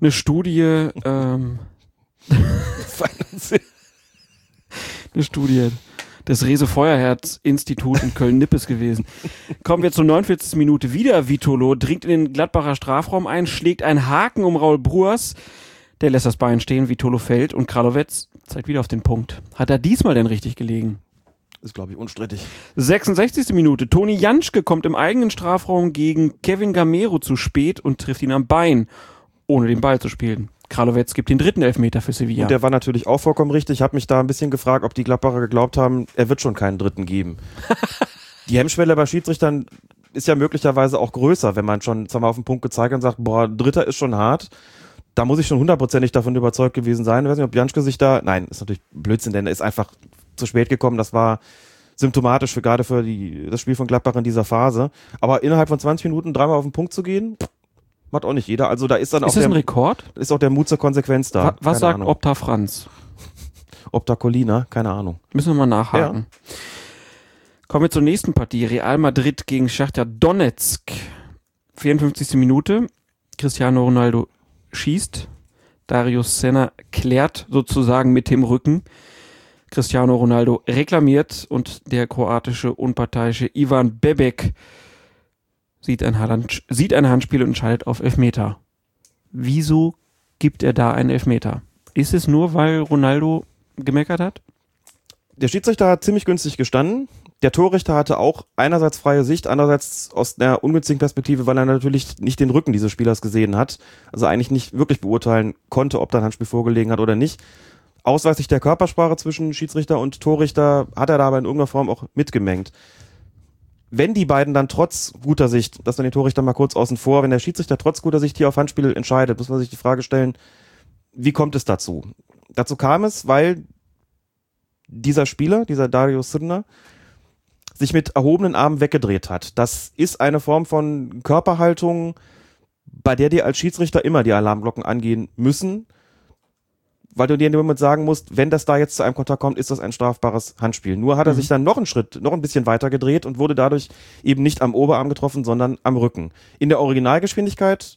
eine 0.00 0.12
Studie, 0.12 0.60
ähm, 1.04 1.58
eine 5.14 5.22
Studie 5.22 5.70
des 6.28 6.44
Rese 6.44 6.66
Feuerherz 6.66 7.40
Institut 7.42 8.02
in 8.02 8.14
Köln-Nippes 8.14 8.66
gewesen. 8.66 9.06
Kommen 9.64 9.82
wir 9.82 9.92
zur 9.92 10.04
49. 10.04 10.56
Minute 10.56 10.92
wieder. 10.92 11.28
Vitolo 11.28 11.74
dringt 11.74 12.04
in 12.04 12.10
den 12.10 12.32
Gladbacher 12.32 12.76
Strafraum 12.76 13.26
ein, 13.26 13.46
schlägt 13.46 13.82
einen 13.82 14.08
Haken 14.08 14.44
um 14.44 14.56
Raul 14.56 14.78
Bruas. 14.78 15.34
Der 16.00 16.10
lässt 16.10 16.26
das 16.26 16.36
Bein 16.36 16.60
stehen, 16.60 16.88
Vitolo 16.88 17.18
fällt 17.18 17.54
und 17.54 17.66
Kralowetz 17.66 18.28
zeigt 18.46 18.68
wieder 18.68 18.80
auf 18.80 18.88
den 18.88 19.02
Punkt. 19.02 19.42
Hat 19.54 19.70
er 19.70 19.78
diesmal 19.78 20.14
denn 20.14 20.26
richtig 20.26 20.56
gelegen? 20.56 20.98
Ist, 21.62 21.74
glaube 21.74 21.92
ich, 21.92 21.98
unstrittig. 21.98 22.44
66. 22.76 23.52
Minute. 23.52 23.88
Toni 23.88 24.14
Janschke 24.14 24.62
kommt 24.62 24.84
im 24.86 24.94
eigenen 24.94 25.30
Strafraum 25.30 25.92
gegen 25.92 26.40
Kevin 26.42 26.72
Gamero 26.72 27.18
zu 27.18 27.36
spät 27.36 27.80
und 27.80 27.98
trifft 27.98 28.22
ihn 28.22 28.30
am 28.30 28.46
Bein, 28.46 28.88
ohne 29.46 29.66
den 29.66 29.80
Ball 29.80 29.98
zu 29.98 30.08
spielen. 30.08 30.50
Kralowetz 30.68 31.14
gibt 31.14 31.28
den 31.28 31.38
dritten 31.38 31.62
Elfmeter 31.62 32.00
für 32.00 32.12
Sevilla. 32.12 32.42
Und 32.42 32.50
der 32.50 32.62
war 32.62 32.70
natürlich 32.70 33.06
auch 33.06 33.18
vollkommen 33.18 33.50
richtig. 33.50 33.78
Ich 33.78 33.82
habe 33.82 33.96
mich 33.96 34.06
da 34.06 34.20
ein 34.20 34.26
bisschen 34.26 34.50
gefragt, 34.50 34.84
ob 34.84 34.94
die 34.94 35.04
Gladbacher 35.04 35.40
geglaubt 35.40 35.76
haben, 35.76 36.06
er 36.16 36.28
wird 36.28 36.40
schon 36.40 36.54
keinen 36.54 36.78
dritten 36.78 37.06
geben. 37.06 37.36
die 38.48 38.58
Hemmschwelle 38.58 38.96
bei 38.96 39.06
Schiedsrichtern 39.06 39.66
ist 40.12 40.26
ja 40.26 40.34
möglicherweise 40.34 40.98
auch 40.98 41.12
größer, 41.12 41.56
wenn 41.56 41.64
man 41.64 41.82
schon 41.82 42.08
wir, 42.08 42.22
auf 42.24 42.36
den 42.36 42.44
Punkt 42.44 42.62
gezeigt 42.62 42.92
hat 42.92 42.96
und 42.96 43.02
sagt, 43.02 43.18
boah, 43.18 43.46
dritter 43.48 43.86
ist 43.86 43.96
schon 43.96 44.14
hart. 44.14 44.48
Da 45.14 45.24
muss 45.24 45.38
ich 45.38 45.46
schon 45.46 45.58
hundertprozentig 45.58 46.12
davon 46.12 46.34
überzeugt 46.34 46.74
gewesen 46.74 47.04
sein. 47.04 47.24
Ich 47.24 47.30
weiß 47.30 47.38
nicht, 47.38 47.46
ob 47.46 47.54
Janschke 47.54 47.82
sich 47.82 47.98
da, 47.98 48.20
nein, 48.22 48.46
ist 48.50 48.60
natürlich 48.60 48.82
Blödsinn, 48.92 49.32
denn 49.32 49.46
er 49.46 49.52
ist 49.52 49.62
einfach 49.62 49.90
zu 50.36 50.46
spät 50.46 50.68
gekommen. 50.68 50.98
Das 50.98 51.12
war 51.12 51.40
symptomatisch 51.96 52.52
für 52.52 52.62
gerade 52.62 52.84
für 52.84 53.02
die, 53.02 53.48
das 53.50 53.60
Spiel 53.60 53.74
von 53.74 53.86
Gladbach 53.86 54.14
in 54.16 54.24
dieser 54.24 54.44
Phase. 54.44 54.90
Aber 55.20 55.42
innerhalb 55.42 55.68
von 55.68 55.78
20 55.78 56.04
Minuten 56.04 56.32
dreimal 56.32 56.56
auf 56.56 56.64
den 56.64 56.72
Punkt 56.72 56.92
zu 56.92 57.02
gehen, 57.02 57.36
macht 58.10 58.24
auch 58.24 58.32
nicht 58.32 58.48
jeder. 58.48 58.68
Also 58.68 58.86
da 58.86 58.96
ist 58.96 59.12
dann 59.12 59.24
auch 59.24 59.28
ist 59.28 59.36
das 59.36 59.44
ein 59.44 59.50
der, 59.50 59.58
Rekord? 59.58 60.04
ist 60.14 60.32
auch 60.32 60.38
der 60.38 60.50
Mut 60.50 60.68
zur 60.68 60.78
Konsequenz 60.78 61.30
da. 61.30 61.44
Wa- 61.44 61.56
was 61.60 61.64
Keine 61.64 61.78
sagt 61.78 61.94
Ahnung. 61.96 62.08
Opta 62.08 62.34
Franz? 62.34 62.88
Optacolina, 63.92 64.66
keine 64.70 64.90
Ahnung. 64.90 65.20
Müssen 65.32 65.50
wir 65.50 65.54
mal 65.54 65.66
nachhaken. 65.66 66.26
Kommen 67.68 67.84
wir 67.84 67.90
zur 67.90 68.02
nächsten 68.02 68.32
Partie. 68.32 68.64
Real 68.64 68.98
Madrid 68.98 69.46
gegen 69.46 69.68
Schachtja 69.68 70.04
Donetsk. 70.04 70.92
54. 71.76 72.34
Minute. 72.34 72.86
Cristiano 73.38 73.84
Ronaldo 73.84 74.28
schießt. 74.72 75.28
Darius 75.86 76.40
Senna 76.40 76.72
klärt 76.90 77.46
sozusagen 77.50 78.12
mit 78.12 78.30
dem 78.30 78.44
Rücken. 78.44 78.82
Cristiano 79.70 80.14
Ronaldo 80.16 80.62
reklamiert 80.68 81.46
und 81.48 81.90
der 81.90 82.06
kroatische 82.06 82.72
unparteiische 82.74 83.50
Ivan 83.54 83.98
Bebek 83.98 84.52
sieht 85.86 86.02
ein, 86.02 86.18
Hand, 86.18 86.62
sieht 86.68 86.92
ein 86.92 87.08
Handspiel 87.08 87.40
und 87.42 87.48
entscheidet 87.48 87.86
auf 87.86 88.00
Elfmeter. 88.00 88.58
Wieso 89.32 89.94
gibt 90.38 90.62
er 90.62 90.72
da 90.72 90.92
einen 90.92 91.10
Elfmeter? 91.10 91.62
Ist 91.94 92.12
es 92.12 92.28
nur, 92.28 92.52
weil 92.52 92.80
Ronaldo 92.80 93.44
gemeckert 93.76 94.20
hat? 94.20 94.42
Der 95.36 95.48
Schiedsrichter 95.48 95.88
hat 95.88 96.04
ziemlich 96.04 96.24
günstig 96.24 96.56
gestanden. 96.56 97.08
Der 97.42 97.52
Torrichter 97.52 97.94
hatte 97.94 98.18
auch 98.18 98.46
einerseits 98.56 98.98
freie 98.98 99.22
Sicht, 99.22 99.46
andererseits 99.46 100.10
aus 100.12 100.38
einer 100.38 100.64
ungünstigen 100.64 100.98
Perspektive, 100.98 101.46
weil 101.46 101.58
er 101.58 101.66
natürlich 101.66 102.18
nicht 102.18 102.40
den 102.40 102.50
Rücken 102.50 102.72
dieses 102.72 102.90
Spielers 102.90 103.20
gesehen 103.20 103.56
hat. 103.56 103.78
Also 104.12 104.26
eigentlich 104.26 104.50
nicht 104.50 104.76
wirklich 104.76 105.00
beurteilen 105.00 105.54
konnte, 105.68 106.00
ob 106.00 106.10
da 106.10 106.18
ein 106.18 106.24
Handspiel 106.24 106.46
vorgelegen 106.46 106.90
hat 106.90 107.00
oder 107.00 107.14
nicht. 107.14 107.42
Ausweislich 108.02 108.48
der 108.48 108.60
Körpersprache 108.60 109.16
zwischen 109.16 109.52
Schiedsrichter 109.52 109.98
und 109.98 110.20
Torrichter 110.20 110.86
hat 110.96 111.10
er 111.10 111.18
da 111.18 111.26
aber 111.26 111.38
in 111.38 111.44
irgendeiner 111.44 111.66
Form 111.66 111.90
auch 111.90 112.04
mitgemengt. 112.14 112.72
Wenn 113.98 114.12
die 114.12 114.26
beiden 114.26 114.52
dann 114.52 114.68
trotz 114.68 115.14
guter 115.22 115.48
Sicht, 115.48 115.78
das 115.84 115.96
dann 115.96 116.04
den 116.04 116.12
Torrichter 116.12 116.42
mal 116.42 116.52
kurz 116.52 116.76
außen 116.76 116.98
vor, 116.98 117.22
wenn 117.22 117.30
der 117.30 117.38
Schiedsrichter 117.38 117.78
trotz 117.78 118.02
guter 118.02 118.20
Sicht 118.20 118.36
hier 118.36 118.48
auf 118.48 118.58
Handspiel 118.58 118.92
entscheidet, 118.94 119.38
muss 119.38 119.48
man 119.48 119.58
sich 119.58 119.70
die 119.70 119.76
Frage 119.76 120.02
stellen, 120.02 120.36
wie 121.12 121.32
kommt 121.32 121.54
es 121.54 121.64
dazu? 121.64 122.02
Dazu 122.50 122.76
kam 122.76 123.04
es, 123.04 123.26
weil 123.26 123.64
dieser 124.86 125.24
Spieler, 125.24 125.64
dieser 125.64 125.88
Dario 125.88 126.20
Sirna, 126.20 126.64
sich 127.72 127.94
mit 127.94 128.10
erhobenen 128.10 128.54
Armen 128.54 128.80
weggedreht 128.80 129.30
hat. 129.30 129.58
Das 129.58 129.92
ist 129.96 130.20
eine 130.20 130.40
Form 130.40 130.66
von 130.66 131.22
Körperhaltung, 131.22 132.20
bei 132.84 133.16
der 133.16 133.30
dir 133.30 133.46
als 133.46 133.56
Schiedsrichter 133.56 134.04
immer 134.04 134.22
die 134.22 134.32
Alarmglocken 134.32 134.82
angehen 134.82 135.30
müssen, 135.36 135.86
weil 137.16 137.26
du 137.26 137.36
dir 137.36 137.46
in 137.46 137.52
dem 137.52 137.60
Moment 137.60 137.78
sagen 137.78 138.04
musst, 138.04 138.36
wenn 138.36 138.50
das 138.50 138.66
da 138.66 138.76
jetzt 138.76 138.94
zu 138.96 139.02
einem 139.02 139.14
Kontakt 139.14 139.40
kommt, 139.40 139.58
ist 139.58 139.70
das 139.70 139.80
ein 139.80 139.90
strafbares 139.90 140.54
Handspiel. 140.60 140.96
Nur 140.96 141.16
hat 141.16 141.26
er 141.26 141.32
Mhm. 141.32 141.36
sich 141.36 141.48
dann 141.48 141.64
noch 141.64 141.76
einen 141.78 141.86
Schritt, 141.86 142.20
noch 142.22 142.32
ein 142.32 142.42
bisschen 142.42 142.66
weiter 142.66 142.90
gedreht 142.90 143.26
und 143.26 143.38
wurde 143.38 143.54
dadurch 143.54 143.88
eben 144.22 144.42
nicht 144.42 144.62
am 144.62 144.74
Oberarm 144.74 145.08
getroffen, 145.08 145.42
sondern 145.42 145.78
am 145.82 145.96
Rücken. 145.96 146.30
In 146.58 146.68
der 146.68 146.78
Originalgeschwindigkeit 146.80 147.96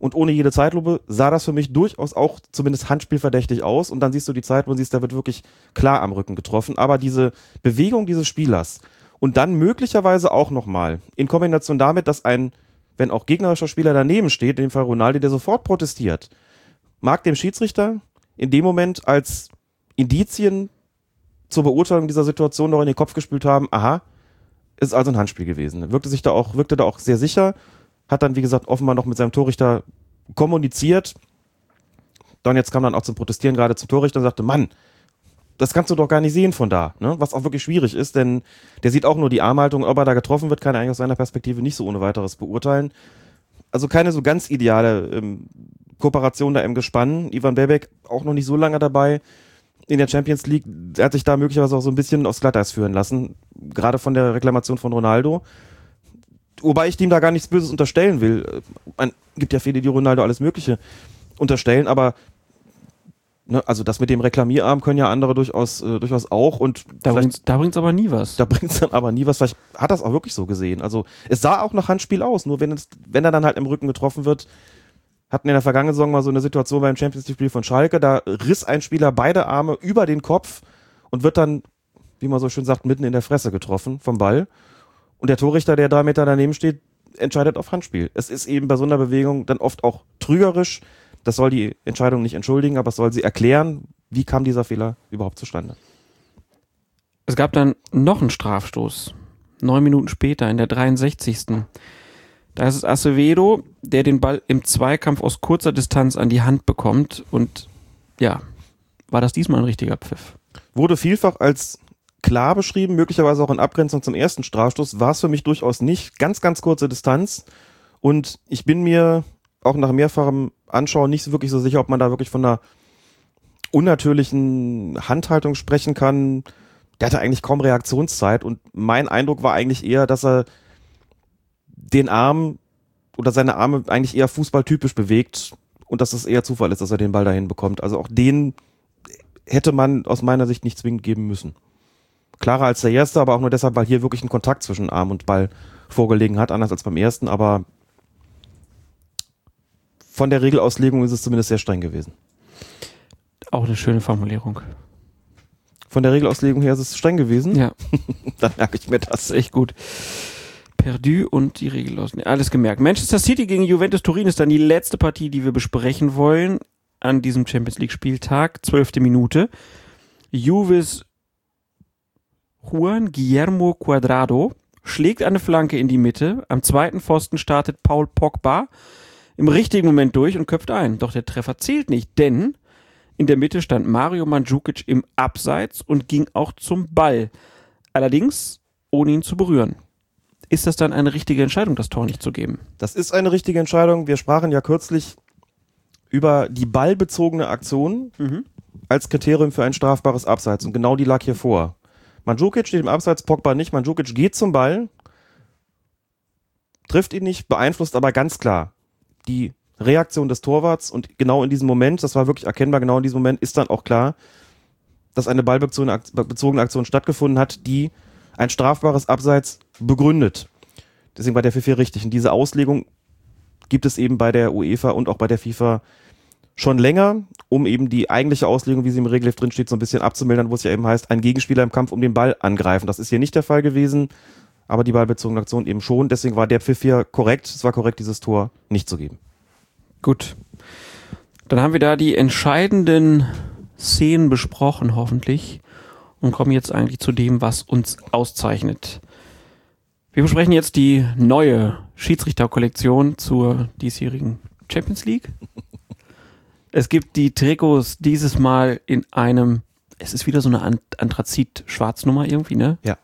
und 0.00 0.14
ohne 0.14 0.32
jede 0.32 0.52
Zeitlupe 0.52 1.00
sah 1.06 1.30
das 1.30 1.44
für 1.44 1.52
mich 1.52 1.72
durchaus 1.72 2.14
auch 2.14 2.40
zumindest 2.52 2.88
handspielverdächtig 2.90 3.62
aus. 3.62 3.90
Und 3.90 4.00
dann 4.00 4.12
siehst 4.12 4.28
du 4.28 4.32
die 4.32 4.42
Zeit, 4.42 4.66
wo 4.66 4.72
du 4.72 4.76
siehst, 4.78 4.92
da 4.92 5.02
wird 5.02 5.14
wirklich 5.14 5.42
klar 5.74 6.02
am 6.02 6.12
Rücken 6.12 6.34
getroffen. 6.34 6.76
Aber 6.78 6.98
diese 6.98 7.32
Bewegung 7.62 8.06
dieses 8.06 8.26
Spielers 8.26 8.80
und 9.20 9.36
dann 9.36 9.54
möglicherweise 9.54 10.30
auch 10.32 10.50
nochmal 10.50 11.00
in 11.16 11.28
Kombination 11.28 11.78
damit, 11.78 12.06
dass 12.08 12.24
ein, 12.24 12.52
wenn 12.96 13.10
auch 13.10 13.26
gegnerischer 13.26 13.68
Spieler 13.68 13.92
daneben 13.92 14.30
steht, 14.30 14.58
in 14.58 14.66
dem 14.66 14.70
Fall 14.70 14.84
Ronaldo, 14.84 15.18
der 15.20 15.30
sofort 15.30 15.64
protestiert, 15.64 16.30
mag 17.00 17.22
dem 17.22 17.34
Schiedsrichter 17.36 18.00
in 18.38 18.50
dem 18.50 18.64
Moment 18.64 19.06
als 19.06 19.48
Indizien 19.96 20.70
zur 21.48 21.64
Beurteilung 21.64 22.06
dieser 22.06 22.24
Situation 22.24 22.70
noch 22.70 22.80
in 22.80 22.86
den 22.86 22.94
Kopf 22.94 23.14
gespült 23.14 23.44
haben, 23.44 23.68
aha, 23.70 24.02
ist 24.80 24.94
also 24.94 25.10
ein 25.10 25.16
Handspiel 25.16 25.44
gewesen. 25.44 25.90
Wirkte 25.90 26.08
sich 26.08 26.22
da 26.22 26.30
auch, 26.30 26.54
wirkte 26.54 26.76
da 26.76 26.84
auch 26.84 26.98
sehr 26.98 27.18
sicher, 27.18 27.54
hat 28.08 28.22
dann, 28.22 28.36
wie 28.36 28.42
gesagt, 28.42 28.68
offenbar 28.68 28.94
noch 28.94 29.06
mit 29.06 29.18
seinem 29.18 29.32
Torrichter 29.32 29.82
kommuniziert. 30.34 31.14
Dann 32.42 32.56
jetzt 32.56 32.70
kam 32.70 32.84
dann 32.84 32.94
auch 32.94 33.02
zum 33.02 33.16
Protestieren 33.16 33.56
gerade 33.56 33.74
zum 33.74 33.88
Torrichter 33.88 34.20
und 34.20 34.24
sagte, 34.24 34.42
Mann, 34.42 34.68
das 35.58 35.74
kannst 35.74 35.90
du 35.90 35.96
doch 35.96 36.06
gar 36.06 36.20
nicht 36.20 36.32
sehen 36.32 36.52
von 36.52 36.70
da, 36.70 36.94
ne? 37.00 37.16
Was 37.18 37.34
auch 37.34 37.42
wirklich 37.42 37.64
schwierig 37.64 37.94
ist, 37.94 38.14
denn 38.14 38.42
der 38.84 38.92
sieht 38.92 39.04
auch 39.04 39.16
nur 39.16 39.28
die 39.28 39.42
Armhaltung, 39.42 39.82
ob 39.82 39.98
er 39.98 40.04
da 40.04 40.14
getroffen 40.14 40.50
wird, 40.50 40.60
kann 40.60 40.76
er 40.76 40.80
eigentlich 40.80 40.92
aus 40.92 40.98
seiner 40.98 41.16
Perspektive 41.16 41.60
nicht 41.60 41.74
so 41.74 41.84
ohne 41.86 42.00
weiteres 42.00 42.36
beurteilen. 42.36 42.92
Also 43.72 43.88
keine 43.88 44.12
so 44.12 44.22
ganz 44.22 44.50
ideale 44.50 45.08
ähm, 45.08 45.48
Kooperation 45.98 46.54
da 46.54 46.60
im 46.60 46.74
Gespann. 46.74 47.32
Ivan 47.32 47.54
Bebek 47.54 47.88
auch 48.08 48.24
noch 48.24 48.34
nicht 48.34 48.46
so 48.46 48.56
lange 48.56 48.78
dabei 48.78 49.20
in 49.88 49.98
der 49.98 50.08
Champions 50.08 50.46
League. 50.46 50.64
Er 50.96 51.06
hat 51.06 51.12
sich 51.12 51.24
da 51.24 51.36
möglicherweise 51.36 51.76
auch 51.76 51.80
so 51.80 51.90
ein 51.90 51.94
bisschen 51.94 52.26
aufs 52.26 52.40
Glatteis 52.40 52.72
führen 52.72 52.92
lassen, 52.92 53.34
gerade 53.54 53.98
von 53.98 54.14
der 54.14 54.34
Reklamation 54.34 54.78
von 54.78 54.92
Ronaldo. 54.92 55.42
Wobei 56.60 56.88
ich 56.88 56.96
dem 56.96 57.10
da 57.10 57.20
gar 57.20 57.30
nichts 57.30 57.48
Böses 57.48 57.70
unterstellen 57.70 58.20
will. 58.20 58.62
Man 58.96 59.12
gibt 59.36 59.52
ja 59.52 59.60
viele, 59.60 59.80
die 59.80 59.88
Ronaldo 59.88 60.22
alles 60.22 60.40
Mögliche 60.40 60.78
unterstellen, 61.38 61.86
aber 61.86 62.14
ne, 63.46 63.62
also 63.66 63.84
das 63.84 64.00
mit 64.00 64.10
dem 64.10 64.20
Reklamierarm 64.20 64.80
können 64.80 64.98
ja 64.98 65.08
andere 65.08 65.34
durchaus, 65.34 65.80
äh, 65.80 66.00
durchaus 66.00 66.30
auch 66.30 66.60
und 66.60 66.84
Da 67.02 67.14
da 67.44 67.56
bringt's 67.56 67.76
aber 67.76 67.92
nie 67.92 68.10
was. 68.10 68.36
da 68.36 68.44
bringt 68.44 68.72
es 68.72 68.80
dann 68.80 68.90
aber 68.90 69.12
nie 69.12 69.24
was. 69.24 69.38
Vielleicht 69.38 69.56
hat 69.76 69.90
das 69.90 70.02
auch 70.02 70.12
wirklich 70.12 70.34
so 70.34 70.46
gesehen. 70.46 70.82
Also 70.82 71.04
es 71.28 71.40
sah 71.40 71.62
auch 71.62 71.72
nach 71.72 71.88
Handspiel 71.88 72.22
aus, 72.22 72.44
nur 72.44 72.60
wenn, 72.60 72.72
es, 72.72 72.88
wenn 73.06 73.24
er 73.24 73.30
dann 73.32 73.44
halt 73.44 73.56
im 73.56 73.66
Rücken 73.66 73.86
getroffen 73.86 74.24
wird, 74.24 74.48
hatten 75.30 75.48
in 75.48 75.54
der 75.54 75.62
vergangenen 75.62 75.94
Saison 75.94 76.10
mal 76.10 76.22
so 76.22 76.30
eine 76.30 76.40
Situation 76.40 76.80
beim 76.80 76.96
Champions 76.96 77.28
League-Spiel 77.28 77.50
von 77.50 77.62
Schalke, 77.62 78.00
da 78.00 78.22
riss 78.26 78.64
ein 78.64 78.80
Spieler 78.80 79.12
beide 79.12 79.46
Arme 79.46 79.76
über 79.80 80.06
den 80.06 80.22
Kopf 80.22 80.62
und 81.10 81.22
wird 81.22 81.36
dann, 81.36 81.62
wie 82.18 82.28
man 82.28 82.40
so 82.40 82.48
schön 82.48 82.64
sagt, 82.64 82.86
mitten 82.86 83.04
in 83.04 83.12
der 83.12 83.22
Fresse 83.22 83.50
getroffen 83.50 84.00
vom 84.00 84.18
Ball. 84.18 84.48
Und 85.18 85.28
der 85.28 85.36
Torrichter, 85.36 85.76
der 85.76 85.88
drei 85.88 86.02
Meter 86.02 86.24
daneben 86.24 86.54
steht, 86.54 86.80
entscheidet 87.18 87.56
auf 87.56 87.72
Handspiel. 87.72 88.10
Es 88.14 88.30
ist 88.30 88.46
eben 88.46 88.68
bei 88.68 88.76
so 88.76 88.84
einer 88.84 88.98
Bewegung 88.98 89.46
dann 89.46 89.58
oft 89.58 89.84
auch 89.84 90.04
trügerisch. 90.18 90.80
Das 91.24 91.36
soll 91.36 91.50
die 91.50 91.76
Entscheidung 91.84 92.22
nicht 92.22 92.34
entschuldigen, 92.34 92.78
aber 92.78 92.88
es 92.88 92.96
soll 92.96 93.12
sie 93.12 93.22
erklären, 93.22 93.88
wie 94.10 94.24
kam 94.24 94.44
dieser 94.44 94.64
Fehler 94.64 94.96
überhaupt 95.10 95.38
zustande. 95.38 95.76
Es 97.26 97.36
gab 97.36 97.52
dann 97.52 97.74
noch 97.92 98.20
einen 98.20 98.30
Strafstoß. 98.30 99.14
Neun 99.60 99.84
Minuten 99.84 100.08
später, 100.08 100.48
in 100.48 100.56
der 100.56 100.68
63. 100.68 101.64
Da 102.58 102.66
ist 102.66 102.74
es 102.74 102.84
Acevedo, 102.84 103.62
der 103.82 104.02
den 104.02 104.18
Ball 104.18 104.42
im 104.48 104.64
Zweikampf 104.64 105.22
aus 105.22 105.40
kurzer 105.40 105.70
Distanz 105.70 106.16
an 106.16 106.28
die 106.28 106.42
Hand 106.42 106.66
bekommt. 106.66 107.24
Und 107.30 107.68
ja, 108.18 108.42
war 109.08 109.20
das 109.20 109.32
diesmal 109.32 109.60
ein 109.60 109.64
richtiger 109.64 109.96
Pfiff? 109.96 110.34
wurde 110.74 110.96
vielfach 110.96 111.38
als 111.38 111.78
klar 112.20 112.56
beschrieben, 112.56 112.96
möglicherweise 112.96 113.44
auch 113.44 113.50
in 113.50 113.60
Abgrenzung 113.60 114.02
zum 114.02 114.16
ersten 114.16 114.42
Strafstoß, 114.42 114.98
war 114.98 115.12
es 115.12 115.20
für 115.20 115.28
mich 115.28 115.44
durchaus 115.44 115.80
nicht. 115.80 116.18
Ganz, 116.18 116.40
ganz 116.40 116.60
kurze 116.60 116.88
Distanz. 116.88 117.44
Und 118.00 118.40
ich 118.48 118.64
bin 118.64 118.82
mir 118.82 119.22
auch 119.62 119.76
nach 119.76 119.92
mehrfachem 119.92 120.50
Anschauen 120.66 121.10
nicht 121.10 121.30
wirklich 121.30 121.52
so 121.52 121.60
sicher, 121.60 121.78
ob 121.78 121.88
man 121.88 122.00
da 122.00 122.10
wirklich 122.10 122.28
von 122.28 122.44
einer 122.44 122.60
unnatürlichen 123.70 124.98
Handhaltung 125.08 125.54
sprechen 125.54 125.94
kann. 125.94 126.42
Der 127.00 127.06
hatte 127.06 127.20
eigentlich 127.20 127.42
kaum 127.42 127.60
Reaktionszeit 127.60 128.42
und 128.42 128.58
mein 128.72 129.08
Eindruck 129.08 129.44
war 129.44 129.52
eigentlich 129.52 129.84
eher, 129.84 130.08
dass 130.08 130.24
er 130.24 130.44
den 131.92 132.08
Arm 132.08 132.58
oder 133.16 133.32
seine 133.32 133.56
Arme 133.56 133.84
eigentlich 133.88 134.16
eher 134.16 134.28
fußballtypisch 134.28 134.94
bewegt 134.94 135.52
und 135.86 136.00
dass 136.00 136.12
es 136.12 136.26
eher 136.26 136.44
Zufall 136.44 136.72
ist, 136.72 136.80
dass 136.80 136.90
er 136.90 136.98
den 136.98 137.12
Ball 137.12 137.24
dahin 137.24 137.48
bekommt. 137.48 137.82
Also 137.82 137.98
auch 137.98 138.08
den 138.10 138.54
hätte 139.46 139.72
man 139.72 140.04
aus 140.06 140.22
meiner 140.22 140.46
Sicht 140.46 140.64
nicht 140.64 140.78
zwingend 140.78 141.02
geben 141.02 141.26
müssen. 141.26 141.54
Klarer 142.38 142.66
als 142.66 142.82
der 142.82 142.92
erste, 142.92 143.20
aber 143.20 143.34
auch 143.34 143.40
nur 143.40 143.50
deshalb, 143.50 143.74
weil 143.74 143.86
hier 143.86 144.02
wirklich 144.02 144.22
ein 144.22 144.28
Kontakt 144.28 144.62
zwischen 144.62 144.90
Arm 144.90 145.10
und 145.10 145.26
Ball 145.26 145.50
vorgelegen 145.88 146.38
hat, 146.38 146.52
anders 146.52 146.70
als 146.70 146.82
beim 146.82 146.96
ersten, 146.96 147.28
aber 147.28 147.64
von 150.10 150.30
der 150.30 150.42
Regelauslegung 150.42 151.02
ist 151.04 151.12
es 151.12 151.22
zumindest 151.22 151.48
sehr 151.48 151.58
streng 151.58 151.80
gewesen. 151.80 152.12
Auch 153.50 153.64
eine 153.64 153.76
schöne 153.76 154.00
Formulierung. 154.00 154.60
Von 155.88 156.02
der 156.02 156.12
Regelauslegung 156.12 156.60
her 156.60 156.74
ist 156.74 156.80
es 156.80 156.96
streng 156.96 157.16
gewesen. 157.16 157.56
Ja, 157.56 157.72
Dann 158.40 158.52
merke 158.56 158.76
ich 158.76 158.88
mir 158.88 158.98
das 158.98 159.28
das. 159.28 159.30
echt 159.30 159.52
gut. 159.52 159.74
Perdu 160.78 161.28
und 161.30 161.60
die 161.60 161.68
Regel 161.68 161.98
aus. 161.98 162.16
Alles 162.24 162.50
gemerkt. 162.50 162.80
Manchester 162.80 163.18
City 163.18 163.46
gegen 163.46 163.64
Juventus 163.64 164.02
Turin 164.02 164.26
ist 164.26 164.40
dann 164.40 164.48
die 164.48 164.56
letzte 164.56 164.96
Partie, 164.96 165.28
die 165.28 165.44
wir 165.44 165.52
besprechen 165.52 166.14
wollen 166.14 166.58
an 167.00 167.20
diesem 167.20 167.46
Champions 167.46 167.78
League 167.78 167.92
Spieltag. 167.92 168.64
Zwölfte 168.64 169.00
Minute. 169.00 169.50
Juves 170.30 171.04
Juan 172.62 173.12
Guillermo 173.12 173.74
Cuadrado 173.74 174.52
schlägt 174.82 175.22
eine 175.22 175.38
Flanke 175.38 175.78
in 175.78 175.88
die 175.88 175.98
Mitte. 175.98 176.44
Am 176.48 176.62
zweiten 176.62 177.00
Pfosten 177.00 177.38
startet 177.38 177.82
Paul 177.82 178.06
Pogba 178.06 178.68
im 179.36 179.48
richtigen 179.48 179.86
Moment 179.86 180.16
durch 180.16 180.38
und 180.38 180.46
köpft 180.46 180.70
ein. 180.70 180.98
Doch 180.98 181.12
der 181.12 181.24
Treffer 181.24 181.58
zählt 181.58 181.90
nicht, 181.90 182.18
denn 182.18 182.56
in 183.16 183.26
der 183.26 183.36
Mitte 183.36 183.62
stand 183.62 183.86
Mario 183.86 184.26
Mandzukic 184.26 184.86
im 184.86 185.04
Abseits 185.16 185.82
und 185.82 186.08
ging 186.08 186.28
auch 186.32 186.52
zum 186.52 186.88
Ball. 186.94 187.30
Allerdings 187.92 188.60
ohne 188.90 189.12
ihn 189.12 189.22
zu 189.22 189.36
berühren. 189.36 189.76
Ist 190.48 190.66
das 190.66 190.76
dann 190.76 190.92
eine 190.92 191.12
richtige 191.12 191.42
Entscheidung, 191.42 191.76
das 191.76 191.88
Tor 191.88 192.06
nicht 192.06 192.22
zu 192.22 192.32
geben? 192.32 192.60
Das 192.78 192.94
ist 192.94 193.12
eine 193.12 193.32
richtige 193.32 193.60
Entscheidung. 193.60 194.06
Wir 194.06 194.16
sprachen 194.16 194.50
ja 194.50 194.60
kürzlich 194.60 195.16
über 196.10 196.48
die 196.48 196.66
ballbezogene 196.66 197.48
Aktion 197.48 198.12
als 198.88 199.08
Kriterium 199.10 199.52
für 199.52 199.64
ein 199.64 199.74
strafbares 199.74 200.24
Abseits 200.24 200.64
und 200.64 200.72
genau 200.72 200.96
die 200.96 201.04
lag 201.04 201.22
hier 201.22 201.34
vor. 201.34 201.76
Mandzukic 202.24 202.66
steht 202.68 202.80
im 202.80 202.88
Abseits, 202.88 203.22
Pogba 203.22 203.54
nicht. 203.54 203.72
Mandzukic 203.72 204.14
geht 204.14 204.34
zum 204.34 204.52
Ball, 204.52 204.88
trifft 206.88 207.12
ihn 207.12 207.24
nicht, 207.24 207.48
beeinflusst 207.48 207.94
aber 207.94 208.12
ganz 208.12 208.38
klar 208.38 208.72
die 209.26 209.52
Reaktion 209.78 210.28
des 210.28 210.40
Torwarts 210.40 210.90
und 210.90 211.18
genau 211.18 211.44
in 211.44 211.50
diesem 211.50 211.66
Moment, 211.66 212.02
das 212.02 212.14
war 212.14 212.26
wirklich 212.26 212.46
erkennbar, 212.46 212.80
genau 212.80 212.96
in 212.96 213.02
diesem 213.02 213.18
Moment 213.18 213.40
ist 213.40 213.58
dann 213.58 213.68
auch 213.68 213.84
klar, 213.84 214.16
dass 215.14 215.28
eine 215.28 215.42
ballbezogene 215.42 215.92
Akt- 215.92 216.12
bezogene 216.14 216.62
Aktion 216.62 216.84
stattgefunden 216.84 217.38
hat, 217.38 217.66
die 217.66 217.90
ein 218.36 218.50
strafbares 218.50 219.08
Abseits 219.08 219.58
begründet. 219.80 220.48
Deswegen 221.16 221.34
war 221.34 221.42
der 221.42 221.52
Pfiff 221.52 221.66
richtig. 221.66 222.04
Und 222.04 222.10
diese 222.10 222.32
Auslegung 222.32 222.86
gibt 223.68 223.86
es 223.86 223.98
eben 223.98 224.18
bei 224.18 224.32
der 224.32 224.54
UEFA 224.54 224.90
und 224.90 225.08
auch 225.08 225.16
bei 225.16 225.26
der 225.26 225.38
FIFA 225.38 225.82
schon 226.54 226.78
länger, 226.78 227.22
um 227.48 227.66
eben 227.66 227.88
die 227.88 228.10
eigentliche 228.10 228.46
Auslegung, 228.46 228.84
wie 228.84 228.90
sie 228.90 228.98
im 228.98 229.06
Regelheft 229.06 229.40
drin 229.40 229.52
steht, 229.52 229.68
so 229.68 229.76
ein 229.76 229.78
bisschen 229.78 230.02
abzumildern, 230.02 230.50
wo 230.50 230.54
es 230.54 230.64
ja 230.64 230.72
eben 230.72 230.86
heißt, 230.86 231.10
ein 231.10 231.20
Gegenspieler 231.20 231.62
im 231.62 231.70
Kampf 231.70 231.92
um 231.92 232.00
den 232.00 232.14
Ball 232.14 232.36
angreifen. 232.40 232.86
Das 232.86 232.98
ist 232.98 233.10
hier 233.10 233.20
nicht 233.20 233.34
der 233.34 233.44
Fall 233.44 233.62
gewesen, 233.62 234.08
aber 234.66 234.82
die 234.84 234.92
ballbezogene 234.92 235.40
Aktion 235.40 235.66
eben 235.66 235.80
schon. 235.80 236.08
Deswegen 236.08 236.34
war 236.34 236.46
der 236.46 236.60
Pfiff 236.60 236.82
hier 236.82 237.04
korrekt. 237.04 237.46
Es 237.46 237.62
war 237.62 237.72
korrekt, 237.72 238.00
dieses 238.00 238.20
Tor 238.20 238.50
nicht 238.68 238.88
zu 238.88 238.96
geben. 238.96 239.18
Gut. 240.02 240.36
Dann 241.46 241.60
haben 241.60 241.72
wir 241.72 241.80
da 241.80 241.96
die 241.96 242.16
entscheidenden 242.16 243.24
Szenen 243.78 244.28
besprochen, 244.28 244.96
hoffentlich, 244.96 245.60
und 246.20 246.32
kommen 246.32 246.50
jetzt 246.50 246.72
eigentlich 246.72 246.98
zu 246.98 247.12
dem, 247.12 247.40
was 247.40 247.62
uns 247.62 247.96
auszeichnet. 248.10 249.00
Wir 250.18 250.24
besprechen 250.24 250.50
jetzt 250.52 250.74
die 250.74 251.06
neue 251.16 251.78
Schiedsrichterkollektion 251.94 253.18
zur 253.18 253.68
diesjährigen 253.76 254.40
Champions 254.68 255.04
League. 255.04 255.28
Es 256.72 256.88
gibt 256.88 257.14
die 257.14 257.30
Trikots 257.36 257.98
dieses 257.98 258.36
Mal 258.36 258.80
in 258.86 259.06
einem, 259.12 259.62
es 260.00 260.14
ist 260.14 260.26
wieder 260.26 260.40
so 260.40 260.48
eine 260.48 260.60
An- 260.62 260.80
Anthrazit-Schwarznummer 260.98 262.26
irgendwie, 262.26 262.56
ne? 262.56 262.78
Ja. 262.82 262.98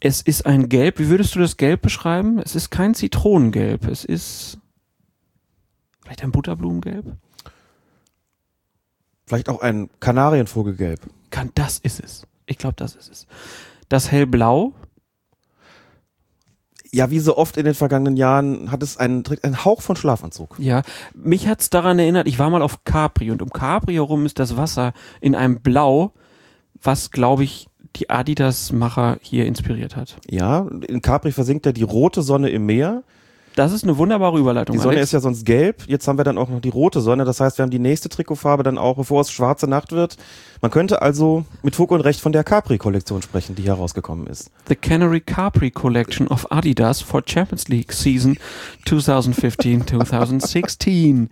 Es 0.00 0.22
ist 0.22 0.46
ein 0.46 0.70
Gelb. 0.70 1.00
Wie 1.00 1.10
würdest 1.10 1.34
du 1.34 1.38
das 1.38 1.58
Gelb 1.58 1.82
beschreiben? 1.82 2.38
Es 2.38 2.54
ist 2.56 2.70
kein 2.70 2.94
Zitronengelb. 2.94 3.86
Es 3.86 4.06
ist 4.06 4.56
vielleicht 6.02 6.24
ein 6.24 6.32
Butterblumengelb. 6.32 7.14
Vielleicht 9.26 9.50
auch 9.50 9.60
ein 9.60 9.90
Kanarienvogelgelb. 10.00 11.00
Kann, 11.28 11.50
das 11.54 11.78
ist 11.78 12.00
es. 12.02 12.26
Ich 12.46 12.56
glaube, 12.56 12.76
das 12.76 12.94
ist 12.96 13.10
es. 13.10 13.26
Das 13.90 14.10
hellblau. 14.10 14.72
Ja, 16.92 17.10
wie 17.10 17.20
so 17.20 17.36
oft 17.36 17.56
in 17.56 17.64
den 17.64 17.74
vergangenen 17.74 18.16
Jahren 18.16 18.70
hat 18.70 18.82
es 18.82 18.96
einen, 18.96 19.22
einen 19.42 19.64
Hauch 19.64 19.80
von 19.80 19.94
Schlafanzug. 19.94 20.56
Ja, 20.58 20.82
mich 21.14 21.46
hat's 21.46 21.70
daran 21.70 21.98
erinnert, 21.98 22.26
ich 22.26 22.38
war 22.38 22.50
mal 22.50 22.62
auf 22.62 22.84
Capri 22.84 23.30
und 23.30 23.42
um 23.42 23.50
Capri 23.50 23.94
herum 23.94 24.26
ist 24.26 24.38
das 24.38 24.56
Wasser 24.56 24.92
in 25.20 25.34
einem 25.34 25.60
Blau, 25.60 26.12
was, 26.82 27.10
glaube 27.10 27.44
ich, 27.44 27.68
die 27.96 28.10
Adidas-Macher 28.10 29.18
hier 29.20 29.46
inspiriert 29.46 29.96
hat. 29.96 30.16
Ja, 30.28 30.66
in 30.86 31.02
Capri 31.02 31.32
versinkt 31.32 31.66
ja 31.66 31.72
die 31.72 31.82
rote 31.82 32.22
Sonne 32.22 32.50
im 32.50 32.66
Meer. 32.66 33.02
Das 33.56 33.72
ist 33.72 33.82
eine 33.82 33.98
wunderbare 33.98 34.38
Überleitung. 34.38 34.76
Die 34.76 34.80
Sonne 34.80 34.94
Alex. 34.96 35.08
ist 35.08 35.12
ja 35.12 35.18
sonst 35.20 35.44
gelb. 35.44 35.82
Jetzt 35.88 36.06
haben 36.06 36.18
wir 36.18 36.24
dann 36.24 36.38
auch 36.38 36.48
noch 36.48 36.60
die 36.60 36.68
rote 36.68 37.00
Sonne. 37.00 37.24
Das 37.24 37.40
heißt, 37.40 37.58
wir 37.58 37.64
haben 37.64 37.70
die 37.70 37.80
nächste 37.80 38.08
Trikotfarbe 38.08 38.62
dann 38.62 38.78
auch, 38.78 38.94
bevor 38.96 39.22
es 39.22 39.30
schwarze 39.32 39.66
Nacht 39.66 39.90
wird. 39.92 40.16
Man 40.62 40.70
könnte 40.70 41.02
also 41.02 41.44
mit 41.62 41.74
Fug 41.74 41.90
und 41.90 42.00
Recht 42.00 42.20
von 42.20 42.30
der 42.32 42.44
Capri-Kollektion 42.44 43.22
sprechen, 43.22 43.56
die 43.56 43.64
herausgekommen 43.64 44.28
ist. 44.28 44.50
The 44.68 44.76
Canary 44.76 45.20
Capri 45.20 45.70
Collection 45.72 46.28
of 46.28 46.50
Adidas 46.52 47.00
for 47.00 47.22
Champions 47.26 47.66
League 47.68 47.92
Season 47.92 48.38
2015-2016. 48.86 51.28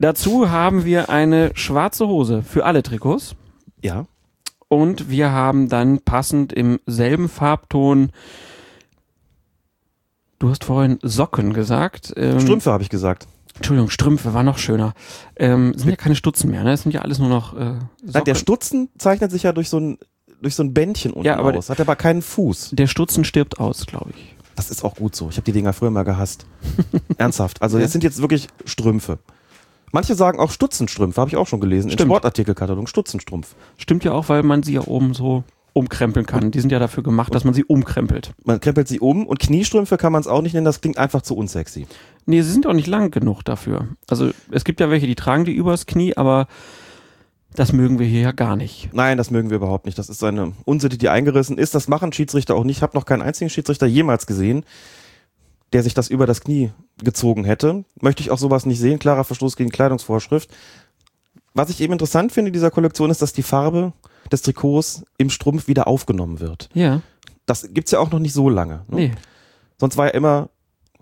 Dazu 0.00 0.50
haben 0.50 0.84
wir 0.84 1.10
eine 1.10 1.52
schwarze 1.54 2.08
Hose 2.08 2.42
für 2.42 2.64
alle 2.64 2.82
Trikots 2.82 3.36
Ja. 3.82 4.06
und 4.68 5.08
wir 5.08 5.30
haben 5.30 5.68
dann 5.68 6.00
passend 6.00 6.52
im 6.52 6.80
selben 6.86 7.28
Farbton 7.28 8.10
Du 10.44 10.50
hast 10.50 10.64
vorhin 10.64 10.98
Socken 11.00 11.54
gesagt. 11.54 12.12
Ähm, 12.18 12.38
Strümpfe 12.38 12.70
habe 12.70 12.82
ich 12.82 12.90
gesagt. 12.90 13.26
Entschuldigung, 13.56 13.88
Strümpfe 13.88 14.34
war 14.34 14.42
noch 14.42 14.58
schöner. 14.58 14.92
Ähm, 15.36 15.72
sind 15.74 15.88
ja 15.88 15.96
keine 15.96 16.16
Stutzen 16.16 16.50
mehr, 16.50 16.62
ne? 16.64 16.72
Das 16.72 16.82
sind 16.82 16.92
ja 16.92 17.00
alles 17.00 17.18
nur 17.18 17.30
noch 17.30 17.54
äh, 17.54 17.60
Nein, 17.60 17.80
Socken. 18.04 18.24
der 18.26 18.34
Stutzen 18.34 18.88
zeichnet 18.98 19.30
sich 19.30 19.44
ja 19.44 19.52
durch 19.54 19.70
so 19.70 19.78
ein, 19.80 19.96
durch 20.42 20.54
so 20.54 20.62
ein 20.62 20.74
Bändchen 20.74 21.12
unten 21.14 21.24
Ja, 21.24 21.38
aber 21.38 21.56
aus. 21.56 21.70
Hat 21.70 21.80
aber 21.80 21.96
keinen 21.96 22.20
Fuß. 22.20 22.72
der 22.74 22.88
Stutzen 22.88 23.24
stirbt 23.24 23.58
aus, 23.58 23.86
glaube 23.86 24.10
ich. 24.14 24.34
Das 24.54 24.70
ist 24.70 24.84
auch 24.84 24.96
gut 24.96 25.16
so. 25.16 25.30
Ich 25.30 25.36
habe 25.36 25.46
die 25.46 25.52
Dinger 25.52 25.72
früher 25.72 25.90
mal 25.90 26.02
gehasst. 26.02 26.44
Ernsthaft. 27.16 27.62
Also 27.62 27.78
Ja. 27.78 27.86
es 27.86 27.92
sind 27.92 28.04
jetzt 28.04 28.20
wirklich 28.20 28.48
Strümpfe. 28.66 29.20
Manche 29.92 30.14
sagen 30.14 30.40
auch 30.40 30.50
Stutzenstrümpfe, 30.50 31.22
habe 31.22 31.30
ich 31.30 31.36
auch 31.38 31.46
schon 31.46 31.60
gelesen. 31.60 31.88
Stimmt. 31.88 32.02
Im 32.02 32.08
Sportartikelkatalog. 32.08 32.86
Stutzenstrumpf. 32.86 33.54
Stimmt 33.78 34.04
ja 34.04 34.12
auch, 34.12 34.28
weil 34.28 34.42
man 34.42 34.62
sie 34.62 34.74
ja 34.74 34.82
oben 34.86 35.14
so 35.14 35.42
umkrempeln 35.74 36.24
kann. 36.24 36.52
Die 36.52 36.60
sind 36.60 36.70
ja 36.70 36.78
dafür 36.78 37.02
gemacht, 37.02 37.34
dass 37.34 37.44
man 37.44 37.52
sie 37.52 37.64
umkrempelt. 37.64 38.32
Man 38.44 38.60
krempelt 38.60 38.88
sie 38.88 39.00
um 39.00 39.26
und 39.26 39.40
Kniestrümpfe 39.40 39.98
kann 39.98 40.12
man 40.12 40.20
es 40.20 40.28
auch 40.28 40.40
nicht 40.40 40.54
nennen, 40.54 40.64
das 40.64 40.80
klingt 40.80 40.96
einfach 40.96 41.20
zu 41.20 41.36
unsexy. 41.36 41.86
Nee, 42.26 42.40
sie 42.42 42.50
sind 42.50 42.66
auch 42.66 42.72
nicht 42.72 42.86
lang 42.86 43.10
genug 43.10 43.42
dafür. 43.44 43.88
Also 44.08 44.30
es 44.50 44.64
gibt 44.64 44.80
ja 44.80 44.88
welche, 44.88 45.06
die 45.06 45.16
tragen 45.16 45.44
die 45.44 45.52
übers 45.52 45.86
Knie, 45.86 46.16
aber 46.16 46.46
das 47.54 47.72
mögen 47.72 47.98
wir 47.98 48.06
hier 48.06 48.20
ja 48.20 48.32
gar 48.32 48.56
nicht. 48.56 48.90
Nein, 48.92 49.18
das 49.18 49.30
mögen 49.30 49.50
wir 49.50 49.56
überhaupt 49.56 49.86
nicht. 49.86 49.98
Das 49.98 50.08
ist 50.08 50.22
eine 50.24 50.52
Unsitte, 50.64 50.96
die 50.96 51.08
eingerissen 51.08 51.58
ist. 51.58 51.74
Das 51.74 51.88
machen 51.88 52.12
Schiedsrichter 52.12 52.54
auch 52.54 52.64
nicht. 52.64 52.78
Ich 52.78 52.82
habe 52.82 52.96
noch 52.96 53.04
keinen 53.04 53.22
einzigen 53.22 53.50
Schiedsrichter 53.50 53.86
jemals 53.86 54.26
gesehen, 54.26 54.64
der 55.72 55.82
sich 55.82 55.94
das 55.94 56.08
über 56.08 56.26
das 56.26 56.40
Knie 56.40 56.70
gezogen 57.02 57.44
hätte. 57.44 57.84
Möchte 58.00 58.22
ich 58.22 58.30
auch 58.30 58.38
sowas 58.38 58.64
nicht 58.64 58.80
sehen. 58.80 59.00
Klarer 59.00 59.24
Verstoß 59.24 59.56
gegen 59.56 59.70
Kleidungsvorschrift. 59.70 60.50
Was 61.52 61.70
ich 61.70 61.80
eben 61.80 61.92
interessant 61.92 62.32
finde 62.32 62.48
in 62.48 62.52
dieser 62.52 62.70
Kollektion 62.70 63.10
ist, 63.10 63.22
dass 63.22 63.32
die 63.32 63.42
Farbe 63.42 63.92
des 64.30 64.42
Trikots 64.42 65.04
im 65.18 65.30
Strumpf 65.30 65.68
wieder 65.68 65.86
aufgenommen 65.86 66.40
wird. 66.40 66.68
Ja, 66.74 67.02
Das 67.46 67.68
gibt's 67.72 67.90
ja 67.90 67.98
auch 67.98 68.10
noch 68.10 68.18
nicht 68.18 68.32
so 68.32 68.48
lange. 68.48 68.84
Ne? 68.88 68.96
nee. 68.96 69.12
Sonst 69.78 69.96
war 69.96 70.06
ja 70.06 70.12
immer 70.12 70.48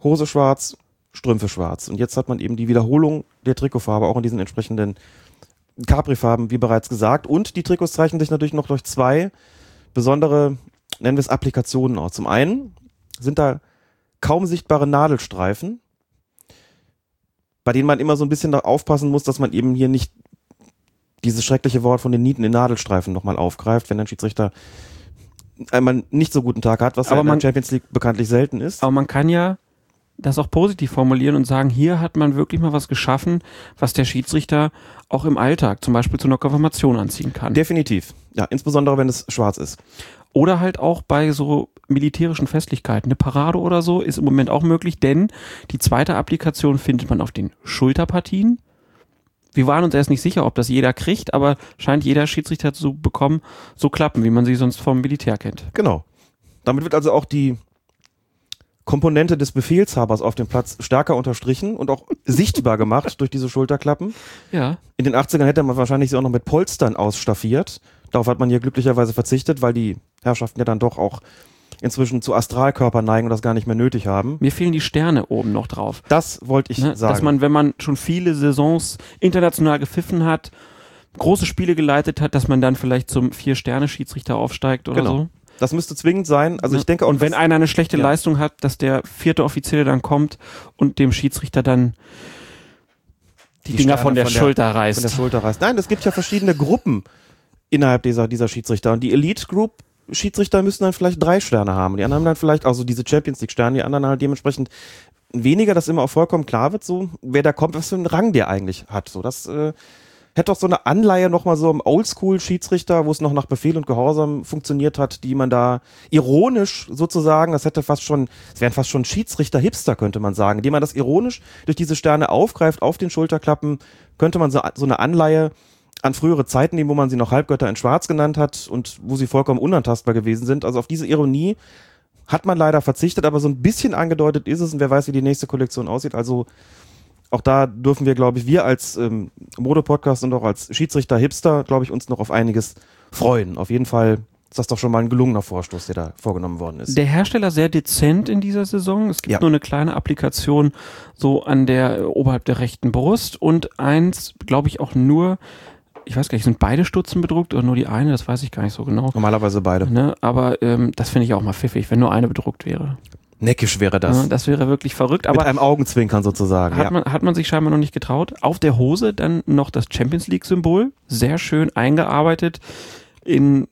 Hose 0.03 0.27
schwarz, 0.27 0.77
Strümpfe 1.12 1.49
schwarz. 1.49 1.89
Und 1.89 1.99
jetzt 1.99 2.16
hat 2.16 2.28
man 2.28 2.39
eben 2.40 2.57
die 2.57 2.69
Wiederholung 2.69 3.24
der 3.44 3.55
Trikotfarbe 3.55 4.07
auch 4.07 4.16
in 4.16 4.23
diesen 4.23 4.39
entsprechenden 4.39 4.97
Capri-Farben, 5.86 6.51
wie 6.51 6.59
bereits 6.59 6.89
gesagt. 6.89 7.27
Und 7.27 7.57
die 7.57 7.62
Trikots 7.62 7.93
zeichnen 7.93 8.20
sich 8.20 8.31
natürlich 8.31 8.55
noch 8.55 8.66
durch 8.66 8.85
zwei 8.85 9.31
besondere, 9.94 10.57
nennen 11.01 11.16
wir 11.16 11.20
es 11.20 11.28
Applikationen 11.28 11.99
aus. 11.99 12.12
Zum 12.12 12.27
einen 12.27 12.74
sind 13.19 13.39
da 13.39 13.61
kaum 14.20 14.47
sichtbare 14.47 14.86
Nadelstreifen, 14.86 15.81
bei 17.65 17.73
denen 17.73 17.86
man 17.86 18.01
immer 18.01 18.16
so 18.16 18.24
ein 18.24 18.28
bisschen 18.28 18.55
aufpassen 18.55 19.11
muss, 19.11 19.23
dass 19.23 19.39
man 19.39 19.53
eben 19.53 19.74
hier 19.74 19.89
nicht 19.89 20.12
dieses 21.24 21.44
schreckliche 21.44 21.82
Wort 21.82 22.01
von 22.01 22.12
den 22.12 22.23
Nieten 22.23 22.44
in 22.44 22.53
Nadelstreifen 22.53 23.12
nochmal 23.12 23.36
aufgreift, 23.36 23.90
wenn 23.90 24.01
ein 24.01 24.07
Schiedsrichter 24.07 24.53
einmal 25.70 26.03
nicht 26.11 26.32
so 26.32 26.43
guten 26.43 26.62
Tag 26.62 26.81
hat, 26.81 26.97
was 26.97 27.09
Aber 27.09 27.16
ja 27.16 27.20
in 27.20 27.27
der 27.27 27.32
man- 27.35 27.40
Champions 27.40 27.70
League 27.70 27.85
bekanntlich 27.90 28.28
selten 28.28 28.61
ist. 28.61 28.82
Aber 28.82 28.90
man 28.93 29.07
kann 29.07 29.28
ja 29.28 29.59
das 30.19 30.39
auch 30.39 30.51
positiv 30.51 30.90
formulieren 30.93 31.35
und 31.36 31.47
sagen, 31.47 31.70
hier 31.70 31.99
hat 32.01 32.16
man 32.16 32.36
wirklich 32.36 32.61
mal 32.61 32.73
was 32.73 32.86
geschaffen, 32.89 33.40
was 33.78 33.93
der 33.93 34.05
Schiedsrichter 34.05 34.70
auch 35.09 35.24
im 35.24 35.39
Alltag 35.39 35.82
zum 35.85 35.94
Beispiel 35.94 36.19
zu 36.20 36.28
einer 36.28 36.39
Konfirmation 36.39 36.97
anziehen 36.97 37.32
kann. 37.32 37.55
Definitiv. 37.55 38.15
Ja, 38.35 38.44
insbesondere 38.44 38.99
wenn 38.99 39.09
es 39.09 39.24
schwarz 39.28 39.57
ist. 39.59 39.78
Oder 40.32 40.61
halt 40.61 40.78
auch 40.78 41.03
bei 41.03 41.32
so 41.32 41.69
militärischen 41.89 42.47
Festlichkeiten. 42.47 43.09
Eine 43.09 43.16
Parade 43.16 43.59
oder 43.59 43.82
so 43.82 44.01
ist 44.01 44.19
im 44.19 44.24
Moment 44.24 44.49
auch 44.49 44.62
möglich, 44.62 44.99
denn 45.01 45.28
die 45.70 45.78
zweite 45.78 46.15
Applikation 46.15 46.78
findet 46.78 47.11
man 47.11 47.20
auf 47.20 47.32
den 47.32 47.51
Schulterpartien. 47.65 48.59
Wir 49.52 49.66
waren 49.66 49.84
uns 49.84 49.94
erst 49.94 50.10
nicht 50.10 50.22
sicher, 50.22 50.46
ob 50.46 50.54
das 50.54 50.68
jeder 50.68 50.92
kriegt, 50.92 51.34
aber 51.34 51.56
scheint 51.78 52.04
jeder 52.04 52.26
Schiedsrichter 52.26 52.72
zu 52.72 52.94
bekommen, 52.94 53.42
so 53.76 53.90
klappen, 53.90 54.24
wie 54.24 54.30
man 54.30 54.44
sie 54.44 54.54
sonst 54.54 54.80
vom 54.80 55.00
Militär 55.00 55.36
kennt. 55.38 55.64
Genau. 55.74 56.04
Damit 56.64 56.84
wird 56.84 56.94
also 56.94 57.12
auch 57.12 57.24
die 57.24 57.56
Komponente 58.84 59.36
des 59.36 59.52
Befehlshabers 59.52 60.22
auf 60.22 60.34
dem 60.34 60.46
Platz 60.46 60.76
stärker 60.80 61.16
unterstrichen 61.16 61.76
und 61.76 61.90
auch 61.90 62.06
sichtbar 62.24 62.78
gemacht 62.78 63.20
durch 63.20 63.30
diese 63.30 63.48
Schulterklappen. 63.48 64.14
Ja. 64.50 64.78
In 64.96 65.04
den 65.04 65.14
80ern 65.14 65.44
hätte 65.44 65.62
man 65.62 65.76
wahrscheinlich 65.76 66.10
sie 66.10 66.16
auch 66.16 66.22
noch 66.22 66.30
mit 66.30 66.44
Polstern 66.44 66.96
ausstaffiert. 66.96 67.80
Darauf 68.10 68.26
hat 68.26 68.38
man 68.38 68.50
hier 68.50 68.60
glücklicherweise 68.60 69.12
verzichtet, 69.12 69.62
weil 69.62 69.72
die 69.72 69.96
Herrschaften 70.22 70.58
ja 70.58 70.64
dann 70.64 70.78
doch 70.78 70.98
auch 70.98 71.20
inzwischen 71.82 72.22
zu 72.22 72.32
Astralkörpern 72.34 73.04
neigen 73.04 73.26
und 73.26 73.30
das 73.30 73.42
gar 73.42 73.52
nicht 73.54 73.66
mehr 73.66 73.76
nötig 73.76 74.06
haben. 74.06 74.38
Mir 74.40 74.52
fehlen 74.52 74.72
die 74.72 74.80
Sterne 74.80 75.26
oben 75.26 75.52
noch 75.52 75.66
drauf. 75.66 76.02
Das 76.09 76.38
wollte 76.42 76.72
ich 76.72 76.78
Ne? 76.78 76.96
sagen. 76.96 77.12
Dass 77.12 77.20
man, 77.22 77.40
wenn 77.42 77.52
man 77.52 77.74
schon 77.78 77.96
viele 77.96 78.34
Saisons 78.34 78.96
international 79.20 79.78
gepfiffen 79.78 80.24
hat, 80.24 80.50
große 81.18 81.44
Spiele 81.44 81.74
geleitet 81.74 82.20
hat, 82.22 82.34
dass 82.34 82.48
man 82.48 82.60
dann 82.62 82.76
vielleicht 82.76 83.10
zum 83.10 83.32
Vier-Sterne-Schiedsrichter 83.32 84.36
aufsteigt 84.36 84.88
oder 84.88 85.02
Genau. 85.02 85.16
so. 85.18 85.28
das 85.59 85.72
müsste 85.72 85.94
zwingend 85.94 86.26
sein. 86.26 86.59
Also 86.60 86.74
ich 86.76 86.82
Ne? 86.82 86.86
denke 86.86 87.04
auch, 87.04 87.10
und 87.10 87.20
wenn 87.20 87.34
einer 87.34 87.54
eine 87.56 87.68
schlechte 87.68 87.96
Ja. 87.96 88.02
Leistung 88.02 88.38
hat, 88.38 88.54
dass 88.62 88.78
der 88.78 89.02
vierte 89.04 89.44
Offizielle 89.44 89.84
dann 89.84 90.02
kommt 90.02 90.38
und 90.76 90.98
dem 90.98 91.12
Schiedsrichter 91.12 91.62
dann 91.62 91.94
die, 93.66 93.72
Die 93.72 93.76
Dinger 93.78 93.98
von 93.98 94.14
der 94.14 94.24
von 94.24 94.32
der- 94.32 94.40
Schulter 94.40 94.64
von 94.68 94.74
der 94.74 94.80
reißt. 94.82 95.10
Schulter 95.14 95.38
reißt. 95.44 95.60
Nein, 95.60 95.78
es 95.78 95.86
gibt 95.88 96.04
ja 96.04 96.10
verschiedene 96.10 96.54
Gruppen 96.54 97.04
innerhalb 97.70 98.02
dieser, 98.02 98.26
dieser 98.26 98.48
Schiedsrichter. 98.48 98.92
Und 98.92 99.00
die 99.00 99.12
Elite 99.12 99.46
Group 99.46 99.74
Schiedsrichter 100.12 100.62
müssen 100.62 100.84
dann 100.84 100.93
vielleicht 100.93 101.22
drei 101.22 101.40
Sterne 101.40 101.74
haben. 101.74 101.97
Die 101.97 102.05
anderen 102.05 102.20
haben 102.20 102.24
dann 102.26 102.36
vielleicht, 102.36 102.66
also 102.66 102.84
diese 102.84 103.05
Champions 103.06 103.40
League 103.40 103.52
Sterne, 103.52 103.78
die 103.78 103.84
anderen 103.84 104.06
halt 104.06 104.22
dementsprechend 104.22 104.68
weniger, 105.32 105.74
dass 105.74 105.89
immer 105.89 106.02
auch 106.02 106.10
vollkommen 106.10 106.47
klar 106.47 106.72
wird, 106.72 106.84
so, 106.84 107.10
wer 107.22 107.43
da 107.43 107.52
kommt, 107.52 107.74
was 107.74 107.89
für 107.89 107.94
einen 107.94 108.06
Rang 108.06 108.32
der 108.32 108.48
eigentlich 108.48 108.84
hat. 108.89 109.09
So, 109.09 109.22
das 109.22 109.47
äh, 109.47 109.72
hätte 110.34 110.52
doch 110.52 110.59
so 110.59 110.66
eine 110.66 110.86
Anleihe 110.86 111.28
nochmal 111.30 111.56
so 111.56 111.70
im 111.70 111.80
Oldschool-Schiedsrichter, 111.84 113.06
wo 113.06 113.10
es 113.10 113.20
noch 113.20 113.32
nach 113.32 113.47
Befehl 113.47 113.76
und 113.76 113.86
Gehorsam 113.86 114.44
funktioniert 114.44 114.98
hat, 114.98 115.24
die 115.24 115.34
man 115.34 115.51
da 115.51 115.80
ironisch 116.10 116.86
sozusagen, 116.90 117.52
das 117.52 117.64
hätte 117.64 117.82
fast 117.82 118.02
schon, 118.02 118.28
es 118.55 118.60
wären 118.60 118.72
fast 118.72 118.90
schon 118.90 119.05
Schiedsrichter-Hipster, 119.05 119.97
könnte 119.97 120.20
man 120.20 120.34
sagen, 120.34 120.59
indem 120.59 120.72
man 120.72 120.80
das 120.80 120.94
ironisch 120.94 121.40
durch 121.66 121.76
diese 121.76 121.97
Sterne 121.97 122.28
aufgreift, 122.28 122.82
auf 122.82 122.98
den 122.98 123.10
Schulterklappen, 123.10 123.78
könnte 124.18 124.39
man 124.39 124.51
so, 124.51 124.60
so 124.74 124.84
eine 124.84 124.98
Anleihe 124.98 125.51
an 126.02 126.14
frühere 126.14 126.44
Zeiten 126.44 126.76
nehmen, 126.76 126.90
wo 126.90 126.94
man 126.94 127.08
sie 127.10 127.16
noch 127.16 127.30
Halbgötter 127.30 127.68
in 127.68 127.76
Schwarz 127.76 128.08
genannt 128.08 128.36
hat 128.36 128.68
und 128.70 128.98
wo 129.02 129.16
sie 129.16 129.26
vollkommen 129.28 129.60
unantastbar 129.60 130.14
gewesen 130.14 130.46
sind. 130.46 130.64
Also 130.64 130.78
auf 130.80 130.86
diese 130.88 131.06
Ironie 131.06 131.56
hat 132.26 132.44
man 132.44 132.58
leider 132.58 132.80
verzichtet, 132.80 133.24
aber 133.24 133.40
so 133.40 133.48
ein 133.48 133.62
bisschen 133.62 133.94
angedeutet 133.94 134.48
ist 134.48 134.60
es 134.60 134.72
und 134.72 134.80
wer 134.80 134.90
weiß, 134.90 135.06
wie 135.08 135.12
die 135.12 135.22
nächste 135.22 135.46
Kollektion 135.46 135.88
aussieht. 135.88 136.14
Also 136.14 136.46
auch 137.30 137.40
da 137.40 137.66
dürfen 137.66 138.04
wir, 138.04 138.14
glaube 138.14 138.38
ich, 138.38 138.46
wir 138.46 138.64
als 138.64 138.96
ähm, 138.96 139.30
Mode-Podcast 139.58 140.22
und 140.24 140.34
auch 140.34 140.42
als 140.44 140.68
Schiedsrichter-Hipster, 140.74 141.64
glaube 141.64 141.84
ich, 141.84 141.90
uns 141.90 142.08
noch 142.08 142.18
auf 142.20 142.30
einiges 142.30 142.74
freuen. 143.10 143.56
Auf 143.56 143.70
jeden 143.70 143.86
Fall 143.86 144.18
ist 144.50 144.58
das 144.58 144.66
doch 144.66 144.76
schon 144.76 144.92
mal 144.92 144.98
ein 144.98 145.08
gelungener 145.08 145.40
Vorstoß, 145.40 145.86
der 145.86 145.94
da 145.94 146.12
vorgenommen 146.20 146.60
worden 146.60 146.80
ist. 146.80 146.98
Der 146.98 147.06
Hersteller 147.06 147.50
sehr 147.50 147.70
dezent 147.70 148.28
in 148.28 148.42
dieser 148.42 148.66
Saison. 148.66 149.08
Es 149.08 149.22
gibt 149.22 149.32
Ja. 149.32 149.40
nur 149.40 149.48
eine 149.48 149.60
kleine 149.60 149.94
Applikation 149.96 150.72
so 151.14 151.44
an 151.44 151.64
der 151.64 152.00
äh, 152.00 152.02
oberhalb 152.02 152.44
der 152.44 152.58
rechten 152.58 152.92
Brust 152.92 153.40
und 153.40 153.78
eins, 153.80 154.34
glaube 154.44 154.68
ich, 154.68 154.78
auch 154.78 154.94
nur, 154.94 155.38
ich 156.04 156.16
weiß 156.16 156.28
gar 156.28 156.36
nicht, 156.36 156.44
sind 156.44 156.58
beide 156.58 156.84
Stutzen 156.84 157.20
bedruckt 157.20 157.54
oder 157.54 157.62
nur 157.62 157.76
die 157.76 157.86
eine? 157.86 158.10
Das 158.10 158.26
weiß 158.26 158.42
ich 158.42 158.50
gar 158.50 158.62
nicht 158.62 158.72
so 158.74 158.84
genau. 158.84 159.10
Normalerweise 159.14 159.60
beide. 159.60 159.90
Ne? 159.90 160.14
Aber 160.20 160.60
ähm, 160.62 160.92
das 160.96 161.10
finde 161.10 161.24
ich 161.24 161.34
auch 161.34 161.42
mal 161.42 161.52
pfiffig, 161.52 161.90
wenn 161.90 162.00
nur 162.00 162.12
eine 162.12 162.28
bedruckt 162.28 162.66
wäre. 162.66 162.98
Neckisch 163.40 163.80
wäre 163.80 163.98
das. 163.98 164.22
Ja, 164.22 164.28
das 164.28 164.46
wäre 164.46 164.68
wirklich 164.68 164.94
verrückt. 164.94 165.26
Mit 165.26 165.36
Aber 165.36 165.46
einem 165.46 165.58
Augenzwinkern 165.58 166.22
sozusagen. 166.22 166.76
hat, 166.76 166.84
Ja. 166.84 166.90
man, 166.90 167.04
hat 167.04 167.22
man 167.24 167.34
sich 167.34 167.48
scheinbar 167.48 167.72
noch 167.72 167.78
nicht 167.78 167.92
getraut. 167.92 168.34
Auf 168.40 168.58
der 168.60 168.78
Hose 168.78 169.12
dann 169.14 169.42
noch 169.46 169.70
das 169.70 169.86
Champions 169.92 170.28
League-Symbol. 170.28 170.92
Sehr 171.08 171.38
schön 171.38 171.74
eingearbeitet 171.74 172.60
in 173.24 173.66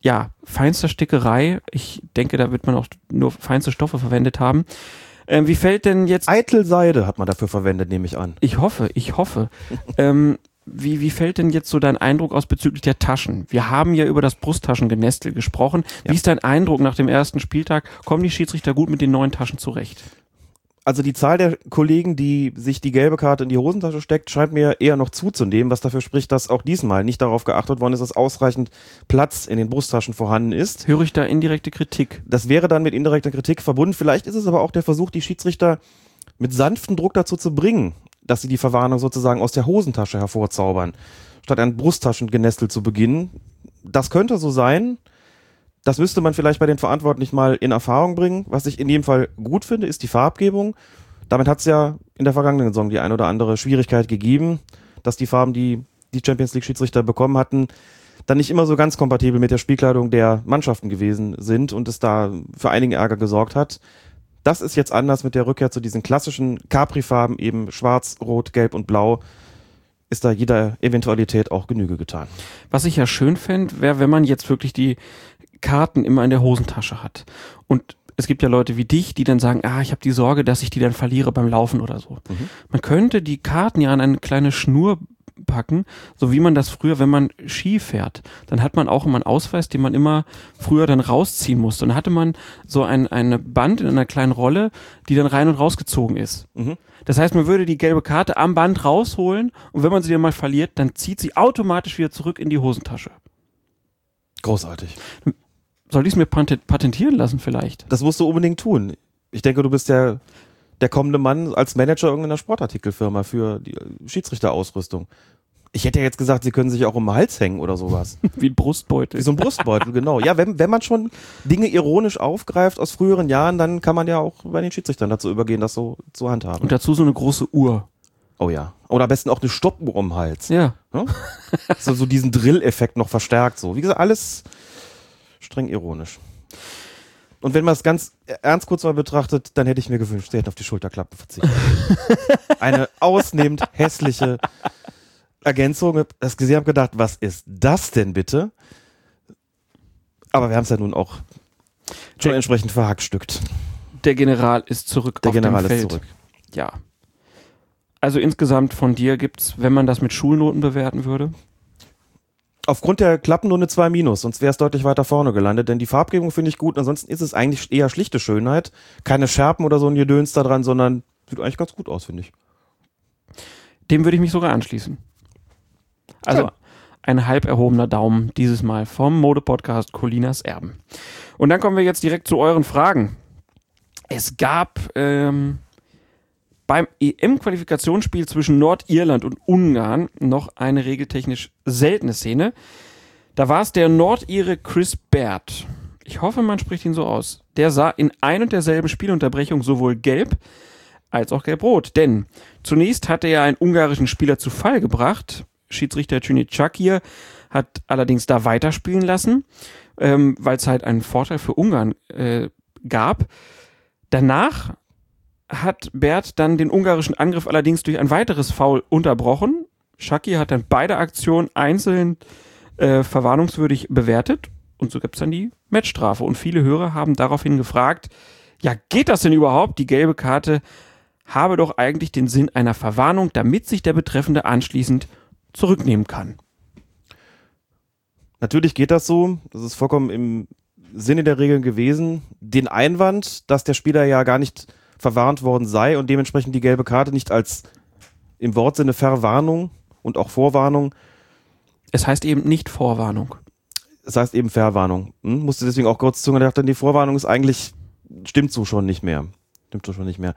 ja, 0.00 0.30
feinster 0.42 0.88
Stickerei. 0.88 1.60
Ich 1.70 2.02
denke, 2.16 2.36
da 2.36 2.50
wird 2.50 2.66
man 2.66 2.74
auch 2.74 2.86
nur 3.10 3.30
feinste 3.30 3.72
Stoffe 3.72 3.98
verwendet 3.98 4.40
haben. 4.40 4.64
Ähm, 5.26 5.46
wie 5.46 5.54
fällt 5.54 5.84
denn 5.86 6.06
jetzt 6.06 6.28
Eitel 6.28 6.64
Seide 6.66 7.06
hat 7.06 7.16
man 7.18 7.26
dafür 7.26 7.48
verwendet, 7.48 7.88
nehme 7.88 8.04
ich 8.04 8.18
an. 8.18 8.34
Ich 8.40 8.58
hoffe, 8.58 8.90
ich 8.94 9.16
hoffe. 9.16 9.48
ähm, 9.98 10.36
wie, 10.66 11.00
wie 11.00 11.10
fällt 11.10 11.38
denn 11.38 11.50
jetzt 11.50 11.68
so 11.68 11.78
dein 11.78 11.96
Eindruck 11.96 12.32
aus 12.32 12.46
bezüglich 12.46 12.80
der 12.80 12.98
Taschen? 12.98 13.46
Wir 13.48 13.70
haben 13.70 13.94
ja 13.94 14.04
über 14.04 14.22
das 14.22 14.34
Brusttaschengenestel 14.34 15.32
gesprochen. 15.32 15.84
Ja. 16.04 16.12
Wie 16.12 16.16
ist 16.16 16.26
dein 16.26 16.38
Eindruck 16.38 16.80
nach 16.80 16.94
dem 16.94 17.08
ersten 17.08 17.40
Spieltag? 17.40 17.88
Kommen 18.04 18.22
die 18.22 18.30
Schiedsrichter 18.30 18.74
gut 18.74 18.88
mit 18.90 19.00
den 19.00 19.10
neuen 19.10 19.30
Taschen 19.30 19.58
zurecht? 19.58 20.02
Also 20.86 21.02
die 21.02 21.14
Zahl 21.14 21.38
der 21.38 21.56
Kollegen, 21.70 22.14
die 22.14 22.52
sich 22.56 22.82
die 22.82 22.92
gelbe 22.92 23.16
Karte 23.16 23.44
in 23.44 23.48
die 23.48 23.56
Hosentasche 23.56 24.02
steckt, 24.02 24.28
scheint 24.28 24.52
mir 24.52 24.76
eher 24.80 24.96
noch 24.96 25.08
zuzunehmen, 25.08 25.70
was 25.70 25.80
dafür 25.80 26.02
spricht, 26.02 26.30
dass 26.30 26.50
auch 26.50 26.60
diesmal 26.60 27.04
nicht 27.04 27.22
darauf 27.22 27.44
geachtet 27.44 27.80
worden 27.80 27.94
ist, 27.94 28.00
dass 28.00 28.12
ausreichend 28.12 28.70
Platz 29.08 29.46
in 29.46 29.56
den 29.56 29.70
Brusttaschen 29.70 30.12
vorhanden 30.12 30.52
ist. 30.52 30.86
Höre 30.86 31.00
ich 31.00 31.14
da 31.14 31.24
indirekte 31.24 31.70
Kritik? 31.70 32.22
Das 32.26 32.50
wäre 32.50 32.68
dann 32.68 32.82
mit 32.82 32.92
indirekter 32.92 33.30
Kritik 33.30 33.62
verbunden. 33.62 33.94
Vielleicht 33.94 34.26
ist 34.26 34.34
es 34.34 34.46
aber 34.46 34.60
auch 34.60 34.70
der 34.70 34.82
Versuch, 34.82 35.08
die 35.08 35.22
Schiedsrichter 35.22 35.78
mit 36.38 36.52
sanftem 36.52 36.96
Druck 36.96 37.14
dazu 37.14 37.38
zu 37.38 37.54
bringen, 37.54 37.94
dass 38.24 38.42
sie 38.42 38.48
die 38.48 38.58
Verwarnung 38.58 38.98
sozusagen 38.98 39.40
aus 39.40 39.52
der 39.52 39.66
Hosentasche 39.66 40.18
hervorzaubern, 40.18 40.92
statt 41.42 41.60
ein 41.60 41.76
Brusttaschengenestel 41.76 42.68
zu 42.68 42.82
beginnen. 42.82 43.30
Das 43.84 44.10
könnte 44.10 44.38
so 44.38 44.50
sein. 44.50 44.98
Das 45.84 45.98
müsste 45.98 46.22
man 46.22 46.32
vielleicht 46.32 46.60
bei 46.60 46.66
den 46.66 46.78
Verantwortlichen 46.78 47.36
mal 47.36 47.56
in 47.56 47.70
Erfahrung 47.70 48.14
bringen. 48.14 48.46
Was 48.48 48.66
ich 48.66 48.80
in 48.80 48.88
jedem 48.88 49.04
Fall 49.04 49.28
gut 49.42 49.66
finde, 49.66 49.86
ist 49.86 50.02
die 50.02 50.08
Farbgebung. 50.08 50.74
Damit 51.28 51.46
hat 51.46 51.58
es 51.58 51.66
ja 51.66 51.98
in 52.16 52.24
der 52.24 52.32
vergangenen 52.32 52.68
Saison 52.68 52.88
die 52.88 52.98
ein 52.98 53.12
oder 53.12 53.26
andere 53.26 53.56
Schwierigkeit 53.56 54.08
gegeben, 54.08 54.60
dass 55.02 55.16
die 55.16 55.26
Farben, 55.26 55.52
die 55.52 55.84
die 56.14 56.22
Champions 56.24 56.54
League 56.54 56.64
Schiedsrichter 56.64 57.02
bekommen 57.02 57.36
hatten, 57.36 57.68
dann 58.26 58.38
nicht 58.38 58.50
immer 58.50 58.66
so 58.66 58.76
ganz 58.76 58.96
kompatibel 58.96 59.40
mit 59.40 59.50
der 59.50 59.58
Spielkleidung 59.58 60.10
der 60.10 60.42
Mannschaften 60.46 60.88
gewesen 60.88 61.34
sind 61.38 61.72
und 61.72 61.88
es 61.88 61.98
da 61.98 62.32
für 62.56 62.70
einigen 62.70 62.92
Ärger 62.92 63.16
gesorgt 63.16 63.54
hat. 63.54 63.80
Das 64.44 64.60
ist 64.60 64.76
jetzt 64.76 64.92
anders 64.92 65.24
mit 65.24 65.34
der 65.34 65.46
Rückkehr 65.46 65.70
zu 65.70 65.80
diesen 65.80 66.02
klassischen 66.02 66.60
Capri-Farben, 66.68 67.38
eben 67.38 67.72
schwarz, 67.72 68.16
rot, 68.20 68.52
gelb 68.52 68.74
und 68.74 68.86
blau. 68.86 69.20
Ist 70.10 70.24
da 70.24 70.30
jeder 70.30 70.76
Eventualität 70.80 71.50
auch 71.50 71.66
Genüge 71.66 71.96
getan. 71.96 72.28
Was 72.70 72.84
ich 72.84 72.96
ja 72.96 73.06
schön 73.06 73.36
fände, 73.36 73.80
wäre, 73.80 73.98
wenn 73.98 74.10
man 74.10 74.22
jetzt 74.22 74.48
wirklich 74.48 74.72
die 74.72 74.96
Karten 75.62 76.04
immer 76.04 76.22
in 76.22 76.30
der 76.30 76.42
Hosentasche 76.42 77.02
hat. 77.02 77.24
Und 77.66 77.96
es 78.16 78.26
gibt 78.26 78.42
ja 78.42 78.48
Leute 78.48 78.76
wie 78.76 78.84
dich, 78.84 79.14
die 79.14 79.24
dann 79.24 79.40
sagen, 79.40 79.62
ah, 79.64 79.80
ich 79.80 79.90
habe 79.90 80.00
die 80.00 80.12
Sorge, 80.12 80.44
dass 80.44 80.62
ich 80.62 80.70
die 80.70 80.78
dann 80.78 80.92
verliere 80.92 81.32
beim 81.32 81.48
Laufen 81.48 81.80
oder 81.80 81.98
so. 81.98 82.18
Mhm. 82.28 82.50
Man 82.68 82.80
könnte 82.82 83.22
die 83.22 83.38
Karten 83.38 83.80
ja 83.80 83.92
an 83.92 84.00
eine 84.00 84.18
kleine 84.18 84.52
Schnur 84.52 84.98
packen, 85.54 85.84
so 86.16 86.32
wie 86.32 86.40
man 86.40 86.54
das 86.54 86.68
früher, 86.68 86.98
wenn 86.98 87.08
man 87.08 87.30
Ski 87.46 87.78
fährt, 87.78 88.22
dann 88.46 88.62
hat 88.62 88.74
man 88.74 88.88
auch 88.88 89.06
immer 89.06 89.16
einen 89.16 89.22
Ausweis, 89.24 89.68
den 89.68 89.80
man 89.80 89.94
immer 89.94 90.24
früher 90.58 90.86
dann 90.86 91.00
rausziehen 91.00 91.60
musste. 91.60 91.84
Und 91.84 91.90
dann 91.90 91.96
hatte 91.96 92.10
man 92.10 92.34
so 92.66 92.82
ein 92.82 93.06
eine 93.06 93.38
Band 93.38 93.80
in 93.80 93.86
einer 93.86 94.04
kleinen 94.06 94.32
Rolle, 94.32 94.70
die 95.08 95.14
dann 95.14 95.26
rein 95.26 95.48
und 95.48 95.54
rausgezogen 95.54 96.16
ist. 96.16 96.46
Mhm. 96.54 96.76
Das 97.04 97.18
heißt, 97.18 97.34
man 97.34 97.46
würde 97.46 97.66
die 97.66 97.78
gelbe 97.78 98.02
Karte 98.02 98.36
am 98.36 98.54
Band 98.54 98.84
rausholen 98.84 99.52
und 99.72 99.82
wenn 99.82 99.92
man 99.92 100.02
sie 100.02 100.10
dann 100.10 100.20
mal 100.20 100.32
verliert, 100.32 100.72
dann 100.74 100.94
zieht 100.94 101.20
sie 101.20 101.36
automatisch 101.36 101.98
wieder 101.98 102.10
zurück 102.10 102.38
in 102.38 102.50
die 102.50 102.58
Hosentasche. 102.58 103.10
Großartig. 104.42 104.96
Soll 105.90 106.06
ich 106.06 106.14
es 106.14 106.16
mir 106.16 106.26
patent- 106.26 106.66
patentieren 106.66 107.14
lassen 107.14 107.38
vielleicht? 107.38 107.86
Das 107.90 108.02
musst 108.02 108.18
du 108.20 108.28
unbedingt 108.28 108.58
tun. 108.58 108.94
Ich 109.30 109.42
denke, 109.42 109.62
du 109.62 109.70
bist 109.70 109.88
der, 109.88 110.20
der 110.80 110.88
kommende 110.88 111.18
Mann 111.18 111.54
als 111.54 111.76
Manager 111.76 112.08
irgendeiner 112.08 112.38
Sportartikelfirma 112.38 113.22
für 113.22 113.58
die 113.60 113.74
äh, 113.74 113.84
Schiedsrichterausrüstung. 114.06 115.06
Ich 115.74 115.84
hätte 115.84 115.98
ja 115.98 116.04
jetzt 116.04 116.18
gesagt, 116.18 116.44
sie 116.44 116.52
können 116.52 116.70
sich 116.70 116.86
auch 116.86 116.94
um 116.94 117.06
den 117.06 117.14
Hals 117.14 117.40
hängen 117.40 117.58
oder 117.58 117.76
sowas. 117.76 118.18
Wie 118.36 118.48
ein 118.48 118.54
Brustbeutel. 118.54 119.18
Wie 119.18 119.24
so 119.24 119.32
ein 119.32 119.36
Brustbeutel, 119.36 119.92
genau. 119.92 120.20
Ja, 120.20 120.36
wenn, 120.36 120.58
wenn 120.58 120.70
man 120.70 120.82
schon 120.82 121.10
Dinge 121.44 121.66
ironisch 121.66 122.18
aufgreift 122.18 122.78
aus 122.78 122.92
früheren 122.92 123.28
Jahren, 123.28 123.58
dann 123.58 123.80
kann 123.80 123.96
man 123.96 124.06
ja 124.06 124.18
auch 124.18 124.34
bei 124.44 124.60
den 124.60 124.70
Schiedsrichtern 124.70 125.10
dazu 125.10 125.30
übergehen, 125.30 125.60
das 125.60 125.74
so 125.74 125.96
zu 126.12 126.30
handhaben. 126.30 126.62
Und 126.62 126.70
dazu 126.70 126.94
so 126.94 127.02
eine 127.02 127.12
große 127.12 127.52
Uhr. 127.52 127.88
Oh 128.38 128.50
ja. 128.50 128.72
Oder 128.88 129.04
am 129.04 129.08
besten 129.08 129.30
auch 129.30 129.40
eine 129.40 129.50
Stoppuhr 129.50 129.96
um 129.96 130.10
den 130.10 130.16
Hals. 130.16 130.48
Ja. 130.48 130.74
Ne? 130.92 131.06
so, 131.78 131.92
so 131.94 132.06
diesen 132.06 132.30
Drill-Effekt 132.30 132.96
noch 132.96 133.08
verstärkt. 133.08 133.58
So. 133.58 133.74
Wie 133.74 133.80
gesagt, 133.80 133.98
alles 133.98 134.44
streng 135.40 135.68
ironisch. 135.68 136.18
Und 137.40 137.52
wenn 137.52 137.64
man 137.64 137.72
es 137.72 137.82
ganz 137.82 138.12
ernst 138.40 138.66
kurz 138.66 138.84
mal 138.84 138.94
betrachtet, 138.94 139.50
dann 139.54 139.66
hätte 139.66 139.78
ich 139.78 139.90
mir 139.90 139.98
gewünscht, 139.98 140.30
sie 140.30 140.38
hätten 140.38 140.48
auf 140.48 140.54
die 140.54 140.64
Schulterklappen 140.64 141.18
verzichtet. 141.18 141.50
Eine 142.60 142.88
ausnehmend 143.00 143.62
hässliche 143.72 144.38
Ergänzung. 145.44 146.04
Das 146.20 146.36
gesehen 146.36 146.56
habe 146.56 146.66
gedacht, 146.66 146.90
was 146.94 147.16
ist 147.16 147.44
das 147.46 147.90
denn 147.90 148.12
bitte? 148.12 148.50
Aber 150.32 150.48
wir 150.48 150.56
haben 150.56 150.64
es 150.64 150.70
ja 150.70 150.76
nun 150.76 150.94
auch 150.94 151.16
schon 152.18 152.30
Der- 152.30 152.34
entsprechend 152.34 152.72
verhackstückt. 152.72 153.40
Der 154.04 154.14
General 154.14 154.62
ist 154.66 154.88
zurück 154.88 155.22
Der 155.22 155.32
General 155.32 155.62
ist 155.62 155.68
Feld. 155.68 155.90
zurück. 155.90 156.02
Ja. 156.54 156.72
Also 158.00 158.18
insgesamt 158.20 158.74
von 158.74 158.94
dir 158.94 159.16
gibt's, 159.16 159.54
wenn 159.56 159.72
man 159.72 159.86
das 159.86 160.00
mit 160.02 160.12
Schulnoten 160.12 160.60
bewerten 160.60 161.04
würde, 161.04 161.32
Aufgrund 162.66 163.00
der 163.00 163.18
Klappen 163.18 163.48
nur 163.48 163.58
eine 163.58 163.68
2 163.68 163.90
minus, 163.90 164.22
sonst 164.22 164.40
wäre 164.40 164.48
es 164.48 164.56
deutlich 164.56 164.84
weiter 164.84 165.04
vorne 165.04 165.34
gelandet, 165.34 165.68
denn 165.68 165.78
die 165.78 165.84
Farbgebung 165.84 166.30
finde 166.30 166.48
ich 166.48 166.56
gut, 166.56 166.78
ansonsten 166.78 167.10
ist 167.10 167.20
es 167.20 167.34
eigentlich 167.34 167.70
eher 167.70 167.90
schlichte 167.90 168.18
Schönheit. 168.18 168.72
Keine 169.04 169.28
Scherpen 169.28 169.66
oder 169.66 169.78
so 169.78 169.86
ein 169.86 169.94
Gedöns 169.96 170.32
da 170.32 170.42
dran, 170.42 170.64
sondern 170.64 171.02
sieht 171.28 171.38
eigentlich 171.40 171.58
ganz 171.58 171.74
gut 171.74 171.90
aus, 171.90 172.04
finde 172.06 172.22
ich. 172.22 172.32
dem 173.90 174.04
würde 174.04 174.14
ich 174.16 174.20
mich 174.22 174.30
sogar 174.30 174.50
anschließen. 174.54 174.96
Also 176.26 176.50
ein 177.02 177.26
halb 177.26 177.44
erhobener 177.44 177.86
Daumen 177.86 178.32
dieses 178.36 178.62
Mal 178.62 178.86
vom 178.86 179.20
Modepodcast 179.20 179.92
Colinas 179.92 180.40
Erben. 180.40 180.78
Und 181.36 181.50
dann 181.50 181.60
kommen 181.60 181.76
wir 181.76 181.84
jetzt 181.84 182.02
direkt 182.02 182.28
zu 182.28 182.38
euren 182.38 182.64
Fragen. 182.64 183.16
Es 184.08 184.36
gab 184.36 184.78
ähm, 184.94 185.58
beim 186.66 186.86
EM-Qualifikationsspiel 187.00 188.26
zwischen 188.26 188.58
Nordirland 188.58 189.24
und 189.24 189.36
Ungarn 189.46 190.08
noch 190.18 190.48
eine 190.56 190.84
regeltechnisch 190.84 191.50
seltene 191.64 192.12
Szene. 192.12 192.54
Da 193.34 193.48
war 193.48 193.62
es 193.62 193.72
der 193.72 193.88
Nordire 193.88 194.56
Chris 194.56 194.96
Baird. 194.96 195.66
Ich 196.04 196.22
hoffe, 196.22 196.42
man 196.42 196.58
spricht 196.58 196.84
ihn 196.84 196.94
so 196.94 197.04
aus. 197.04 197.42
Der 197.56 197.70
sah 197.70 197.90
in 197.90 198.12
ein 198.20 198.42
und 198.42 198.52
derselben 198.52 198.88
Spielunterbrechung 198.88 199.62
sowohl 199.62 199.96
gelb 199.96 200.36
als 201.10 201.32
auch 201.32 201.42
gelb-rot. 201.42 201.96
Denn 201.96 202.26
zunächst 202.62 203.08
hatte 203.08 203.28
er 203.28 203.42
einen 203.42 203.56
ungarischen 203.58 204.06
Spieler 204.06 204.38
zu 204.38 204.50
Fall 204.50 204.80
gebracht. 204.80 205.46
Schiedsrichter 205.68 206.20
Cüneytschak 206.20 206.76
hier 206.76 207.00
hat 207.50 207.82
allerdings 207.86 208.26
da 208.26 208.44
weiterspielen 208.44 209.02
lassen, 209.02 209.44
ähm, 209.98 210.36
weil 210.38 210.56
es 210.56 210.66
halt 210.66 210.84
einen 210.84 211.02
Vorteil 211.02 211.38
für 211.38 211.54
Ungarn 211.54 211.94
äh, 212.08 212.48
gab. 212.88 213.26
Danach 214.10 214.74
hat 215.48 215.90
Bert 215.92 216.38
dann 216.38 216.58
den 216.58 216.70
ungarischen 216.70 217.14
Angriff 217.14 217.46
allerdings 217.46 217.82
durch 217.82 217.98
ein 217.98 218.10
weiteres 218.10 218.50
Foul 218.50 218.82
unterbrochen. 218.88 219.66
Schaki 219.98 220.32
hat 220.32 220.50
dann 220.50 220.64
beide 220.68 220.96
Aktionen 220.96 221.48
einzeln 221.54 222.16
äh, 222.76 223.02
verwarnungswürdig 223.02 223.86
bewertet 223.88 224.50
und 224.78 224.90
so 224.90 225.00
gibt 225.00 225.16
es 225.16 225.20
dann 225.20 225.30
die 225.30 225.50
Matchstrafe. 225.70 226.24
Und 226.24 226.36
viele 226.36 226.62
Hörer 226.62 226.94
haben 226.94 227.14
daraufhin 227.14 227.56
gefragt, 227.56 228.08
ja, 228.62 228.74
geht 228.88 229.08
das 229.08 229.22
denn 229.22 229.32
überhaupt? 229.32 229.78
Die 229.78 229.86
gelbe 229.86 230.14
Karte 230.14 230.60
habe 231.26 231.56
doch 231.56 231.78
eigentlich 231.78 232.12
den 232.12 232.28
Sinn 232.28 232.50
einer 232.54 232.74
Verwarnung, 232.74 233.30
damit 233.32 233.66
sich 233.66 233.82
der 233.82 233.92
Betreffende 233.94 234.44
anschließend 234.44 235.08
zurücknehmen 235.54 236.06
kann. 236.06 236.36
Natürlich 238.40 238.74
geht 238.74 238.90
das 238.90 239.06
so, 239.06 239.38
das 239.50 239.62
ist 239.62 239.74
vollkommen 239.74 240.10
im 240.10 240.48
Sinne 240.92 241.24
der 241.24 241.38
Regeln 241.38 241.62
gewesen. 241.62 242.22
Den 242.40 242.68
Einwand, 242.68 243.50
dass 243.50 243.64
der 243.64 243.72
Spieler 243.74 244.04
ja 244.04 244.22
gar 244.22 244.38
nicht 244.38 244.66
verwarnt 244.98 245.42
worden 245.42 245.66
sei 245.66 245.98
und 245.98 246.10
dementsprechend 246.10 246.54
die 246.54 246.60
gelbe 246.60 246.84
Karte 246.84 247.10
nicht 247.10 247.30
als 247.30 247.62
im 248.38 248.54
Wortsinne 248.54 248.92
Verwarnung 248.92 249.70
und 250.02 250.18
auch 250.18 250.28
Vorwarnung 250.28 250.94
Es 251.90 252.06
heißt 252.06 252.24
eben 252.24 252.42
nicht 252.48 252.68
Vorwarnung. 252.68 253.34
das 254.04 254.16
heißt 254.16 254.34
eben 254.34 254.50
Verwarnung. 254.50 255.14
Hm? 255.22 255.40
Musste 255.40 255.64
deswegen 255.64 255.86
auch 255.86 255.98
kurz 255.98 256.22
zugehört, 256.22 256.56
dachte, 256.56 256.64
die 256.64 256.74
Vorwarnung 256.74 257.16
ist 257.16 257.24
eigentlich, 257.24 257.72
stimmt 258.26 258.52
so 258.52 258.64
schon 258.64 258.84
nicht 258.84 259.02
mehr. 259.02 259.26
Stimmt 259.68 259.86
so 259.86 259.92
schon 259.92 260.04
nicht 260.04 260.18
mehr. 260.18 260.34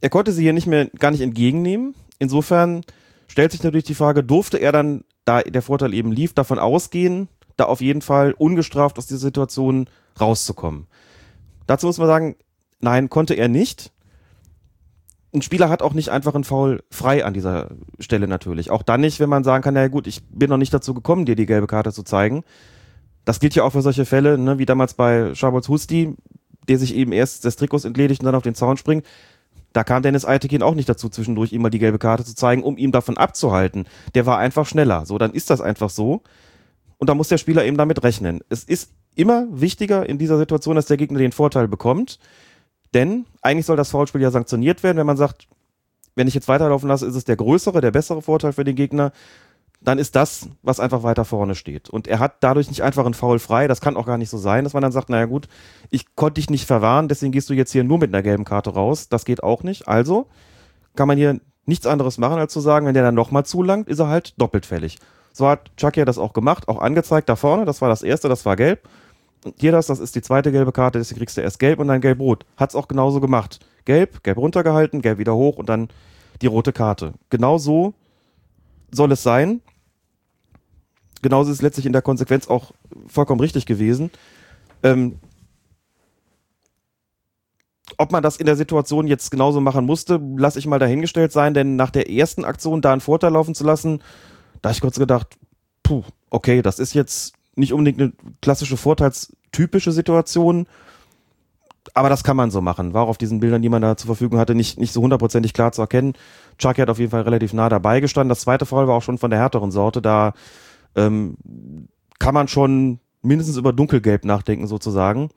Er 0.00 0.10
konnte 0.10 0.32
sie 0.32 0.42
hier 0.42 0.52
nicht 0.52 0.66
mehr, 0.66 0.90
gar 0.98 1.10
nicht 1.10 1.22
entgegennehmen. 1.22 1.94
Insofern 2.18 2.82
stellt 3.28 3.52
sich 3.52 3.62
natürlich 3.62 3.84
die 3.84 3.94
Frage, 3.94 4.22
durfte 4.22 4.58
er 4.58 4.72
dann, 4.72 5.04
da 5.24 5.42
der 5.42 5.62
Vorteil 5.62 5.94
eben 5.94 6.12
lief, 6.12 6.34
davon 6.34 6.58
ausgehen, 6.58 7.28
da 7.56 7.64
auf 7.64 7.80
jeden 7.80 8.02
Fall 8.02 8.32
ungestraft 8.36 8.98
aus 8.98 9.06
dieser 9.06 9.20
Situation 9.20 9.88
rauszukommen. 10.20 10.86
Dazu 11.66 11.86
muss 11.86 11.98
man 11.98 12.08
sagen, 12.08 12.36
nein, 12.80 13.08
konnte 13.08 13.34
er 13.34 13.48
nicht. 13.48 13.92
Ein 15.32 15.42
Spieler 15.42 15.68
hat 15.68 15.82
auch 15.82 15.94
nicht 15.94 16.10
einfach 16.10 16.34
einen 16.34 16.44
Foul 16.44 16.84
frei 16.90 17.24
an 17.24 17.34
dieser 17.34 17.70
Stelle 17.98 18.28
natürlich. 18.28 18.70
Auch 18.70 18.82
dann 18.82 19.00
nicht, 19.00 19.18
wenn 19.18 19.28
man 19.28 19.42
sagen 19.42 19.64
kann, 19.64 19.74
na 19.74 19.80
ja 19.80 19.88
gut, 19.88 20.06
ich 20.06 20.22
bin 20.28 20.50
noch 20.50 20.58
nicht 20.58 20.72
dazu 20.72 20.94
gekommen, 20.94 21.24
dir 21.24 21.34
die 21.34 21.46
gelbe 21.46 21.66
Karte 21.66 21.92
zu 21.92 22.04
zeigen. 22.04 22.44
Das 23.24 23.40
gilt 23.40 23.54
ja 23.54 23.64
auch 23.64 23.70
für 23.70 23.82
solche 23.82 24.04
Fälle, 24.04 24.38
ne, 24.38 24.58
wie 24.58 24.66
damals 24.66 24.94
bei 24.94 25.34
Schabols 25.34 25.68
Husti, 25.68 26.14
der 26.68 26.78
sich 26.78 26.94
eben 26.94 27.12
erst 27.12 27.44
des 27.44 27.56
Trikots 27.56 27.84
entledigt 27.84 28.20
und 28.20 28.26
dann 28.26 28.34
auf 28.34 28.42
den 28.42 28.54
Zaun 28.54 28.76
springt. 28.76 29.04
Da 29.74 29.84
kam 29.84 30.02
Dennis 30.02 30.24
Eitekin 30.24 30.62
auch 30.62 30.74
nicht 30.74 30.88
dazu, 30.88 31.08
zwischendurch 31.08 31.52
ihm 31.52 31.60
mal 31.60 31.68
die 31.68 31.80
gelbe 31.80 31.98
Karte 31.98 32.24
zu 32.24 32.34
zeigen, 32.34 32.62
um 32.62 32.78
ihm 32.78 32.92
davon 32.92 33.18
abzuhalten. 33.18 33.86
Der 34.14 34.24
war 34.24 34.38
einfach 34.38 34.66
schneller. 34.66 35.04
So, 35.04 35.18
dann 35.18 35.32
ist 35.32 35.50
das 35.50 35.60
einfach 35.60 35.90
so. 35.90 36.22
Und 36.98 37.10
da 37.10 37.14
muss 37.14 37.28
der 37.28 37.38
Spieler 37.38 37.64
eben 37.64 37.76
damit 37.76 38.02
rechnen. 38.04 38.40
Es 38.48 38.62
ist 38.62 38.92
immer 39.16 39.46
wichtiger 39.50 40.08
in 40.08 40.16
dieser 40.16 40.38
Situation, 40.38 40.76
dass 40.76 40.86
der 40.86 40.96
Gegner 40.96 41.18
den 41.18 41.32
Vorteil 41.32 41.66
bekommt. 41.66 42.20
Denn 42.94 43.26
eigentlich 43.42 43.66
soll 43.66 43.76
das 43.76 43.90
Foulspiel 43.90 44.22
ja 44.22 44.30
sanktioniert 44.30 44.84
werden, 44.84 44.96
wenn 44.96 45.06
man 45.06 45.16
sagt, 45.16 45.48
wenn 46.14 46.28
ich 46.28 46.34
jetzt 46.34 46.46
weiterlaufen 46.46 46.88
lasse, 46.88 47.06
ist 47.06 47.16
es 47.16 47.24
der 47.24 47.36
größere, 47.36 47.80
der 47.80 47.90
bessere 47.90 48.22
Vorteil 48.22 48.52
für 48.52 48.62
den 48.62 48.76
Gegner, 48.76 49.10
dann 49.84 49.98
ist 49.98 50.16
das, 50.16 50.48
was 50.62 50.80
einfach 50.80 51.02
weiter 51.02 51.24
vorne 51.24 51.54
steht. 51.54 51.90
Und 51.90 52.08
er 52.08 52.18
hat 52.18 52.36
dadurch 52.40 52.68
nicht 52.68 52.82
einfach 52.82 53.04
einen 53.04 53.14
Foul 53.14 53.38
frei. 53.38 53.68
Das 53.68 53.82
kann 53.82 53.96
auch 53.96 54.06
gar 54.06 54.16
nicht 54.16 54.30
so 54.30 54.38
sein, 54.38 54.64
dass 54.64 54.72
man 54.72 54.82
dann 54.82 54.92
sagt, 54.92 55.10
naja 55.10 55.26
gut, 55.26 55.46
ich 55.90 56.16
konnte 56.16 56.40
dich 56.40 56.48
nicht 56.48 56.66
verwahren, 56.66 57.08
deswegen 57.08 57.32
gehst 57.32 57.50
du 57.50 57.54
jetzt 57.54 57.72
hier 57.72 57.84
nur 57.84 57.98
mit 57.98 58.12
einer 58.12 58.22
gelben 58.22 58.44
Karte 58.44 58.70
raus. 58.70 59.08
Das 59.10 59.26
geht 59.26 59.42
auch 59.42 59.62
nicht. 59.62 59.86
Also 59.86 60.26
kann 60.96 61.06
man 61.06 61.18
hier 61.18 61.38
nichts 61.66 61.86
anderes 61.86 62.18
machen, 62.18 62.38
als 62.38 62.52
zu 62.52 62.60
sagen, 62.60 62.86
wenn 62.86 62.94
der 62.94 63.02
dann 63.02 63.14
nochmal 63.14 63.44
zulangt, 63.44 63.88
ist 63.88 63.98
er 63.98 64.08
halt 64.08 64.34
doppelt 64.40 64.64
fällig. 64.64 64.98
So 65.32 65.48
hat 65.48 65.70
Chuck 65.76 65.96
ja 65.96 66.04
das 66.04 66.18
auch 66.18 66.32
gemacht, 66.32 66.68
auch 66.68 66.80
angezeigt 66.80 67.28
da 67.28 67.36
vorne. 67.36 67.64
Das 67.66 67.82
war 67.82 67.88
das 67.88 68.02
erste, 68.02 68.28
das 68.28 68.46
war 68.46 68.56
gelb. 68.56 68.88
Und 69.44 69.56
hier 69.58 69.72
das, 69.72 69.86
das 69.86 69.98
ist 69.98 70.14
die 70.14 70.22
zweite 70.22 70.50
gelbe 70.50 70.72
Karte, 70.72 70.98
deswegen 70.98 71.18
kriegst 71.18 71.36
du 71.36 71.42
erst 71.42 71.58
gelb 71.58 71.78
und 71.78 71.88
dann 71.88 72.00
gelb-rot. 72.00 72.46
Hat's 72.56 72.74
auch 72.74 72.88
genauso 72.88 73.20
gemacht. 73.20 73.60
Gelb, 73.84 74.22
gelb 74.22 74.38
runtergehalten, 74.38 75.02
gelb 75.02 75.18
wieder 75.18 75.34
hoch 75.34 75.58
und 75.58 75.68
dann 75.68 75.88
die 76.40 76.46
rote 76.46 76.72
Karte. 76.72 77.12
Genau 77.28 77.58
so 77.58 77.92
soll 78.90 79.12
es 79.12 79.22
sein 79.22 79.60
genauso 81.24 81.50
ist 81.50 81.56
es 81.56 81.62
letztlich 81.62 81.86
in 81.86 81.92
der 81.92 82.02
Konsequenz 82.02 82.46
auch 82.46 82.72
vollkommen 83.08 83.40
richtig 83.40 83.66
gewesen. 83.66 84.10
Ähm, 84.84 85.18
ob 87.96 88.12
man 88.12 88.22
das 88.22 88.36
in 88.36 88.46
der 88.46 88.56
Situation 88.56 89.06
jetzt 89.06 89.30
genauso 89.30 89.60
machen 89.60 89.86
musste, 89.86 90.20
lasse 90.36 90.58
ich 90.58 90.66
mal 90.66 90.78
dahingestellt 90.78 91.32
sein, 91.32 91.54
denn 91.54 91.76
nach 91.76 91.90
der 91.90 92.10
ersten 92.10 92.44
Aktion 92.44 92.82
da 92.82 92.92
einen 92.92 93.00
Vorteil 93.00 93.32
laufen 93.32 93.54
zu 93.54 93.64
lassen, 93.64 94.00
da 94.62 94.68
habe 94.68 94.74
ich 94.74 94.80
kurz 94.80 94.98
gedacht, 94.98 95.36
puh, 95.82 96.02
okay, 96.30 96.62
das 96.62 96.78
ist 96.78 96.94
jetzt 96.94 97.34
nicht 97.56 97.72
unbedingt 97.72 98.00
eine 98.00 98.12
klassische 98.42 98.76
vorteilstypische 98.76 99.92
Situation, 99.92 100.66
aber 101.94 102.08
das 102.08 102.24
kann 102.24 102.36
man 102.36 102.50
so 102.50 102.60
machen. 102.60 102.92
War 102.92 103.04
auch 103.04 103.08
auf 103.08 103.18
diesen 103.18 103.40
Bildern, 103.40 103.62
die 103.62 103.68
man 103.68 103.82
da 103.82 103.96
zur 103.96 104.06
Verfügung 104.06 104.38
hatte, 104.38 104.54
nicht, 104.54 104.78
nicht 104.78 104.92
so 104.92 105.00
hundertprozentig 105.00 105.52
klar 105.52 105.72
zu 105.72 105.82
erkennen. 105.82 106.14
Chucky 106.58 106.80
hat 106.80 106.90
auf 106.90 106.98
jeden 106.98 107.10
Fall 107.10 107.22
relativ 107.22 107.52
nah 107.52 107.68
dabei 107.68 108.00
gestanden. 108.00 108.30
Das 108.30 108.40
zweite 108.40 108.66
Fall 108.66 108.88
war 108.88 108.96
auch 108.96 109.02
schon 109.02 109.18
von 109.18 109.30
der 109.30 109.38
härteren 109.40 109.70
Sorte, 109.70 110.02
da 110.02 110.34
ähm, 110.96 111.36
kann 112.18 112.34
man 112.34 112.48
schon 112.48 113.00
mindestens 113.22 113.56
über 113.56 113.72
Dunkelgelb 113.72 114.24
nachdenken 114.24 114.66
sozusagen. 114.66 115.30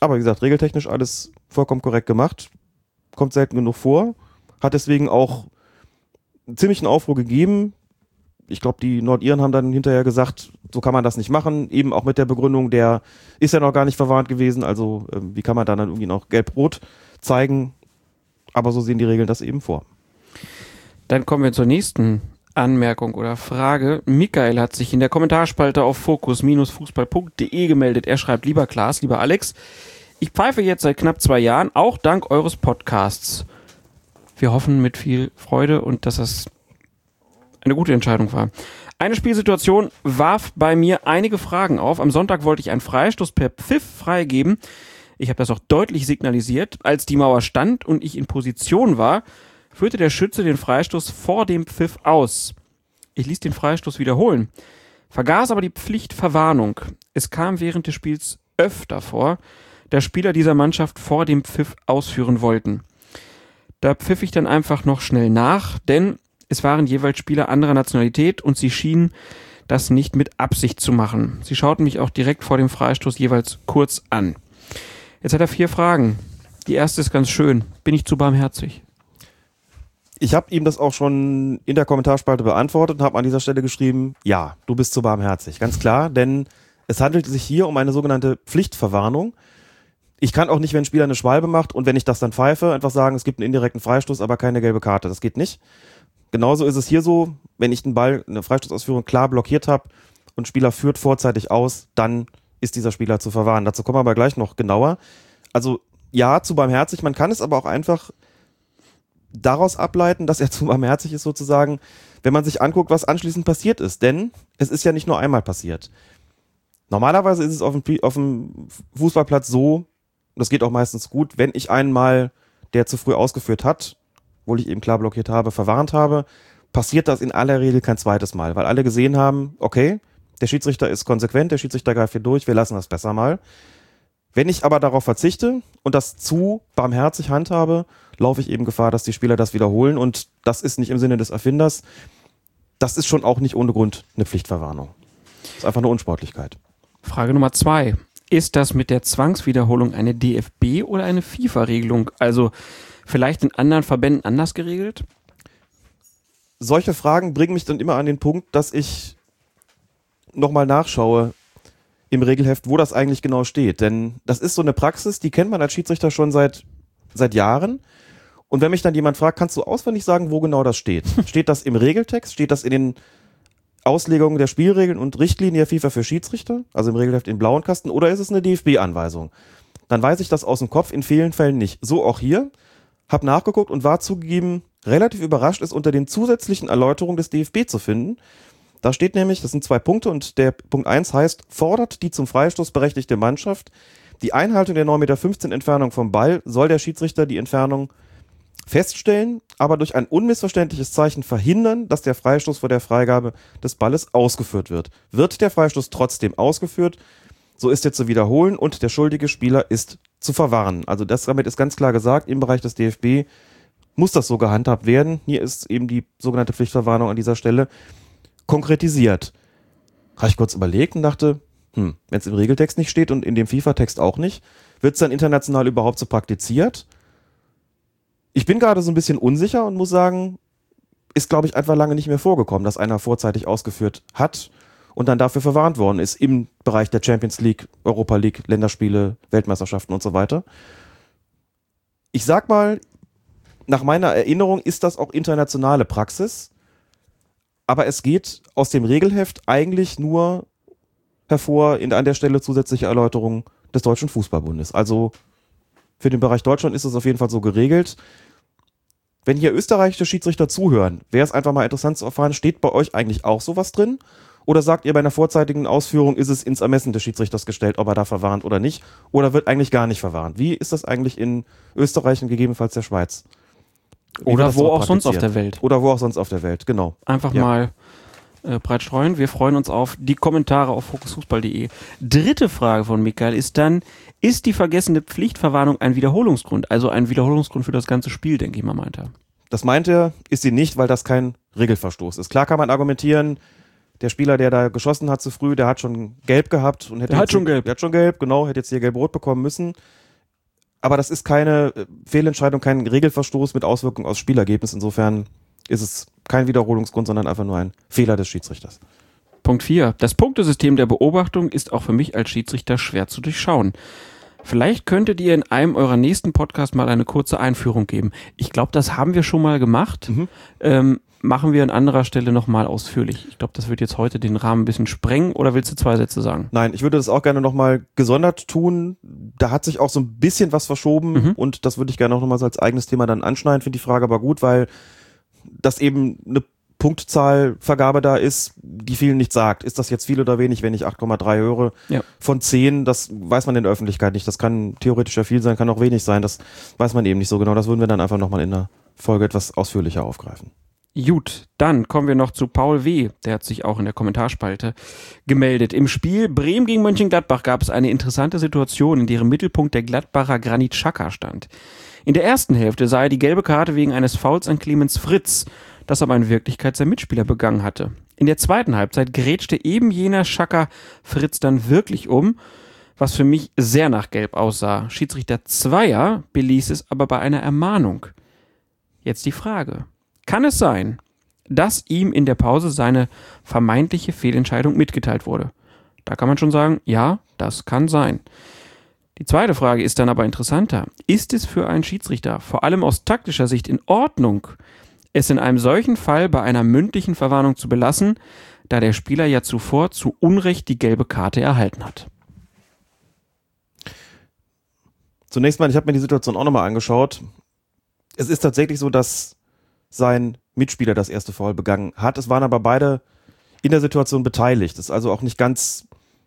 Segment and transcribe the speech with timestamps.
[0.00, 2.50] Aber wie gesagt, regeltechnisch alles vollkommen korrekt gemacht.
[3.14, 4.14] Kommt selten genug vor.
[4.60, 5.46] Hat deswegen auch
[6.56, 7.74] ziemlichen Aufruhr gegeben.
[8.48, 11.70] Ich glaube, die Nordiren haben dann hinterher gesagt, so kann man das nicht machen.
[11.70, 13.02] Eben auch mit der Begründung, der
[13.38, 14.64] ist ja noch gar nicht verwarnt gewesen.
[14.64, 16.80] Also äh, wie kann man dann, dann irgendwie noch gelb-rot
[17.20, 17.74] zeigen?
[18.52, 19.84] Aber so sehen die Regeln das eben vor.
[21.08, 22.22] Dann kommen wir zur nächsten
[22.54, 24.02] Anmerkung oder Frage.
[24.06, 28.06] Michael hat sich in der Kommentarspalte auf fokus-fußball.de gemeldet.
[28.06, 29.54] Er schreibt, lieber Klaas, lieber Alex,
[30.20, 33.44] ich pfeife jetzt seit knapp zwei Jahren, auch dank eures Podcasts.
[34.36, 36.46] Wir hoffen mit viel Freude und dass das
[37.60, 38.50] eine gute Entscheidung war.
[38.98, 42.00] Eine Spielsituation warf bei mir einige Fragen auf.
[42.00, 44.58] Am Sonntag wollte ich einen Freistoß per Pfiff freigeben.
[45.18, 46.78] Ich habe das auch deutlich signalisiert.
[46.84, 49.24] Als die Mauer stand und ich in Position war,
[49.72, 52.54] führte der Schütze den Freistoß vor dem Pfiff aus.
[53.14, 54.48] Ich ließ den Freistoß wiederholen,
[55.10, 56.80] vergaß aber die Pflichtverwarnung.
[57.14, 59.38] Es kam während des Spiels öfter vor,
[59.90, 62.82] dass Spieler dieser Mannschaft vor dem Pfiff ausführen wollten.
[63.80, 66.18] Da pfiff ich dann einfach noch schnell nach, denn
[66.48, 69.12] es waren jeweils Spieler anderer Nationalität und sie schienen
[69.68, 71.38] das nicht mit Absicht zu machen.
[71.42, 74.36] Sie schauten mich auch direkt vor dem Freistoß jeweils kurz an.
[75.22, 76.18] Jetzt hat er vier Fragen.
[76.66, 77.64] Die erste ist ganz schön.
[77.84, 78.82] Bin ich zu barmherzig?
[80.22, 83.60] Ich habe ihm das auch schon in der Kommentarspalte beantwortet und habe an dieser Stelle
[83.60, 85.58] geschrieben, ja, du bist zu barmherzig.
[85.58, 86.46] Ganz klar, denn
[86.86, 89.34] es handelt sich hier um eine sogenannte Pflichtverwarnung.
[90.20, 92.30] Ich kann auch nicht, wenn ein Spieler eine Schwalbe macht und wenn ich das dann
[92.30, 95.08] pfeife, einfach sagen, es gibt einen indirekten Freistoß, aber keine gelbe Karte.
[95.08, 95.60] Das geht nicht.
[96.30, 99.88] Genauso ist es hier so, wenn ich den Ball, eine Freistoßausführung klar blockiert habe
[100.36, 102.26] und Spieler führt vorzeitig aus, dann
[102.60, 103.64] ist dieser Spieler zu verwahren.
[103.64, 104.98] Dazu kommen wir aber gleich noch genauer.
[105.52, 105.80] Also
[106.12, 108.12] ja, zu barmherzig, man kann es aber auch einfach
[109.32, 111.80] daraus ableiten, dass er zu barmherzig ist sozusagen,
[112.22, 114.02] wenn man sich anguckt, was anschließend passiert ist.
[114.02, 115.90] Denn es ist ja nicht nur einmal passiert.
[116.90, 119.86] Normalerweise ist es auf dem, auf dem Fußballplatz so,
[120.36, 122.32] das geht auch meistens gut, wenn ich einmal,
[122.74, 123.96] der zu früh ausgeführt hat,
[124.42, 126.26] obwohl ich eben klar blockiert habe, verwarnt habe,
[126.72, 130.00] passiert das in aller Regel kein zweites Mal, weil alle gesehen haben, okay,
[130.40, 133.38] der Schiedsrichter ist konsequent, der Schiedsrichter greift hier durch, wir lassen das besser mal.
[134.34, 137.86] Wenn ich aber darauf verzichte und das zu barmherzig handhabe,
[138.18, 141.16] laufe ich eben Gefahr, dass die Spieler das wiederholen und das ist nicht im Sinne
[141.16, 141.82] des Erfinders.
[142.78, 144.90] Das ist schon auch nicht ohne Grund eine Pflichtverwarnung.
[145.42, 146.56] Das ist einfach eine Unsportlichkeit.
[147.02, 147.94] Frage Nummer zwei.
[148.30, 152.10] Ist das mit der Zwangswiederholung eine DFB oder eine FIFA-Regelung?
[152.18, 152.50] Also
[153.04, 155.04] vielleicht in anderen Verbänden anders geregelt?
[156.58, 159.16] Solche Fragen bringen mich dann immer an den Punkt, dass ich
[160.32, 161.34] nochmal nachschaue,
[162.12, 163.80] im Regelheft, wo das eigentlich genau steht.
[163.80, 166.62] Denn das ist so eine Praxis, die kennt man als Schiedsrichter schon seit,
[167.14, 167.80] seit Jahren.
[168.48, 171.06] Und wenn mich dann jemand fragt, kannst du auswendig sagen, wo genau das steht?
[171.26, 172.34] Steht das im Regeltext?
[172.34, 172.94] Steht das in den
[173.82, 176.64] Auslegungen der Spielregeln und Richtlinien der FIFA für Schiedsrichter?
[176.74, 177.88] Also im Regelheft in blauen Kasten?
[177.88, 179.30] Oder ist es eine DFB-Anweisung?
[179.88, 181.78] Dann weiß ich das aus dem Kopf in vielen Fällen nicht.
[181.80, 182.50] So auch hier.
[183.08, 187.78] Hab nachgeguckt und war zugegeben relativ überrascht, es unter den zusätzlichen Erläuterungen des DFB zu
[187.78, 188.18] finden.
[188.82, 192.26] Da steht nämlich, das sind zwei Punkte und der Punkt 1 heißt, fordert die zum
[192.26, 193.70] Freistoß berechtigte Mannschaft
[194.22, 197.92] die Einhaltung der 9,15 Meter Entfernung vom Ball, soll der Schiedsrichter die Entfernung
[198.66, 203.32] feststellen, aber durch ein unmissverständliches Zeichen verhindern, dass der Freistoß vor der Freigabe
[203.62, 204.90] des Balles ausgeführt wird.
[205.10, 206.96] Wird der Freistoß trotzdem ausgeführt,
[207.56, 210.86] so ist er zu wiederholen und der schuldige Spieler ist zu verwarnen.
[210.86, 213.28] Also das damit ist ganz klar gesagt, im Bereich des DFB
[213.94, 215.20] muss das so gehandhabt werden.
[215.26, 217.68] Hier ist eben die sogenannte Pflichtverwarnung an dieser Stelle
[218.52, 219.32] konkretisiert.
[220.18, 221.40] Habe ich kurz überlegt und dachte,
[221.72, 224.44] hm, wenn es im Regeltext nicht steht und in dem FIFA-Text auch nicht,
[224.82, 226.86] wird es dann international überhaupt so praktiziert?
[228.34, 230.38] Ich bin gerade so ein bisschen unsicher und muss sagen,
[231.14, 234.50] ist, glaube ich, einfach lange nicht mehr vorgekommen, dass einer vorzeitig ausgeführt hat
[234.94, 239.94] und dann dafür verwarnt worden ist im Bereich der Champions League, Europa League, Länderspiele, Weltmeisterschaften
[239.94, 240.44] und so weiter.
[242.10, 242.82] Ich sag mal,
[243.66, 246.51] nach meiner Erinnerung ist das auch internationale Praxis,
[247.66, 250.46] aber es geht aus dem Regelheft eigentlich nur
[251.28, 253.44] hervor in, an der Stelle zusätzliche Erläuterung
[253.74, 254.72] des Deutschen Fußballbundes.
[254.72, 255.12] Also
[255.98, 257.96] für den Bereich Deutschland ist es auf jeden Fall so geregelt.
[259.24, 262.94] Wenn hier österreichische Schiedsrichter zuhören, wäre es einfach mal interessant zu erfahren, steht bei euch
[262.94, 263.98] eigentlich auch sowas drin?
[264.44, 267.86] Oder sagt ihr bei einer vorzeitigen Ausführung, ist es ins Ermessen des Schiedsrichters gestellt, ob
[267.86, 268.82] er da verwarnt oder nicht?
[269.12, 270.38] Oder wird eigentlich gar nicht verwarnt?
[270.38, 271.44] Wie ist das eigentlich in
[271.76, 273.22] Österreich und gegebenenfalls der Schweiz?
[274.24, 275.58] Oder wo auch sonst auf der Welt.
[275.62, 276.96] Oder wo auch sonst auf der Welt, genau.
[277.06, 277.42] Einfach Ja.
[277.42, 277.70] mal
[278.44, 279.18] äh, breit streuen.
[279.18, 281.68] Wir freuen uns auf die Kommentare auf fokusfußball.de.
[282.00, 283.82] Dritte Frage von Michael ist dann,
[284.20, 286.70] ist die vergessene Pflichtverwarnung ein Wiederholungsgrund?
[286.70, 289.10] Also ein Wiederholungsgrund für das ganze Spiel, denke ich mal, meint er.
[289.50, 292.30] Das meint er, ist sie nicht, weil das kein Regelverstoß ist.
[292.30, 293.38] Klar kann man argumentieren,
[294.00, 297.12] der Spieler, der da geschossen hat zu früh, der hat schon gelb gehabt und hätte
[297.12, 297.64] Der hat schon gelb.
[297.64, 299.74] Der hat schon gelb, genau, hätte jetzt hier gelb-rot bekommen müssen.
[300.82, 304.74] Aber das ist keine äh, Fehlentscheidung, kein Regelverstoß mit Auswirkungen aufs Spielergebnis.
[304.74, 305.24] Insofern
[305.68, 308.80] ist es kein Wiederholungsgrund, sondern einfach nur ein Fehler des Schiedsrichters.
[309.42, 309.94] Punkt 4.
[309.98, 313.72] Das Punktesystem der Beobachtung ist auch für mich als Schiedsrichter schwer zu durchschauen.
[314.44, 318.10] Vielleicht könntet ihr in einem eurer nächsten Podcast mal eine kurze Einführung geben.
[318.36, 320.08] Ich glaube, das haben wir schon mal gemacht.
[320.08, 320.28] Mhm.
[320.60, 323.26] Ähm, machen wir an anderer Stelle nochmal ausführlich.
[323.30, 325.32] Ich glaube, das wird jetzt heute den Rahmen ein bisschen sprengen.
[325.32, 326.48] Oder willst du zwei Sätze sagen?
[326.50, 328.96] Nein, ich würde das auch gerne nochmal gesondert tun.
[329.02, 331.32] Da hat sich auch so ein bisschen was verschoben Mhm.
[331.36, 333.62] und das würde ich gerne auch nochmal so als eigenes Thema dann anschneiden.
[333.62, 334.66] Finde die Frage aber gut, weil
[335.44, 336.42] das eben eine
[336.78, 339.62] Punktzahlvergabe da ist, die vielen nicht sagt.
[339.62, 342.00] Ist das jetzt viel oder wenig, wenn ich 8,3 höre Ja.
[342.18, 342.84] von 10?
[342.84, 344.26] Das weiß man in der Öffentlichkeit nicht.
[344.26, 346.22] Das kann theoretisch ja viel sein, kann auch wenig sein.
[346.22, 346.38] Das
[346.78, 347.54] weiß man eben nicht so genau.
[347.54, 350.50] Das würden wir dann einfach nochmal in der Folge etwas ausführlicher aufgreifen.
[350.94, 353.08] Gut, dann kommen wir noch zu Paul W.
[353.24, 354.74] Der hat sich auch in der Kommentarspalte
[355.26, 355.72] gemeldet.
[355.72, 360.38] Im Spiel Bremen gegen Mönchengladbach gab es eine interessante Situation, in deren Mittelpunkt der Gladbacher
[360.38, 361.48] Granit Xhaka stand.
[362.04, 365.46] In der ersten Hälfte sah er die gelbe Karte wegen eines Fouls an Clemens Fritz,
[365.86, 367.92] das aber in Wirklichkeit sein Mitspieler begangen hatte.
[368.16, 370.68] In der zweiten Halbzeit grätschte eben jener Xhaka
[371.02, 372.38] Fritz dann wirklich um,
[372.98, 374.90] was für mich sehr nach Gelb aussah.
[374.90, 378.06] Schiedsrichter Zweier beließ es aber bei einer Ermahnung.
[379.02, 379.86] Jetzt die Frage.
[380.26, 380.98] Kann es sein,
[381.48, 383.08] dass ihm in der Pause seine
[383.42, 385.50] vermeintliche Fehlentscheidung mitgeteilt wurde?
[386.04, 388.20] Da kann man schon sagen, ja, das kann sein.
[389.18, 390.86] Die zweite Frage ist dann aber interessanter.
[391.06, 394.48] Ist es für einen Schiedsrichter, vor allem aus taktischer Sicht, in Ordnung,
[395.12, 398.18] es in einem solchen Fall bei einer mündlichen Verwarnung zu belassen,
[398.68, 402.08] da der Spieler ja zuvor zu Unrecht die gelbe Karte erhalten hat?
[405.28, 407.22] Zunächst mal, ich habe mir die Situation auch nochmal angeschaut.
[408.16, 409.36] Es ist tatsächlich so, dass
[409.94, 412.18] sein Mitspieler das erste Foul begangen hat.
[412.18, 413.00] Es waren aber beide
[413.62, 414.78] in der Situation beteiligt.
[414.78, 415.86] Es ist also auch nicht ganz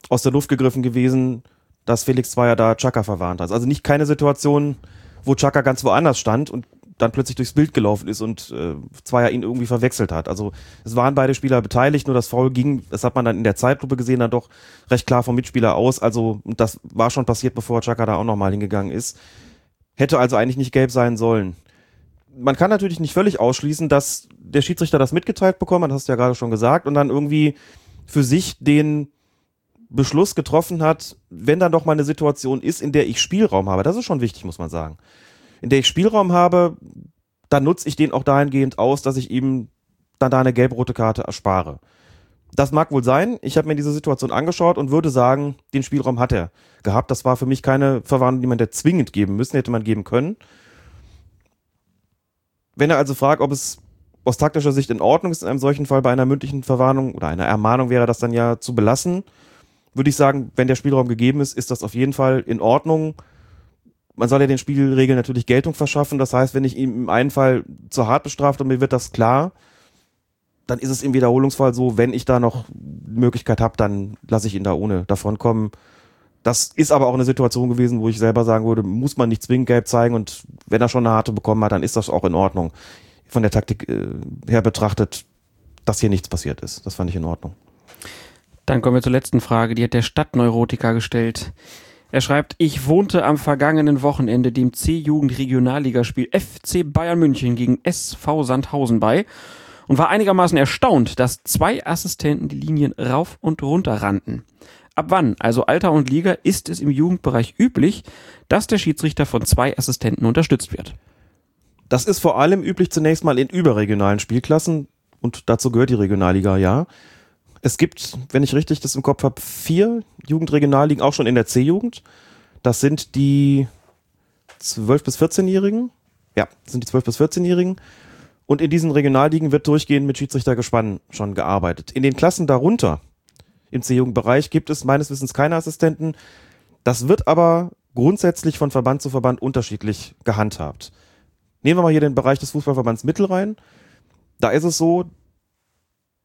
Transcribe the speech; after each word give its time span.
aus 0.10 0.22
der 0.22 0.32
Luft 0.32 0.50
gegriffen 0.50 0.84
gewesen, 0.84 1.44
dass 1.86 2.04
Felix 2.04 2.32
Zweier 2.32 2.56
da 2.56 2.76
Chaka 2.76 3.04
verwarnt 3.04 3.42
hat. 3.42 3.52
Also 3.52 3.68
nicht 3.68 3.84
keine 3.84 4.06
Situation, 4.06 4.78
wo 5.24 5.36
Chaka 5.36 5.62
ganz 5.62 5.84
woanders 5.84 6.20
stand 6.20 6.50
und 6.50 6.66
dann 6.98 7.12
plötzlich 7.12 7.36
durchs 7.36 7.54
Bild 7.54 7.74
gelaufen 7.74 8.08
ist 8.08 8.22
und 8.22 8.52
äh, 8.52 8.76
Zweier 9.04 9.30
ihn 9.32 9.44
irgendwie 9.44 9.66
verwechselt 9.66 10.12
hat. 10.12 10.30
Also 10.30 10.54
es 10.86 10.96
waren 10.96 11.14
beide 11.14 11.34
Spieler 11.34 11.62
beteiligt, 11.62 12.08
nur 12.08 12.14
das 12.14 12.28
Foul 12.28 12.52
ging, 12.52 12.84
das 12.90 13.04
hat 13.04 13.16
man 13.16 13.26
dann 13.26 13.38
in 13.38 13.44
der 13.44 13.56
Zeitlupe 13.56 13.98
gesehen, 13.98 14.22
dann 14.22 14.32
doch 14.32 14.50
recht 14.90 15.06
klar 15.06 15.22
vom 15.22 15.36
Mitspieler 15.36 15.76
aus. 15.76 16.00
Also 16.00 16.40
das 16.46 16.80
war 16.84 17.10
schon 17.10 17.26
passiert, 17.26 17.54
bevor 17.54 17.82
Chaka 17.82 18.06
da 18.06 18.16
auch 18.16 18.24
nochmal 18.24 18.52
hingegangen 18.52 18.94
ist. 18.94 19.20
Hätte 19.96 20.20
also 20.20 20.38
eigentlich 20.38 20.58
nicht 20.58 20.72
gelb 20.72 20.90
sein 20.92 21.18
sollen. 21.18 21.56
Man 22.38 22.56
kann 22.56 22.70
natürlich 22.70 23.00
nicht 23.00 23.14
völlig 23.14 23.40
ausschließen, 23.40 23.88
dass 23.88 24.28
der 24.38 24.62
Schiedsrichter 24.62 25.00
das 25.00 25.12
mitgeteilt 25.12 25.60
bekommen 25.60 25.86
hat, 25.86 25.92
hast 25.92 26.08
du 26.08 26.12
ja 26.12 26.18
gerade 26.18 26.36
schon 26.36 26.52
gesagt, 26.52 26.86
und 26.86 26.94
dann 26.94 27.10
irgendwie 27.10 27.56
für 28.06 28.24
sich 28.24 28.58
den 28.60 29.12
Beschluss 29.90 30.36
getroffen 30.36 30.84
hat, 30.84 31.16
wenn 31.30 31.60
dann 31.60 31.72
doch 31.72 31.86
mal 31.86 31.94
eine 31.94 32.04
Situation 32.04 32.62
ist, 32.62 32.82
in 32.82 32.92
der 32.92 33.08
ich 33.08 33.22
Spielraum 33.22 33.70
habe. 33.70 33.84
Das 33.84 33.96
ist 33.96 34.06
schon 34.06 34.22
wichtig, 34.22 34.44
muss 34.44 34.60
man 34.60 34.70
sagen. 34.70 34.98
In 35.62 35.70
der 35.70 35.80
ich 35.80 35.88
Spielraum 35.88 36.34
habe, 36.34 36.78
dann 37.50 37.64
nutze 37.64 37.88
ich 37.88 37.96
den 37.96 38.12
auch 38.12 38.24
dahingehend 38.24 38.80
aus, 38.80 39.02
dass 39.02 39.18
ich 39.18 39.32
ihm 39.32 39.70
dann 40.20 40.32
da 40.32 40.40
eine 40.40 40.54
gelb-rote 40.54 40.94
Karte 40.94 41.24
erspare. 41.24 41.80
Das 42.54 42.72
mag 42.72 42.92
wohl 42.92 43.04
sein. 43.04 43.38
Ich 43.42 43.58
habe 43.58 43.68
mir 43.68 43.76
diese 43.76 43.92
Situation 43.92 44.32
angeschaut 44.32 44.78
und 44.78 44.92
würde 44.92 45.10
sagen, 45.10 45.56
den 45.74 45.84
Spielraum 45.84 46.20
hat 46.20 46.32
er 46.32 46.52
gehabt. 46.84 47.12
Das 47.12 47.26
war 47.26 47.36
für 47.38 47.46
mich 47.46 47.62
keine 47.62 48.02
Verwarnung, 48.04 48.42
die 48.42 48.48
man 48.48 48.58
der 48.58 48.72
zwingend 48.72 49.14
geben 49.14 49.36
müssen, 49.36 49.58
hätte 49.58 49.72
man 49.72 49.84
geben 49.84 50.04
können. 50.04 50.38
Wenn 52.76 52.90
er 52.90 52.98
also 52.98 53.14
fragt, 53.14 53.42
ob 53.42 53.52
es 53.52 53.80
aus 54.24 54.38
taktischer 54.38 54.72
Sicht 54.72 54.90
in 54.90 55.02
Ordnung 55.02 55.32
ist, 55.32 55.44
in 55.44 55.50
einem 55.50 55.60
solchen 55.60 55.86
Fall 55.86 56.02
bei 56.02 56.12
einer 56.12 56.26
mündlichen 56.26 56.64
Verwarnung 56.64 57.14
oder 57.14 57.28
einer 57.28 57.46
Ermahnung 57.46 57.90
wäre 57.90 58.06
das 58.06 58.18
dann 58.18 58.34
ja 58.34 58.60
zu 58.60 58.76
belassen, 58.76 59.24
würde 59.94 60.10
ich 60.10 60.16
sagen, 60.16 60.52
wenn 60.56 60.68
der 60.68 60.76
Spielraum 60.76 61.08
gegeben 61.08 61.40
ist, 61.40 61.58
ist 61.58 61.72
das 61.72 61.84
auf 61.84 61.96
jeden 61.96 62.14
Fall 62.14 62.44
in 62.46 62.60
Ordnung. 62.60 63.16
Man 64.16 64.28
soll 64.28 64.42
ja 64.42 64.48
den 64.48 64.58
Spielregeln 64.58 65.18
natürlich 65.18 65.46
Geltung 65.46 65.74
verschaffen. 65.74 66.18
Das 66.18 66.34
heißt, 66.34 66.54
wenn 66.54 66.66
ich 66.66 66.76
ihm 66.76 67.04
im 67.04 67.10
einen 67.10 67.32
Fall 67.32 67.64
zu 67.90 68.08
hart 68.08 68.24
bestraft 68.24 68.60
und 68.60 68.68
mir 68.68 68.82
wird 68.82 68.94
das 68.94 69.12
klar, 69.12 69.54
dann 70.68 70.80
ist 70.80 70.90
es 70.90 71.04
im 71.04 71.14
Wiederholungsfall 71.14 71.74
so, 71.74 71.98
wenn 71.98 72.14
ich 72.14 72.26
da 72.26 72.40
noch 72.40 72.66
Möglichkeit 73.06 73.62
habe, 73.62 73.78
dann 73.78 74.18
lasse 74.28 74.48
ich 74.48 74.56
ihn 74.56 74.64
da 74.64 74.74
ohne 74.74 75.06
davonkommen. 75.06 75.72
Das 76.46 76.70
ist 76.76 76.92
aber 76.92 77.08
auch 77.08 77.16
eine 77.16 77.26
Situation 77.26 77.70
gewesen, 77.70 78.02
wo 78.02 78.08
ich 78.08 78.20
selber 78.20 78.46
sagen 78.46 78.68
würde, 78.68 78.84
muss 78.84 79.18
man 79.18 79.30
nicht 79.30 79.42
zwingend 79.42 79.66
gelb 79.66 79.88
zeigen 79.88 80.14
und 80.14 80.44
wenn 80.68 80.80
er 80.80 80.90
schon 80.90 81.08
eine 81.08 81.16
harte 81.16 81.32
bekommen 81.32 81.64
hat, 81.64 81.72
dann 81.72 81.82
ist 81.82 81.96
das 81.96 82.08
auch 82.08 82.24
in 82.24 82.36
Ordnung. 82.36 82.72
Von 83.28 83.42
der 83.42 83.50
Taktik 83.50 83.90
äh, 83.90 84.10
her 84.48 84.62
betrachtet, 84.62 85.26
dass 85.86 86.00
hier 86.00 86.10
nichts 86.10 86.30
passiert 86.30 86.62
ist. 86.62 86.86
Das 86.86 86.94
fand 86.94 87.10
ich 87.10 87.16
in 87.16 87.26
Ordnung. 87.26 87.56
Dann 88.68 88.84
kommen 88.84 88.94
wir 88.94 89.02
zur 89.02 89.12
letzten 89.12 89.42
Frage, 89.42 89.74
die 89.74 89.84
hat 89.84 89.96
der 89.96 90.04
Stadtneurotiker 90.04 90.94
gestellt. 90.94 91.52
Er 92.12 92.22
schreibt, 92.22 92.54
ich 92.60 92.86
wohnte 92.86 93.26
am 93.26 93.38
vergangenen 93.40 94.04
Wochenende 94.04 94.52
dem 94.52 94.72
C-Jugend-Regionalligaspiel 94.72 96.30
FC 96.32 96.84
Bayern 96.86 97.18
München 97.18 97.56
gegen 97.56 97.80
SV 97.82 98.44
Sandhausen 98.44 99.00
bei 99.00 99.26
und 99.88 99.98
war 99.98 100.10
einigermaßen 100.10 100.60
erstaunt, 100.60 101.20
dass 101.20 101.42
zwei 101.44 101.84
Assistenten 101.84 102.50
die 102.50 102.60
Linien 102.60 102.94
rauf 102.94 103.40
und 103.42 103.64
runter 103.64 103.96
rannten. 103.96 104.44
Ab 104.96 105.08
wann, 105.10 105.36
also 105.40 105.66
Alter 105.66 105.92
und 105.92 106.10
Liga, 106.10 106.32
ist 106.44 106.70
es 106.70 106.80
im 106.80 106.90
Jugendbereich 106.90 107.56
üblich, 107.60 108.04
dass 108.48 108.68
der 108.68 108.78
Schiedsrichter 108.78 109.26
von 109.26 109.46
zwei 109.46 109.78
Assistenten 109.78 110.26
unterstützt 110.26 110.72
wird? 110.72 110.96
Das 111.90 112.06
ist 112.06 112.20
vor 112.20 112.40
allem 112.40 112.64
üblich 112.64 112.92
zunächst 112.92 113.24
mal 113.24 113.38
in 113.38 113.48
überregionalen 113.48 114.20
Spielklassen 114.20 114.88
und 115.22 115.50
dazu 115.50 115.70
gehört 115.70 115.90
die 115.90 115.96
Regionalliga, 115.96 116.58
ja. 116.58 116.88
Es 117.62 117.78
gibt, 117.78 118.18
wenn 118.32 118.44
ich 118.44 118.54
richtig 118.54 118.80
das 118.80 118.96
im 118.96 119.02
Kopf 119.02 119.24
habe, 119.24 119.42
vier 119.42 120.02
Jugendregionalligen, 120.28 121.04
auch 121.04 121.14
schon 121.14 121.28
in 121.28 121.36
der 121.36 121.46
C-Jugend. 121.46 122.02
Das 122.64 122.80
sind 122.80 123.16
die 123.16 123.68
12- 124.62 125.04
bis 125.04 125.22
14-Jährigen. 125.22 125.92
Ja, 126.38 126.48
das 126.64 126.72
sind 126.72 126.84
die 126.84 126.92
12- 126.92 127.06
bis 127.06 127.20
14-Jährigen. 127.20 127.78
Und 128.46 128.62
in 128.62 128.70
diesen 128.70 128.92
Regionalligen 128.92 129.52
wird 129.52 129.68
durchgehend 129.68 130.06
mit 130.06 130.18
Schiedsrichtergespann 130.18 131.00
schon 131.10 131.34
gearbeitet. 131.34 131.92
In 131.92 132.04
den 132.04 132.16
Klassen 132.16 132.46
darunter, 132.46 133.02
im 133.72 133.82
C-Jugendbereich, 133.82 134.50
gibt 134.50 134.70
es 134.70 134.84
meines 134.84 135.10
Wissens 135.10 135.34
keine 135.34 135.56
Assistenten. 135.56 136.16
Das 136.84 137.08
wird 137.08 137.28
aber 137.28 137.72
grundsätzlich 137.96 138.58
von 138.58 138.72
Verband 138.72 139.02
zu 139.02 139.10
Verband 139.10 139.42
unterschiedlich 139.42 140.16
gehandhabt. 140.24 140.92
Nehmen 141.64 141.80
wir 141.80 141.84
mal 141.84 141.92
hier 141.92 142.02
den 142.02 142.16
Bereich 142.16 142.40
des 142.40 142.52
Fußballverbands 142.52 143.04
Mittelrhein. 143.04 143.56
Da 144.40 144.50
ist 144.50 144.66
es 144.66 144.78
so, 144.78 145.06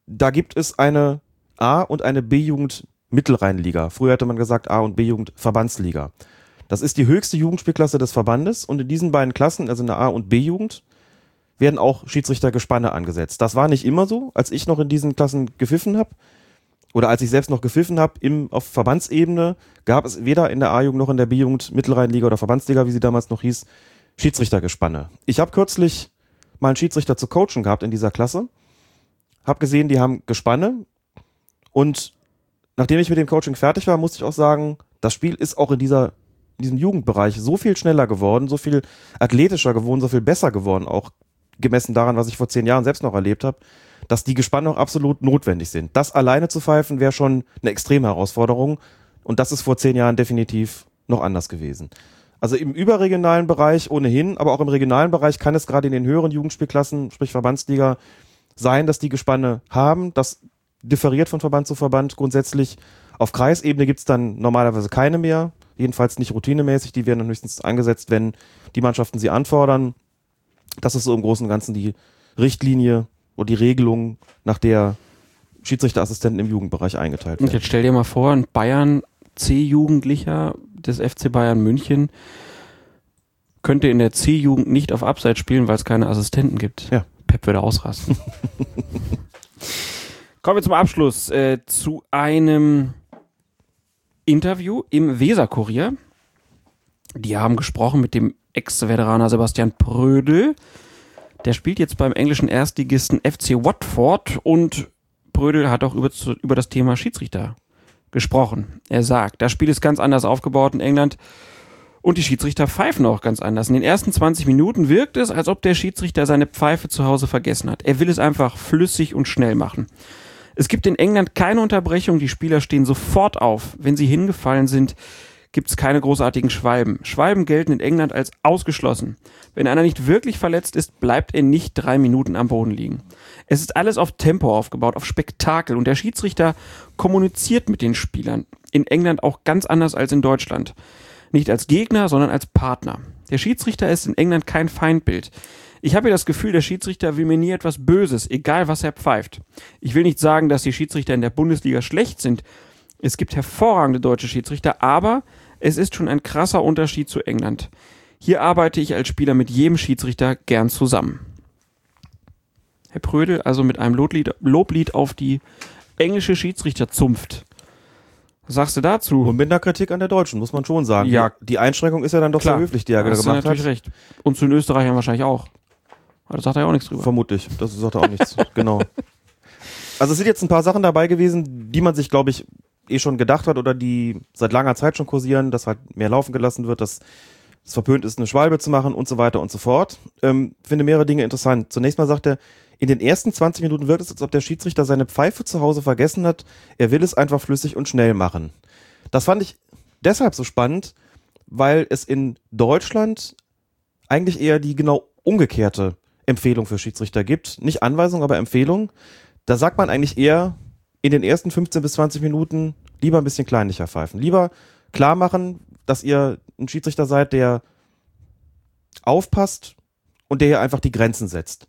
da 0.07 0.31
gibt 0.31 0.57
es 0.57 0.79
eine 0.79 1.21
A- 1.57 1.83
und 1.83 2.03
eine 2.03 2.23
B-Jugend 2.23 2.87
Mittelrheinliga. 3.11 3.91
Früher 3.91 4.13
hätte 4.13 4.27
man 4.27 4.37
gesagt 4.37 4.71
A- 4.71 4.81
und 4.81 4.97
B-Jugend 4.97 5.33
Verbandsliga. 5.37 6.13
Das 6.69 6.83
ist 6.83 6.97
die 6.99 7.07
höchste 7.07 7.37
Jugendspielklasse 7.37 7.99
des 7.99 8.13
Verbandes 8.13 8.65
und 8.65 8.81
in 8.81 8.89
diesen 8.89 9.11
beiden 9.13 9.35
Klassen, 9.35 9.69
also 9.69 9.83
in 9.83 9.89
der 9.89 9.99
A- 9.99 10.09
und 10.09 10.29
B-Jugend, 10.29 10.85
werden 11.59 11.79
auch 11.79 12.09
Schiedsrichtergespanne 12.09 12.93
angesetzt. 12.93 13.41
Das 13.41 13.55
war 13.55 13.69
nicht 13.69 13.85
immer 13.85 14.07
so, 14.07 14.31
als 14.35 14.51
ich 14.51 14.67
noch 14.67 14.79
in 14.79 14.89
diesen 14.89 15.17
Klassen 15.17 15.51
gepfiffen 15.59 15.97
habe 15.97 16.11
oder 16.93 17.09
als 17.09 17.23
ich 17.23 17.31
selbst 17.31 17.51
noch 17.51 17.61
gepfiffen 17.61 18.01
habe 18.01 18.49
auf 18.51 18.65
Verbandsebene, 18.65 19.57
gab 19.85 20.05
es 20.05 20.25
weder 20.25 20.51
in 20.51 20.61
der 20.61 20.73
A-Jugend 20.73 20.99
noch 20.99 21.09
in 21.09 21.17
der 21.17 21.27
B-Jugend 21.27 21.73
Mittelrheinliga 21.75 22.27
oder 22.27 22.37
Verbandsliga, 22.37 22.87
wie 22.87 22.91
sie 22.91 23.01
damals 23.01 23.31
noch 23.31 23.43
hieß, 23.43 23.65
Schiedsrichtergespanne. 24.17 25.09
Ich 25.27 25.41
habe 25.41 25.51
kürzlich 25.51 26.11
mal 26.59 26.69
einen 26.69 26.77
Schiedsrichter 26.77 27.17
zu 27.17 27.27
coachen 27.27 27.63
gehabt 27.63 27.83
in 27.83 27.91
dieser 27.91 28.11
Klasse, 28.11 28.49
habe 29.45 29.61
gesehen, 29.61 29.89
die 29.89 30.01
haben 30.01 30.23
Gespanne 30.27 30.85
und 31.73 32.13
nachdem 32.77 32.99
ich 32.99 33.09
mit 33.09 33.19
dem 33.19 33.27
Coaching 33.27 33.55
fertig 33.55 33.87
war, 33.87 33.97
musste 33.97 34.19
ich 34.19 34.25
auch 34.25 34.33
sagen, 34.33 34.77
das 35.01 35.15
Spiel 35.15 35.35
ist 35.35 35.57
auch 35.57 35.71
in 35.71 35.79
dieser 35.79 36.13
in 36.59 36.65
diesem 36.65 36.79
Jugendbereich 36.79 37.41
so 37.41 37.57
viel 37.57 37.75
schneller 37.75 38.07
geworden, 38.07 38.47
so 38.47 38.59
viel 38.59 38.83
athletischer 39.19 39.73
geworden, 39.73 40.03
so 40.03 40.09
viel 40.09 40.21
besser 40.21 40.51
geworden, 40.51 40.87
auch 40.87 41.11
gemessen 41.59 41.95
daran, 41.95 42.17
was 42.17 42.29
ich 42.29 42.37
vor 42.37 42.49
zehn 42.49 42.67
Jahren 42.67 42.85
selbst 42.85 43.03
noch 43.03 43.15
erlebt 43.15 43.45
habe, 43.45 43.57
dass 44.11 44.25
die 44.25 44.35
Gespanne 44.35 44.69
auch 44.69 44.77
absolut 44.77 45.23
notwendig 45.23 45.71
sind. 45.71 45.91
Das 45.93 46.11
alleine 46.11 46.49
zu 46.49 46.59
pfeifen 46.59 46.99
wäre 46.99 47.13
schon 47.13 47.45
eine 47.63 47.71
extreme 47.71 48.09
Herausforderung 48.09 48.81
und 49.23 49.39
das 49.39 49.53
ist 49.53 49.63
vor 49.63 49.77
zehn 49.77 49.95
Jahren 49.95 50.17
definitiv 50.17 50.85
noch 51.07 51.23
anders 51.23 51.49
gewesen. 51.49 51.91
Also 52.41 52.57
im 52.57 52.73
überregionalen 52.73 53.47
Bereich 53.47 53.89
ohnehin, 53.89 54.37
aber 54.37 54.51
auch 54.51 54.61
im 54.61 54.69
regionalen 54.69 55.13
Bereich 55.13 55.39
kann 55.39 55.55
es 55.55 55.69
gerade 55.69 55.87
in 55.87 55.93
den 55.93 56.07
höheren 56.07 56.33
Jugendspielklassen, 56.33 57.13
sprich 57.13 57.31
Verbandsliga, 57.31 57.99
sein, 58.57 58.89
dass 58.89 58.99
die 58.99 59.11
Gespanne 59.11 59.61
haben. 59.71 60.13
Das 60.13 60.41
differiert 60.83 61.29
von 61.29 61.39
Verband 61.39 61.69
zu 61.69 61.77
Verband 61.77 62.17
grundsätzlich. 62.17 62.79
Auf 63.17 63.31
Kreisebene 63.31 63.87
gibt 63.87 64.01
es 64.01 64.07
dann 64.07 64.41
normalerweise 64.41 64.89
keine 64.89 65.19
mehr, 65.19 65.53
jedenfalls 65.77 66.19
nicht 66.19 66.33
routinemäßig. 66.33 66.91
Die 66.91 67.07
werden 67.07 67.21
dann 67.21 67.29
höchstens 67.29 67.61
eingesetzt, 67.61 68.11
wenn 68.11 68.33
die 68.75 68.81
Mannschaften 68.81 69.21
sie 69.21 69.31
anfordern. 69.31 69.95
Das 70.81 70.97
ist 70.97 71.05
so 71.05 71.15
im 71.15 71.23
Großen 71.23 71.45
und 71.45 71.51
Ganzen 71.51 71.75
die 71.75 71.95
Richtlinie 72.37 73.07
oder 73.41 73.47
die 73.47 73.55
Regelung, 73.55 74.19
nach 74.45 74.59
der 74.59 74.97
Schiedsrichterassistenten 75.63 76.41
im 76.41 76.51
Jugendbereich 76.51 76.99
eingeteilt 76.99 77.41
Und 77.41 77.47
werden. 77.47 77.57
jetzt 77.57 77.67
stell 77.67 77.83
dir 77.83 77.91
mal 77.93 78.05
vor, 78.05 78.33
ein 78.33 78.47
Bayern 78.53 79.03
C-Jugendlicher 79.35 80.55
des 80.75 80.99
FC 80.99 81.33
Bayern 81.33 81.61
München 81.63 82.11
könnte 83.63 83.89
in 83.89 83.99
der 83.99 84.13
C-Jugend 84.13 84.69
nicht 84.69 84.93
auf 84.93 85.03
Abseits 85.03 85.39
spielen, 85.39 85.69
weil 85.69 85.75
es 85.75 85.85
keine 85.87 86.07
Assistenten 86.07 86.59
gibt. 86.59 86.91
Ja. 86.91 87.07
Pep 87.27 87.47
würde 87.47 87.61
ausrasten. 87.61 88.17
Kommen 90.43 90.57
wir 90.57 90.63
zum 90.63 90.73
Abschluss 90.73 91.31
äh, 91.31 91.59
zu 91.67 92.03
einem 92.11 92.93
Interview 94.25 94.83
im 94.91 95.19
Weser-Kurier. 95.19 95.95
Die 97.15 97.37
haben 97.37 97.57
gesprochen 97.57 98.01
mit 98.01 98.15
dem 98.15 98.35
Ex-Veteraner 98.53 99.31
Sebastian 99.31 99.73
Prödel. 99.73 100.55
Der 101.45 101.53
spielt 101.53 101.79
jetzt 101.79 101.97
beim 101.97 102.13
englischen 102.13 102.49
Erstligisten 102.49 103.21
FC 103.21 103.65
Watford 103.65 104.39
und 104.43 104.89
Prödel 105.33 105.71
hat 105.71 105.85
auch 105.85 105.95
über, 105.95 106.11
über 106.43 106.55
das 106.55 106.69
Thema 106.69 106.97
Schiedsrichter 106.97 107.57
gesprochen. 108.11 108.81
Er 108.89 109.03
sagt, 109.03 109.41
das 109.41 109.53
Spiel 109.53 109.69
ist 109.69 109.81
ganz 109.81 110.01
anders 110.01 110.25
aufgebaut 110.25 110.75
in 110.75 110.81
England 110.81 111.17
und 112.03 112.19
die 112.19 112.23
Schiedsrichter 112.23 112.67
pfeifen 112.67 113.07
auch 113.07 113.21
ganz 113.21 113.41
anders. 113.41 113.69
In 113.69 113.75
den 113.75 113.83
ersten 113.83 114.13
20 114.13 114.47
Minuten 114.47 114.89
wirkt 114.89 115.17
es, 115.17 115.31
als 115.31 115.49
ob 115.49 115.63
der 115.63 115.75
Schiedsrichter 115.75 116.27
seine 116.27 116.47
Pfeife 116.47 116.89
zu 116.89 117.05
Hause 117.05 117.27
vergessen 117.27 117.71
hat. 117.71 117.83
Er 117.83 118.01
will 118.01 118.09
es 118.09 118.19
einfach 118.19 118.57
flüssig 118.57 119.15
und 119.15 119.29
schnell 119.29 119.55
machen. 119.55 119.87
Es 120.57 120.69
gibt 120.69 120.87
in 120.87 120.97
England 120.97 121.35
keine 121.35 121.61
Unterbrechung, 121.61 122.19
die 122.19 122.29
Spieler 122.29 122.61
stehen 122.61 122.85
sofort 122.85 123.41
auf. 123.41 123.77
Wenn 123.79 123.97
sie 123.97 124.07
hingefallen 124.07 124.67
sind, 124.67 124.95
gibt 125.53 125.69
es 125.69 125.77
keine 125.77 126.01
großartigen 126.01 126.51
Schwalben. 126.51 127.01
Schwalben 127.03 127.45
gelten 127.45 127.73
in 127.73 127.81
England 127.81 128.13
als 128.13 128.31
ausgeschlossen. 128.43 129.17
Wenn 129.55 129.67
einer 129.67 129.83
nicht 129.83 130.07
wirklich 130.07 130.39
verletzt 130.39 130.77
ist, 130.77 131.01
bleibt 131.01 131.35
er 131.35 131.43
nicht 131.43 131.75
drei 131.75 131.99
Minuten 131.99 132.37
am 132.37 132.49
Boden 132.49 132.71
liegen. 132.71 133.03
Es 133.47 133.61
ist 133.61 133.77
alles 133.77 133.99
auf 133.99 134.13
Tempo 134.13 134.57
aufgebaut, 134.57 134.97
auf 134.97 135.05
Spektakel 135.05 135.77
und 135.77 135.87
der 135.87 135.97
Schiedsrichter 135.97 136.55
kommuniziert 136.97 137.69
mit 137.69 137.83
den 137.83 137.95
Spielern. 137.95 138.47
In 138.71 138.87
England 138.87 139.23
auch 139.23 139.45
ganz 139.45 139.67
anders 139.67 139.95
als 139.95 140.13
in 140.13 140.23
Deutschland. 140.23 140.75
Nicht 141.33 141.51
als 141.51 141.67
Gegner, 141.67 142.09
sondern 142.09 142.31
als 142.31 142.47
Partner. 142.47 143.01
Der 143.31 143.39
Schiedsrichter 143.39 143.91
ist 143.91 144.07
in 144.07 144.17
England 144.17 144.47
kein 144.47 144.69
Feindbild. 144.69 145.31
Ich 145.83 145.95
habe 145.95 146.11
das 146.11 146.27
Gefühl, 146.27 146.53
der 146.53 146.61
Schiedsrichter 146.61 147.17
will 147.17 147.25
mir 147.25 147.39
nie 147.39 147.53
etwas 147.53 147.85
Böses, 147.85 148.31
egal 148.31 148.69
was 148.69 148.85
er 148.85 148.93
pfeift. 148.93 149.41
Ich 149.81 149.95
will 149.95 150.03
nicht 150.03 150.19
sagen, 150.19 150.49
dass 150.49 150.63
die 150.63 150.73
Schiedsrichter 150.73 151.15
in 151.15 151.23
der 151.23 151.31
Bundesliga 151.31 151.81
schlecht 151.81 152.21
sind. 152.21 152.43
Es 153.01 153.17
gibt 153.17 153.35
hervorragende 153.35 154.01
deutsche 154.01 154.29
Schiedsrichter, 154.29 154.83
aber 154.83 155.23
es 155.61 155.77
ist 155.77 155.95
schon 155.95 156.09
ein 156.09 156.23
krasser 156.23 156.63
Unterschied 156.63 157.09
zu 157.09 157.21
England. 157.21 157.71
Hier 158.19 158.43
arbeite 158.43 158.81
ich 158.81 158.95
als 158.95 159.09
Spieler 159.09 159.35
mit 159.35 159.51
jedem 159.51 159.79
Schiedsrichter 159.79 160.35
gern 160.37 160.69
zusammen. 160.69 161.21
Herr 162.91 163.01
Prödel 163.01 163.41
also 163.43 163.63
mit 163.63 163.79
einem 163.79 163.95
Loblied, 163.95 164.35
Loblied 164.41 164.95
auf 164.95 165.15
die 165.15 165.41
englische 165.97 166.35
Schiedsrichterzunft. 166.35 167.45
Was 168.47 168.55
sagst 168.57 168.77
du 168.77 168.81
dazu? 168.81 169.23
Und 169.23 169.37
mit 169.37 169.51
einer 169.51 169.61
Kritik 169.61 169.93
an 169.93 170.01
der 170.01 170.09
Deutschen, 170.09 170.41
muss 170.41 170.53
man 170.53 170.65
schon 170.65 170.85
sagen. 170.85 171.09
Ja. 171.09 171.33
Die 171.41 171.59
Einschränkung 171.59 172.03
ist 172.03 172.13
ja 172.13 172.21
dann 172.21 172.33
doch 172.33 172.41
Klar, 172.41 172.57
sehr 172.57 172.63
höflich, 172.63 172.85
die 172.85 172.95
er 172.95 173.05
da 173.05 173.11
gemacht 173.11 173.27
natürlich 173.27 173.61
hat. 173.61 173.67
recht. 173.67 173.91
Und 174.25 174.37
zu 174.37 174.47
den 174.47 174.53
Österreichern 174.53 174.97
wahrscheinlich 174.97 175.23
auch. 175.23 175.47
Aber 176.27 176.39
da 176.39 176.43
sagt 176.43 176.57
er 176.57 176.63
ja 176.63 176.69
auch 176.69 176.73
nichts 176.73 176.89
drüber. 176.89 177.03
Vermutlich. 177.03 177.49
Das 177.59 177.77
sagt 177.77 177.95
er 177.95 178.03
auch 178.03 178.09
nichts. 178.09 178.37
genau. 178.55 178.81
Also 180.01 180.13
es 180.13 180.19
sind 180.19 180.27
jetzt 180.27 180.43
ein 180.43 180.49
paar 180.49 180.63
Sachen 180.63 180.83
dabei 180.83 181.07
gewesen, 181.07 181.71
die 181.71 181.81
man 181.81 181.95
sich, 181.95 182.11
glaube 182.11 182.31
ich, 182.31 182.45
eh 182.91 182.99
schon 182.99 183.19
gedacht 183.19 183.47
hat 183.47 183.59
oder 183.59 183.75
die 183.75 184.21
seit 184.35 184.53
langer 184.53 184.75
Zeit 184.75 184.97
schon 184.97 185.07
kursieren, 185.07 185.51
dass 185.51 185.67
halt 185.67 185.97
mehr 185.97 186.09
laufen 186.09 186.33
gelassen 186.33 186.67
wird, 186.67 186.81
dass 186.81 187.01
es 187.65 187.75
verpönt 187.75 188.05
ist, 188.05 188.19
eine 188.19 188.27
Schwalbe 188.27 188.59
zu 188.59 188.71
machen 188.71 188.95
und 188.95 189.09
so 189.09 189.19
weiter 189.19 189.41
und 189.41 189.51
so 189.51 189.59
fort. 189.59 189.99
Ähm, 190.23 190.55
finde 190.65 190.85
mehrere 190.85 191.07
Dinge 191.07 191.25
interessant. 191.25 191.73
Zunächst 191.73 191.99
mal 191.99 192.07
sagt 192.07 192.27
er, 192.27 192.39
in 192.79 192.89
den 192.89 193.01
ersten 193.01 193.33
20 193.33 193.63
Minuten 193.63 193.89
wirkt 193.89 194.03
es, 194.03 194.11
als 194.11 194.23
ob 194.23 194.31
der 194.31 194.41
Schiedsrichter 194.41 194.85
seine 194.85 195.05
Pfeife 195.05 195.45
zu 195.45 195.61
Hause 195.61 195.83
vergessen 195.83 196.27
hat. 196.27 196.45
Er 196.79 196.91
will 196.91 197.03
es 197.03 197.15
einfach 197.15 197.41
flüssig 197.41 197.77
und 197.77 197.89
schnell 197.89 198.15
machen. 198.15 198.51
Das 199.11 199.25
fand 199.25 199.43
ich 199.43 199.57
deshalb 200.01 200.35
so 200.35 200.45
spannend, 200.45 200.95
weil 201.47 201.87
es 201.91 202.05
in 202.05 202.39
Deutschland 202.51 203.37
eigentlich 204.09 204.41
eher 204.41 204.59
die 204.59 204.75
genau 204.75 205.05
umgekehrte 205.23 205.97
Empfehlung 206.25 206.65
für 206.65 206.79
Schiedsrichter 206.79 207.23
gibt. 207.23 207.61
Nicht 207.61 207.83
Anweisung, 207.83 208.23
aber 208.23 208.39
Empfehlung. 208.39 208.91
Da 209.45 209.57
sagt 209.57 209.77
man 209.77 209.91
eigentlich 209.91 210.17
eher 210.17 210.57
in 211.03 211.13
den 211.13 211.23
ersten 211.23 211.51
15 211.51 211.83
bis 211.83 211.95
20 211.95 212.23
Minuten 212.23 212.75
lieber 213.03 213.19
ein 213.19 213.25
bisschen 213.25 213.47
kleinlicher 213.47 213.87
pfeifen. 213.87 214.21
Lieber 214.21 214.51
klar 214.93 215.15
machen, 215.15 215.61
dass 215.87 216.03
ihr 216.03 216.39
ein 216.59 216.69
Schiedsrichter 216.69 217.07
seid, 217.07 217.33
der 217.33 217.63
aufpasst 219.03 219.77
und 220.29 220.41
der 220.41 220.49
hier 220.49 220.61
einfach 220.61 220.81
die 220.81 220.93
Grenzen 220.93 221.29
setzt. 221.29 221.67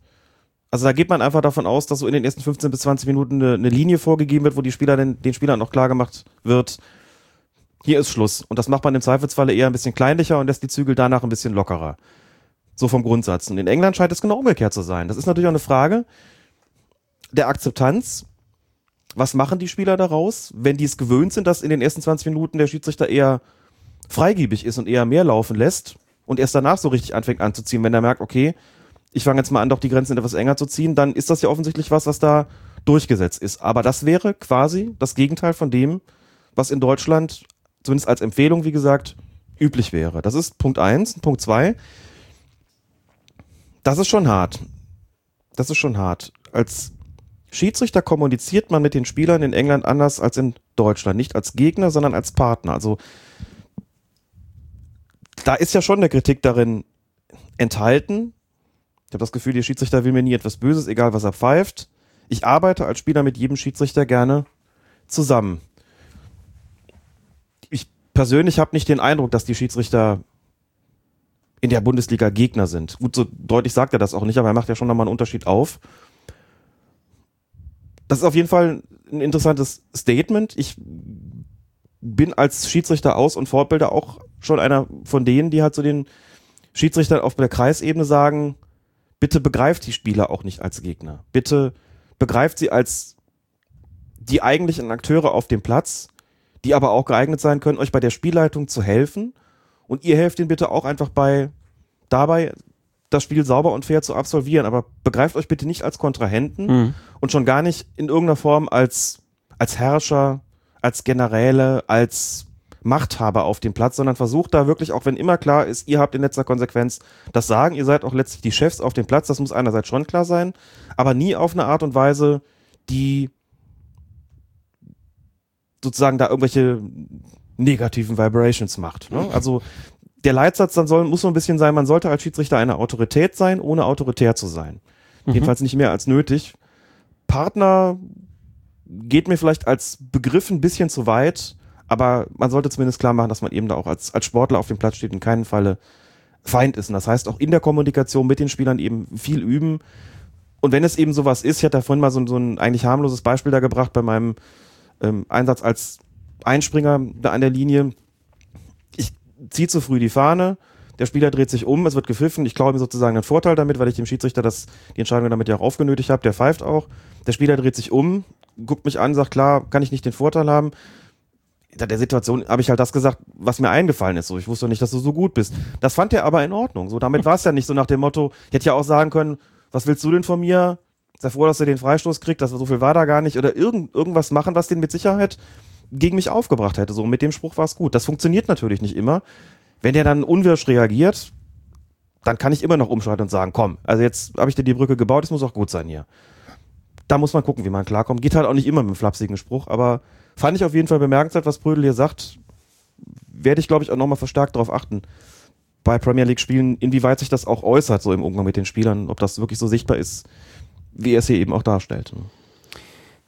Also 0.70 0.86
da 0.86 0.92
geht 0.92 1.10
man 1.10 1.20
einfach 1.20 1.42
davon 1.42 1.66
aus, 1.66 1.86
dass 1.86 1.98
so 1.98 2.06
in 2.06 2.14
den 2.14 2.24
ersten 2.24 2.40
15 2.40 2.70
bis 2.70 2.80
20 2.80 3.06
Minuten 3.06 3.42
eine, 3.42 3.54
eine 3.54 3.68
Linie 3.68 3.98
vorgegeben 3.98 4.44
wird, 4.44 4.56
wo 4.56 4.62
die 4.62 4.72
Spieler 4.72 4.96
den, 4.96 5.20
den 5.20 5.34
Spielern 5.34 5.60
auch 5.60 5.70
klar 5.70 5.88
gemacht 5.88 6.24
wird, 6.44 6.78
hier 7.84 8.00
ist 8.00 8.10
Schluss. 8.10 8.42
Und 8.42 8.58
das 8.58 8.68
macht 8.68 8.84
man 8.84 8.94
im 8.94 9.02
Zweifelsfalle 9.02 9.52
eher 9.52 9.66
ein 9.66 9.72
bisschen 9.72 9.94
kleinlicher 9.94 10.38
und 10.38 10.46
lässt 10.46 10.62
die 10.62 10.68
Zügel 10.68 10.94
danach 10.94 11.22
ein 11.22 11.28
bisschen 11.28 11.52
lockerer. 11.52 11.96
So 12.74 12.88
vom 12.88 13.02
Grundsatz. 13.02 13.50
Und 13.50 13.58
in 13.58 13.66
England 13.66 13.96
scheint 13.96 14.12
es 14.12 14.22
genau 14.22 14.38
umgekehrt 14.38 14.72
zu 14.72 14.82
sein. 14.82 15.08
Das 15.08 15.16
ist 15.16 15.26
natürlich 15.26 15.46
auch 15.46 15.52
eine 15.52 15.58
Frage 15.58 16.06
der 17.32 17.48
Akzeptanz. 17.48 18.26
Was 19.14 19.34
machen 19.34 19.58
die 19.58 19.68
Spieler 19.68 19.96
daraus, 19.96 20.52
wenn 20.56 20.76
die 20.76 20.84
es 20.84 20.96
gewöhnt 20.96 21.32
sind, 21.32 21.46
dass 21.46 21.62
in 21.62 21.70
den 21.70 21.82
ersten 21.82 22.00
20 22.00 22.26
Minuten 22.26 22.58
der 22.58 22.66
Schiedsrichter 22.66 23.08
eher 23.08 23.40
freigebig 24.08 24.64
ist 24.64 24.78
und 24.78 24.88
eher 24.88 25.04
mehr 25.04 25.24
laufen 25.24 25.56
lässt 25.56 25.96
und 26.26 26.40
erst 26.40 26.54
danach 26.54 26.78
so 26.78 26.88
richtig 26.88 27.14
anfängt 27.14 27.40
anzuziehen, 27.40 27.82
wenn 27.82 27.94
er 27.94 28.00
merkt, 28.00 28.20
okay, 28.20 28.54
ich 29.12 29.24
fange 29.24 29.40
jetzt 29.40 29.50
mal 29.50 29.60
an, 29.60 29.68
doch 29.68 29.78
die 29.78 29.90
Grenzen 29.90 30.16
etwas 30.16 30.34
enger 30.34 30.56
zu 30.56 30.66
ziehen, 30.66 30.94
dann 30.94 31.12
ist 31.12 31.30
das 31.30 31.42
ja 31.42 31.48
offensichtlich 31.48 31.90
was, 31.90 32.06
was 32.06 32.18
da 32.18 32.46
durchgesetzt 32.84 33.42
ist. 33.42 33.60
Aber 33.60 33.82
das 33.82 34.06
wäre 34.06 34.34
quasi 34.34 34.94
das 34.98 35.14
Gegenteil 35.14 35.52
von 35.52 35.70
dem, 35.70 36.00
was 36.54 36.70
in 36.70 36.80
Deutschland, 36.80 37.44
zumindest 37.82 38.08
als 38.08 38.20
Empfehlung, 38.22 38.64
wie 38.64 38.72
gesagt, 38.72 39.16
üblich 39.58 39.92
wäre. 39.92 40.22
Das 40.22 40.34
ist 40.34 40.58
Punkt 40.58 40.78
eins. 40.78 41.18
Punkt 41.20 41.40
zwei. 41.40 41.76
Das 43.82 43.98
ist 43.98 44.08
schon 44.08 44.28
hart. 44.28 44.60
Das 45.56 45.70
ist 45.70 45.78
schon 45.78 45.98
hart. 45.98 46.32
Als 46.52 46.92
Schiedsrichter 47.52 48.00
kommuniziert 48.00 48.70
man 48.70 48.80
mit 48.80 48.94
den 48.94 49.04
Spielern 49.04 49.42
in 49.42 49.52
England 49.52 49.84
anders 49.84 50.20
als 50.20 50.38
in 50.38 50.54
Deutschland. 50.74 51.18
Nicht 51.18 51.36
als 51.36 51.52
Gegner, 51.52 51.90
sondern 51.90 52.14
als 52.14 52.32
Partner. 52.32 52.72
Also 52.72 52.96
da 55.44 55.54
ist 55.54 55.74
ja 55.74 55.82
schon 55.82 55.98
eine 55.98 56.08
Kritik 56.08 56.40
darin 56.40 56.84
enthalten. 57.58 58.32
Ich 59.06 59.12
habe 59.12 59.18
das 59.18 59.32
Gefühl, 59.32 59.52
der 59.52 59.62
Schiedsrichter 59.62 60.02
will 60.02 60.12
mir 60.12 60.22
nie 60.22 60.32
etwas 60.32 60.56
Böses, 60.56 60.86
egal 60.86 61.12
was 61.12 61.24
er 61.24 61.34
pfeift. 61.34 61.90
Ich 62.30 62.46
arbeite 62.46 62.86
als 62.86 62.98
Spieler 62.98 63.22
mit 63.22 63.36
jedem 63.36 63.58
Schiedsrichter 63.58 64.06
gerne 64.06 64.46
zusammen. 65.06 65.60
Ich 67.68 67.86
persönlich 68.14 68.58
habe 68.58 68.74
nicht 68.74 68.88
den 68.88 68.98
Eindruck, 68.98 69.30
dass 69.30 69.44
die 69.44 69.54
Schiedsrichter 69.54 70.24
in 71.60 71.68
der 71.68 71.82
Bundesliga 71.82 72.30
Gegner 72.30 72.66
sind. 72.66 72.98
Gut, 72.98 73.14
so 73.14 73.26
deutlich 73.30 73.74
sagt 73.74 73.92
er 73.92 73.98
das 73.98 74.14
auch 74.14 74.24
nicht, 74.24 74.38
aber 74.38 74.48
er 74.48 74.54
macht 74.54 74.70
ja 74.70 74.74
schon 74.74 74.88
nochmal 74.88 75.04
einen 75.06 75.12
Unterschied 75.12 75.46
auf. 75.46 75.80
Das 78.12 78.18
ist 78.18 78.24
auf 78.24 78.34
jeden 78.34 78.48
Fall 78.48 78.82
ein 79.10 79.22
interessantes 79.22 79.84
Statement. 79.96 80.52
Ich 80.58 80.76
bin 82.02 82.34
als 82.34 82.70
Schiedsrichter 82.70 83.16
aus- 83.16 83.36
und 83.36 83.48
Fortbilder 83.48 83.90
auch 83.90 84.20
schon 84.38 84.60
einer 84.60 84.86
von 85.04 85.24
denen, 85.24 85.48
die 85.48 85.62
halt 85.62 85.74
zu 85.74 85.78
so 85.78 85.82
den 85.82 86.04
Schiedsrichtern 86.74 87.20
auf 87.20 87.36
der 87.36 87.48
Kreisebene 87.48 88.04
sagen, 88.04 88.56
bitte 89.18 89.40
begreift 89.40 89.86
die 89.86 89.94
Spieler 89.94 90.28
auch 90.28 90.44
nicht 90.44 90.60
als 90.60 90.82
Gegner. 90.82 91.24
Bitte 91.32 91.72
begreift 92.18 92.58
sie 92.58 92.70
als 92.70 93.16
die 94.18 94.42
eigentlichen 94.42 94.90
Akteure 94.90 95.32
auf 95.32 95.48
dem 95.48 95.62
Platz, 95.62 96.08
die 96.66 96.74
aber 96.74 96.90
auch 96.90 97.06
geeignet 97.06 97.40
sein 97.40 97.60
können, 97.60 97.78
euch 97.78 97.92
bei 97.92 98.00
der 98.00 98.10
Spielleitung 98.10 98.68
zu 98.68 98.82
helfen. 98.82 99.32
Und 99.86 100.04
ihr 100.04 100.18
helft 100.18 100.38
ihnen 100.38 100.48
bitte 100.48 100.70
auch 100.70 100.84
einfach 100.84 101.08
bei 101.08 101.48
dabei, 102.10 102.52
das 103.12 103.22
Spiel 103.22 103.44
sauber 103.44 103.72
und 103.72 103.84
fair 103.84 104.02
zu 104.02 104.14
absolvieren. 104.14 104.66
Aber 104.66 104.86
begreift 105.04 105.36
euch 105.36 105.48
bitte 105.48 105.66
nicht 105.66 105.82
als 105.82 105.98
Kontrahenten 105.98 106.66
Mhm. 106.66 106.94
und 107.20 107.32
schon 107.32 107.44
gar 107.44 107.62
nicht 107.62 107.86
in 107.96 108.08
irgendeiner 108.08 108.36
Form 108.36 108.68
als, 108.68 109.22
als 109.58 109.78
Herrscher, 109.78 110.40
als 110.80 111.04
Generäle, 111.04 111.84
als 111.88 112.46
Machthaber 112.84 113.44
auf 113.44 113.60
dem 113.60 113.74
Platz, 113.74 113.94
sondern 113.94 114.16
versucht 114.16 114.52
da 114.54 114.66
wirklich, 114.66 114.90
auch 114.90 115.04
wenn 115.04 115.16
immer 115.16 115.38
klar 115.38 115.66
ist, 115.66 115.86
ihr 115.86 116.00
habt 116.00 116.16
in 116.16 116.20
letzter 116.20 116.42
Konsequenz 116.42 116.98
das 117.32 117.46
Sagen, 117.46 117.76
ihr 117.76 117.84
seid 117.84 118.04
auch 118.04 118.12
letztlich 118.12 118.42
die 118.42 118.50
Chefs 118.50 118.80
auf 118.80 118.92
dem 118.92 119.06
Platz, 119.06 119.28
das 119.28 119.38
muss 119.38 119.52
einerseits 119.52 119.86
schon 119.86 120.04
klar 120.04 120.24
sein, 120.24 120.52
aber 120.96 121.14
nie 121.14 121.36
auf 121.36 121.52
eine 121.52 121.64
Art 121.66 121.84
und 121.84 121.94
Weise, 121.94 122.42
die 122.90 123.30
sozusagen 125.84 126.18
da 126.18 126.28
irgendwelche 126.28 126.80
negativen 127.56 128.18
Vibrations 128.18 128.78
macht. 128.78 129.10
Ne? 129.12 129.28
Also 129.32 129.62
der 130.24 130.32
Leitsatz 130.32 130.74
dann 130.74 130.86
soll, 130.86 131.04
muss 131.04 131.22
so 131.22 131.28
ein 131.28 131.34
bisschen 131.34 131.58
sein, 131.58 131.74
man 131.74 131.86
sollte 131.86 132.08
als 132.08 132.22
Schiedsrichter 132.22 132.58
eine 132.58 132.76
Autorität 132.76 133.34
sein, 133.34 133.60
ohne 133.60 133.84
autoritär 133.84 134.34
zu 134.34 134.46
sein. 134.46 134.80
Jedenfalls 135.26 135.60
nicht 135.60 135.76
mehr 135.76 135.90
als 135.90 136.06
nötig. 136.06 136.54
Partner 137.26 137.96
geht 138.86 139.28
mir 139.28 139.38
vielleicht 139.38 139.66
als 139.66 139.98
Begriff 140.00 140.50
ein 140.50 140.60
bisschen 140.60 140.88
zu 140.88 141.06
weit, 141.06 141.56
aber 141.86 142.26
man 142.36 142.50
sollte 142.50 142.70
zumindest 142.70 142.98
klar 142.98 143.12
machen, 143.12 143.28
dass 143.28 143.42
man 143.42 143.52
eben 143.52 143.68
da 143.68 143.74
auch 143.74 143.86
als, 143.86 144.14
als 144.14 144.24
Sportler 144.24 144.58
auf 144.58 144.68
dem 144.68 144.78
Platz 144.78 144.96
steht, 144.96 145.12
in 145.12 145.20
keinem 145.20 145.44
Falle 145.44 145.78
Feind 146.42 146.76
ist. 146.76 146.88
Und 146.88 146.94
das 146.94 147.06
heißt 147.06 147.28
auch 147.28 147.38
in 147.38 147.50
der 147.50 147.60
Kommunikation 147.60 148.26
mit 148.26 148.40
den 148.40 148.48
Spielern 148.48 148.78
eben 148.78 149.06
viel 149.16 149.42
üben. 149.42 149.78
Und 150.60 150.72
wenn 150.72 150.84
es 150.84 150.98
eben 150.98 151.12
sowas 151.12 151.42
ist, 151.42 151.58
ich 151.58 151.64
hatte 151.64 151.78
da 151.78 151.82
vorhin 151.82 152.00
mal 152.00 152.10
so, 152.10 152.26
so 152.26 152.36
ein 152.36 152.58
eigentlich 152.58 152.84
harmloses 152.84 153.22
Beispiel 153.22 153.52
da 153.52 153.60
gebracht 153.60 153.92
bei 153.92 154.02
meinem 154.02 154.34
ähm, 155.00 155.24
Einsatz 155.28 155.62
als 155.62 155.98
Einspringer 156.44 157.00
da 157.14 157.30
an 157.30 157.40
der 157.40 157.50
Linie. 157.50 157.90
Ich 159.42 159.50
ziehe 159.50 159.68
zu 159.68 159.80
früh 159.80 159.98
die 159.98 160.08
Fahne, 160.08 160.56
der 160.98 161.06
Spieler 161.06 161.30
dreht 161.30 161.50
sich 161.50 161.66
um, 161.66 161.86
es 161.86 161.94
wird 161.94 162.06
gepfiffen, 162.06 162.46
ich 162.46 162.54
glaube 162.54 162.74
mir 162.74 162.78
sozusagen 162.78 163.16
einen 163.16 163.24
Vorteil 163.24 163.56
damit, 163.56 163.78
weil 163.78 163.88
ich 163.88 163.94
dem 163.94 164.06
Schiedsrichter 164.06 164.42
das, 164.42 164.66
die 164.94 165.00
Entscheidung 165.00 165.30
damit 165.30 165.48
ja 165.48 165.56
auch 165.56 165.60
aufgenötigt 165.60 166.10
habe, 166.10 166.22
der 166.22 166.32
pfeift 166.32 166.62
auch. 166.62 166.86
Der 167.26 167.32
Spieler 167.32 167.56
dreht 167.56 167.74
sich 167.74 167.90
um, 167.90 168.24
guckt 168.66 168.84
mich 168.84 169.00
an, 169.00 169.14
sagt, 169.14 169.30
klar, 169.30 169.68
kann 169.70 169.82
ich 169.82 169.90
nicht 169.90 170.04
den 170.04 170.12
Vorteil 170.12 170.48
haben. 170.48 170.70
In 171.70 171.88
der 171.88 171.98
Situation 171.98 172.46
habe 172.46 172.60
ich 172.60 172.68
halt 172.68 172.78
das 172.78 172.92
gesagt, 172.92 173.18
was 173.34 173.58
mir 173.58 173.70
eingefallen 173.70 174.18
ist. 174.18 174.26
So, 174.26 174.36
ich 174.36 174.46
wusste 174.46 174.68
nicht, 174.68 174.82
dass 174.82 174.90
du 174.90 174.98
so 174.98 175.14
gut 175.14 175.32
bist. 175.32 175.54
Das 175.80 175.94
fand 175.94 176.12
er 176.12 176.24
aber 176.24 176.44
in 176.44 176.52
Ordnung. 176.52 176.90
So, 176.90 176.98
damit 176.98 177.24
war 177.24 177.34
es 177.34 177.44
ja 177.44 177.52
nicht 177.52 177.66
so 177.66 177.72
nach 177.72 177.86
dem 177.86 178.00
Motto, 178.00 178.30
ich 178.48 178.54
hätte 178.54 178.66
ja 178.66 178.74
auch 178.74 178.84
sagen 178.84 179.10
können, 179.10 179.38
was 179.70 179.86
willst 179.86 180.04
du 180.04 180.10
denn 180.10 180.22
von 180.22 180.40
mir? 180.40 180.78
Sei 181.18 181.30
froh, 181.30 181.46
dass 181.46 181.58
du 181.58 181.64
den 181.64 181.78
Freistoß 181.78 182.20
kriegst, 182.20 182.42
das 182.42 182.50
so 182.50 182.66
viel 182.66 182.82
war 182.82 182.92
da 182.92 183.06
gar 183.06 183.22
nicht. 183.22 183.38
Oder 183.38 183.56
irgend, 183.56 183.94
irgendwas 183.94 184.30
machen, 184.30 184.54
was 184.54 184.68
den 184.68 184.80
mit 184.80 184.92
Sicherheit 184.92 185.38
gegen 185.92 186.16
mich 186.16 186.30
aufgebracht 186.30 186.78
hätte. 186.78 186.94
So, 186.94 187.06
mit 187.06 187.22
dem 187.22 187.32
Spruch 187.32 187.56
war 187.56 187.66
es 187.66 187.76
gut. 187.76 187.94
Das 187.94 188.06
funktioniert 188.06 188.48
natürlich 188.48 188.82
nicht 188.82 188.96
immer. 188.96 189.22
Wenn 189.82 189.94
der 189.94 190.04
dann 190.04 190.24
unwirsch 190.24 190.66
reagiert, 190.66 191.32
dann 192.24 192.38
kann 192.38 192.52
ich 192.52 192.62
immer 192.62 192.76
noch 192.76 192.88
umschalten 192.88 193.22
und 193.22 193.30
sagen, 193.30 193.52
komm, 193.52 193.78
also 193.84 194.02
jetzt 194.02 194.36
habe 194.38 194.48
ich 194.48 194.54
dir 194.54 194.64
die 194.64 194.74
Brücke 194.74 194.96
gebaut, 194.96 195.24
es 195.24 195.30
muss 195.30 195.42
auch 195.42 195.52
gut 195.52 195.70
sein 195.70 195.88
hier. 195.88 196.06
Da 197.08 197.18
muss 197.18 197.34
man 197.34 197.42
gucken, 197.42 197.64
wie 197.64 197.70
man 197.70 197.84
klarkommt. 197.84 198.22
Geht 198.22 198.34
halt 198.34 198.46
auch 198.46 198.54
nicht 198.54 198.66
immer 198.66 198.82
mit 198.82 198.90
einem 198.90 198.96
flapsigen 198.96 199.36
Spruch, 199.36 199.66
aber 199.66 200.00
fand 200.36 200.56
ich 200.56 200.64
auf 200.64 200.74
jeden 200.74 200.88
Fall 200.88 200.98
bemerkenswert, 200.98 201.46
was 201.46 201.58
Brödel 201.58 201.84
hier 201.84 201.92
sagt. 201.92 202.38
Werde 203.26 203.60
ich, 203.60 203.68
glaube 203.68 203.84
ich, 203.84 203.90
auch 203.90 203.96
nochmal 203.96 204.16
verstärkt 204.16 204.56
darauf 204.56 204.72
achten. 204.72 205.02
Bei 205.84 205.98
Premier 205.98 206.24
League 206.24 206.40
Spielen, 206.40 206.76
inwieweit 206.76 207.18
sich 207.18 207.28
das 207.28 207.46
auch 207.46 207.64
äußert, 207.64 208.02
so 208.02 208.12
im 208.12 208.22
Umgang 208.22 208.44
mit 208.44 208.56
den 208.56 208.64
Spielern, 208.64 209.10
ob 209.10 209.18
das 209.18 209.40
wirklich 209.40 209.58
so 209.58 209.66
sichtbar 209.66 209.96
ist, 209.96 210.28
wie 210.92 211.12
er 211.12 211.18
es 211.18 211.26
hier 211.26 211.36
eben 211.36 211.52
auch 211.52 211.64
darstellt. 211.64 212.14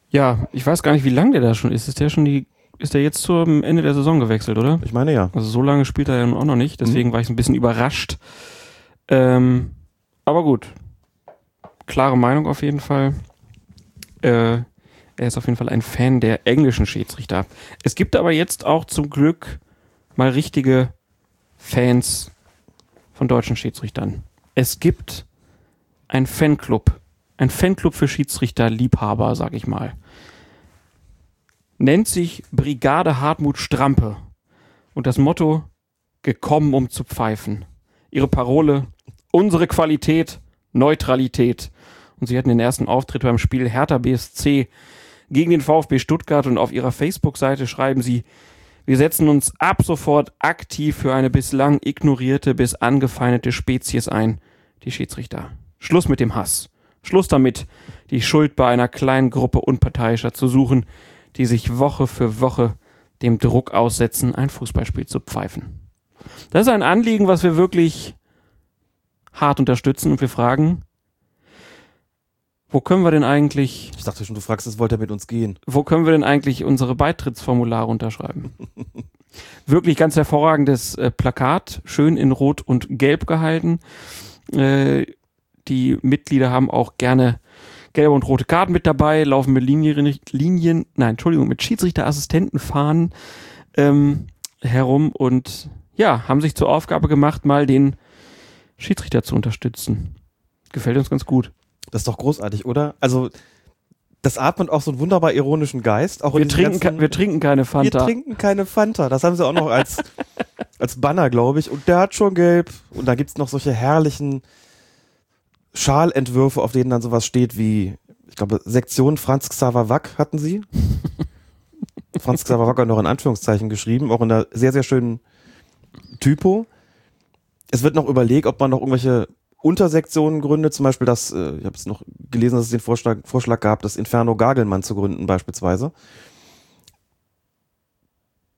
Ja, 0.09 0.47
ich 0.53 0.65
weiß 0.65 0.85
gar 0.85 0.93
nicht, 0.93 1.05
wie 1.05 1.11
lange 1.11 1.33
der 1.33 1.41
da 1.41 1.55
schon 1.55 1.73
ist. 1.73 1.89
Ist 1.89 1.99
der 1.99 2.11
schon 2.11 2.25
die, 2.25 2.47
ist 2.79 2.95
der 2.95 3.03
jetzt 3.03 3.23
zum 3.23 3.63
Ende 3.63 3.83
der 3.83 3.95
Saison 3.95 4.21
gewechselt, 4.21 4.59
oder? 4.59 4.81
Ich 4.85 4.93
meine 4.93 5.13
ja. 5.13 5.31
Also 5.35 5.49
so 5.49 5.63
lange 5.63 5.85
spielt 5.85 6.09
er 6.09 6.19
ja 6.19 6.27
nun 6.27 6.37
auch 6.37 6.45
noch 6.45 6.57
nicht, 6.57 6.81
deswegen 6.81 7.13
war 7.13 7.21
ich 7.21 7.31
ein 7.31 7.37
bisschen 7.37 7.55
überrascht. 7.55 8.19
Ähm, 9.09 9.71
aber 10.25 10.43
gut. 10.43 10.69
Klare 11.87 12.17
Meinung 12.17 12.47
auf 12.47 12.63
jeden 12.63 12.81
Fall. 12.81 13.15
Äh, 14.23 14.59
er 15.17 15.29
ist 15.29 15.37
auf 15.37 15.47
jeden 15.47 15.57
Fall 15.57 15.69
ein 15.69 15.83
Fan 15.83 16.21
der 16.21 16.47
englischen 16.47 16.87
Schiedsrichter. 16.87 17.47
Es 17.83 17.95
gibt 17.95 18.17
aber 18.17 18.33
jetzt 18.33 18.65
auch 18.65 18.85
zum 18.85 19.11
Glück 19.11 19.61
mal 20.17 20.31
richtige 20.31 20.93
Fans 21.57 22.31
von 23.13 23.29
deutschen 23.29 23.57
Schiedsrichtern. 23.57 24.25
Es 24.55 24.81
gibt 24.81 25.27
ein 26.09 26.27
Fanclub. 26.27 27.01
Ein 27.37 27.51
Fanclub 27.51 27.95
für 27.95 28.09
Schiedsrichterliebhaber, 28.09 29.35
sag 29.35 29.55
ich 29.55 29.67
mal. 29.67 29.95
Nennt 31.79 32.09
sich 32.09 32.43
Brigade 32.53 33.21
Hartmut 33.21 33.59
Strampe. 33.59 34.17
Und 34.95 35.07
das 35.07 35.19
Motto, 35.19 35.65
gekommen, 36.23 36.75
um 36.75 36.89
zu 36.89 37.05
pfeifen. 37.05 37.65
Ihre 38.11 38.29
Parole, 38.29 38.87
unsere 39.33 39.67
Qualität, 39.67 40.41
Neutralität. 40.73 41.71
Und 42.21 42.29
sie 42.29 42.39
hatten 42.39 42.49
den 42.49 42.61
ersten 42.61 42.89
Auftritt 42.89 43.23
beim 43.23 43.39
Spiel 43.39 43.69
Hertha 43.69 43.99
BSC 43.99 44.69
gegen 45.31 45.51
den 45.51 45.61
VfB 45.61 45.99
Stuttgart 45.99 46.47
und 46.47 46.59
auf 46.59 46.73
ihrer 46.73 46.93
Facebook-Seite 46.93 47.67
schreiben 47.67 48.03
sie, 48.03 48.25
wir 48.87 48.97
setzen 48.99 49.29
uns 49.29 49.53
ab 49.59 49.83
sofort 49.83 50.33
aktiv 50.39 50.97
für 50.97 51.15
eine 51.15 51.31
bislang 51.31 51.79
ignorierte 51.83 52.55
bis 52.55 52.75
angefeindete 52.75 53.51
Spezies 53.51 54.09
ein, 54.09 54.41
die 54.83 54.91
Schiedsrichter. 54.91 55.53
Schluss 55.79 56.09
mit 56.09 56.21
dem 56.21 56.35
Hass. 56.35 56.69
Schluss 57.03 57.29
damit, 57.29 57.67
die 58.11 58.21
Schuld 58.21 58.57
bei 58.57 58.69
einer 58.69 58.89
kleinen 58.89 59.31
Gruppe 59.31 59.61
Unparteiischer 59.61 60.33
zu 60.33 60.49
suchen, 60.49 60.87
die 61.37 61.47
sich 61.47 61.79
Woche 61.79 62.07
für 62.07 62.41
Woche 62.41 62.77
dem 63.23 63.39
Druck 63.39 63.73
aussetzen, 63.73 64.35
ein 64.35 64.51
Fußballspiel 64.51 65.07
zu 65.07 65.21
pfeifen. 65.21 65.81
Das 66.51 66.63
ist 66.63 66.73
ein 66.73 66.83
Anliegen, 66.83 67.27
was 67.27 67.43
wir 67.43 67.57
wirklich 67.57 68.15
hart 69.33 69.61
unterstützen 69.61 70.13
und 70.13 70.21
wir 70.21 70.29
fragen, 70.29 70.83
wo 72.69 72.81
können 72.81 73.05
wir 73.05 73.13
denn 73.13 73.25
eigentlich, 73.25 73.93
Ich 73.97 74.05
dachte 74.05 74.25
schon, 74.25 74.35
du 74.35 74.41
fragst, 74.41 74.67
es 74.67 74.81
wollte 74.81 74.97
er 74.97 74.99
mit 74.99 75.13
uns 75.13 75.27
gehen. 75.27 75.59
wo 75.67 75.85
können 75.85 76.07
wir 76.07 76.13
denn 76.13 76.25
eigentlich 76.25 76.65
unsere 76.65 76.95
Beitrittsformulare 76.95 77.87
unterschreiben? 77.87 78.53
Wirklich 79.67 79.97
ganz 79.97 80.17
hervorragendes 80.17 80.97
äh, 80.97 81.11
Plakat, 81.11 81.83
schön 81.85 82.17
in 82.17 82.33
Rot 82.33 82.63
und 82.63 82.87
Gelb 82.91 83.27
gehalten. 83.27 83.79
Äh, 84.53 85.07
die 85.69 85.99
Mitglieder 86.03 86.51
haben 86.51 86.71
auch 86.71 86.95
gerne 86.99 87.41
gelbe 87.95 88.11
und 88.13 88.27
rote 88.29 88.45
Karten 88.45 88.73
mit 88.73 88.87
dabei, 88.87 89.25
laufen 89.25 89.53
mit 89.55 89.65
Linien, 89.65 90.19
Linien 90.31 90.85
nein, 90.97 91.11
Entschuldigung, 91.11 91.49
mit 91.49 91.63
Schiedsrichterassistentenfahnen 91.63 93.13
ähm, 93.77 94.27
herum 94.61 95.11
und 95.13 95.71
ja, 95.97 96.29
haben 96.29 96.41
sich 96.41 96.55
zur 96.55 96.69
Aufgabe 96.69 97.09
gemacht, 97.09 97.45
mal 97.45 97.67
den 97.67 97.97
Schiedsrichter 98.77 99.23
zu 99.23 99.35
unterstützen. 99.37 100.17
Gefällt 100.73 100.97
uns 100.97 101.09
ganz 101.09 101.25
gut. 101.25 101.53
Das 101.91 102.01
ist 102.03 102.09
doch 102.09 102.19
großartig, 102.19 102.67
oder? 102.67 102.97
Also, 102.99 103.31
das 104.23 104.39
atmet 104.39 104.71
auch 104.71 104.81
so 104.81 104.91
einen 104.91 104.99
wunderbar 105.01 105.33
ironischen 105.33 105.83
Geist. 105.83 106.25
Auch 106.25 106.35
Wir 106.37 106.49
trinken, 106.49 106.81
ganzen- 106.81 107.01
wir 107.01 107.11
trinken 107.11 107.39
keine 107.41 107.61
Wir 107.63 107.67
Fanta. 107.67 108.05
trinken 108.05 108.37
keine 108.39 108.67
Fanta. 108.67 109.09
Das 109.09 109.23
haben 109.23 109.37
sie 109.37 109.47
auch 109.47 109.53
noch 109.53 109.69
als, 109.69 109.99
als 110.79 111.01
Banner, 111.01 111.31
glaube 111.31 111.61
ich. 111.61 111.71
Und 111.71 111.87
der 111.87 111.99
hat 111.99 112.15
schon 112.15 112.35
gelb. 112.35 112.71
Und 112.91 113.07
da 113.07 113.15
gibt's 113.15 113.37
noch 113.37 113.49
solche 113.49 113.73
herrlichen 113.73 114.43
Schalentwürfe, 115.75 116.63
auf 116.63 116.73
denen 116.73 116.91
dann 116.91 117.03
sowas 117.03 117.27
steht 117.27 117.59
wie, 117.59 117.97
ich 118.29 118.37
glaube, 118.37 118.61
Sektion 118.65 119.17
Franz 119.17 119.49
Xaver 119.49 119.89
Wack 119.89 120.17
hatten 120.19 120.39
sie. 120.39 120.63
Franz 122.21 122.45
Xaver 122.45 122.67
Wack 122.67 122.79
hat 122.79 122.89
noch 122.89 122.99
in 122.99 123.07
Anführungszeichen 123.07 123.69
geschrieben, 123.69 124.13
auch 124.13 124.21
in 124.21 124.31
einer 124.31 124.47
sehr, 124.53 124.73
sehr 124.73 124.85
schönen 124.85 125.21
Typo. 126.21 126.67
Es 127.71 127.83
wird 127.83 127.95
noch 127.95 128.09
überlegt, 128.09 128.47
ob 128.47 128.61
man 128.61 128.71
noch 128.71 128.79
irgendwelche 128.79 129.29
Untersektionen 129.65 130.41
gründet, 130.41 130.75
zum 130.75 130.85
Beispiel 130.85 131.07
das, 131.07 131.33
äh, 131.33 131.57
ich 131.57 131.65
habe 131.65 131.75
es 131.75 131.87
noch 131.87 132.03
gelesen, 132.31 132.57
dass 132.57 132.67
es 132.67 132.71
den 132.71 132.81
Vorschlag, 132.81 133.19
Vorschlag 133.25 133.61
gab, 133.61 133.83
das 133.83 133.97
Inferno 133.97 134.37
Gagelmann 134.37 134.83
zu 134.83 134.95
gründen 134.95 135.27
beispielsweise. 135.27 135.93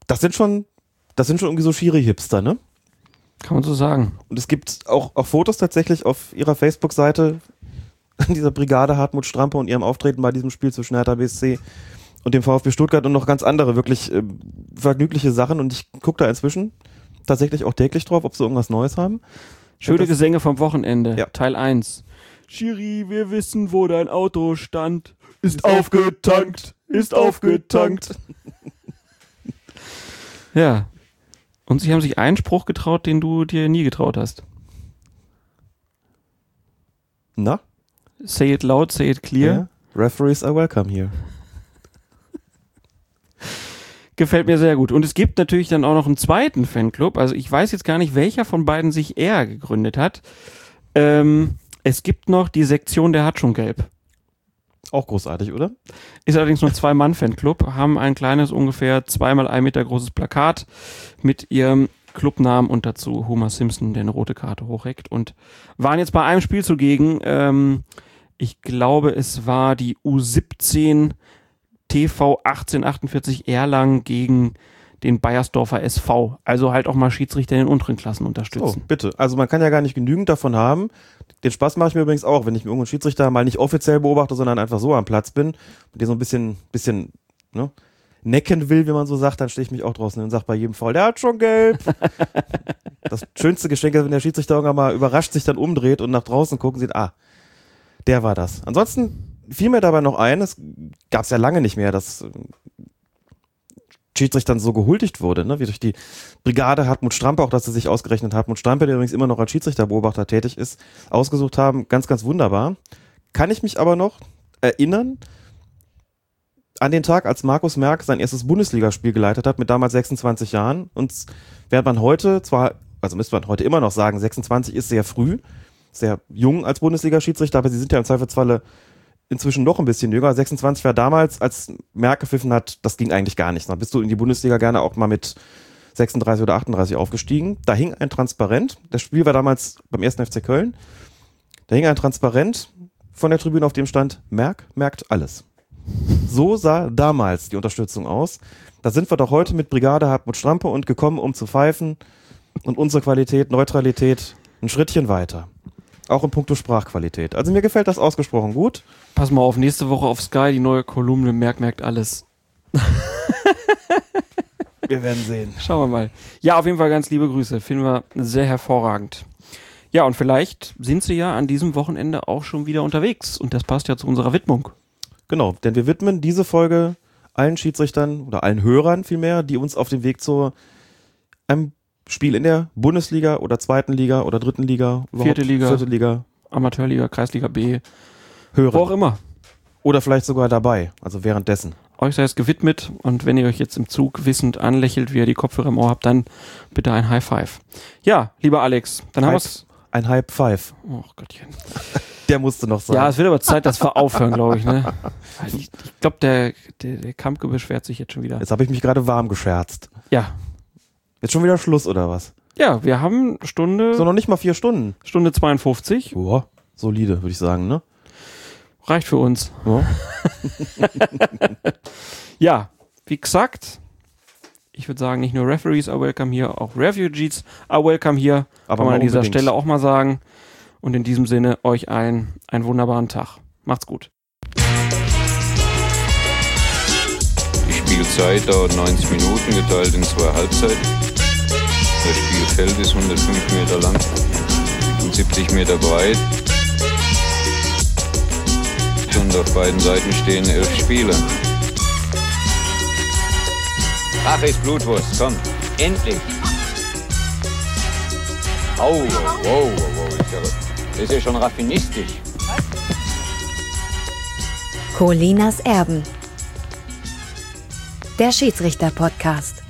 Das 0.06 0.20
sind 0.20 0.34
schon, 0.34 0.66
das 1.14 1.28
sind 1.28 1.38
schon 1.38 1.48
irgendwie 1.48 1.62
so 1.62 1.72
schiere 1.72 1.98
Hipster, 1.98 2.43
ne? 2.43 2.59
Kann 3.42 3.56
man 3.56 3.62
so 3.62 3.74
sagen. 3.74 4.18
Und 4.28 4.38
es 4.38 4.48
gibt 4.48 4.86
auch, 4.86 5.14
auch 5.14 5.26
Fotos 5.26 5.56
tatsächlich 5.56 6.04
auf 6.06 6.32
ihrer 6.34 6.54
Facebook-Seite 6.54 7.40
dieser 8.28 8.50
Brigade 8.50 8.96
Hartmut 8.96 9.26
Strampe 9.26 9.58
und 9.58 9.68
ihrem 9.68 9.82
Auftreten 9.82 10.22
bei 10.22 10.32
diesem 10.32 10.50
Spiel 10.50 10.72
zwischen 10.72 10.96
Hertha 10.96 11.14
BSC 11.14 11.58
und 12.24 12.34
dem 12.34 12.42
VfB 12.42 12.70
Stuttgart 12.70 13.04
und 13.06 13.12
noch 13.12 13.26
ganz 13.26 13.42
andere 13.42 13.76
wirklich 13.76 14.10
äh, 14.12 14.22
vergnügliche 14.74 15.32
Sachen. 15.32 15.60
Und 15.60 15.72
ich 15.72 15.90
gucke 16.00 16.24
da 16.24 16.28
inzwischen 16.28 16.72
tatsächlich 17.26 17.64
auch 17.64 17.74
täglich 17.74 18.04
drauf, 18.04 18.24
ob 18.24 18.34
sie 18.34 18.42
irgendwas 18.42 18.70
Neues 18.70 18.96
haben. 18.96 19.20
Schöne 19.78 19.98
das- 19.98 20.08
Gesänge 20.08 20.40
vom 20.40 20.58
Wochenende. 20.58 21.14
Ja. 21.16 21.26
Teil 21.26 21.54
1. 21.54 22.04
Schiri, 22.48 23.06
wir 23.08 23.30
wissen, 23.30 23.72
wo 23.72 23.86
dein 23.86 24.08
Auto 24.08 24.54
stand. 24.54 25.14
Ist 25.42 25.64
aufgetankt, 25.64 26.74
ist 26.88 27.14
aufgetankt. 27.14 28.16
ja. 30.54 30.86
Und 31.66 31.80
sie 31.80 31.93
haben 31.93 32.01
sich 32.01 32.18
einen 32.18 32.36
Spruch 32.36 32.64
getraut, 32.64 33.06
den 33.06 33.20
du 33.20 33.44
dir 33.44 33.68
nie 33.68 33.84
getraut 33.84 34.16
hast. 34.16 34.43
Na? 37.34 37.60
Say 38.24 38.52
it 38.52 38.62
loud, 38.62 38.93
say 38.93 39.10
it 39.10 39.22
clear. 39.22 39.55
Ja. 39.55 39.68
Referees 39.94 40.43
are 40.43 40.55
welcome 40.55 40.90
here. 40.90 41.10
Gefällt 44.16 44.47
mir 44.47 44.56
sehr 44.56 44.76
gut. 44.76 44.93
Und 44.93 45.05
es 45.05 45.12
gibt 45.12 45.36
natürlich 45.36 45.68
dann 45.68 45.84
auch 45.84 45.94
noch 45.94 46.06
einen 46.06 46.16
zweiten 46.16 46.64
Fanclub. 46.64 47.18
Also 47.18 47.34
ich 47.34 47.51
weiß 47.51 47.72
jetzt 47.72 47.84
gar 47.84 47.98
nicht, 47.98 48.14
welcher 48.14 48.47
von 48.47 48.64
beiden 48.64 48.90
sich 48.90 49.18
eher 49.18 49.47
gegründet 49.47 49.98
hat. 49.98 50.22
Ähm, 50.94 51.56
es 51.82 52.02
gibt 52.02 52.30
noch 52.30 52.48
die 52.48 52.64
Sektion 52.64 53.12
der 53.12 53.24
hat 53.24 53.38
schon 53.38 53.52
gelb. 53.52 53.90
Auch 54.92 55.06
großartig, 55.06 55.52
oder? 55.52 55.72
Ist 56.24 56.36
allerdings 56.36 56.62
nur 56.62 56.70
ein 56.70 56.74
Zwei-Mann-Fanclub, 56.74 57.74
haben 57.74 57.98
ein 57.98 58.14
kleines, 58.14 58.52
ungefähr 58.52 59.04
zweimal 59.04 59.48
ein 59.48 59.64
Meter 59.64 59.84
großes 59.84 60.10
Plakat 60.10 60.66
mit 61.22 61.46
ihrem 61.50 61.88
Clubnamen 62.14 62.70
und 62.70 62.86
dazu 62.86 63.28
Homer 63.28 63.50
Simpson, 63.50 63.92
der 63.92 64.00
eine 64.02 64.10
rote 64.10 64.34
Karte 64.34 64.66
hochreckt 64.66 65.10
und 65.10 65.34
waren 65.76 65.98
jetzt 65.98 66.12
bei 66.12 66.24
einem 66.24 66.40
Spiel 66.40 66.64
zugegen. 66.64 67.20
Ähm, 67.22 67.84
ich 68.38 68.62
glaube, 68.62 69.14
es 69.14 69.46
war 69.46 69.76
die 69.76 69.96
U17 70.04 71.12
TV 71.88 72.40
1848 72.42 73.48
Erlangen 73.48 74.04
gegen 74.04 74.54
den 75.02 75.20
Bayersdorfer 75.20 75.82
SV. 75.82 76.38
Also 76.44 76.72
halt 76.72 76.88
auch 76.88 76.94
mal 76.94 77.10
Schiedsrichter 77.10 77.54
in 77.54 77.62
den 77.62 77.68
unteren 77.68 77.96
Klassen 77.96 78.26
unterstützen. 78.26 78.82
bitte. 78.88 79.10
Also 79.18 79.36
man 79.36 79.48
kann 79.48 79.60
ja 79.60 79.70
gar 79.70 79.82
nicht 79.82 79.94
genügend 79.94 80.28
davon 80.28 80.56
haben. 80.56 80.88
Den 81.47 81.52
Spaß 81.52 81.77
mache 81.77 81.90
ich 81.90 81.94
mir 81.94 82.01
übrigens 82.01 82.24
auch, 82.24 82.44
wenn 82.44 82.56
ich 82.56 82.64
mir 82.64 82.70
irgendeinen 82.70 82.89
Schiedsrichter 82.89 83.31
mal 83.31 83.44
nicht 83.44 83.59
offiziell 83.59 84.01
beobachte, 84.01 84.35
sondern 84.35 84.59
einfach 84.59 84.81
so 84.81 84.93
am 84.94 85.05
Platz 85.05 85.31
bin 85.31 85.51
und 85.93 86.01
den 86.01 86.06
so 86.09 86.12
ein 86.12 86.18
bisschen, 86.18 86.56
bisschen, 86.73 87.12
ne, 87.52 87.70
necken 88.24 88.68
will, 88.68 88.89
wie 88.89 88.90
man 88.90 89.06
so 89.06 89.16
sagt, 89.16 89.40
dann 89.40 89.48
stehe 89.48 89.62
ich 89.62 89.70
mich 89.70 89.85
auch 89.85 89.93
draußen 89.93 90.20
und 90.20 90.31
sage 90.31 90.43
bei 90.44 90.56
jedem 90.56 90.74
Foul, 90.74 90.93
der 90.93 91.05
hat 91.05 91.20
schon 91.20 91.39
gelb. 91.39 91.78
das 93.02 93.20
schönste 93.39 93.68
Geschenk 93.68 93.94
ist, 93.94 94.02
wenn 94.02 94.10
der 94.10 94.18
Schiedsrichter 94.18 94.56
irgendwann 94.56 94.74
mal 94.74 94.93
überrascht 94.93 95.35
sich 95.35 95.44
dann 95.44 95.56
umdreht 95.56 96.01
und 96.01 96.10
nach 96.10 96.24
draußen 96.24 96.59
gucken 96.59 96.81
sieht, 96.81 96.97
ah, 96.97 97.12
der 98.09 98.24
war 98.24 98.35
das. 98.35 98.66
Ansonsten 98.66 99.39
fiel 99.48 99.68
mir 99.68 99.81
dabei 99.81 100.01
noch 100.01 100.18
ein, 100.18 100.40
es 100.43 100.60
gab 101.12 101.23
es 101.23 101.31
ja 101.31 101.36
lange 101.36 101.60
nicht 101.60 101.77
mehr, 101.77 101.93
dass 101.93 102.24
Schiedsrichtern 104.18 104.59
so 104.59 104.72
gehuldigt 104.72 105.20
wurde, 105.20 105.44
ne? 105.44 105.59
wie 105.59 105.64
durch 105.64 105.80
die 105.80 105.94
Brigade 106.44 106.86
Hartmut 106.86 107.14
Strampe, 107.14 107.43
auch 107.43 107.51
dass 107.51 107.64
sie 107.64 107.72
sich 107.72 107.88
ausgerechnet 107.88 108.34
Hartmut 108.34 108.59
Strampe, 108.59 108.86
der 108.86 108.97
übrigens 108.97 109.12
immer 109.12 109.26
noch 109.26 109.38
als 109.38 109.51
Schiedsrichterbeobachter 109.51 110.26
tätig 110.26 110.59
ist, 110.59 110.80
ausgesucht 111.10 111.59
haben. 111.59 111.88
Ganz, 111.88 112.06
ganz 112.06 112.24
wunderbar. 112.24 112.76
Kann 113.32 113.51
ich 113.51 113.62
mich 113.62 113.78
aber 113.78 113.97
noch 113.97 114.20
erinnern 114.60 115.18
an 116.80 116.90
den 116.90 117.02
Tag, 117.02 117.26
als 117.26 117.43
Markus 117.43 117.76
Merck 117.76 118.02
sein 118.02 118.20
erstes 118.20 118.47
Bundesligaspiel 118.47 119.12
geleitet 119.12 119.47
hat, 119.47 119.59
mit 119.59 119.70
damals 119.70 119.93
26 119.93 120.52
Jahren. 120.52 120.90
Und 120.94 121.12
während 121.70 121.86
man 121.86 122.01
heute 122.01 122.43
zwar, 122.43 122.74
also 123.01 123.16
müsste 123.16 123.36
man 123.36 123.48
heute 123.48 123.64
immer 123.64 123.80
noch 123.80 123.90
sagen, 123.90 124.18
26 124.18 124.74
ist 124.74 124.88
sehr 124.88 125.05
früh, 125.05 125.38
sehr 125.93 126.20
jung 126.28 126.66
als 126.66 126.80
Bundesliga-Schiedsrichter, 126.80 127.59
aber 127.59 127.70
sie 127.70 127.78
sind 127.78 127.93
ja 127.93 127.98
im 127.98 128.05
Zweifelsfalle 128.05 128.62
inzwischen 129.28 129.65
noch 129.65 129.78
ein 129.78 129.85
bisschen 129.85 130.12
jünger. 130.12 130.32
26 130.32 130.85
war 130.85 130.94
damals, 130.94 131.40
als 131.40 131.73
Merck 131.93 132.20
gepfiffen 132.20 132.53
hat, 132.53 132.78
das 132.85 132.97
ging 132.97 133.12
eigentlich 133.12 133.36
gar 133.36 133.53
nicht. 133.53 133.69
Da 133.69 133.74
bist 133.74 133.94
du 133.94 134.01
in 134.01 134.09
die 134.09 134.16
Bundesliga 134.16 134.59
gerne 134.59 134.81
auch 134.81 134.97
mal 134.97 135.09
mit 135.09 135.35
36 135.94 136.43
oder 136.43 136.55
38 136.55 136.97
aufgestiegen. 136.97 137.59
Da 137.65 137.74
hing 137.74 137.94
ein 137.94 138.11
Transparent. 138.11 138.78
Das 138.90 139.03
Spiel 139.03 139.24
war 139.24 139.32
damals 139.32 139.77
beim 139.90 140.03
ersten 140.03 140.24
FC 140.24 140.43
Köln. 140.43 140.77
Da 141.66 141.77
hing 141.77 141.86
ein 141.86 141.97
Transparent 141.97 142.73
von 143.12 143.31
der 143.31 143.39
Tribüne, 143.39 143.65
auf 143.65 143.73
dem 143.73 143.86
stand, 143.86 144.23
Merck 144.28 144.66
merkt 144.74 145.11
alles. 145.11 145.44
So 146.28 146.57
sah 146.57 146.90
damals 146.90 147.48
die 147.48 147.57
Unterstützung 147.57 148.07
aus. 148.07 148.39
Da 148.82 148.90
sind 148.90 149.11
wir 149.11 149.16
doch 149.16 149.31
heute 149.31 149.55
mit 149.55 149.70
Brigade 149.70 150.09
Hartmut 150.09 150.36
Strampe 150.36 150.69
und 150.69 150.86
gekommen, 150.86 151.19
um 151.19 151.32
zu 151.32 151.47
pfeifen 151.47 151.97
und 152.65 152.78
unsere 152.78 153.03
Qualität, 153.03 153.51
Neutralität 153.51 154.36
ein 154.61 154.69
Schrittchen 154.69 155.09
weiter. 155.09 155.48
Auch 156.09 156.23
in 156.24 156.31
puncto 156.31 156.55
Sprachqualität. 156.55 157.35
Also 157.35 157.53
mir 157.53 157.62
gefällt 157.62 157.89
das 157.89 157.99
ausgesprochen 157.99 158.55
gut. 158.55 158.85
Pass 159.15 159.31
mal 159.31 159.41
auf, 159.41 159.57
nächste 159.57 159.89
Woche 159.89 160.07
auf 160.07 160.20
Sky 160.20 160.53
die 160.53 160.61
neue 160.61 160.85
Kolumne 160.85 161.33
Merk 161.33 161.61
merkt 161.61 161.83
alles. 161.83 162.27
Wir 164.89 165.03
werden 165.03 165.24
sehen. 165.24 165.53
Schauen 165.59 165.81
wir 165.81 165.87
mal. 165.89 166.11
Ja, 166.41 166.59
auf 166.59 166.66
jeden 166.66 166.78
Fall 166.78 166.91
ganz 166.91 167.11
liebe 167.11 167.28
Grüße. 167.28 167.61
Finden 167.61 167.83
wir 167.83 168.05
sehr 168.15 168.47
hervorragend. 168.47 169.24
Ja, 169.91 170.05
und 170.05 170.15
vielleicht 170.15 170.74
sind 170.78 171.03
sie 171.03 171.15
ja 171.15 171.35
an 171.35 171.47
diesem 171.47 171.74
Wochenende 171.74 172.28
auch 172.28 172.45
schon 172.45 172.66
wieder 172.66 172.83
unterwegs. 172.83 173.37
Und 173.37 173.55
das 173.55 173.65
passt 173.65 173.89
ja 173.89 173.97
zu 173.97 174.07
unserer 174.07 174.33
Widmung. 174.33 174.69
Genau, 175.28 175.57
denn 175.65 175.74
wir 175.74 175.87
widmen 175.87 176.20
diese 176.20 176.45
Folge 176.45 176.97
allen 177.35 177.57
Schiedsrichtern 177.57 178.23
oder 178.23 178.45
allen 178.45 178.62
Hörern 178.62 179.05
vielmehr, 179.05 179.43
die 179.43 179.57
uns 179.57 179.77
auf 179.77 179.89
dem 179.89 180.03
Weg 180.03 180.20
zu 180.20 180.53
einem 181.49 181.73
Spiel 182.09 182.35
in 182.35 182.43
der 182.45 182.69
Bundesliga 182.74 183.37
oder 183.39 183.59
zweiten 183.59 183.93
Liga 183.93 184.23
oder 184.23 184.39
dritten 184.39 184.62
Liga, 184.62 185.05
Vierte 185.15 185.43
Liga. 185.43 185.69
vierte 185.69 185.85
Liga 185.87 186.24
Amateurliga, 186.51 187.09
Kreisliga 187.09 187.49
B, 187.49 187.81
hören. 188.55 188.73
wo 188.74 188.78
auch 188.78 188.91
immer. 188.91 189.19
Oder 189.83 190.01
vielleicht 190.01 190.27
sogar 190.27 190.49
dabei, 190.49 190.93
also 191.01 191.23
währenddessen. 191.24 191.74
Euch 191.99 192.15
sei 192.15 192.23
es 192.24 192.35
gewidmet. 192.35 192.93
Und 193.03 193.24
wenn 193.24 193.37
ihr 193.37 193.47
euch 193.47 193.59
jetzt 193.59 193.77
im 193.77 193.89
Zug 193.89 194.24
wissend 194.27 194.59
anlächelt, 194.59 195.12
wie 195.15 195.19
ihr 195.19 195.27
die 195.27 195.35
Kopfhörer 195.35 195.69
im 195.69 195.78
Ohr 195.78 195.91
habt, 195.91 196.05
dann 196.07 196.24
bitte 196.74 196.93
ein 196.93 197.09
High 197.09 197.24
Five. 197.24 197.61
Ja, 198.03 198.33
lieber 198.41 198.62
Alex, 198.62 199.03
dann 199.12 199.24
haben 199.24 199.33
wir 199.33 199.39
Hype, 199.39 199.45
es. 199.47 199.66
ein 199.93 200.09
Hype 200.09 200.31
Five. 200.31 200.74
Oh 200.89 201.03
Gottchen. 201.16 201.47
Der 202.28 202.39
musste 202.41 202.66
noch 202.66 202.81
sein. 202.81 202.97
Ja, 202.97 203.09
es 203.09 203.16
wird 203.19 203.28
aber 203.28 203.39
Zeit, 203.41 203.66
dass 203.66 203.81
wir 203.81 203.97
aufhören, 203.97 204.33
glaube 204.33 204.59
ich. 204.59 204.65
Ne? 204.65 204.85
Ich, 205.47 205.55
ich 205.55 205.70
glaube, 206.01 206.16
der, 206.20 206.55
der, 206.83 206.97
der 206.97 207.15
Kampke 207.15 207.47
beschwert 207.47 207.85
sich 207.85 208.01
jetzt 208.01 208.12
schon 208.12 208.24
wieder. 208.24 208.41
Jetzt 208.41 208.51
habe 208.51 208.65
ich 208.65 208.69
mich 208.70 208.81
gerade 208.81 209.07
warm 209.07 209.28
gescherzt. 209.28 209.91
Ja. 210.11 210.33
Jetzt 211.27 211.32
schon 211.32 211.43
wieder 211.43 211.59
Schluss 211.59 211.89
oder 211.89 212.09
was? 212.09 212.35
Ja, 212.57 212.85
wir 212.85 213.01
haben 213.01 213.39
Stunde, 213.43 213.94
So 213.94 214.05
noch 214.05 214.12
nicht 214.12 214.28
mal 214.28 214.36
vier 214.36 214.55
Stunden. 214.55 214.94
Stunde 215.03 215.32
52. 215.32 216.12
Boah, 216.15 216.47
solide, 216.77 217.20
würde 217.20 217.32
ich 217.32 217.39
sagen, 217.39 217.66
ne? 217.66 217.82
Reicht 218.85 219.09
für 219.09 219.16
uns. 219.16 219.51
Ja. 219.65 219.82
Ja, 222.39 222.70
wie 223.07 223.16
gesagt, 223.20 223.81
ich 224.70 224.86
würde 224.86 225.01
sagen, 225.01 225.20
nicht 225.20 225.35
nur 225.35 225.48
Referees 225.48 225.89
are 225.89 226.01
welcome 226.01 226.31
here, 226.32 226.61
auch 226.61 226.77
Refugees 226.77 227.43
are 227.66 227.82
welcome 227.82 228.20
here. 228.20 228.47
Aber 228.69 228.77
Kann 228.77 228.86
man 228.86 228.94
an 228.94 229.01
dieser 229.01 229.19
unbedingt. 229.19 229.35
Stelle 229.35 229.51
auch 229.51 229.65
mal 229.65 229.81
sagen. 229.81 230.20
Und 230.81 230.94
in 230.94 231.03
diesem 231.03 231.27
Sinne 231.27 231.59
euch 231.65 231.89
allen 231.89 232.35
einen 232.47 232.65
wunderbaren 232.66 233.09
Tag. 233.09 233.39
Macht's 233.65 233.86
gut. 233.86 234.12
Die 237.66 237.73
Spielzeit 237.73 238.48
dauert 238.48 238.77
90 238.77 239.11
Minuten, 239.11 239.51
geteilt 239.51 239.93
in 239.94 240.05
zwei 240.05 240.32
Halbzeiten. 240.32 241.06
Das 242.07 242.16
Spielfeld 242.16 242.78
ist 242.78 242.95
105 242.95 243.53
Meter 243.53 243.81
lang 243.81 243.99
und 245.03 245.15
70 245.15 245.51
Meter 245.53 245.77
breit. 245.77 246.16
Und 249.19 249.35
auf 249.35 249.53
beiden 249.55 249.81
Seiten 249.81 250.12
stehen 250.12 250.49
elf 250.49 250.78
Spieler. 250.78 251.16
Ach, 254.24 254.43
ist 254.43 254.62
Blutwurst, 254.62 255.19
komm, 255.19 255.35
endlich! 255.78 256.20
Au, 258.78 258.93
wow, 258.93 259.09
wow, 259.43 259.70
wow, 259.97 260.09
ist 260.09 260.33
ja, 260.33 260.39
das 260.93 261.01
ist 261.01 261.12
ja 261.12 261.20
schon 261.20 261.37
raffinistisch. 261.37 262.20
Colinas 264.97 265.61
Erben. 265.61 266.03
Der 268.19 268.33
Schiedsrichter-Podcast. 268.33 269.65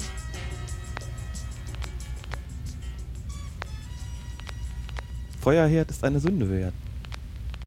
Feuerherd 5.46 5.88
ist 5.92 6.02
eine 6.02 6.18
Sünde 6.18 6.50
wert. 6.50 6.74